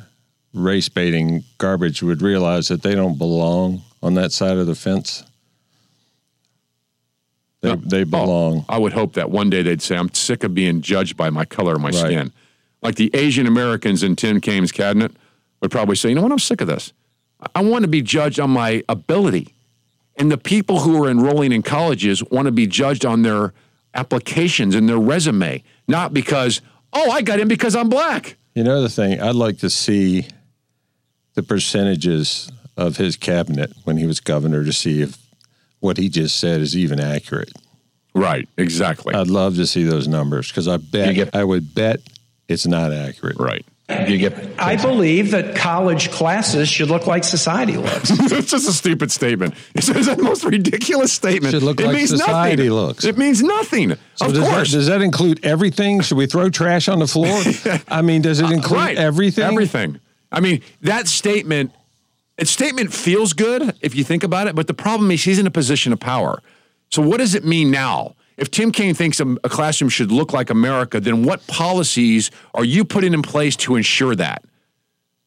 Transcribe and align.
race 0.51 0.89
baiting 0.89 1.43
garbage, 1.59 2.01
would 2.01 2.23
realize 2.23 2.69
that 2.69 2.81
they 2.81 2.95
don't 2.95 3.19
belong 3.19 3.83
on 4.01 4.15
that 4.15 4.31
side 4.31 4.57
of 4.57 4.65
the 4.65 4.75
fence? 4.75 5.23
They, 7.61 7.71
uh, 7.71 7.77
they 7.83 8.01
oh, 8.01 8.05
belong. 8.05 8.65
I 8.69 8.77
would 8.77 8.93
hope 8.93 9.13
that 9.13 9.29
one 9.31 9.49
day 9.49 9.61
they'd 9.61 9.81
say, 9.81 9.97
I'm 9.97 10.13
sick 10.13 10.43
of 10.43 10.53
being 10.53 10.81
judged 10.81 11.17
by 11.17 11.29
my 11.29 11.45
color 11.45 11.75
of 11.75 11.81
my 11.81 11.91
skin. 11.91 12.31
Like 12.81 12.95
the 12.95 13.11
Asian 13.13 13.47
Americans 13.47 14.03
in 14.03 14.15
Tim 14.15 14.39
Kaine's 14.39 14.71
cabinet 14.71 15.11
would 15.61 15.71
probably 15.71 15.95
say, 15.95 16.09
you 16.09 16.15
know 16.15 16.21
what, 16.21 16.31
I'm 16.31 16.39
sick 16.39 16.61
of 16.61 16.67
this. 16.67 16.93
I- 17.41 17.47
I 17.55 17.61
want 17.61 17.83
to 17.83 17.89
be 17.89 18.01
judged 18.01 18.39
on 18.39 18.49
my 18.49 18.83
ability. 18.87 19.53
And 20.17 20.31
the 20.31 20.37
people 20.37 20.81
who 20.81 21.01
are 21.03 21.09
enrolling 21.09 21.51
in 21.51 21.61
colleges 21.61 22.23
want 22.23 22.45
to 22.45 22.51
be 22.51 22.67
judged 22.67 23.05
on 23.05 23.21
their 23.21 23.53
applications 23.93 24.75
and 24.75 24.87
their 24.87 24.97
resume, 24.97 25.63
not 25.87 26.13
because, 26.13 26.61
oh, 26.93 27.11
I 27.11 27.21
got 27.21 27.39
in 27.39 27.47
because 27.47 27.75
I'm 27.75 27.89
black. 27.89 28.37
You 28.53 28.63
know 28.63 28.81
the 28.81 28.89
thing, 28.89 29.21
I'd 29.21 29.35
like 29.35 29.59
to 29.59 29.69
see 29.69 30.27
the 31.33 31.43
percentages 31.43 32.51
of 32.75 32.97
his 32.97 33.15
cabinet 33.15 33.71
when 33.85 33.97
he 33.97 34.05
was 34.05 34.19
governor 34.19 34.63
to 34.63 34.73
see 34.73 35.01
if 35.01 35.17
what 35.79 35.97
he 35.97 36.09
just 36.09 36.37
said 36.39 36.61
is 36.61 36.75
even 36.75 36.99
accurate. 36.99 37.51
Right, 38.15 38.47
exactly. 38.57 39.13
I'd 39.13 39.27
love 39.27 39.55
to 39.57 39.67
see 39.67 39.83
those 39.83 40.07
numbers 40.07 40.49
because 40.49 40.67
I 40.67 40.77
bet 40.77 41.15
get- 41.15 41.35
I 41.35 41.43
would 41.43 41.73
bet 41.75 42.01
it's 42.47 42.65
not 42.67 42.91
accurate. 42.91 43.37
Right. 43.39 43.65
You 44.07 44.19
get? 44.19 44.37
I 44.59 44.75
believe 44.75 45.31
that 45.31 45.55
college 45.55 46.11
classes 46.11 46.69
should 46.69 46.89
look 46.89 47.07
like 47.07 47.23
society 47.23 47.75
looks. 47.75 48.11
it's 48.11 48.51
just 48.51 48.69
a 48.69 48.71
stupid 48.71 49.11
statement. 49.11 49.55
It's 49.73 49.87
the 49.87 50.15
most 50.21 50.43
ridiculous 50.43 51.11
statement. 51.11 51.53
Should 51.55 51.63
look 51.63 51.79
it 51.81 51.87
like 51.87 51.95
means 51.95 52.11
society 52.11 52.67
nothing. 52.69 52.71
looks. 52.71 53.03
It 53.03 53.17
means 53.17 53.41
nothing. 53.41 53.95
So 54.13 54.27
of 54.27 54.33
does 54.35 54.47
course. 54.47 54.71
That, 54.71 54.77
does 54.77 54.87
that 54.87 55.01
include 55.01 55.43
everything? 55.43 56.01
Should 56.01 56.17
we 56.17 56.27
throw 56.27 56.51
trash 56.51 56.87
on 56.87 56.99
the 56.99 57.07
floor? 57.07 57.41
I 57.87 58.03
mean, 58.03 58.21
does 58.21 58.39
it 58.39 58.51
include 58.51 58.79
Uh, 58.79 58.83
Right. 58.83 58.97
everything? 58.97 59.43
Everything. 59.45 59.99
I 60.31 60.39
mean, 60.39 60.61
that 60.81 61.07
statement, 61.07 61.71
its 62.39 62.51
statement 62.51 62.93
feels 62.93 63.33
good 63.33 63.75
if 63.81 63.95
you 63.95 64.03
think 64.03 64.23
about 64.23 64.47
it, 64.47 64.55
but 64.55 64.67
the 64.67 64.73
problem 64.73 65.11
is 65.11 65.23
he's 65.23 65.39
in 65.39 65.47
a 65.47 65.51
position 65.51 65.93
of 65.93 65.99
power. 65.99 66.41
So 66.89 67.01
what 67.01 67.17
does 67.17 67.35
it 67.35 67.45
mean 67.45 67.69
now? 67.69 68.15
If 68.37 68.49
Tim 68.49 68.71
Kaine 68.71 68.95
thinks 68.95 69.19
a, 69.19 69.35
a 69.43 69.49
classroom 69.49 69.89
should 69.89 70.11
look 70.11 70.31
like 70.31 70.49
America, 70.49 70.99
then 70.99 71.23
what 71.23 71.45
policies 71.47 72.31
are 72.53 72.63
you 72.63 72.85
putting 72.85 73.13
in 73.13 73.21
place 73.21 73.55
to 73.57 73.75
ensure 73.75 74.15
that? 74.15 74.43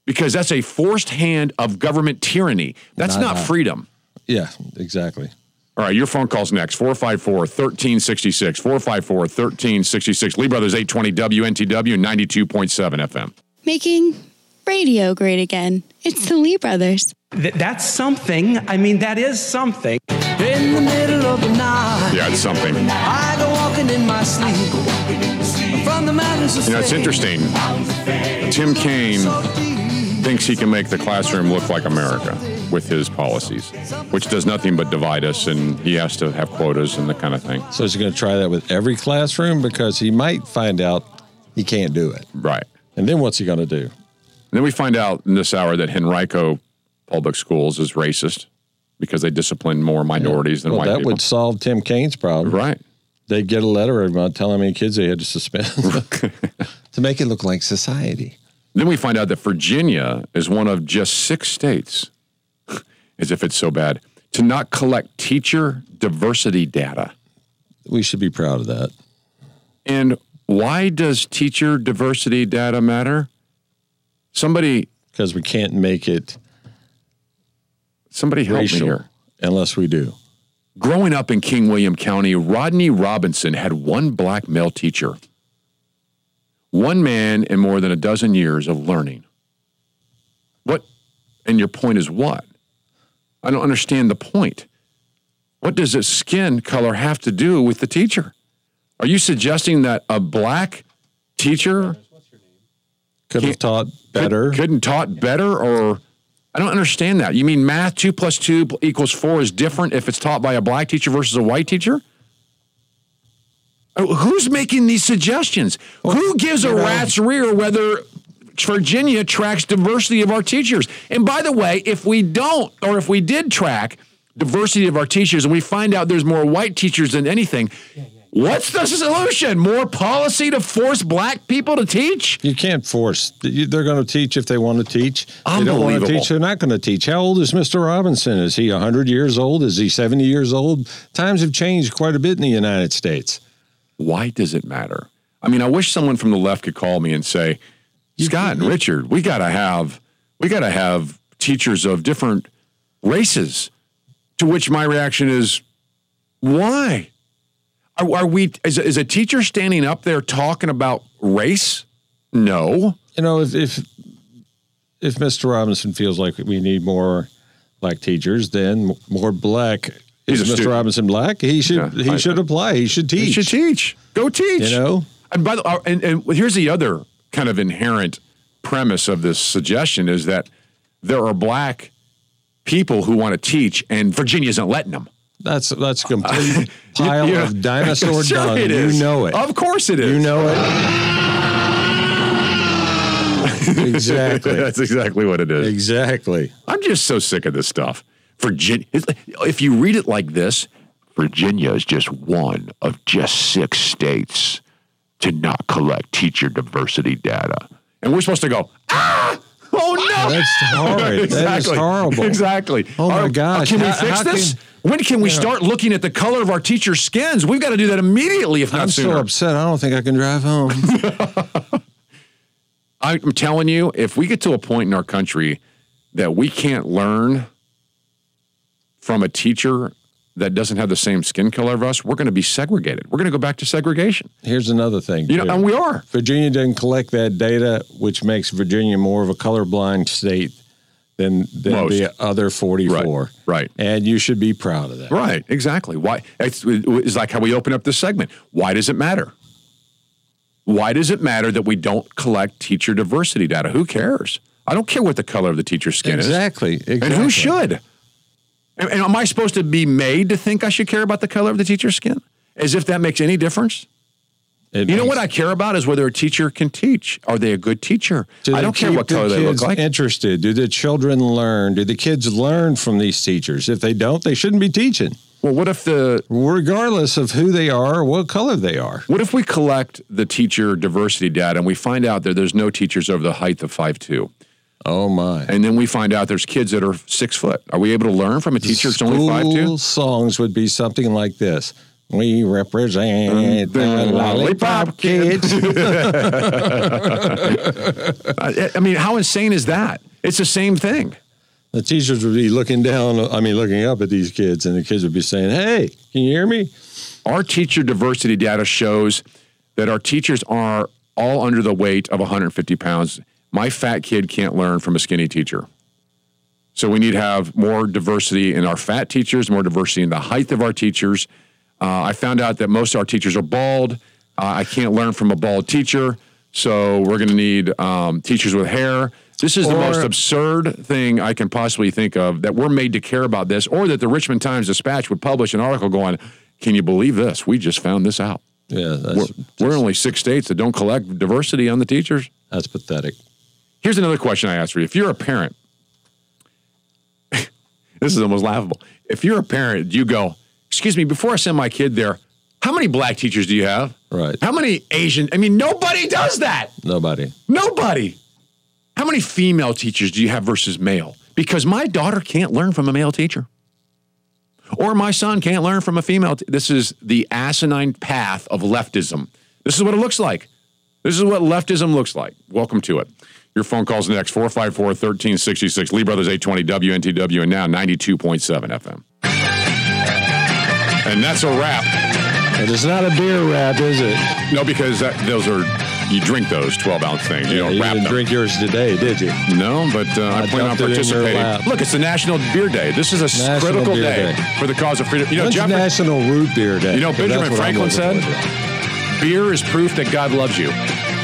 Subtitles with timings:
[0.07, 2.75] Because that's a forced hand of government tyranny.
[2.97, 3.47] That's Not not that.
[3.47, 3.87] freedom.
[4.27, 5.29] Yeah, exactly.
[5.77, 8.61] All right, your phone call's next 454 1366.
[8.61, 10.39] 454 1366.
[10.39, 13.33] Lee Brothers 820 WNTW 92.7 FM.
[13.65, 14.15] Making
[14.67, 15.83] radio great again.
[16.03, 17.13] It's the Lee Brothers.
[17.33, 18.59] Th- that's something.
[18.69, 19.99] I mean, that is something.
[20.09, 22.75] In the middle of the night, Yeah, it's something.
[22.91, 24.57] I go walking in my sleep.
[25.85, 27.41] From the mountains of You know, it's interesting.
[28.51, 29.21] Tim Kaine
[30.23, 32.37] thinks he can make the classroom look like America
[32.71, 33.71] with his policies,
[34.11, 37.35] which does nothing but divide us, and he has to have quotas and the kind
[37.35, 37.63] of thing.
[37.73, 41.23] So is he going to try that with every classroom because he might find out
[41.55, 42.25] he can't do it.
[42.35, 42.65] Right.
[42.97, 43.91] And then what's he going to do?
[44.53, 46.61] And then we find out in this hour that Henrico
[47.07, 48.47] Public Schools is racist
[49.01, 51.13] because they discipline more minorities than well, white that people.
[51.13, 52.55] would solve Tim Kaine's problem.
[52.55, 52.79] Right.
[53.29, 55.65] They'd get a letter every month telling how many kids they had to suspend
[56.93, 58.37] to make it look like society.
[58.75, 62.11] Then we find out that Virginia is one of just six states,
[63.19, 64.01] as if it's so bad,
[64.33, 67.13] to not collect teacher diversity data.
[67.89, 68.91] We should be proud of that.
[69.87, 73.29] And why does teacher diversity data matter?
[74.33, 76.37] Somebody, Because we can't make it
[78.11, 79.07] somebody help me here.
[79.41, 80.15] unless we do.
[80.79, 85.15] Growing up in King William County, Rodney Robinson had one black male teacher.
[86.71, 89.25] One man in more than a dozen years of learning.
[90.65, 90.83] What,
[91.45, 92.47] and your point is what?
[93.43, 94.67] I don't understand the point.
[95.61, 98.33] What does a skin color have to do with the teacher?
[98.99, 100.85] Are you suggesting that a black
[101.37, 101.97] teacher
[103.33, 104.51] Could have taught better.
[104.51, 106.01] could, couldn't taught better or
[106.55, 107.35] I don't understand that.
[107.35, 110.61] You mean math two plus two equals four is different if it's taught by a
[110.61, 112.03] black teacher versus a white teacher?
[113.97, 115.79] Oh, Who's making these suggestions?
[116.03, 117.99] Who gives a rat's rear whether
[118.59, 120.87] Virginia tracks diversity of our teachers?
[121.11, 123.97] And by the way, if we don't, or if we did track
[124.37, 127.71] diversity of our teachers and we find out there's more white teachers than anything,
[128.33, 129.59] what's the solution?
[129.59, 132.39] More policy to force black people to teach?
[132.43, 133.33] You can't force.
[133.43, 135.27] They're going to teach if they want to teach.
[135.27, 136.07] They don't want to Unbelievable.
[136.09, 136.29] teach.
[136.29, 137.07] They're not going to teach.
[137.07, 137.85] How old is Mr.
[137.85, 138.39] Robinson?
[138.39, 139.63] Is he 100 years old?
[139.63, 140.89] Is he 70 years old?
[141.13, 143.41] Times have changed quite a bit in the United States.
[143.97, 145.09] Why does it matter?
[145.43, 147.59] I mean, I wish someone from the left could call me and say,
[148.19, 150.01] Scott and Richard, we got to have
[150.39, 152.47] we got to have teachers of different
[153.03, 153.71] races.
[154.39, 155.61] To which my reaction is,
[156.41, 157.11] why?
[157.99, 158.53] Are, are we?
[158.65, 161.85] Is, a- is a teacher standing up there talking about race?
[162.33, 162.95] No.
[163.17, 163.79] You know, if if,
[165.01, 165.51] if Mr.
[165.51, 167.29] Robinson feels like we need more
[167.81, 169.91] black teachers, then more black.
[170.27, 170.53] He's Is Mr.
[170.53, 170.69] student.
[170.69, 171.41] Robinson black?
[171.41, 172.75] He should Yeah, he I- should apply.
[172.77, 173.21] He should teach.
[173.27, 173.97] He should teach.
[174.15, 174.71] Go teach.
[174.71, 175.05] You know?
[175.33, 177.03] And by the uh, and, and here's the other
[177.33, 178.21] kind of inherent
[178.63, 180.49] premise of this suggestion is that
[181.03, 181.91] there are black
[182.65, 185.09] people who want to teach, and Virginia isn't letting them.
[185.43, 188.59] That's that's a complete pile of dinosaur Sure dung.
[188.59, 189.35] You know it.
[189.35, 190.11] Of course it is.
[190.11, 190.59] You know it.
[193.89, 194.55] exactly.
[194.55, 195.67] That's exactly what it is.
[195.67, 196.53] Exactly.
[196.69, 198.05] I'm just so sick of this stuff.
[198.39, 200.69] Virginia, if you read it like this,
[201.15, 204.61] Virginia is just one of just six states
[205.21, 207.69] to not collect teacher diversity data.
[208.03, 209.41] And we're supposed to go, ah,
[210.01, 210.15] oh no.
[210.27, 211.31] Oh, that's horrid.
[211.31, 212.25] That is horrible.
[212.25, 212.87] Exactly.
[212.99, 213.69] Oh, my gosh.
[213.71, 214.55] Can we How- fix how this?
[214.55, 215.37] can- when can we Yeah.
[215.41, 217.47] start looking at the color of our teachers' skins?
[217.47, 219.13] We've got to do that immediately, if not I'm sooner.
[219.15, 219.55] so upset.
[219.55, 220.73] I don't think I can drive home.
[223.01, 225.61] I'm telling you, if we get to a point in our country
[226.15, 227.47] that we can't learn
[229.01, 229.93] from a teacher
[230.37, 233.11] that doesn't have the same skin color of us, we're going to be segregated.
[233.11, 234.31] We're going to go back to segregation.
[234.43, 235.29] Here's another thing.
[235.29, 236.05] You know, and we are.
[236.09, 240.53] Virginia didn't collect that data, which makes Virginia more of a colorblind state
[241.17, 241.99] than, than Most.
[241.99, 242.97] the other 44.
[242.97, 243.31] Right.
[243.47, 243.71] right.
[243.79, 245.11] And you should be proud of that.
[245.11, 245.97] Right, exactly.
[245.97, 246.23] Why?
[246.41, 248.31] It's, it's like how we open up this segment.
[248.51, 249.33] Why does it matter?
[250.65, 253.71] Why does it matter that we don't collect teacher diversity data?
[253.71, 254.41] Who cares?
[254.67, 256.27] I don't care what the color of the teacher's skin is.
[256.27, 256.77] Exactly.
[256.77, 256.83] is.
[256.83, 257.23] And exactly.
[257.23, 257.81] who should?
[258.77, 261.51] And, am I supposed to be made to think I should care about the color
[261.51, 262.21] of the teacher's skin?
[262.57, 263.87] As if that makes any difference?
[264.73, 267.21] It you know what I care about is whether a teacher can teach.
[267.27, 268.27] Are they a good teacher?
[268.43, 269.79] Do I don't care what the color they look like.
[269.79, 270.41] Interested?
[270.41, 271.75] Do the children learn?
[271.75, 273.69] Do the kids learn from these teachers?
[273.69, 275.17] If they don't, they shouldn't be teaching.
[275.43, 279.03] Well, what if the regardless of who they are or what color they are?
[279.09, 282.71] What if we collect the teacher diversity data and we find out that there's no
[282.71, 284.31] teachers over the height of five two?
[284.85, 285.45] Oh my!
[285.49, 287.63] And then we find out there's kids that are six foot.
[287.73, 289.79] Are we able to learn from a teacher that's only five two?
[289.79, 291.73] Songs would be something like this.
[292.11, 295.53] We represent the lollipop kids.
[298.39, 300.03] I, I mean, how insane is that?
[300.23, 301.17] It's the same thing.
[301.73, 304.85] The teachers would be looking down, I mean, looking up at these kids, and the
[304.85, 306.71] kids would be saying, Hey, can you hear me?
[307.25, 309.23] Our teacher diversity data shows
[309.77, 313.21] that our teachers are all under the weight of 150 pounds.
[313.53, 315.67] My fat kid can't learn from a skinny teacher.
[316.75, 320.19] So we need to have more diversity in our fat teachers, more diversity in the
[320.19, 321.29] height of our teachers.
[321.81, 323.93] Uh, I found out that most of our teachers are bald.
[324.39, 326.17] Uh, I can't learn from a bald teacher.
[326.53, 329.13] So we're going to need um, teachers with hair.
[329.41, 333.01] This is the most absurd thing I can possibly think of that we're made to
[333.01, 336.19] care about this, or that the Richmond Times Dispatch would publish an article going,
[336.61, 337.47] Can you believe this?
[337.47, 338.41] We just found this out.
[338.69, 342.31] Yeah, that's, We're, we're only six states that don't collect diversity on the teachers.
[342.51, 343.15] that's pathetic.
[343.83, 344.85] Here's another question I asked for you.
[344.85, 345.57] If you're a parent,
[347.31, 347.49] this
[348.01, 348.81] is almost laughable.
[349.11, 350.37] If you're a parent, you go,
[350.73, 352.19] Excuse me, before I send my kid there,
[352.63, 353.95] how many black teachers do you have?
[354.11, 354.37] Right.
[354.41, 355.29] How many Asian?
[355.31, 356.71] I mean, nobody does that.
[356.83, 357.31] Nobody.
[357.47, 358.17] Nobody.
[358.97, 361.15] How many female teachers do you have versus male?
[361.35, 363.49] Because my daughter can't learn from a male teacher.
[364.79, 366.37] Or my son can't learn from a female.
[366.49, 369.29] This is the asinine path of leftism.
[369.65, 370.49] This is what it looks like.
[371.03, 372.33] This is what leftism looks like.
[372.49, 373.09] Welcome to it.
[373.55, 375.93] Your phone calls next 454 1366.
[375.93, 379.03] Lee Brothers 820 WNTW and now 92.7 FM.
[381.05, 381.85] And that's a wrap.
[382.59, 384.17] And it's not a beer wrap, is it?
[384.55, 385.61] No, because that, those are,
[386.13, 387.49] you drink those 12 ounce things.
[387.51, 388.13] You Yeah, don't you wrap didn't them.
[388.13, 389.33] drink yours today, did you?
[389.57, 391.69] No, but uh, I, I plan on dumped it in your participating.
[391.71, 392.93] Look, it's the National Beer Day.
[392.93, 394.55] This is a National critical day, Day.
[394.59, 395.29] for the cause of freedom.
[395.29, 396.95] You know, When's Jeff, National Root Beer Day?
[396.95, 400.69] you know, Benjamin that's what I'm Franklin said, "Beer is proof that God loves you."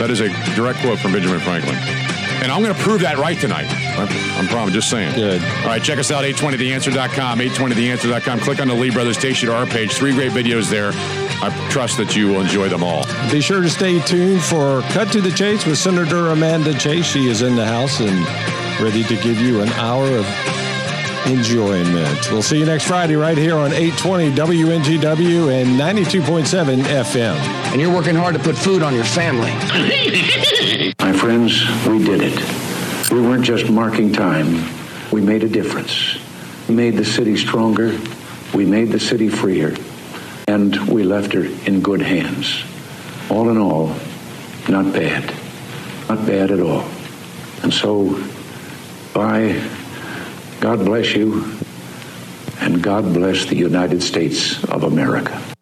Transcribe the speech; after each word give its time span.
That 0.01 0.11
is 0.11 0.21
a 0.21 0.29
direct 0.55 0.81
quote 0.81 0.99
from 0.99 1.13
Benjamin 1.13 1.41
Franklin, 1.41 1.77
and 2.43 2.53
I'm 2.53 2.63
going 2.63 2.75
to 2.75 2.81
prove 2.81 3.01
that 3.03 3.19
right 3.19 3.39
tonight. 3.39 3.67
I'm, 3.69 4.47
probably 4.49 4.73
just 4.73 4.91
saying. 4.91 5.15
Good. 5.15 5.43
All 5.43 5.67
right, 5.67 5.83
check 5.83 5.99
us 5.99 6.11
out 6.11 6.25
820theanswer.com, 6.25 7.39
820theanswer.com. 7.39 8.41
Click 8.41 8.61
on 8.61 8.69
the 8.69 8.75
Lee 8.75 8.91
Brothers 8.91 9.19
Station 9.19 9.49
to 9.49 9.55
our 9.55 9.67
page. 9.67 9.93
Three 9.93 10.13
great 10.13 10.33
videos 10.33 10.71
there. 10.71 10.93
I 11.41 11.69
trust 11.71 11.99
that 11.99 12.17
you 12.17 12.29
will 12.29 12.41
enjoy 12.41 12.69
them 12.69 12.83
all. 12.83 13.05
Be 13.31 13.41
sure 13.41 13.61
to 13.61 13.71
stay 13.71 14.01
tuned 14.01 14.43
for 14.43 14.83
Cut 14.93 15.13
to 15.13 15.21
the 15.21 15.31
Chase 15.31 15.67
with 15.67 15.79
Senator 15.79 16.29
Amanda 16.29 16.75
Chase. 16.75 17.07
She 17.07 17.29
is 17.29 17.43
in 17.43 17.57
the 17.57 17.67
house 17.67 18.01
and 18.01 18.27
ready 18.81 19.03
to 19.05 19.17
give 19.17 19.41
you 19.41 19.61
an 19.61 19.69
hour 19.71 20.07
of 20.17 20.27
enjoyment. 21.29 22.31
We'll 22.31 22.43
see 22.43 22.59
you 22.59 22.67
next 22.67 22.85
Friday 22.87 23.17
right 23.17 23.37
here 23.37 23.57
on 23.57 23.73
820 23.73 24.33
WNTW 24.33 25.53
and 25.53 25.79
92.7 25.79 26.83
FM. 26.83 27.35
And 27.73 27.81
you're 27.81 27.95
working 27.95 28.15
hard 28.15 28.35
to 28.35 28.41
put 28.41 28.57
food 28.57 28.83
on 28.83 28.95
your 28.95 29.05
family. 29.05 29.51
My 31.01 31.13
friends, 31.13 31.63
we 31.87 32.03
did 32.03 32.21
it. 32.23 33.11
We 33.11 33.21
weren't 33.21 33.45
just 33.45 33.71
marking 33.71 34.13
time, 34.13 34.69
we 35.11 35.21
made 35.21 35.43
a 35.45 35.49
difference. 35.49 36.19
We 36.69 36.75
made 36.75 36.97
the 36.97 37.05
city 37.05 37.37
stronger, 37.37 37.99
we 38.55 38.67
made 38.67 38.89
the 38.89 39.01
city 39.01 39.29
freer, 39.29 39.75
and 40.47 40.77
we 40.89 41.05
left 41.05 41.33
her 41.33 41.45
in 41.45 41.81
good 41.81 42.03
hands. 42.03 42.63
All 43.31 43.49
in 43.51 43.59
all, 43.59 43.95
not 44.69 44.93
bad. 44.93 45.35
Not 46.09 46.27
bad 46.27 46.51
at 46.51 46.61
all. 46.61 46.85
And 47.63 47.73
so, 47.73 48.23
by 49.15 49.61
God 50.61 50.85
bless 50.85 51.15
you, 51.15 51.45
and 52.61 52.83
God 52.83 53.15
bless 53.15 53.47
the 53.47 53.55
United 53.55 54.03
States 54.03 54.65
of 54.65 54.83
America. 54.83 55.58